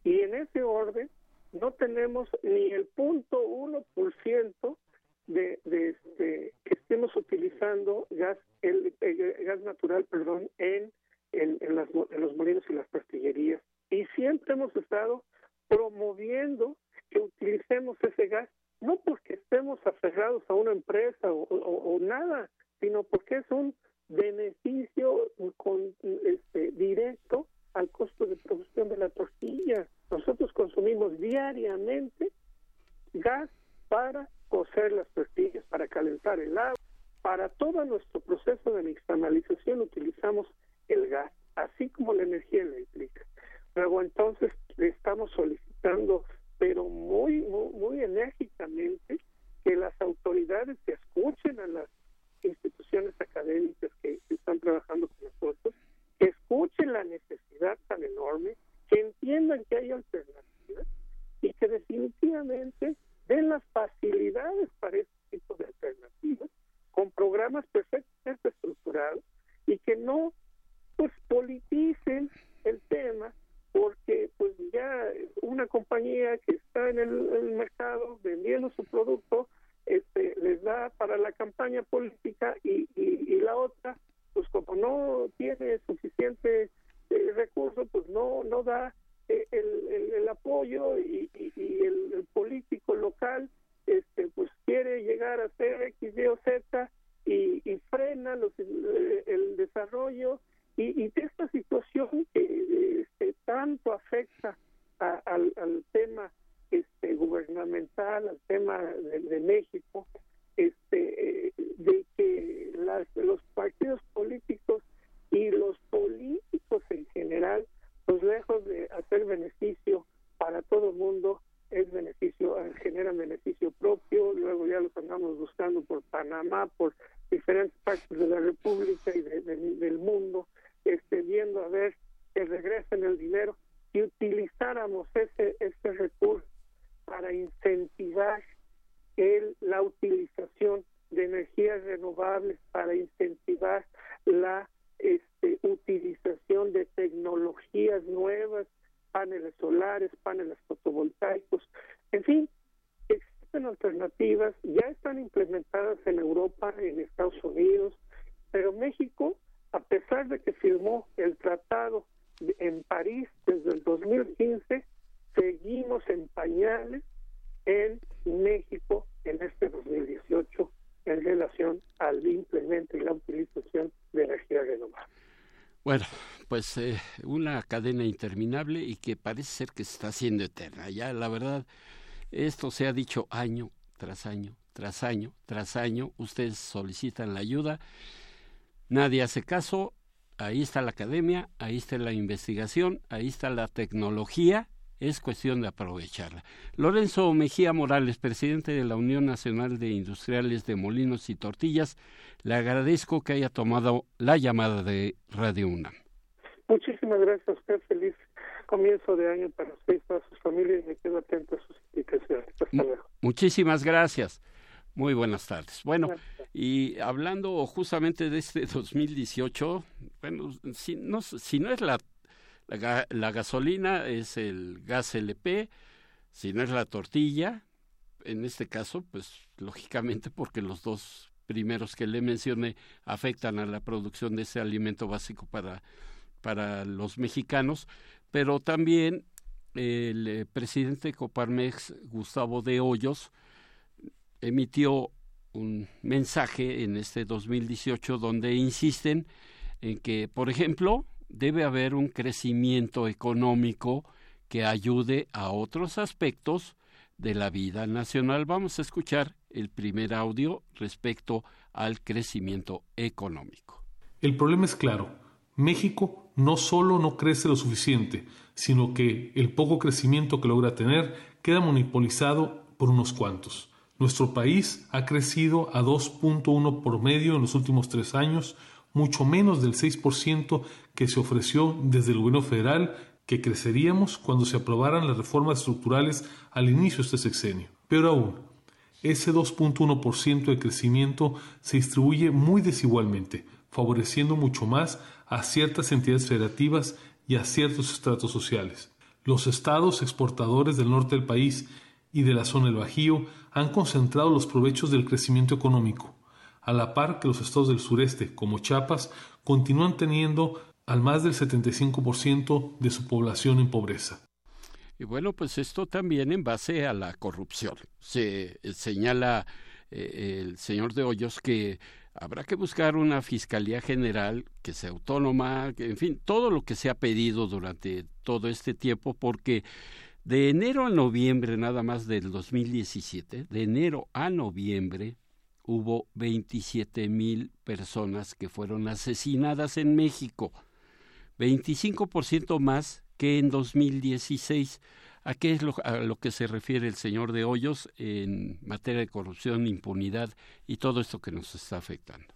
y 0.04 0.20
en 0.20 0.34
ese 0.34 0.62
orden 0.62 1.10
no 1.52 1.72
tenemos 1.72 2.28
ni 2.42 2.70
el 2.72 2.86
punto 2.86 3.40
uno 3.40 3.84
por 3.94 4.14
ciento 4.22 4.78
de, 5.26 5.60
de 5.64 5.90
este, 5.90 6.54
que 6.64 6.74
estemos 6.74 7.14
utilizando 7.16 8.06
gas 8.10 8.38
el, 8.62 8.94
el, 9.00 9.44
gas 9.44 9.60
natural 9.60 10.04
perdón 10.04 10.50
en 10.58 10.92
en, 11.32 11.58
en, 11.60 11.76
las, 11.76 11.88
en 12.10 12.20
los 12.20 12.36
molinos 12.36 12.62
y 12.68 12.74
las 12.74 12.86
pastillerías. 12.88 13.60
Y 13.90 14.04
siempre 14.14 14.54
hemos 14.54 14.74
estado 14.76 15.24
promoviendo 15.68 16.76
que 17.10 17.18
utilicemos 17.18 17.96
ese 18.02 18.28
gas 18.28 18.48
no 18.82 18.96
porque 18.96 19.34
estemos 19.34 19.78
aferrados 19.86 20.42
a 20.48 20.54
una 20.54 20.72
empresa 20.72 21.32
o, 21.32 21.98
nada, 22.00 22.50
sino 22.80 23.04
porque 23.04 23.36
es 23.36 23.50
un 23.50 23.74
beneficio 24.08 25.30
con, 25.56 25.94
este, 26.24 26.72
directo 26.72 27.46
al 27.74 27.88
costo 27.90 28.26
de 28.26 28.36
producción 28.36 28.88
de 28.88 28.96
la 28.96 29.08
tortilla. 29.08 29.86
Nosotros 30.10 30.52
consumimos 30.52 31.16
diariamente 31.18 32.32
gas 33.14 33.48
para 33.88 34.28
cocer 34.48 34.92
las 34.92 35.08
tortillas, 35.10 35.64
para 35.66 35.86
calentar 35.86 36.40
el 36.40 36.58
agua. 36.58 36.78
Para 37.22 37.48
todo 37.50 37.84
nuestro 37.84 38.20
proceso 38.20 38.72
de 38.72 38.82
nixtamalización 38.82 39.80
utilizamos 39.80 40.48
el 40.88 41.06
gas, 41.06 41.32
así 41.54 41.88
como 41.88 42.14
la 42.14 42.24
energía 42.24 42.62
eléctrica. 42.62 43.24
Luego 43.76 44.02
entonces 44.02 44.52
le 44.76 44.88
estamos 44.88 45.30
solicitando 45.30 46.24
pero 46.58 46.84
muy, 46.84 47.40
muy, 47.40 47.72
muy 47.72 48.02
enérgicamente 48.02 49.18
que 49.64 49.76
las 49.76 49.94
autoridades 50.00 50.76
se 50.84 50.92
escuchen 50.92 51.60
a 51.60 51.66
las 51.66 51.88
instituciones 52.42 53.14
académicas 53.20 53.90
que, 54.02 54.18
que, 54.28 54.34
están 54.34 54.58
trabajando 54.60 55.08
con 55.08 55.28
nosotros, 55.28 55.74
que 56.18 56.26
escuchen 56.26 56.92
la 56.92 57.04
necesidad 57.04 57.78
tan 57.88 58.02
enorme, 58.02 58.56
que 58.88 59.00
entiendan 59.00 59.64
que 59.64 59.76
hay 59.76 59.92
alternativas 59.92 60.86
y 61.40 61.52
que 61.54 61.68
definitivamente 61.68 62.96
den 63.28 63.48
las 63.48 63.62
facilidades 63.72 64.68
para 64.80 64.98
este 64.98 65.12
tipo 65.30 65.54
de 65.54 65.66
alternativas 65.66 66.50
con 66.90 67.10
programas 67.10 67.64
perfectamente 67.72 68.48
estructurados 68.48 69.22
y 69.66 69.78
que 69.78 69.96
no 69.96 70.32
pues 70.96 71.12
politicen 71.28 72.30
el 72.64 72.80
tema 72.88 73.32
porque 73.72 74.30
pues 74.36 74.52
ya 74.72 75.08
una 75.40 75.66
compañía 75.66 76.36
que 76.38 76.52
está 76.52 76.90
en 76.90 76.98
el, 76.98 77.52
mercado 77.52 78.18
vendiendo 78.22 78.70
su 78.70 78.84
producto 78.84 79.48
este, 79.86 80.34
les 80.40 80.62
da 80.62 80.90
para 80.90 81.16
la 81.16 81.32
campaña 81.32 81.82
política 81.82 82.54
y, 82.62 82.88
y, 82.94 83.34
y 83.34 83.40
la 83.40 83.56
otra 83.56 83.96
pues 84.34 84.48
como 84.48 84.74
no 84.76 85.28
tiene 85.36 85.78
suficiente 85.86 86.70
eh, 87.10 87.32
recurso 87.34 87.86
pues 87.86 88.08
no 88.08 88.44
no 88.44 88.62
da 88.62 88.94
eh, 89.28 89.46
el, 89.50 89.92
el, 89.92 90.12
el, 90.14 90.28
apoyo 90.28 90.98
y, 90.98 91.30
y 91.34 91.84
el, 91.84 92.12
el, 92.14 92.26
político 92.32 92.94
local 92.94 93.48
este 93.86 94.28
pues 94.28 94.50
quiere 94.64 95.02
llegar 95.02 95.40
a 95.40 95.48
ser 95.56 95.82
X, 95.82 96.16
Y 96.16 96.26
o 96.26 96.36
Z 96.44 96.90
y, 97.24 97.62
y 97.64 97.80
frena 97.90 98.36
los, 98.36 98.52
el, 98.58 99.22
el 99.26 99.56
desarrollo 99.56 100.40
y, 100.76 101.02
y 101.02 101.12
esta 101.14 101.48
situación 101.48 102.26
que 102.32 103.02
este, 103.02 103.34
tanto 103.44 103.92
afecta 103.92 104.56
al, 104.98 105.84
tema 105.92 106.30
este, 106.70 107.14
gubernamental, 107.14 108.28
al 108.28 108.38
tema 108.46 108.78
de, 108.78 109.20
de 109.20 109.40
México, 109.40 110.06
este, 110.56 111.46
eh, 111.48 111.52
de 111.56 112.04
que 112.16 112.72
las, 112.76 113.06
los 113.16 113.42
partidos 113.54 114.00
políticos 114.12 114.82
y 115.30 115.50
los 115.50 115.78
políticos 115.90 116.82
en 116.90 117.06
general, 117.06 117.66
pues 118.04 118.22
lejos 118.22 118.64
de 118.64 118.86
hacer 118.86 119.24
beneficio 119.24 120.06
para 120.38 120.62
todo 120.62 120.90
el 120.90 120.96
mundo, 120.96 121.40
es 121.70 121.90
beneficio, 121.90 122.56
generan 122.82 123.16
beneficio 123.16 123.70
propio, 123.70 124.34
luego 124.34 124.66
ya 124.66 124.78
los 124.80 124.94
andamos 124.96 125.38
buscando 125.38 125.80
por 125.80 126.02
Panamá, 126.02 126.66
por 126.76 126.94
diferentes 127.30 127.78
partes 127.82 128.18
de 128.18 128.26
la 128.26 128.40
República 128.40 129.10
y 129.14 129.22
de, 129.22 129.40
de, 129.40 129.56
del 129.56 129.98
mundo, 129.98 130.48
este, 130.84 131.22
viendo 131.22 131.64
a 131.64 131.68
ver 131.68 131.96
que 132.34 132.44
regresen 132.44 133.04
el 133.04 133.18
dinero 133.18 133.56
y 133.92 134.02
utilizáramos 134.02 135.08
ese, 135.14 135.56
ese 135.60 135.92
recurso 135.92 136.46
para 137.04 137.32
incentivar 137.32 138.42
el, 139.16 139.56
la 139.60 139.82
utilización 139.82 140.84
de 141.10 141.24
energías 141.24 141.84
renovables, 141.84 142.58
para 142.70 142.94
incentivar 142.94 143.84
la 144.24 144.68
este, 144.98 145.58
utilización 145.62 146.72
de 146.72 146.86
tecnologías 146.86 148.02
nuevas, 148.04 148.66
paneles 149.10 149.54
solares, 149.60 150.10
paneles 150.22 150.56
fotovoltaicos, 150.66 151.68
en 152.12 152.24
fin, 152.24 152.48
existen 153.08 153.66
alternativas, 153.66 154.54
ya 154.62 154.88
están 154.88 155.18
implementadas 155.18 155.98
en 156.06 156.18
Europa, 156.18 156.74
en 156.78 157.00
Estados 157.00 157.42
Unidos, 157.44 157.94
pero 158.50 158.72
México, 158.72 159.36
a 159.72 159.80
pesar 159.80 160.28
de 160.28 160.40
que 160.40 160.52
firmó 160.52 161.08
el 161.16 161.36
tratado 161.36 162.06
en 162.58 162.82
París 162.84 163.28
desde 163.46 163.72
el 163.72 163.82
2015, 163.82 164.84
seguimos 165.34 166.02
en 166.08 166.28
pañales 166.28 167.02
en 167.66 168.00
México 168.24 169.06
en 169.24 169.42
este 169.42 169.68
2018 169.68 170.70
en 171.04 171.24
relación 171.24 171.82
al 171.98 172.24
implemento 172.26 172.96
y 172.96 173.00
la 173.00 173.12
utilización 173.12 173.92
de 174.12 174.24
energía 174.24 174.62
renovable. 174.62 175.12
Bueno, 175.84 176.04
pues 176.48 176.76
eh, 176.76 177.00
una 177.24 177.60
cadena 177.62 178.04
interminable 178.04 178.80
y 178.80 178.96
que 178.96 179.16
parece 179.16 179.50
ser 179.50 179.68
que 179.72 179.84
se 179.84 179.94
está 179.94 180.08
haciendo 180.08 180.44
eterna. 180.44 180.88
Ya 180.90 181.12
la 181.12 181.28
verdad, 181.28 181.66
esto 182.30 182.70
se 182.70 182.86
ha 182.86 182.92
dicho 182.92 183.26
año 183.30 183.70
tras 183.98 184.26
año, 184.26 184.56
tras 184.72 185.02
año, 185.02 185.32
tras 185.44 185.74
año. 185.74 186.12
Ustedes 186.18 186.56
solicitan 186.56 187.34
la 187.34 187.40
ayuda, 187.40 187.80
nadie 188.92 189.22
hace 189.22 189.42
caso. 189.42 189.94
Ahí 190.38 190.62
está 190.62 190.82
la 190.82 190.90
academia, 190.90 191.48
ahí 191.58 191.76
está 191.76 191.98
la 191.98 192.12
investigación, 192.12 193.00
ahí 193.08 193.28
está 193.28 193.50
la 193.50 193.68
tecnología 193.68 194.68
es 195.08 195.20
cuestión 195.20 195.60
de 195.60 195.68
aprovecharla. 195.68 196.44
Lorenzo 196.76 197.34
Mejía 197.34 197.72
Morales, 197.72 198.18
presidente 198.18 198.70
de 198.70 198.84
la 198.84 198.94
Unión 198.94 199.26
Nacional 199.26 199.78
de 199.80 199.88
Industriales 199.88 200.64
de 200.64 200.76
Molinos 200.76 201.28
y 201.28 201.34
Tortillas, 201.34 201.96
le 202.44 202.54
agradezco 202.54 203.22
que 203.22 203.32
haya 203.32 203.48
tomado 203.48 204.04
la 204.18 204.36
llamada 204.36 204.84
de 204.84 205.16
Radio 205.28 205.66
UNAM. 205.66 205.92
Muchísimas 206.68 207.18
gracias 207.18 207.48
a 207.48 207.52
usted, 207.52 207.80
feliz 207.88 208.14
comienzo 208.66 209.16
de 209.16 209.32
año 209.32 209.50
para 209.50 209.74
usted 209.74 209.94
y 209.94 209.98
para 209.98 210.20
su 210.28 210.36
familia 210.36 210.78
y 210.78 210.82
me 210.84 210.96
quedo 210.96 211.18
atento 211.18 211.56
a 211.56 211.66
sus 211.66 211.76
indicaciones. 211.92 212.46
Hasta 212.60 212.68
luego. 212.72 213.04
Muchísimas 213.20 213.82
gracias. 213.82 214.40
Muy 214.94 215.14
buenas 215.14 215.46
tardes. 215.48 215.82
Bueno, 215.84 216.14
y 216.54 216.98
hablando 216.98 217.64
justamente 217.66 218.30
de 218.30 218.38
este 218.38 218.66
2018, 218.72 219.84
bueno, 220.20 220.50
si 220.74 220.96
no, 220.96 221.22
si 221.22 221.58
no 221.58 221.70
es 221.72 221.80
la, 221.80 221.98
la, 222.68 223.32
gasolina, 223.32 224.06
es 224.06 224.36
el 224.36 224.82
gas 224.84 225.14
LP, 225.14 225.68
si 226.30 226.52
no 226.52 226.62
es 226.62 226.70
la 226.70 226.84
tortilla, 226.84 227.64
en 228.24 228.44
este 228.44 228.68
caso, 228.68 229.02
pues 229.10 229.32
lógicamente 229.58 230.30
porque 230.30 230.62
los 230.62 230.82
dos 230.82 231.30
primeros 231.46 231.96
que 231.96 232.06
le 232.06 232.20
mencioné 232.22 232.76
afectan 233.04 233.58
a 233.58 233.66
la 233.66 233.80
producción 233.80 234.36
de 234.36 234.42
ese 234.42 234.60
alimento 234.60 235.08
básico 235.08 235.46
para, 235.46 235.82
para 236.40 236.84
los 236.84 237.18
mexicanos, 237.18 237.88
pero 238.30 238.60
también 238.60 239.24
el 239.74 240.28
eh, 240.28 240.46
presidente 240.46 241.12
Coparmex, 241.12 241.94
Gustavo 242.04 242.62
de 242.62 242.80
Hoyos, 242.80 243.32
emitió 244.40 245.10
un 245.52 245.88
mensaje 246.02 246.84
en 246.84 246.96
este 246.96 247.24
2018 247.24 248.18
donde 248.18 248.54
insisten 248.54 249.26
en 249.80 249.98
que, 249.98 250.28
por 250.28 250.48
ejemplo, 250.48 251.04
debe 251.28 251.64
haber 251.64 251.94
un 251.94 252.08
crecimiento 252.08 253.08
económico 253.08 254.04
que 254.48 254.64
ayude 254.64 255.28
a 255.32 255.50
otros 255.50 255.98
aspectos 255.98 256.76
de 257.18 257.34
la 257.34 257.50
vida 257.50 257.86
nacional. 257.86 258.44
Vamos 258.44 258.78
a 258.78 258.82
escuchar 258.82 259.34
el 259.50 259.68
primer 259.68 260.14
audio 260.14 260.62
respecto 260.74 261.44
al 261.72 262.00
crecimiento 262.00 262.82
económico. 262.96 263.82
El 264.20 264.36
problema 264.36 264.64
es 264.66 264.76
claro. 264.76 265.10
México 265.56 266.32
no 266.36 266.56
solo 266.56 266.98
no 266.98 267.16
crece 267.16 267.48
lo 267.48 267.56
suficiente, 267.56 268.26
sino 268.54 268.94
que 268.94 269.32
el 269.34 269.52
poco 269.54 269.78
crecimiento 269.78 270.40
que 270.40 270.48
logra 270.48 270.74
tener 270.74 271.14
queda 271.42 271.60
monopolizado 271.60 272.64
por 272.76 272.90
unos 272.90 273.12
cuantos. 273.12 273.71
Nuestro 274.02 274.34
país 274.34 274.84
ha 274.90 275.06
crecido 275.06 275.70
a 275.76 275.80
2.1 275.80 276.82
por 276.82 277.00
medio 277.00 277.36
en 277.36 277.42
los 277.42 277.54
últimos 277.54 277.88
tres 277.88 278.16
años, 278.16 278.56
mucho 278.92 279.24
menos 279.24 279.62
del 279.62 279.74
6% 279.74 280.62
que 280.96 281.06
se 281.06 281.20
ofreció 281.20 281.78
desde 281.84 282.10
el 282.10 282.18
gobierno 282.18 282.42
federal 282.42 282.96
que 283.26 283.40
creceríamos 283.40 284.18
cuando 284.18 284.44
se 284.44 284.56
aprobaran 284.56 285.06
las 285.06 285.16
reformas 285.16 285.60
estructurales 285.60 286.28
al 286.50 286.68
inicio 286.68 286.96
de 286.96 287.02
este 287.02 287.18
sexenio. 287.18 287.68
Pero 287.86 288.08
aún, 288.08 288.34
ese 289.04 289.32
2.1% 289.32 290.46
de 290.46 290.58
crecimiento 290.58 291.34
se 291.60 291.76
distribuye 291.76 292.32
muy 292.32 292.60
desigualmente, 292.60 293.46
favoreciendo 293.70 294.34
mucho 294.34 294.66
más 294.66 294.98
a 295.28 295.44
ciertas 295.44 295.92
entidades 295.92 296.26
federativas 296.26 296.96
y 297.28 297.36
a 297.36 297.44
ciertos 297.44 297.92
estratos 297.92 298.32
sociales. 298.32 298.90
Los 299.22 299.46
estados 299.46 300.02
exportadores 300.02 300.76
del 300.76 300.90
norte 300.90 301.14
del 301.14 301.24
país 301.24 301.68
y 302.12 302.22
de 302.22 302.34
la 302.34 302.44
zona 302.44 302.66
del 302.66 302.76
Bajío 302.76 303.26
han 303.50 303.70
concentrado 303.70 304.30
los 304.30 304.46
provechos 304.46 304.90
del 304.90 305.04
crecimiento 305.04 305.54
económico, 305.54 306.14
a 306.60 306.72
la 306.72 306.94
par 306.94 307.18
que 307.18 307.28
los 307.28 307.40
estados 307.40 307.68
del 307.68 307.80
sureste, 307.80 308.34
como 308.34 308.58
Chiapas, 308.58 309.10
continúan 309.42 309.96
teniendo 309.96 310.62
al 310.86 311.00
más 311.00 311.22
del 311.24 311.32
75% 311.32 312.78
de 312.78 312.90
su 312.90 313.06
población 313.08 313.58
en 313.58 313.70
pobreza. 313.70 314.20
Y 314.98 315.04
bueno, 315.04 315.32
pues 315.32 315.58
esto 315.58 315.86
también 315.86 316.32
en 316.32 316.44
base 316.44 316.86
a 316.86 316.92
la 316.92 317.14
corrupción. 317.14 317.76
Se 317.98 318.60
señala 318.72 319.46
eh, 319.90 320.40
el 320.40 320.58
señor 320.58 320.94
de 320.94 321.02
Hoyos 321.02 321.40
que 321.40 321.80
habrá 322.14 322.44
que 322.44 322.54
buscar 322.54 322.94
una 322.96 323.22
fiscalía 323.22 323.80
general 323.80 324.44
que 324.60 324.72
sea 324.72 324.90
autónoma, 324.90 325.72
en 325.76 325.96
fin, 325.96 326.20
todo 326.24 326.50
lo 326.50 326.62
que 326.62 326.74
se 326.74 326.90
ha 326.90 326.94
pedido 326.94 327.46
durante 327.46 328.04
todo 328.22 328.48
este 328.48 328.74
tiempo, 328.74 329.14
porque 329.14 329.64
de 330.24 330.50
enero 330.50 330.86
a 330.86 330.90
noviembre 330.90 331.56
nada 331.56 331.82
más 331.82 332.06
del 332.06 332.30
2017, 332.30 333.46
de 333.50 333.62
enero 333.62 334.08
a 334.12 334.30
noviembre 334.30 335.16
hubo 335.64 336.06
27 336.14 337.08
mil 337.08 337.50
personas 337.64 338.34
que 338.34 338.48
fueron 338.48 338.88
asesinadas 338.88 339.76
en 339.76 339.96
México, 339.96 340.52
25% 341.38 342.58
más 342.60 343.02
que 343.16 343.38
en 343.38 343.50
2016. 343.50 344.80
¿A 345.24 345.34
qué 345.34 345.52
es 345.52 345.62
lo, 345.62 345.74
a 345.84 345.98
lo 345.98 346.16
que 346.16 346.32
se 346.32 346.48
refiere 346.48 346.88
el 346.88 346.94
señor 346.94 347.32
de 347.32 347.44
Hoyos 347.44 347.88
en 347.96 348.58
materia 348.62 349.00
de 349.00 349.08
corrupción, 349.08 349.68
impunidad 349.68 350.30
y 350.66 350.78
todo 350.78 351.00
esto 351.00 351.20
que 351.20 351.30
nos 351.30 351.54
está 351.54 351.76
afectando? 351.76 352.26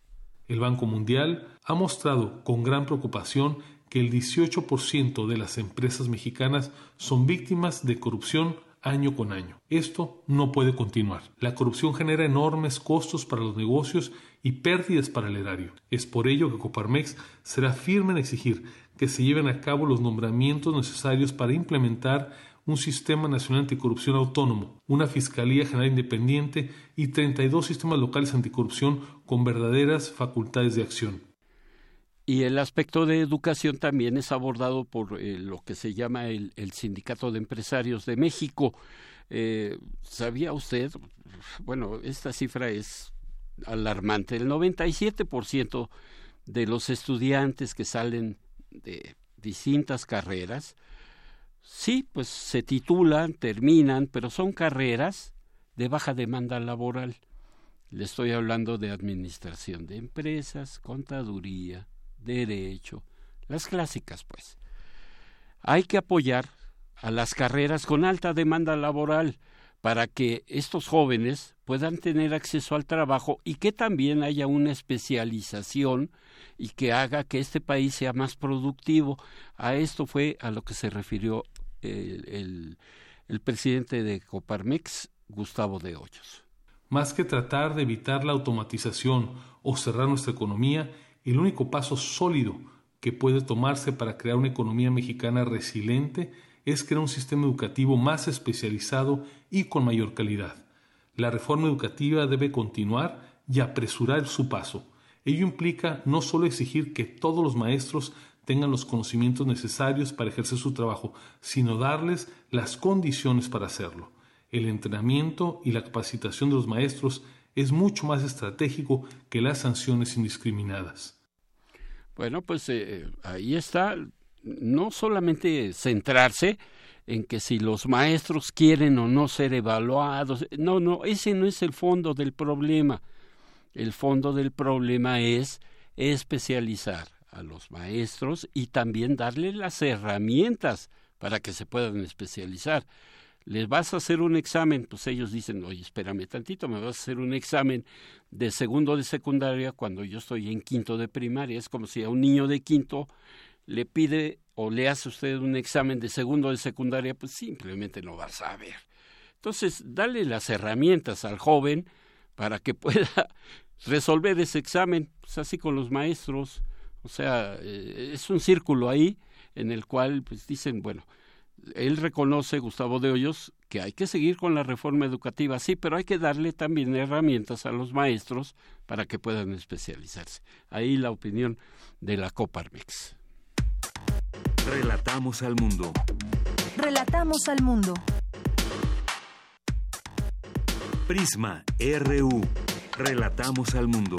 El 0.46 0.60
Banco 0.60 0.86
Mundial 0.86 1.48
ha 1.64 1.74
mostrado 1.74 2.44
con 2.44 2.62
gran 2.62 2.86
preocupación 2.86 3.58
que 3.88 4.00
el 4.00 4.10
18% 4.10 5.26
de 5.26 5.36
las 5.36 5.58
empresas 5.58 6.08
mexicanas 6.08 6.70
son 6.96 7.26
víctimas 7.26 7.86
de 7.86 7.98
corrupción 7.98 8.56
año 8.82 9.16
con 9.16 9.32
año. 9.32 9.58
Esto 9.68 10.22
no 10.26 10.52
puede 10.52 10.74
continuar. 10.74 11.22
La 11.40 11.54
corrupción 11.54 11.94
genera 11.94 12.24
enormes 12.24 12.78
costos 12.78 13.26
para 13.26 13.42
los 13.42 13.56
negocios 13.56 14.12
y 14.42 14.52
pérdidas 14.52 15.10
para 15.10 15.28
el 15.28 15.36
erario. 15.36 15.72
Es 15.90 16.06
por 16.06 16.28
ello 16.28 16.52
que 16.52 16.58
Coparmex 16.58 17.16
será 17.42 17.72
firme 17.72 18.12
en 18.12 18.18
exigir 18.18 18.64
que 18.96 19.08
se 19.08 19.24
lleven 19.24 19.48
a 19.48 19.60
cabo 19.60 19.86
los 19.86 20.00
nombramientos 20.00 20.74
necesarios 20.74 21.32
para 21.32 21.52
implementar 21.52 22.32
un 22.64 22.76
sistema 22.76 23.28
nacional 23.28 23.62
anticorrupción 23.62 24.16
autónomo, 24.16 24.82
una 24.86 25.06
Fiscalía 25.06 25.66
General 25.66 25.88
Independiente 25.88 26.70
y 26.96 27.08
32 27.08 27.66
sistemas 27.66 27.98
locales 27.98 28.34
anticorrupción 28.34 29.00
con 29.24 29.44
verdaderas 29.44 30.10
facultades 30.10 30.74
de 30.74 30.82
acción. 30.82 31.22
Y 32.26 32.42
el 32.42 32.58
aspecto 32.58 33.06
de 33.06 33.20
educación 33.20 33.78
también 33.78 34.16
es 34.16 34.32
abordado 34.32 34.84
por 34.84 35.20
eh, 35.20 35.38
lo 35.38 35.62
que 35.62 35.76
se 35.76 35.94
llama 35.94 36.26
el, 36.26 36.52
el, 36.56 36.72
Sindicato 36.72 37.30
de 37.30 37.38
Empresarios 37.38 38.04
de 38.04 38.16
México. 38.16 38.74
Eh, 39.30 39.78
¿Sabía 40.02 40.52
usted? 40.52 40.90
Bueno, 41.60 42.00
esta 42.02 42.32
cifra 42.32 42.68
es 42.68 43.12
alarmante. 43.64 44.36
El 44.36 44.48
97% 44.48 45.88
de 46.46 46.66
los 46.66 46.90
estudiantes 46.90 47.74
que 47.74 47.84
salen 47.84 48.38
de 48.70 49.14
distintas 49.36 50.04
carreras 50.04 50.74
Sí, 51.66 52.08
pues 52.12 52.28
se 52.28 52.62
titulan, 52.62 53.34
terminan, 53.34 54.06
pero 54.06 54.30
son 54.30 54.52
carreras 54.52 55.34
de 55.74 55.88
baja 55.88 56.14
demanda 56.14 56.60
laboral. 56.60 57.16
Le 57.90 58.04
estoy 58.04 58.30
hablando 58.30 58.78
de 58.78 58.90
administración 58.90 59.86
de 59.86 59.96
empresas, 59.96 60.78
contaduría, 60.78 61.88
derecho, 62.34 63.02
las 63.48 63.66
clásicas, 63.66 64.24
pues. 64.24 64.58
Hay 65.60 65.84
que 65.84 65.98
apoyar 65.98 66.48
a 66.96 67.10
las 67.10 67.34
carreras 67.34 67.86
con 67.86 68.04
alta 68.04 68.32
demanda 68.34 68.76
laboral 68.76 69.38
para 69.80 70.06
que 70.06 70.44
estos 70.48 70.88
jóvenes 70.88 71.54
puedan 71.64 71.98
tener 71.98 72.34
acceso 72.34 72.74
al 72.74 72.86
trabajo 72.86 73.40
y 73.44 73.56
que 73.56 73.72
también 73.72 74.22
haya 74.22 74.46
una 74.46 74.72
especialización 74.72 76.10
y 76.58 76.70
que 76.70 76.92
haga 76.92 77.24
que 77.24 77.38
este 77.38 77.60
país 77.60 77.94
sea 77.94 78.12
más 78.12 78.36
productivo. 78.36 79.18
A 79.56 79.74
esto 79.74 80.06
fue 80.06 80.38
a 80.40 80.50
lo 80.50 80.62
que 80.62 80.74
se 80.74 80.90
refirió 80.90 81.44
el, 81.82 82.78
el, 83.28 83.40
presidente 83.40 84.02
de 84.02 84.20
Coparmex, 84.20 85.10
Gustavo 85.28 85.78
de 85.78 85.96
Hoyos. 85.96 86.44
Más 86.88 87.12
que 87.12 87.24
tratar 87.24 87.74
de 87.74 87.82
evitar 87.82 88.24
la 88.24 88.32
automatización 88.32 89.34
o 89.62 89.76
cerrar 89.76 90.08
nuestra 90.08 90.32
economía, 90.32 90.90
el 91.32 91.40
único 91.40 91.70
paso 91.70 91.96
sólido 91.96 92.56
que 93.00 93.12
puede 93.12 93.40
tomarse 93.40 93.92
para 93.92 94.16
crear 94.16 94.36
una 94.36 94.48
economía 94.48 94.90
mexicana 94.90 95.44
resiliente 95.44 96.32
es 96.64 96.82
crear 96.82 97.00
un 97.00 97.08
sistema 97.08 97.44
educativo 97.44 97.96
más 97.96 98.28
especializado 98.28 99.24
y 99.50 99.64
con 99.64 99.84
mayor 99.84 100.14
calidad. 100.14 100.64
La 101.14 101.30
reforma 101.30 101.68
educativa 101.68 102.26
debe 102.26 102.50
continuar 102.50 103.40
y 103.50 103.60
apresurar 103.60 104.26
su 104.26 104.48
paso. 104.48 104.86
Ello 105.24 105.46
implica 105.46 106.02
no 106.04 106.22
solo 106.22 106.46
exigir 106.46 106.92
que 106.92 107.04
todos 107.04 107.42
los 107.42 107.56
maestros 107.56 108.12
tengan 108.44 108.70
los 108.70 108.84
conocimientos 108.84 109.46
necesarios 109.46 110.12
para 110.12 110.30
ejercer 110.30 110.58
su 110.58 110.72
trabajo, 110.72 111.14
sino 111.40 111.78
darles 111.78 112.32
las 112.50 112.76
condiciones 112.76 113.48
para 113.48 113.66
hacerlo. 113.66 114.12
El 114.50 114.68
entrenamiento 114.68 115.60
y 115.64 115.72
la 115.72 115.82
capacitación 115.82 116.50
de 116.50 116.56
los 116.56 116.68
maestros 116.68 117.24
es 117.56 117.72
mucho 117.72 118.06
más 118.06 118.22
estratégico 118.22 119.04
que 119.28 119.40
las 119.40 119.58
sanciones 119.58 120.16
indiscriminadas. 120.16 121.15
Bueno, 122.16 122.42
pues 122.42 122.68
eh, 122.70 123.06
ahí 123.22 123.54
está, 123.54 123.94
no 124.42 124.90
solamente 124.90 125.72
centrarse 125.74 126.58
en 127.06 127.24
que 127.24 127.40
si 127.40 127.58
los 127.58 127.86
maestros 127.86 128.52
quieren 128.52 128.98
o 128.98 129.06
no 129.06 129.28
ser 129.28 129.52
evaluados, 129.52 130.46
no, 130.58 130.80
no, 130.80 131.04
ese 131.04 131.34
no 131.34 131.46
es 131.46 131.62
el 131.62 131.72
fondo 131.72 132.14
del 132.14 132.32
problema. 132.32 133.02
El 133.74 133.92
fondo 133.92 134.32
del 134.32 134.50
problema 134.50 135.20
es 135.20 135.60
especializar 135.96 137.08
a 137.30 137.42
los 137.42 137.70
maestros 137.70 138.48
y 138.54 138.68
también 138.68 139.16
darles 139.16 139.54
las 139.54 139.82
herramientas 139.82 140.90
para 141.18 141.40
que 141.40 141.52
se 141.52 141.66
puedan 141.66 142.00
especializar. 142.00 142.86
Les 143.46 143.68
vas 143.68 143.94
a 143.94 143.98
hacer 143.98 144.20
un 144.20 144.34
examen, 144.34 144.86
pues 144.90 145.06
ellos 145.06 145.30
dicen, 145.30 145.64
oye, 145.64 145.80
espérame 145.80 146.26
tantito, 146.26 146.66
me 146.66 146.80
vas 146.80 146.98
a 146.98 147.00
hacer 147.00 147.18
un 147.18 147.32
examen 147.32 147.84
de 148.32 148.50
segundo 148.50 148.96
de 148.96 149.04
secundaria 149.04 149.70
cuando 149.70 150.02
yo 150.02 150.18
estoy 150.18 150.52
en 150.52 150.60
quinto 150.60 150.98
de 150.98 151.06
primaria. 151.06 151.56
Es 151.56 151.68
como 151.68 151.86
si 151.86 152.02
a 152.02 152.08
un 152.08 152.20
niño 152.20 152.48
de 152.48 152.60
quinto 152.60 153.06
le 153.66 153.86
pide 153.86 154.40
o 154.56 154.70
le 154.70 154.88
hace 154.88 155.08
usted 155.08 155.36
un 155.38 155.54
examen 155.54 156.00
de 156.00 156.08
segundo 156.08 156.50
de 156.50 156.56
secundaria, 156.56 157.14
pues 157.14 157.30
simplemente 157.30 158.02
no 158.02 158.16
va 158.16 158.24
a 158.24 158.30
saber. 158.30 158.74
Entonces, 159.36 159.82
dale 159.86 160.24
las 160.24 160.50
herramientas 160.50 161.24
al 161.24 161.38
joven 161.38 161.88
para 162.34 162.58
que 162.58 162.74
pueda 162.74 163.28
resolver 163.84 164.40
ese 164.40 164.58
examen, 164.58 165.08
pues 165.20 165.38
así 165.38 165.56
con 165.56 165.76
los 165.76 165.92
maestros. 165.92 166.64
O 167.02 167.08
sea, 167.08 167.56
eh, 167.60 168.10
es 168.12 168.28
un 168.28 168.40
círculo 168.40 168.88
ahí 168.88 169.18
en 169.54 169.70
el 169.70 169.86
cual 169.86 170.24
pues 170.24 170.48
dicen, 170.48 170.82
bueno, 170.82 171.06
él 171.74 171.96
reconoce, 171.96 172.58
Gustavo 172.58 173.00
de 173.00 173.10
Hoyos, 173.10 173.52
que 173.68 173.80
hay 173.80 173.92
que 173.92 174.06
seguir 174.06 174.36
con 174.36 174.54
la 174.54 174.62
reforma 174.62 175.06
educativa, 175.06 175.58
sí, 175.58 175.76
pero 175.76 175.96
hay 175.96 176.04
que 176.04 176.18
darle 176.18 176.52
también 176.52 176.94
herramientas 176.94 177.66
a 177.66 177.72
los 177.72 177.92
maestros 177.92 178.54
para 178.86 179.06
que 179.06 179.18
puedan 179.18 179.52
especializarse. 179.52 180.42
Ahí 180.70 180.96
la 180.96 181.10
opinión 181.10 181.58
de 182.00 182.16
la 182.16 182.30
Coparmex. 182.30 183.16
Relatamos 184.66 185.42
al 185.42 185.54
mundo. 185.56 185.92
Relatamos 186.76 187.48
al 187.48 187.62
mundo. 187.62 187.94
Prisma 191.06 191.64
RU. 191.78 192.40
Relatamos 192.98 193.74
al 193.74 193.88
mundo. 193.88 194.16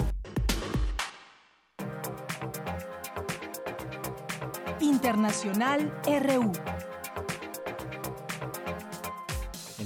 Internacional 4.80 5.94
RU. 6.06 6.52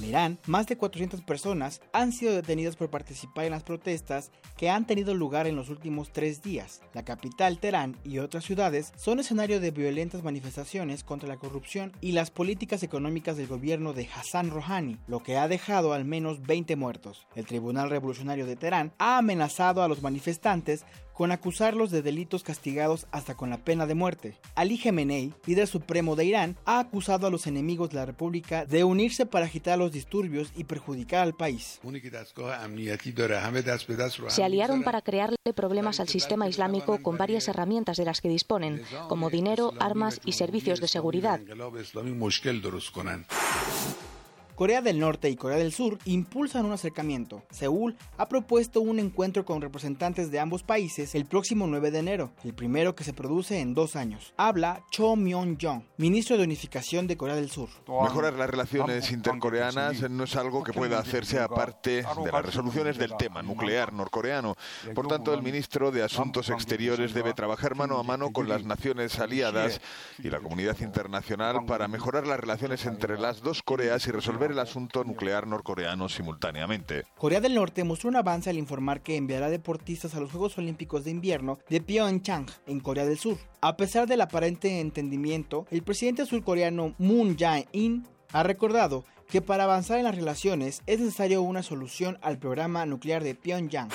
En 0.02 0.08
Irán, 0.08 0.38
más 0.46 0.66
de 0.66 0.76
400 0.76 1.22
personas 1.22 1.80
han 1.92 2.10
sido 2.10 2.34
detenidas 2.34 2.74
por 2.74 2.90
participar 2.90 3.44
en 3.44 3.52
las 3.52 3.62
protestas 3.62 4.32
que 4.56 4.68
han 4.68 4.84
tenido 4.84 5.14
lugar 5.14 5.46
en 5.46 5.54
los 5.54 5.68
últimos 5.68 6.10
tres 6.10 6.42
días. 6.42 6.80
La 6.92 7.04
capital, 7.04 7.60
Teherán, 7.60 7.96
y 8.02 8.18
otras 8.18 8.44
ciudades 8.44 8.92
son 8.96 9.20
escenario 9.20 9.60
de 9.60 9.70
violentas 9.70 10.24
manifestaciones 10.24 11.04
contra 11.04 11.28
la 11.28 11.36
corrupción 11.36 11.92
y 12.00 12.12
las 12.12 12.32
políticas 12.32 12.82
económicas 12.82 13.36
del 13.36 13.46
gobierno 13.46 13.92
de 13.92 14.08
Hassan 14.12 14.50
Rouhani, 14.50 14.98
lo 15.06 15.22
que 15.22 15.36
ha 15.36 15.46
dejado 15.46 15.92
al 15.92 16.04
menos 16.04 16.42
20 16.42 16.74
muertos. 16.74 17.28
El 17.36 17.46
Tribunal 17.46 17.88
Revolucionario 17.88 18.44
de 18.44 18.56
Teherán 18.56 18.92
ha 18.98 19.18
amenazado 19.18 19.84
a 19.84 19.88
los 19.88 20.02
manifestantes 20.02 20.84
con 21.12 21.32
acusarlos 21.32 21.90
de 21.90 22.02
delitos 22.02 22.42
castigados 22.42 23.06
hasta 23.10 23.34
con 23.34 23.50
la 23.50 23.58
pena 23.58 23.86
de 23.86 23.94
muerte. 23.94 24.36
Ali 24.54 24.78
Khamenei, 24.78 25.32
líder 25.46 25.66
supremo 25.66 26.16
de 26.16 26.24
Irán, 26.24 26.56
ha 26.64 26.80
acusado 26.80 27.26
a 27.26 27.30
los 27.30 27.46
enemigos 27.46 27.90
de 27.90 27.96
la 27.96 28.06
República 28.06 28.64
de 28.66 28.84
unirse 28.84 29.26
para 29.26 29.46
agitar 29.46 29.78
los 29.78 29.92
disturbios 29.92 30.52
y 30.56 30.64
perjudicar 30.64 31.22
al 31.22 31.34
país. 31.34 31.80
Se 34.28 34.44
aliaron 34.44 34.82
para 34.82 35.02
crearle 35.02 35.36
problemas 35.54 36.00
al 36.00 36.08
sistema 36.08 36.48
islámico 36.48 37.02
con 37.02 37.16
varias 37.16 37.48
herramientas 37.48 37.96
de 37.96 38.04
las 38.04 38.20
que 38.20 38.28
disponen, 38.28 38.82
como 39.08 39.30
dinero, 39.30 39.72
armas 39.78 40.20
y 40.24 40.32
servicios 40.32 40.80
de 40.80 40.88
seguridad. 40.88 41.40
Corea 44.62 44.80
del 44.80 45.00
Norte 45.00 45.28
y 45.28 45.34
Corea 45.34 45.58
del 45.58 45.72
Sur 45.72 45.98
impulsan 46.04 46.64
un 46.64 46.70
acercamiento. 46.70 47.42
Seúl 47.50 47.96
ha 48.16 48.28
propuesto 48.28 48.80
un 48.80 49.00
encuentro 49.00 49.44
con 49.44 49.60
representantes 49.60 50.30
de 50.30 50.38
ambos 50.38 50.62
países 50.62 51.16
el 51.16 51.26
próximo 51.26 51.66
9 51.66 51.90
de 51.90 51.98
enero, 51.98 52.32
el 52.44 52.54
primero 52.54 52.94
que 52.94 53.02
se 53.02 53.12
produce 53.12 53.58
en 53.58 53.74
dos 53.74 53.96
años. 53.96 54.32
Habla 54.36 54.84
Cho 54.92 55.16
Myong-jong, 55.16 55.82
ministro 55.96 56.38
de 56.38 56.44
Unificación 56.44 57.08
de 57.08 57.16
Corea 57.16 57.34
del 57.34 57.50
Sur. 57.50 57.70
Mejorar 57.88 58.34
las 58.34 58.48
relaciones 58.48 59.10
intercoreanas 59.10 60.08
no 60.08 60.22
es 60.22 60.36
algo 60.36 60.62
que 60.62 60.72
pueda 60.72 61.00
hacerse 61.00 61.40
aparte 61.40 62.04
de 62.24 62.30
las 62.32 62.46
resoluciones 62.46 62.96
del 62.98 63.16
tema 63.16 63.42
nuclear 63.42 63.92
norcoreano. 63.92 64.54
Por 64.94 65.08
tanto, 65.08 65.34
el 65.34 65.42
ministro 65.42 65.90
de 65.90 66.04
Asuntos 66.04 66.50
Exteriores 66.50 67.14
debe 67.14 67.34
trabajar 67.34 67.74
mano 67.74 67.98
a 67.98 68.04
mano 68.04 68.30
con 68.30 68.48
las 68.48 68.62
naciones 68.64 69.18
aliadas 69.18 69.80
y 70.20 70.30
la 70.30 70.38
comunidad 70.38 70.78
internacional 70.78 71.64
para 71.66 71.88
mejorar 71.88 72.28
las 72.28 72.38
relaciones 72.38 72.86
entre 72.86 73.18
las 73.18 73.40
dos 73.40 73.64
Coreas 73.64 74.06
y 74.06 74.12
resolver 74.12 74.51
el 74.52 74.58
asunto 74.58 75.04
nuclear 75.04 75.46
norcoreano 75.46 76.08
simultáneamente. 76.08 77.04
Corea 77.16 77.40
del 77.40 77.54
Norte 77.54 77.84
mostró 77.84 78.08
un 78.08 78.16
avance 78.16 78.50
al 78.50 78.58
informar 78.58 79.02
que 79.02 79.16
enviará 79.16 79.50
deportistas 79.50 80.14
a 80.14 80.20
los 80.20 80.30
Juegos 80.30 80.56
Olímpicos 80.58 81.04
de 81.04 81.10
Invierno 81.10 81.58
de 81.68 81.80
Pyeongchang, 81.80 82.46
en 82.66 82.80
Corea 82.80 83.04
del 83.04 83.18
Sur. 83.18 83.38
A 83.60 83.76
pesar 83.76 84.06
del 84.06 84.20
aparente 84.20 84.80
entendimiento, 84.80 85.66
el 85.70 85.82
presidente 85.82 86.26
surcoreano 86.26 86.94
Moon 86.98 87.36
Jae-in 87.36 88.06
ha 88.32 88.42
recordado 88.42 89.04
que 89.28 89.40
para 89.40 89.64
avanzar 89.64 89.98
en 89.98 90.04
las 90.04 90.14
relaciones 90.14 90.82
es 90.86 91.00
necesario 91.00 91.42
una 91.42 91.62
solución 91.62 92.18
al 92.22 92.38
programa 92.38 92.84
nuclear 92.86 93.24
de 93.24 93.34
Pyongyang. 93.34 93.88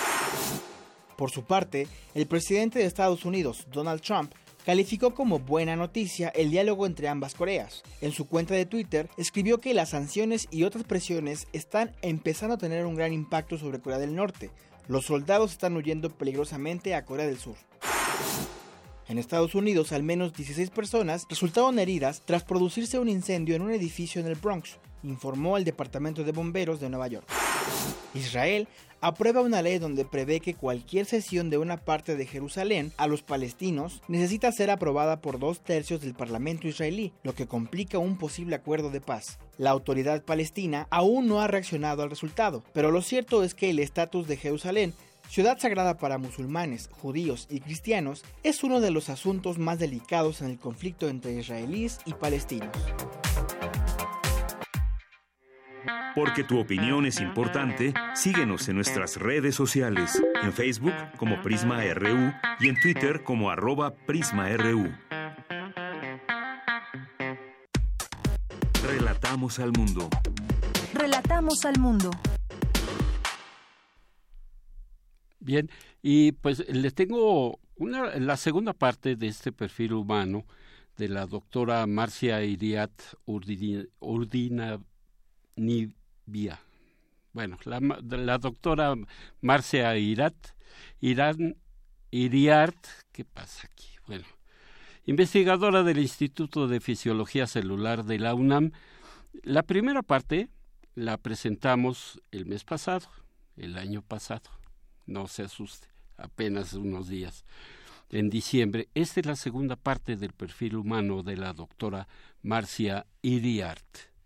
Por 1.16 1.32
su 1.32 1.44
parte, 1.44 1.88
el 2.14 2.28
presidente 2.28 2.80
de 2.80 2.86
Estados 2.86 3.26
Unidos, 3.26 3.66
Donald 3.72 4.02
Trump, 4.02 4.32
calificó 4.68 5.16
como 5.16 5.40
buena 5.40 5.78
noticia 5.78 6.28
el 6.28 6.52
diálogo 6.52 6.86
entre 6.86 7.08
ambas 7.08 7.36
Coreas. 7.36 7.84
En 8.02 8.12
su 8.12 8.28
cuenta 8.28 8.54
de 8.54 8.66
Twitter 8.66 9.10
escribió 9.16 9.62
que 9.62 9.74
las 9.74 9.92
sanciones 9.92 10.50
y 10.52 10.64
otras 10.64 10.84
presiones 10.84 11.48
están 11.54 11.96
empezando 12.02 12.56
a 12.56 12.58
tener 12.58 12.86
un 12.86 12.96
gran 12.96 13.14
impacto 13.14 13.58
sobre 13.58 13.80
Corea 13.80 13.98
del 13.98 14.14
Norte. 14.14 14.50
Los 14.90 15.06
soldados 15.06 15.54
están 15.54 15.78
huyendo 15.78 16.10
peligrosamente 16.10 16.96
a 16.96 17.06
Corea 17.06 17.28
del 17.28 17.38
Sur. 17.38 17.56
En 19.08 19.18
Estados 19.18 19.56
Unidos, 19.56 19.94
al 19.94 20.04
menos 20.04 20.34
16 20.34 20.70
personas 20.72 21.28
resultaron 21.30 21.80
heridas 21.80 22.24
tras 22.26 22.44
producirse 22.44 23.00
un 23.00 23.08
incendio 23.08 23.56
en 23.56 23.62
un 23.62 23.72
edificio 23.72 24.20
en 24.20 24.28
el 24.28 24.36
Bronx, 24.36 24.80
informó 25.04 25.58
el 25.58 25.64
Departamento 25.64 26.24
de 26.24 26.32
Bomberos 26.32 26.80
de 26.80 26.90
Nueva 26.90 27.08
York. 27.08 27.28
Israel 28.14 28.68
aprueba 29.02 29.42
una 29.42 29.62
ley 29.62 29.78
donde 29.78 30.06
prevé 30.06 30.40
que 30.40 30.56
cualquier 30.56 31.06
cesión 31.06 31.50
de 31.50 31.58
una 31.58 31.78
parte 31.78 32.16
de 32.16 32.26
Jerusalén 32.26 32.92
a 32.98 33.08
los 33.08 33.22
palestinos 33.22 34.02
necesita 34.08 34.52
ser 34.52 34.70
aprobada 34.70 35.22
por 35.22 35.40
dos 35.40 35.60
tercios 35.62 36.02
del 36.02 36.16
Parlamento 36.16 36.68
israelí, 36.68 37.14
lo 37.24 37.36
que 37.36 37.48
complica 37.48 38.00
un 38.00 38.18
posible 38.18 38.56
acuerdo 38.56 38.90
de 38.90 39.02
paz. 39.02 39.38
La 39.58 39.70
autoridad 39.70 40.24
palestina 40.24 40.88
aún 40.90 41.28
no 41.28 41.42
ha 41.42 41.48
reaccionado 41.48 42.04
al 42.04 42.10
resultado, 42.10 42.64
pero 42.74 42.92
lo 42.92 43.02
cierto 43.02 43.44
es 43.44 43.54
que 43.54 43.70
el 43.70 43.80
estatus 43.80 44.28
de 44.28 44.38
Jerusalén 44.38 44.94
ciudad 45.30 45.60
sagrada 45.60 45.98
para 45.98 46.18
musulmanes, 46.18 46.90
judíos 47.02 47.48
y 47.50 47.60
cristianos, 47.60 48.24
es 48.44 48.64
uno 48.64 48.80
de 48.80 48.92
los 48.92 49.10
asuntos 49.10 49.58
más 49.58 49.80
delicados 49.80 50.42
en 50.42 50.50
el 50.52 50.58
conflicto 50.58 51.10
entre 51.10 51.34
israelíes 51.34 52.00
y 52.06 52.14
palestinos. 52.14 52.70
Porque 56.16 56.44
tu 56.44 56.60
opinión 56.60 57.06
es 57.06 57.22
importante, 57.22 57.94
síguenos 58.16 58.68
en 58.70 58.76
nuestras 58.76 59.18
redes 59.18 59.56
sociales, 59.56 60.22
en 60.42 60.54
Facebook 60.54 60.94
como 61.18 61.42
Prisma 61.42 61.84
RU 61.94 62.34
y 62.60 62.70
en 62.70 62.80
Twitter 62.82 63.24
como 63.24 63.50
arroba 63.50 63.94
PrismaRU. 63.94 64.92
Relatamos 68.84 69.60
al 69.60 69.72
mundo. 69.74 70.10
Relatamos 70.94 71.66
al 71.66 71.80
mundo. 71.80 72.12
Bien, 75.40 75.70
y 76.02 76.34
pues 76.34 76.68
les 76.68 76.94
tengo 76.94 77.60
una, 77.76 78.18
la 78.18 78.38
segunda 78.38 78.74
parte 78.74 79.16
de 79.16 79.28
este 79.28 79.52
perfil 79.52 79.94
humano 79.94 80.46
de 80.98 81.10
la 81.10 81.26
doctora 81.26 81.86
Marcia 81.86 82.44
Iriat 82.44 82.92
Urdina, 83.26 84.80
Nibia. 85.58 86.62
Bueno, 87.34 87.58
la, 87.66 88.38
doctora 88.38 88.96
Marcia 89.42 89.96
Irat, 89.98 90.34
Irán, 91.02 91.56
¿qué 92.10 93.26
pasa 93.26 93.68
aquí? 93.68 93.90
Bueno, 94.08 94.26
investigadora 95.06 95.84
del 95.84 96.00
Instituto 96.00 96.68
de 96.68 96.80
Fisiología 96.80 97.46
Celular 97.46 98.06
de 98.06 98.20
la 98.20 98.34
UNAM. 98.34 98.72
La 99.44 99.64
primera 99.64 100.02
parte 100.02 100.50
la 100.96 101.18
presentamos 101.18 102.22
el 102.32 102.46
mes 102.46 102.64
pasado, 102.64 103.08
el 103.56 103.78
año 103.78 104.02
pasado. 104.02 104.50
No 105.06 105.28
se 105.28 105.44
asuste, 105.44 105.90
apenas 106.18 106.74
unos 106.74 107.08
días. 107.08 107.46
En 108.10 108.30
diciembre, 108.30 108.90
esta 108.96 109.20
es 109.20 109.26
la 109.26 109.36
segunda 109.36 109.76
parte 109.76 110.16
del 110.16 110.34
perfil 110.34 110.78
humano 110.78 111.24
de 111.24 111.38
la 111.38 111.54
doctora 111.54 112.08
Marcia 112.42 113.06
Iriart. 113.22 114.17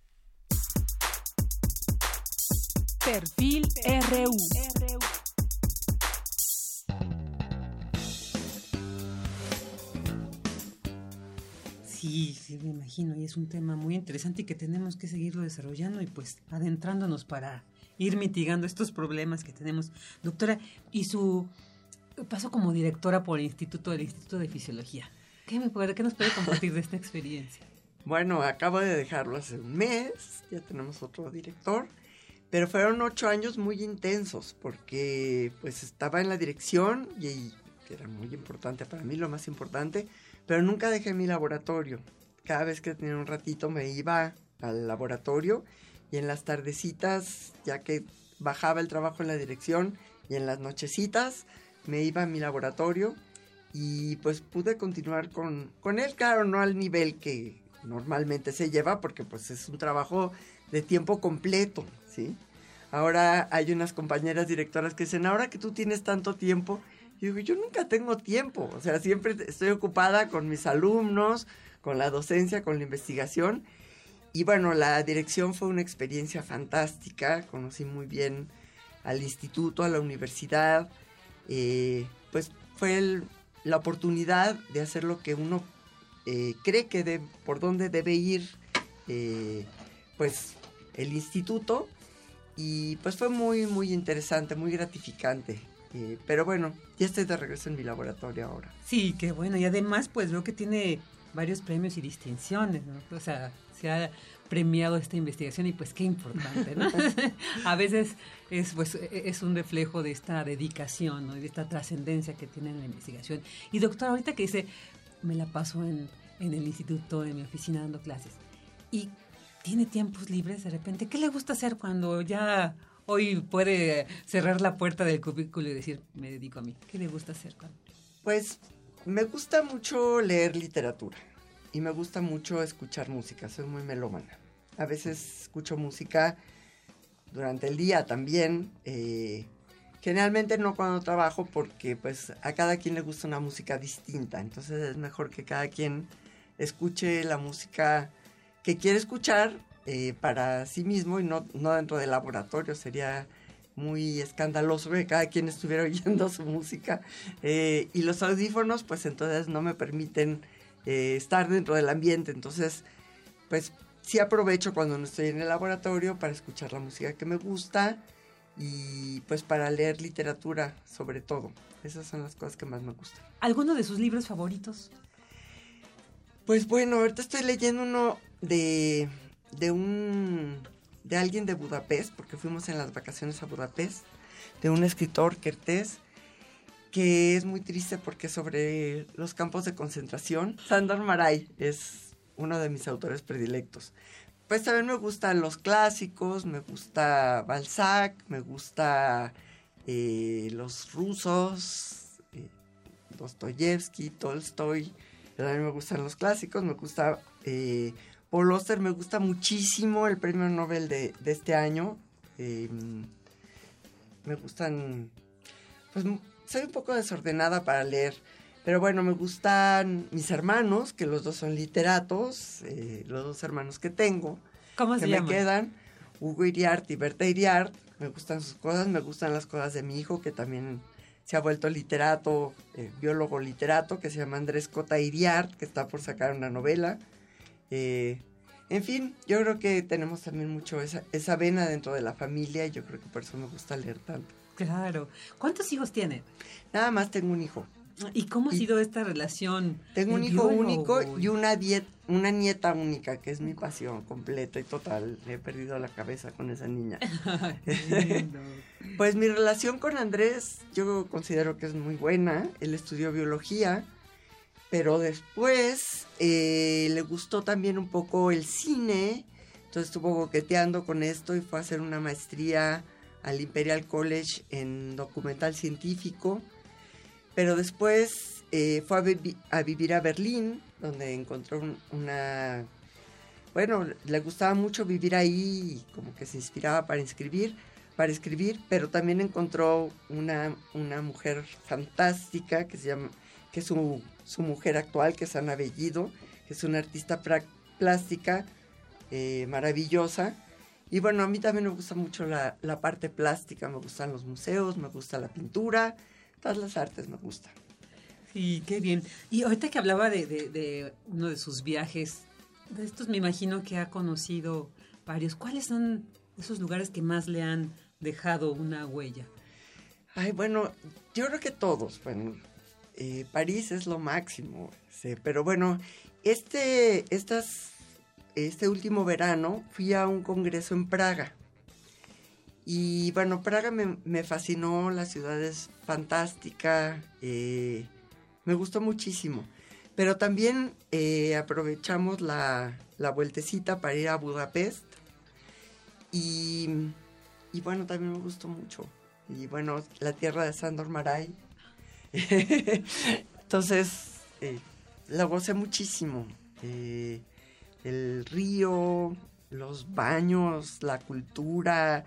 Perfil 3.05 3.67
RU. 4.11 4.37
Sí, 11.83 12.33
sí, 12.39 12.59
me 12.61 12.69
imagino, 12.69 13.17
y 13.17 13.23
es 13.23 13.37
un 13.37 13.47
tema 13.47 13.75
muy 13.75 13.95
interesante 13.95 14.43
y 14.43 14.45
que 14.45 14.53
tenemos 14.53 14.97
que 14.97 15.07
seguirlo 15.07 15.41
desarrollando 15.41 16.01
y 16.01 16.05
pues 16.05 16.37
adentrándonos 16.51 17.25
para 17.25 17.63
ir 17.97 18.17
mitigando 18.17 18.67
estos 18.67 18.91
problemas 18.91 19.43
que 19.43 19.51
tenemos. 19.51 19.91
Doctora, 20.21 20.59
y 20.91 21.05
su 21.05 21.47
paso 22.29 22.51
como 22.51 22.71
directora 22.71 23.23
por 23.23 23.39
el 23.39 23.45
Instituto 23.45 23.89
del 23.91 24.01
Instituto 24.01 24.37
de 24.37 24.47
Fisiología, 24.47 25.09
¿qué, 25.47 25.59
me 25.59 25.71
puede, 25.71 25.95
qué 25.95 26.03
nos 26.03 26.13
puede 26.13 26.29
compartir 26.31 26.73
de 26.73 26.81
esta 26.81 26.97
experiencia? 26.97 27.65
Bueno, 28.03 28.41
acabo 28.41 28.79
de 28.79 28.95
dejarlo 28.95 29.37
hace 29.37 29.59
un 29.59 29.75
mes, 29.75 30.43
ya 30.49 30.59
tenemos 30.59 31.03
otro 31.03 31.29
director, 31.29 31.87
pero 32.51 32.67
fueron 32.67 33.01
ocho 33.01 33.29
años 33.29 33.57
muy 33.57 33.81
intensos 33.81 34.55
porque 34.61 35.51
pues 35.61 35.83
estaba 35.83 36.21
en 36.21 36.29
la 36.29 36.37
dirección 36.37 37.07
y 37.19 37.53
que 37.87 37.95
era 37.95 38.07
muy 38.07 38.27
importante 38.33 38.85
para 38.85 39.03
mí, 39.03 39.15
lo 39.15 39.29
más 39.29 39.47
importante, 39.47 40.07
pero 40.45 40.61
nunca 40.61 40.89
dejé 40.89 41.13
mi 41.13 41.25
laboratorio. 41.25 42.01
Cada 42.43 42.65
vez 42.65 42.81
que 42.81 42.93
tenía 42.93 43.15
un 43.15 43.25
ratito 43.25 43.69
me 43.69 43.89
iba 43.89 44.35
al 44.59 44.87
laboratorio 44.87 45.63
y 46.11 46.17
en 46.17 46.27
las 46.27 46.43
tardecitas, 46.43 47.53
ya 47.65 47.83
que 47.83 48.03
bajaba 48.39 48.81
el 48.81 48.89
trabajo 48.89 49.23
en 49.23 49.29
la 49.29 49.37
dirección 49.37 49.97
y 50.29 50.35
en 50.35 50.45
las 50.45 50.59
nochecitas, 50.59 51.45
me 51.87 52.03
iba 52.03 52.23
a 52.23 52.27
mi 52.27 52.39
laboratorio 52.39 53.15
y 53.73 54.17
pues 54.17 54.41
pude 54.41 54.75
continuar 54.75 55.29
con, 55.29 55.71
con 55.79 55.99
él, 55.99 56.15
claro, 56.15 56.43
no 56.43 56.59
al 56.59 56.77
nivel 56.77 57.15
que 57.15 57.61
normalmente 57.83 58.51
se 58.51 58.69
lleva 58.69 58.99
porque 58.99 59.23
pues 59.23 59.49
es 59.51 59.69
un 59.69 59.77
trabajo 59.77 60.33
de 60.71 60.81
tiempo 60.81 61.21
completo, 61.21 61.85
¿sí? 62.13 62.35
Ahora 62.91 63.47
hay 63.51 63.71
unas 63.71 63.93
compañeras 63.93 64.47
directoras 64.47 64.93
que 64.93 65.05
dicen, 65.05 65.25
ahora 65.25 65.49
que 65.49 65.57
tú 65.57 65.71
tienes 65.71 66.03
tanto 66.03 66.35
tiempo, 66.35 66.81
yo 67.19 67.33
digo, 67.33 67.39
yo 67.39 67.55
nunca 67.55 67.87
tengo 67.87 68.17
tiempo, 68.17 68.69
o 68.75 68.81
sea, 68.81 68.99
siempre 68.99 69.35
estoy 69.47 69.69
ocupada 69.69 70.27
con 70.27 70.49
mis 70.49 70.67
alumnos, 70.67 71.47
con 71.81 71.97
la 71.97 72.09
docencia, 72.09 72.63
con 72.63 72.77
la 72.77 72.83
investigación. 72.83 73.63
Y 74.33 74.43
bueno, 74.43 74.73
la 74.73 75.01
dirección 75.03 75.53
fue 75.53 75.67
una 75.67 75.81
experiencia 75.81 76.41
fantástica, 76.41 77.45
conocí 77.47 77.85
muy 77.85 78.05
bien 78.05 78.47
al 79.03 79.21
instituto, 79.21 79.83
a 79.83 79.89
la 79.89 79.99
universidad, 79.99 80.89
eh, 81.47 82.05
pues 82.31 82.51
fue 82.77 83.21
la 83.63 83.77
oportunidad 83.77 84.55
de 84.73 84.81
hacer 84.81 85.03
lo 85.03 85.19
que 85.19 85.35
uno 85.35 85.63
eh, 86.25 86.55
cree 86.63 86.87
que 86.87 87.21
por 87.45 87.59
dónde 87.59 87.89
debe 87.89 88.13
ir 88.13 88.49
eh, 89.07 89.65
pues 90.17 90.53
el 90.93 91.13
instituto 91.13 91.87
y 92.57 92.97
pues 92.97 93.15
fue 93.15 93.29
muy 93.29 93.65
muy 93.65 93.93
interesante 93.93 94.55
muy 94.55 94.71
gratificante 94.71 95.59
eh, 95.93 96.17
pero 96.25 96.45
bueno 96.45 96.73
ya 96.97 97.05
estoy 97.05 97.25
de 97.25 97.37
regreso 97.37 97.69
en 97.69 97.75
mi 97.75 97.83
laboratorio 97.83 98.47
ahora 98.47 98.71
Sí, 98.91 99.15
qué 99.17 99.31
bueno. 99.31 99.55
Y 99.55 99.63
además, 99.63 100.09
pues 100.09 100.33
veo 100.33 100.43
que 100.43 100.51
tiene 100.51 100.99
varios 101.33 101.61
premios 101.61 101.95
y 101.95 102.01
distinciones, 102.01 102.83
¿no? 102.85 103.15
O 103.15 103.21
sea, 103.21 103.53
se 103.79 103.89
ha 103.89 104.11
premiado 104.49 104.97
esta 104.97 105.15
investigación 105.15 105.65
y 105.65 105.71
pues 105.71 105.93
qué 105.93 106.03
importante, 106.03 106.75
¿no? 106.75 106.89
a 107.65 107.75
veces 107.77 108.17
es, 108.49 108.73
pues, 108.73 108.95
es 108.95 109.43
un 109.43 109.55
reflejo 109.55 110.03
de 110.03 110.11
esta 110.11 110.43
dedicación, 110.43 111.25
¿no? 111.25 111.37
Y 111.37 111.39
de 111.39 111.45
esta 111.45 111.69
trascendencia 111.69 112.33
que 112.33 112.47
tiene 112.47 112.73
la 112.73 112.83
investigación. 112.83 113.41
Y 113.71 113.79
doctor, 113.79 114.09
ahorita 114.09 114.35
que 114.35 114.43
dice, 114.43 114.65
me 115.21 115.35
la 115.35 115.45
paso 115.45 115.85
en, 115.85 116.09
en 116.41 116.53
el 116.53 116.67
instituto, 116.67 117.23
en 117.23 117.37
mi 117.37 117.43
oficina 117.43 117.79
dando 117.79 118.01
clases. 118.01 118.33
Y 118.91 119.07
tiene 119.63 119.85
tiempos 119.85 120.29
libres 120.29 120.63
de 120.63 120.69
repente. 120.69 121.07
¿Qué 121.07 121.17
le 121.17 121.29
gusta 121.29 121.53
hacer 121.53 121.77
cuando 121.77 122.21
ya 122.21 122.75
hoy 123.05 123.41
puede 123.41 124.07
cerrar 124.25 124.61
la 124.61 124.77
puerta 124.77 125.05
del 125.05 125.21
cubículo 125.21 125.69
y 125.69 125.73
decir, 125.73 126.01
me 126.13 126.31
dedico 126.31 126.59
a 126.59 126.61
mí? 126.61 126.75
¿Qué 126.87 126.97
le 126.97 127.07
gusta 127.07 127.31
hacer 127.31 127.55
cuando? 127.55 127.77
Pues 128.23 128.59
me 129.05 129.23
gusta 129.23 129.63
mucho 129.63 130.21
leer 130.21 130.55
literatura 130.55 131.17
y 131.73 131.81
me 131.81 131.91
gusta 131.91 132.21
mucho 132.21 132.61
escuchar 132.61 133.09
música, 133.09 133.49
soy 133.49 133.65
muy 133.65 133.83
melómana. 133.83 134.37
A 134.77 134.85
veces 134.85 135.41
escucho 135.43 135.77
música 135.77 136.37
durante 137.31 137.67
el 137.67 137.77
día 137.77 138.05
también, 138.05 138.71
eh, 138.85 139.45
generalmente 140.01 140.57
no 140.57 140.75
cuando 140.75 140.99
trabajo 141.01 141.45
porque 141.45 141.95
pues 141.95 142.33
a 142.41 142.53
cada 142.53 142.77
quien 142.77 142.95
le 142.95 143.01
gusta 143.01 143.27
una 143.27 143.39
música 143.39 143.77
distinta, 143.77 144.39
entonces 144.39 144.81
es 144.81 144.97
mejor 144.97 145.29
que 145.29 145.43
cada 145.43 145.67
quien 145.67 146.07
escuche 146.57 147.23
la 147.23 147.37
música 147.37 148.09
que 148.63 148.77
quiere 148.77 148.97
escuchar 148.97 149.53
eh, 149.85 150.13
para 150.19 150.65
sí 150.65 150.83
mismo 150.83 151.19
y 151.19 151.23
no, 151.23 151.45
no 151.53 151.71
dentro 151.73 151.97
del 151.97 152.11
laboratorio, 152.11 152.75
sería 152.75 153.27
muy 153.75 154.21
escandaloso 154.21 154.91
que 154.91 155.07
cada 155.07 155.25
quien 155.27 155.47
estuviera 155.47 155.83
oyendo 155.85 156.29
su 156.29 156.45
música. 156.45 157.01
Eh, 157.41 157.89
y 157.93 158.03
los 158.03 158.21
audífonos, 158.23 158.83
pues 158.83 159.05
entonces 159.05 159.47
no 159.47 159.61
me 159.61 159.73
permiten 159.73 160.41
eh, 160.85 161.15
estar 161.15 161.49
dentro 161.49 161.75
del 161.75 161.89
ambiente. 161.89 162.31
Entonces, 162.31 162.83
pues 163.49 163.71
sí 164.01 164.19
aprovecho 164.19 164.73
cuando 164.73 164.97
no 164.97 165.05
estoy 165.05 165.27
en 165.27 165.41
el 165.41 165.47
laboratorio 165.47 166.19
para 166.19 166.33
escuchar 166.33 166.73
la 166.73 166.79
música 166.79 167.13
que 167.13 167.25
me 167.25 167.37
gusta 167.37 167.97
y 168.57 169.21
pues 169.21 169.43
para 169.43 169.69
leer 169.71 170.01
literatura 170.01 170.75
sobre 170.85 171.21
todo. 171.21 171.51
Esas 171.83 172.05
son 172.05 172.21
las 172.21 172.35
cosas 172.35 172.57
que 172.57 172.65
más 172.65 172.81
me 172.81 172.91
gustan. 172.91 173.23
¿Alguno 173.39 173.73
de 173.73 173.83
sus 173.83 173.99
libros 173.99 174.27
favoritos? 174.27 174.91
Pues 176.45 176.67
bueno, 176.67 176.97
ahorita 176.97 177.21
estoy 177.21 177.43
leyendo 177.43 177.83
uno 177.83 178.17
de, 178.41 179.09
de 179.57 179.71
un 179.71 180.57
de 181.03 181.17
alguien 181.17 181.45
de 181.45 181.55
Budapest, 181.55 182.13
porque 182.13 182.37
fuimos 182.37 182.69
en 182.69 182.77
las 182.77 182.93
vacaciones 182.93 183.41
a 183.43 183.45
Budapest, 183.45 184.05
de 184.61 184.69
un 184.69 184.83
escritor, 184.83 185.37
Kertész, 185.37 185.97
que 186.91 187.35
es 187.35 187.45
muy 187.45 187.61
triste 187.61 187.97
porque 187.97 188.29
sobre 188.29 189.07
los 189.15 189.33
campos 189.33 189.65
de 189.65 189.75
concentración, 189.75 190.57
Sandor 190.67 190.99
Maray 190.99 191.47
es 191.57 192.15
uno 192.37 192.59
de 192.59 192.69
mis 192.69 192.87
autores 192.87 193.21
predilectos. 193.21 193.93
Pues 194.47 194.63
también 194.63 194.85
me 194.85 194.95
gustan 194.95 195.39
los 195.39 195.57
clásicos, 195.57 196.45
me 196.45 196.59
gusta 196.59 197.43
Balzac, 197.47 198.15
me 198.27 198.41
gusta 198.41 199.33
eh, 199.87 200.49
los 200.51 200.93
rusos, 200.93 202.19
eh, 202.33 202.47
Dostoyevsky, 203.17 204.09
Tolstoy, 204.09 204.93
también 205.37 205.63
me 205.63 205.71
gustan 205.71 206.03
los 206.03 206.15
clásicos, 206.15 206.63
me 206.63 206.73
gusta 206.73 207.19
eh, 207.43 207.93
Paul 208.31 208.57
me 208.79 208.91
gusta 208.91 209.19
muchísimo 209.19 210.07
el 210.07 210.17
premio 210.17 210.47
Nobel 210.47 210.87
de, 210.87 211.13
de 211.19 211.31
este 211.31 211.53
año. 211.53 211.97
Eh, 212.37 212.69
me 214.23 214.35
gustan, 214.35 215.11
pues 215.91 216.05
soy 216.45 216.61
un 216.63 216.71
poco 216.71 216.95
desordenada 216.95 217.63
para 217.63 217.83
leer, 217.83 218.15
pero 218.63 218.79
bueno, 218.79 219.03
me 219.03 219.11
gustan 219.11 220.07
mis 220.11 220.31
hermanos, 220.31 220.93
que 220.93 221.05
los 221.05 221.25
dos 221.25 221.35
son 221.35 221.55
literatos, 221.55 222.61
eh, 222.63 223.03
los 223.07 223.25
dos 223.25 223.43
hermanos 223.43 223.79
que 223.79 223.89
tengo. 223.89 224.39
¿Cómo 224.77 224.93
que 224.93 225.01
se 225.01 225.07
me 225.07 225.17
llaman? 225.17 225.29
quedan, 225.29 225.73
Hugo 226.21 226.45
Iriart 226.45 226.89
y 226.89 226.95
Berta 226.95 227.25
Iriart. 227.25 227.73
Me 227.99 228.07
gustan 228.07 228.39
sus 228.39 228.53
cosas, 228.53 228.87
me 228.87 229.01
gustan 229.01 229.33
las 229.33 229.45
cosas 229.45 229.73
de 229.73 229.83
mi 229.83 229.99
hijo, 229.99 230.21
que 230.21 230.31
también 230.31 230.79
se 231.25 231.35
ha 231.35 231.41
vuelto 231.41 231.69
literato, 231.69 232.53
eh, 232.75 232.91
biólogo 233.01 233.41
literato, 233.41 233.99
que 233.99 234.09
se 234.09 234.19
llama 234.19 234.37
Andrés 234.37 234.69
Cota 234.69 234.99
Iriart, 234.99 235.53
que 235.55 235.65
está 235.65 235.89
por 235.89 236.01
sacar 236.01 236.33
una 236.33 236.49
novela. 236.49 236.97
Eh, 237.71 238.19
en 238.69 238.83
fin, 238.83 239.15
yo 239.27 239.39
creo 239.41 239.59
que 239.59 239.81
tenemos 239.81 240.21
también 240.21 240.49
mucho 240.49 240.79
esa, 240.81 241.03
esa 241.11 241.35
vena 241.35 241.67
dentro 241.67 241.93
de 241.93 242.01
la 242.01 242.13
familia 242.13 242.65
y 242.65 242.71
yo 242.71 242.85
creo 242.85 242.99
que 243.01 243.07
por 243.09 243.23
eso 243.23 243.37
me 243.37 243.47
gusta 243.47 243.75
leer 243.75 243.97
tanto. 243.99 244.27
Claro. 244.55 245.09
¿Cuántos 245.39 245.71
hijos 245.73 245.91
tiene? 245.91 246.21
Nada 246.71 246.91
más 246.91 247.09
tengo 247.11 247.33
un 247.33 247.41
hijo. 247.41 247.65
¿Y 248.13 248.25
cómo 248.27 248.49
ha 248.49 248.55
Y- 248.55 248.57
sido 248.59 248.79
esta 248.79 249.03
relación? 249.03 249.77
Tengo 249.93 250.15
un 250.15 250.23
hijo 250.23 250.47
único 250.47 251.01
y 251.19 251.27
una, 251.27 251.55
diet- 251.55 251.85
una 252.07 252.31
nieta 252.31 252.73
única, 252.73 253.17
que 253.17 253.29
es 253.31 253.41
mi 253.41 253.53
pasión 253.53 254.01
completa 254.03 254.59
y 254.59 254.63
total. 254.63 255.17
He 255.27 255.37
perdido 255.37 255.77
la 255.77 255.87
cabeza 255.89 256.31
con 256.31 256.49
esa 256.49 256.67
niña. 256.67 256.97
Pues 258.97 259.15
mi 259.15 259.27
relación 259.27 259.79
con 259.79 259.97
Andrés 259.97 260.59
yo 260.73 261.05
considero 261.07 261.57
que 261.57 261.65
es 261.67 261.73
muy 261.75 261.95
buena. 261.95 262.49
Él 262.59 262.73
estudió 262.73 263.11
biología, 263.11 263.83
pero 264.71 264.97
después 264.97 266.07
eh, 266.17 266.87
le 266.91 267.01
gustó 267.01 267.43
también 267.43 267.77
un 267.77 267.87
poco 267.89 268.31
el 268.31 268.45
cine. 268.45 269.25
Entonces 269.65 269.89
estuvo 269.89 270.15
coqueteando 270.15 270.85
con 270.85 271.03
esto 271.03 271.35
y 271.35 271.41
fue 271.41 271.59
a 271.59 271.61
hacer 271.61 271.79
una 271.81 271.99
maestría 271.99 272.83
al 273.21 273.39
Imperial 273.39 273.85
College 273.85 274.43
en 274.49 274.95
documental 274.95 275.53
científico. 275.53 276.41
Pero 277.35 277.55
después 277.55 278.43
eh, 278.51 278.83
fue 278.87 278.97
a, 278.97 279.01
vivi- 279.03 279.37
a 279.51 279.61
vivir 279.61 279.93
a 279.93 280.01
Berlín, 280.01 280.61
donde 280.79 281.13
encontró 281.13 281.59
un- 281.59 281.77
una... 281.91 282.65
Bueno, 283.53 283.85
le 284.05 284.19
gustaba 284.21 284.53
mucho 284.53 284.85
vivir 284.85 285.13
ahí, 285.15 285.85
como 285.93 286.15
que 286.15 286.25
se 286.25 286.37
inspiraba 286.37 286.87
para 286.87 287.01
escribir, 287.01 287.55
para 287.97 288.11
escribir, 288.11 288.61
pero 288.69 288.89
también 288.89 289.19
encontró 289.19 289.91
una, 290.09 290.55
una 290.73 291.01
mujer 291.01 291.43
fantástica 291.65 292.65
que 292.67 292.77
se 292.77 292.87
llama, 292.87 293.11
que 293.51 293.61
su, 293.61 294.01
su 294.23 294.41
mujer 294.41 294.77
actual, 294.77 295.15
que 295.15 295.25
es 295.25 295.35
Ana 295.35 295.55
Bellido, 295.55 296.11
que 296.47 296.53
es 296.53 296.63
una 296.63 296.79
artista 296.79 297.21
plástica 297.79 298.45
eh, 299.11 299.45
maravillosa. 299.49 300.35
Y 300.89 300.99
bueno, 300.99 301.23
a 301.23 301.27
mí 301.27 301.39
también 301.39 301.65
me 301.65 301.69
gusta 301.71 301.95
mucho 301.95 302.25
la, 302.25 302.57
la 302.61 302.81
parte 302.81 303.09
plástica, 303.09 303.69
me 303.69 303.77
gustan 303.77 304.11
los 304.11 304.23
museos, 304.25 304.77
me 304.77 304.87
gusta 304.89 305.19
la 305.19 305.29
pintura, 305.29 305.95
todas 306.41 306.57
las 306.57 306.75
artes 306.77 307.07
me 307.07 307.17
gustan. 307.17 307.53
Sí, 308.33 308.63
qué 308.65 308.79
bien. 308.79 309.03
Y 309.29 309.43
ahorita 309.43 309.69
que 309.69 309.79
hablaba 309.79 310.09
de, 310.09 310.25
de- 310.25 310.49
de 310.49 310.93
uno 311.07 311.29
de 311.29 311.37
sus 311.37 311.63
viajes, 311.63 312.21
de 312.69 312.85
estos 312.85 313.09
me 313.09 313.17
imagino 313.17 313.63
que 313.63 313.77
ha 313.77 313.89
conocido 313.89 314.69
varios. 315.05 315.35
¿Cuáles 315.35 315.65
son 315.65 316.05
esos 316.37 316.59
lugares 316.59 316.89
que 316.89 317.01
más 317.01 317.27
le 317.27 317.41
han 317.43 317.73
dejado 317.99 318.53
una 318.53 318.85
huella? 318.85 319.27
Ay, 320.15 320.31
bueno, 320.31 320.71
yo 321.13 321.27
creo 321.27 321.39
que 321.39 321.51
todos, 321.51 322.01
bueno, 322.03 322.35
eh, 322.95 323.25
París 323.31 323.71
es 323.71 323.87
lo 323.87 323.99
máximo, 323.99 324.69
pero 325.23 325.43
bueno, 325.43 325.79
este, 326.23 327.05
estas 327.13 327.71
este 328.35 328.69
último 328.69 329.03
verano 329.03 329.63
fui 329.71 329.93
a 329.93 330.07
un 330.07 330.23
congreso 330.23 330.73
en 330.73 330.87
Praga. 330.87 331.33
Y 332.65 333.11
bueno, 333.11 333.41
Praga 333.41 333.71
me, 333.71 333.97
me 334.05 334.23
fascinó, 334.23 334.91
la 334.91 335.05
ciudad 335.05 335.41
es 335.41 335.69
fantástica, 335.85 337.03
eh, 337.21 337.85
me 338.45 338.53
gustó 338.53 338.79
muchísimo. 338.81 339.43
Pero 339.95 340.17
también 340.17 340.73
eh, 340.91 341.35
aprovechamos 341.35 342.21
la, 342.21 342.77
la 342.97 343.11
vueltecita 343.11 343.79
para 343.81 343.95
ir 343.95 344.09
a 344.09 344.15
Budapest. 344.15 344.85
Y, 346.11 346.69
y 347.51 347.61
bueno, 347.61 347.85
también 347.85 348.13
me 348.13 348.19
gustó 348.19 348.47
mucho. 348.47 348.85
Y 349.27 349.47
bueno, 349.47 349.83
la 349.99 350.13
tierra 350.13 350.45
de 350.45 350.53
Sandor 350.53 350.87
Maray. 350.87 351.33
Entonces, 353.41 354.21
eh, 354.41 354.59
la 355.07 355.25
gocé 355.25 355.53
muchísimo. 355.53 356.27
Eh, 356.63 357.21
el 357.83 358.25
río, 358.25 359.15
los 359.49 359.93
baños, 359.93 360.83
la 360.83 360.99
cultura, 360.99 362.05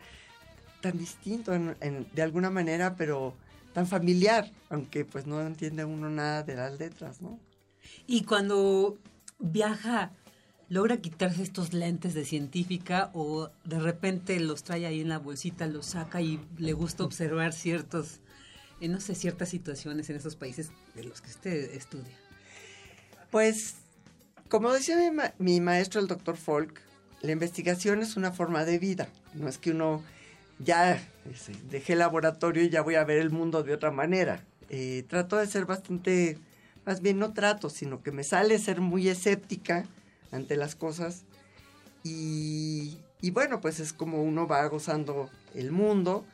tan 0.81 0.98
distinto 0.98 1.52
de 1.52 2.22
alguna 2.22 2.51
manera, 2.51 2.94
pero 2.97 3.35
tan 3.72 3.86
familiar, 3.86 4.51
aunque 4.70 5.05
pues 5.05 5.26
no 5.26 5.40
entiende 5.40 5.85
uno 5.85 6.09
nada 6.09 6.43
de 6.43 6.55
las 6.55 6.78
letras, 6.78 7.20
¿no? 7.20 7.39
Y 8.06 8.24
cuando 8.24 8.97
viaja, 9.39 10.12
logra 10.68 10.98
quitarse 10.98 11.43
estos 11.43 11.72
lentes 11.72 12.14
de 12.14 12.24
científica 12.24 13.10
o 13.14 13.51
de 13.64 13.81
repente 13.81 14.39
los 14.40 14.62
trae 14.62 14.86
ahí 14.86 15.01
en 15.01 15.09
la 15.09 15.18
bolsita, 15.18 15.66
los 15.66 15.86
saca 15.86 16.20
y 16.20 16.40
le 16.59 16.72
gusta 16.72 17.05
observar 17.05 17.52
ciertos, 17.52 18.20
eh, 18.85 18.89
no 18.89 19.01
sé, 19.01 19.15
ciertas 19.15 19.48
situaciones 19.48 20.11
en 20.11 20.16
esos 20.16 20.36
países 20.36 20.70
de 20.94 21.05
los 21.05 21.20
que 21.20 21.31
usted 21.31 21.74
estudia. 21.74 22.15
Pues, 23.31 23.74
como 24.48 24.73
decía 24.73 24.97
mi, 24.97 25.11
ma- 25.11 25.32
mi 25.39 25.61
maestro, 25.61 26.01
el 26.01 26.06
doctor 26.06 26.36
Folk, 26.36 26.81
la 27.23 27.32
investigación 27.32 28.02
es 28.02 28.16
una 28.16 28.32
forma 28.32 28.65
de 28.65 28.78
vida. 28.78 29.09
No 29.35 29.48
es 29.48 29.59
que 29.59 29.70
uno 29.70 30.02
ya 30.59 31.02
ese, 31.32 31.52
dejé 31.70 31.94
el 31.94 32.01
laboratorio 32.01 32.62
y 32.62 32.69
ya 32.69 32.82
voy 32.82 32.94
a 32.97 33.05
ver 33.05 33.19
el 33.19 33.31
mundo 33.31 33.62
de 33.62 33.73
otra 33.73 33.90
manera. 33.90 34.44
Eh, 34.69 35.05
trato 35.09 35.36
de 35.36 35.47
ser 35.47 35.65
bastante, 35.65 36.39
más 36.85 37.01
bien 37.01 37.19
no 37.19 37.32
trato, 37.32 37.70
sino 37.70 38.02
que 38.02 38.12
me 38.12 38.24
sale 38.24 38.59
ser 38.59 38.81
muy 38.81 39.09
escéptica 39.09 39.86
ante 40.31 40.56
las 40.56 40.74
cosas. 40.74 41.23
Y 42.05 43.31
bueno, 43.32 43.61
pues 43.62 43.81
es 43.81 43.93
como 43.94 44.23
uno 44.23 44.47
va 44.47 44.66
gozando 44.69 45.31
el 45.55 45.73
mundo. 45.73 46.27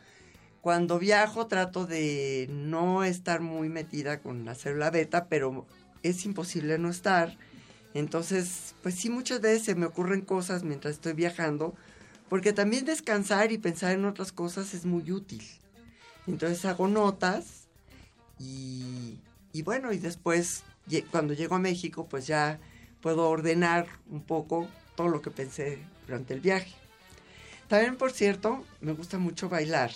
Cuando 0.60 0.98
viajo 0.98 1.46
trato 1.46 1.86
de 1.86 2.46
no 2.50 3.04
estar 3.04 3.40
muy 3.40 3.68
metida 3.68 4.20
con 4.20 4.44
la 4.44 4.54
célula 4.54 4.90
beta, 4.90 5.26
pero 5.28 5.66
es 6.02 6.24
imposible 6.24 6.78
no 6.78 6.90
estar. 6.90 7.36
Entonces, 7.94 8.74
pues 8.82 8.94
sí, 8.94 9.08
muchas 9.10 9.40
veces 9.40 9.64
se 9.64 9.74
me 9.74 9.86
ocurren 9.86 10.20
cosas 10.20 10.62
mientras 10.62 10.94
estoy 10.94 11.14
viajando, 11.14 11.74
porque 12.28 12.52
también 12.52 12.84
descansar 12.84 13.52
y 13.52 13.58
pensar 13.58 13.92
en 13.92 14.04
otras 14.04 14.32
cosas 14.32 14.74
es 14.74 14.84
muy 14.84 15.10
útil. 15.10 15.42
Entonces 16.26 16.64
hago 16.64 16.88
notas 16.88 17.68
y, 18.38 19.18
y 19.52 19.62
bueno, 19.62 19.92
y 19.92 19.98
después 19.98 20.62
cuando 21.10 21.34
llego 21.34 21.54
a 21.54 21.60
México, 21.60 22.06
pues 22.08 22.26
ya 22.26 22.58
puedo 23.00 23.28
ordenar 23.28 23.86
un 24.10 24.22
poco 24.22 24.68
todo 24.96 25.08
lo 25.08 25.22
que 25.22 25.30
pensé 25.30 25.78
durante 26.06 26.34
el 26.34 26.40
viaje. 26.40 26.74
También, 27.68 27.96
por 27.96 28.12
cierto, 28.12 28.64
me 28.80 28.92
gusta 28.92 29.18
mucho 29.18 29.48
bailar. 29.48 29.92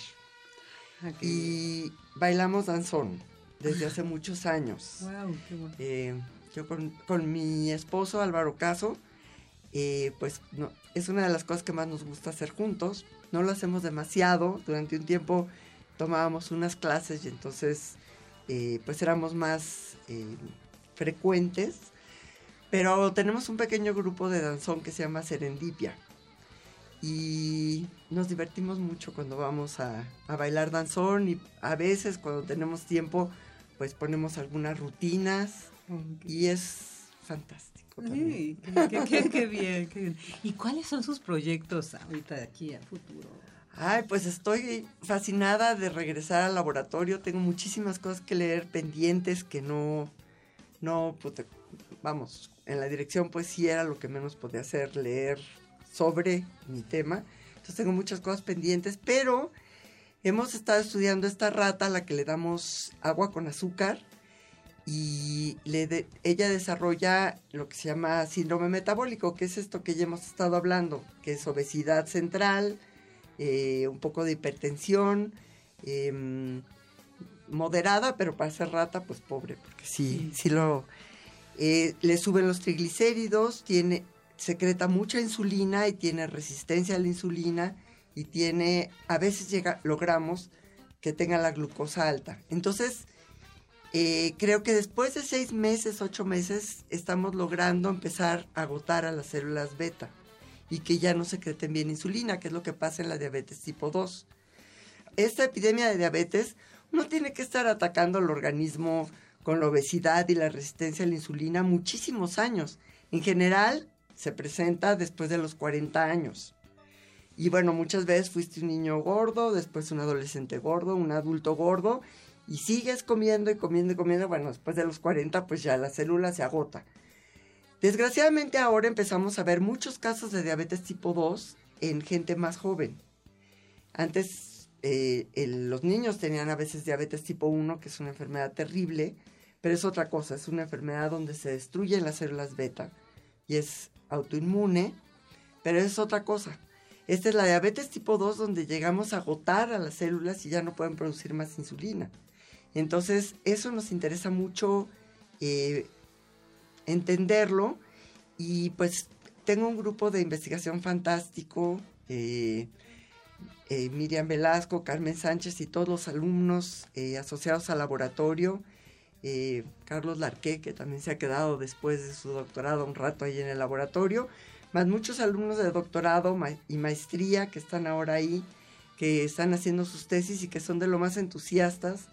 Y 1.20 1.92
bailamos 2.16 2.66
danzón 2.66 3.20
desde 3.60 3.86
hace 3.86 4.02
muchos 4.02 4.46
años. 4.46 4.98
Wow, 5.00 5.36
qué 5.48 5.54
bueno. 5.54 5.74
Eh, 5.78 6.20
yo 6.54 6.68
con, 6.68 6.90
con 7.06 7.32
mi 7.32 7.70
esposo 7.72 8.20
Álvaro 8.20 8.56
Caso, 8.56 8.96
eh, 9.72 10.12
pues 10.18 10.40
no, 10.52 10.70
es 10.94 11.08
una 11.08 11.26
de 11.26 11.32
las 11.32 11.44
cosas 11.44 11.62
que 11.62 11.72
más 11.72 11.88
nos 11.88 12.04
gusta 12.04 12.30
hacer 12.30 12.50
juntos. 12.50 13.04
No 13.32 13.42
lo 13.42 13.50
hacemos 13.50 13.82
demasiado. 13.82 14.60
Durante 14.66 14.96
un 14.96 15.04
tiempo 15.04 15.48
tomábamos 15.96 16.50
unas 16.50 16.76
clases 16.76 17.24
y 17.24 17.28
entonces 17.28 17.94
eh, 18.48 18.80
pues 18.84 19.02
éramos 19.02 19.34
más 19.34 19.96
frecuentes. 20.94 21.76
Pero 22.70 23.12
tenemos 23.12 23.48
un 23.48 23.56
pequeño 23.56 23.94
grupo 23.94 24.28
de 24.28 24.40
danzón 24.40 24.80
que 24.80 24.90
se 24.90 25.04
llama 25.04 25.22
Serendipia. 25.22 25.96
Y 27.00 27.86
nos 28.14 28.28
divertimos 28.28 28.78
mucho 28.78 29.12
cuando 29.12 29.36
vamos 29.36 29.80
a, 29.80 30.04
a 30.28 30.36
bailar 30.36 30.70
danzón 30.70 31.28
y 31.28 31.40
a 31.60 31.74
veces 31.76 32.16
cuando 32.18 32.42
tenemos 32.42 32.82
tiempo 32.86 33.30
pues 33.78 33.92
ponemos 33.94 34.38
algunas 34.38 34.78
rutinas 34.78 35.66
y 36.26 36.46
es 36.46 37.08
fantástico. 37.22 38.02
Sí, 38.10 38.56
qué, 38.90 39.00
qué- 39.08 39.28
qué 39.28 39.46
bien, 39.46 39.88
qué 39.88 40.00
bien. 40.00 40.16
¿Y 40.42 40.52
cuáles 40.52 40.86
son 40.86 41.02
sus 41.02 41.18
proyectos 41.20 41.94
ahorita 41.94 42.36
de 42.36 42.42
aquí 42.42 42.74
a 42.74 42.80
futuro? 42.80 43.28
Ay, 43.76 44.04
pues 44.08 44.24
estoy 44.26 44.86
fascinada 45.02 45.74
de 45.74 45.88
regresar 45.88 46.42
al 46.42 46.54
laboratorio. 46.54 47.20
Tengo 47.20 47.40
muchísimas 47.40 47.98
cosas 47.98 48.20
que 48.20 48.34
leer 48.36 48.66
pendientes 48.66 49.42
que 49.42 49.60
no, 49.62 50.08
no, 50.80 51.16
pues, 51.20 51.34
vamos, 52.02 52.50
en 52.66 52.78
la 52.78 52.86
dirección 52.88 53.30
pues 53.30 53.46
sí 53.48 53.68
era 53.68 53.82
lo 53.84 53.98
que 53.98 54.06
menos 54.08 54.36
podía 54.36 54.60
hacer, 54.60 54.94
leer 54.96 55.38
sobre 55.92 56.44
mi 56.68 56.82
tema. 56.82 57.24
Entonces 57.64 57.76
tengo 57.76 57.92
muchas 57.92 58.20
cosas 58.20 58.42
pendientes, 58.42 58.98
pero 59.02 59.50
hemos 60.22 60.54
estado 60.54 60.82
estudiando 60.82 61.26
esta 61.26 61.48
rata 61.48 61.86
a 61.86 61.88
la 61.88 62.04
que 62.04 62.12
le 62.12 62.26
damos 62.26 62.92
agua 63.00 63.32
con 63.32 63.48
azúcar 63.48 63.98
y 64.84 65.56
le 65.64 65.86
de- 65.86 66.06
ella 66.24 66.50
desarrolla 66.50 67.40
lo 67.52 67.66
que 67.70 67.74
se 67.74 67.88
llama 67.88 68.26
síndrome 68.26 68.68
metabólico, 68.68 69.34
que 69.34 69.46
es 69.46 69.56
esto 69.56 69.82
que 69.82 69.94
ya 69.94 70.02
hemos 70.02 70.26
estado 70.26 70.56
hablando, 70.56 71.02
que 71.22 71.32
es 71.32 71.46
obesidad 71.46 72.04
central, 72.06 72.78
eh, 73.38 73.88
un 73.88 73.98
poco 73.98 74.24
de 74.24 74.32
hipertensión, 74.32 75.32
em, 75.86 76.60
moderada, 77.48 78.18
pero 78.18 78.36
para 78.36 78.50
ser 78.50 78.72
rata, 78.72 79.04
pues 79.04 79.22
pobre, 79.22 79.56
porque 79.56 79.86
sí, 79.86 80.30
sí 80.34 80.50
lo... 80.50 80.84
eh, 81.56 81.94
le 82.02 82.18
suben 82.18 82.46
los 82.46 82.60
triglicéridos, 82.60 83.64
tiene, 83.64 84.04
secreta 84.36 84.88
mucha 84.88 85.20
insulina 85.20 85.88
y 85.88 85.92
tiene 85.92 86.26
resistencia 86.26 86.96
a 86.96 86.98
la 86.98 87.08
insulina 87.08 87.76
y 88.14 88.24
tiene, 88.24 88.90
a 89.08 89.18
veces 89.18 89.50
llega, 89.50 89.80
logramos 89.82 90.50
que 91.00 91.12
tenga 91.12 91.38
la 91.38 91.52
glucosa 91.52 92.08
alta. 92.08 92.38
Entonces, 92.48 93.06
eh, 93.92 94.34
creo 94.38 94.62
que 94.62 94.72
después 94.72 95.14
de 95.14 95.22
seis 95.22 95.52
meses, 95.52 96.02
ocho 96.02 96.24
meses, 96.24 96.84
estamos 96.90 97.34
logrando 97.34 97.88
empezar 97.88 98.48
a 98.54 98.62
agotar 98.62 99.04
a 99.04 99.12
las 99.12 99.26
células 99.26 99.76
beta 99.76 100.10
y 100.70 100.80
que 100.80 100.98
ya 100.98 101.14
no 101.14 101.24
secreten 101.24 101.72
bien 101.72 101.90
insulina, 101.90 102.40
que 102.40 102.48
es 102.48 102.52
lo 102.54 102.62
que 102.62 102.72
pasa 102.72 103.02
en 103.02 103.08
la 103.08 103.18
diabetes 103.18 103.60
tipo 103.60 103.90
2. 103.90 104.26
Esta 105.16 105.44
epidemia 105.44 105.88
de 105.88 105.98
diabetes 105.98 106.56
no 106.90 107.06
tiene 107.06 107.32
que 107.32 107.42
estar 107.42 107.66
atacando 107.66 108.18
al 108.18 108.30
organismo 108.30 109.08
con 109.42 109.60
la 109.60 109.68
obesidad 109.68 110.28
y 110.28 110.34
la 110.34 110.48
resistencia 110.48 111.04
a 111.04 111.08
la 111.08 111.14
insulina 111.14 111.62
muchísimos 111.62 112.38
años. 112.38 112.78
En 113.12 113.22
general, 113.22 113.88
se 114.14 114.32
presenta 114.32 114.96
después 114.96 115.30
de 115.30 115.38
los 115.38 115.54
40 115.54 116.02
años. 116.04 116.54
Y 117.36 117.48
bueno, 117.48 117.72
muchas 117.72 118.06
veces 118.06 118.30
fuiste 118.30 118.60
un 118.60 118.68
niño 118.68 118.98
gordo, 119.00 119.52
después 119.52 119.90
un 119.90 120.00
adolescente 120.00 120.58
gordo, 120.58 120.94
un 120.94 121.10
adulto 121.10 121.56
gordo, 121.56 122.00
y 122.46 122.58
sigues 122.58 123.02
comiendo 123.02 123.50
y 123.50 123.56
comiendo 123.56 123.92
y 123.92 123.96
comiendo. 123.96 124.28
Bueno, 124.28 124.48
después 124.48 124.76
de 124.76 124.84
los 124.84 124.98
40, 124.98 125.46
pues 125.46 125.62
ya 125.62 125.76
la 125.76 125.90
célula 125.90 126.32
se 126.32 126.42
agota. 126.42 126.84
Desgraciadamente 127.80 128.58
ahora 128.58 128.88
empezamos 128.88 129.38
a 129.38 129.42
ver 129.42 129.60
muchos 129.60 129.98
casos 129.98 130.30
de 130.30 130.42
diabetes 130.42 130.82
tipo 130.82 131.12
2 131.12 131.56
en 131.80 132.00
gente 132.00 132.36
más 132.36 132.56
joven. 132.56 132.96
Antes 133.92 134.68
eh, 134.82 135.26
los 135.46 135.82
niños 135.82 136.18
tenían 136.18 136.50
a 136.50 136.56
veces 136.56 136.84
diabetes 136.84 137.24
tipo 137.24 137.46
1, 137.46 137.80
que 137.80 137.88
es 137.88 138.00
una 138.00 138.10
enfermedad 138.10 138.52
terrible, 138.52 139.16
pero 139.60 139.74
es 139.74 139.84
otra 139.84 140.08
cosa, 140.08 140.34
es 140.34 140.48
una 140.48 140.62
enfermedad 140.62 141.10
donde 141.10 141.34
se 141.34 141.50
destruyen 141.50 142.04
las 142.04 142.16
células 142.16 142.56
beta 142.56 142.90
y 143.46 143.56
es 143.56 143.90
autoinmune, 144.14 144.94
pero 145.62 145.78
es 145.78 145.98
otra 145.98 146.24
cosa. 146.24 146.58
Esta 147.06 147.28
es 147.28 147.34
la 147.34 147.44
diabetes 147.44 147.90
tipo 147.90 148.16
2 148.16 148.38
donde 148.38 148.66
llegamos 148.66 149.12
a 149.12 149.18
agotar 149.18 149.72
a 149.72 149.78
las 149.78 149.94
células 149.94 150.44
y 150.46 150.50
ya 150.50 150.62
no 150.62 150.74
pueden 150.74 150.96
producir 150.96 151.34
más 151.34 151.58
insulina. 151.58 152.10
Entonces, 152.74 153.36
eso 153.44 153.70
nos 153.70 153.92
interesa 153.92 154.30
mucho 154.30 154.88
eh, 155.40 155.86
entenderlo 156.86 157.78
y 158.38 158.70
pues 158.70 159.06
tengo 159.44 159.68
un 159.68 159.76
grupo 159.76 160.10
de 160.10 160.22
investigación 160.22 160.82
fantástico, 160.82 161.80
eh, 162.08 162.68
eh, 163.68 163.90
Miriam 163.90 164.26
Velasco, 164.26 164.82
Carmen 164.82 165.16
Sánchez 165.16 165.60
y 165.60 165.66
todos 165.66 165.88
los 165.88 166.08
alumnos 166.08 166.88
asociados 167.18 167.70
al 167.70 167.78
laboratorio, 167.78 168.62
eh, 169.26 169.64
Carlos 169.86 170.18
Larqué, 170.18 170.60
que 170.60 170.74
también 170.74 171.00
se 171.00 171.10
ha 171.10 171.18
quedado 171.18 171.56
después 171.56 172.06
de 172.06 172.12
su 172.12 172.28
doctorado 172.28 172.84
un 172.84 172.94
rato 172.94 173.24
ahí 173.24 173.40
en 173.40 173.48
el 173.48 173.58
laboratorio, 173.58 174.28
más 174.72 174.86
muchos 174.86 175.18
alumnos 175.18 175.56
de 175.56 175.70
doctorado 175.70 176.38
y 176.68 176.76
maestría 176.76 177.46
que 177.46 177.58
están 177.58 177.86
ahora 177.86 178.14
ahí, 178.14 178.44
que 178.98 179.24
están 179.24 179.54
haciendo 179.54 179.86
sus 179.86 180.08
tesis 180.08 180.42
y 180.42 180.48
que 180.48 180.60
son 180.60 180.78
de 180.78 180.88
lo 180.88 180.98
más 180.98 181.16
entusiastas. 181.16 182.08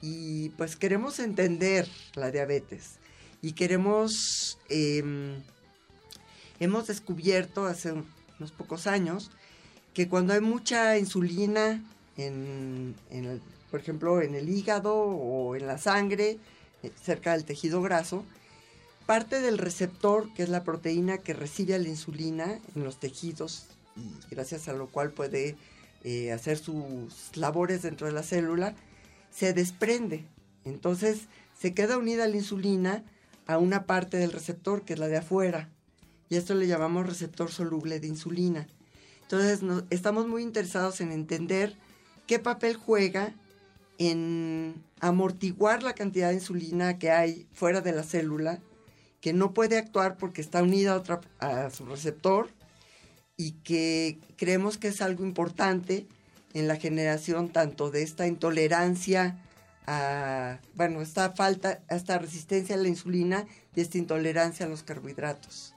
Y 0.00 0.48
pues 0.50 0.76
queremos 0.76 1.18
entender 1.18 1.86
la 2.14 2.30
diabetes 2.30 3.00
y 3.42 3.52
queremos 3.52 4.58
em, 4.68 5.42
hemos 6.58 6.86
descubierto 6.86 7.66
hace 7.66 7.92
unos 8.38 8.52
pocos 8.52 8.86
años 8.86 9.30
que 9.94 10.08
cuando 10.08 10.32
hay 10.32 10.40
mucha 10.40 10.98
insulina 10.98 11.82
en, 12.16 12.94
por 13.70 13.80
ejemplo, 13.80 14.20
en 14.22 14.34
el 14.34 14.48
hígado 14.48 14.94
o 14.94 15.56
en 15.56 15.66
la 15.66 15.78
sangre, 15.78 16.38
eh, 16.82 16.90
cerca 17.02 17.32
del 17.32 17.44
tejido 17.44 17.82
graso, 17.82 18.24
parte 19.06 19.40
del 19.40 19.58
receptor, 19.58 20.32
que 20.34 20.42
es 20.42 20.48
la 20.48 20.64
proteína 20.64 21.18
que 21.18 21.32
recibe 21.32 21.78
la 21.78 21.88
insulina 21.88 22.60
en 22.74 22.84
los 22.84 22.98
tejidos, 22.98 23.66
y 23.96 24.34
gracias 24.34 24.68
a 24.68 24.72
lo 24.72 24.88
cual 24.88 25.10
puede 25.10 25.56
eh, 26.04 26.32
hacer 26.32 26.58
sus 26.58 27.36
labores 27.36 27.82
dentro 27.82 28.06
de 28.06 28.12
la 28.12 28.22
célula, 28.22 28.74
se 29.30 29.52
desprende. 29.52 30.24
Entonces 30.64 31.22
se 31.58 31.72
queda 31.74 31.98
unida 31.98 32.24
a 32.24 32.28
la 32.28 32.36
insulina 32.36 33.04
a 33.46 33.58
una 33.58 33.86
parte 33.86 34.16
del 34.16 34.32
receptor, 34.32 34.82
que 34.82 34.94
es 34.94 34.98
la 34.98 35.08
de 35.08 35.16
afuera. 35.16 35.70
Y 36.28 36.36
esto 36.36 36.54
le 36.54 36.66
llamamos 36.66 37.06
receptor 37.06 37.50
soluble 37.50 38.00
de 38.00 38.08
insulina. 38.08 38.66
Entonces 39.22 39.60
estamos 39.90 40.26
muy 40.26 40.42
interesados 40.42 41.00
en 41.00 41.12
entender 41.12 41.76
qué 42.26 42.38
papel 42.38 42.76
juega 42.76 43.34
en 43.98 44.82
amortiguar 45.00 45.82
la 45.82 45.94
cantidad 45.94 46.28
de 46.28 46.34
insulina 46.34 46.98
que 46.98 47.10
hay 47.10 47.46
fuera 47.52 47.80
de 47.80 47.92
la 47.92 48.02
célula, 48.02 48.60
que 49.20 49.32
no 49.32 49.52
puede 49.52 49.78
actuar 49.78 50.16
porque 50.16 50.40
está 50.40 50.62
unida 50.62 50.92
a, 50.92 50.96
otra, 50.96 51.20
a 51.38 51.70
su 51.70 51.84
receptor 51.86 52.48
y 53.36 53.52
que 53.52 54.18
creemos 54.36 54.78
que 54.78 54.88
es 54.88 55.02
algo 55.02 55.24
importante 55.24 56.06
en 56.54 56.68
la 56.68 56.76
generación 56.76 57.50
tanto 57.50 57.90
de 57.90 58.02
esta 58.02 58.26
intolerancia 58.26 59.38
a, 59.86 60.58
bueno, 60.74 61.02
esta 61.02 61.32
falta, 61.32 61.80
esta 61.90 62.18
resistencia 62.18 62.74
a 62.74 62.78
la 62.78 62.88
insulina 62.88 63.46
y 63.74 63.80
esta 63.80 63.98
intolerancia 63.98 64.66
a 64.66 64.68
los 64.68 64.82
carbohidratos. 64.82 65.74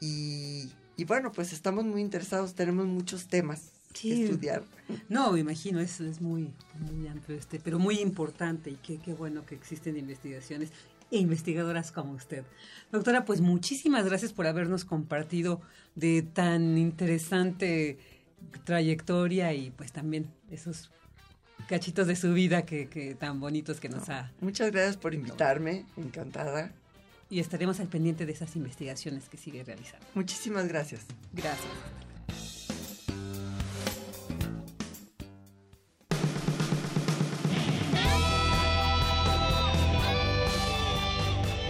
Y, 0.00 0.72
y 0.96 1.04
bueno, 1.04 1.30
pues 1.30 1.52
estamos 1.52 1.84
muy 1.84 2.00
interesados, 2.00 2.54
tenemos 2.54 2.86
muchos 2.86 3.28
temas 3.28 3.71
estudiar. 3.94 4.64
No, 5.08 5.32
me 5.32 5.40
imagino, 5.40 5.80
es, 5.80 6.00
es 6.00 6.20
muy, 6.20 6.52
muy 6.78 7.08
amplio 7.08 7.36
este, 7.36 7.60
pero 7.60 7.78
muy 7.78 8.00
importante 8.00 8.70
y 8.70 8.76
qué, 8.76 8.98
qué 8.98 9.14
bueno 9.14 9.44
que 9.46 9.54
existen 9.54 9.96
investigaciones 9.96 10.70
e 11.10 11.18
investigadoras 11.18 11.92
como 11.92 12.12
usted. 12.14 12.44
Doctora, 12.90 13.24
pues 13.24 13.40
muchísimas 13.40 14.04
gracias 14.06 14.32
por 14.32 14.46
habernos 14.46 14.84
compartido 14.84 15.60
de 15.94 16.22
tan 16.22 16.78
interesante 16.78 17.98
trayectoria 18.64 19.52
y 19.52 19.70
pues 19.70 19.92
también 19.92 20.32
esos 20.50 20.90
cachitos 21.68 22.06
de 22.06 22.16
su 22.16 22.32
vida 22.32 22.62
que, 22.62 23.16
tan 23.18 23.40
bonitos 23.40 23.80
que 23.80 23.88
nos 23.88 24.08
ha... 24.08 24.32
Muchas 24.40 24.72
gracias 24.72 24.96
por 24.96 25.14
invitarme, 25.14 25.86
encantada. 25.96 26.72
Y 27.30 27.40
estaremos 27.40 27.80
al 27.80 27.88
pendiente 27.88 28.26
de 28.26 28.32
esas 28.32 28.56
investigaciones 28.56 29.28
que 29.28 29.38
sigue 29.38 29.64
realizando. 29.64 30.06
Muchísimas 30.14 30.68
gracias. 30.68 31.06
Gracias. 31.32 32.11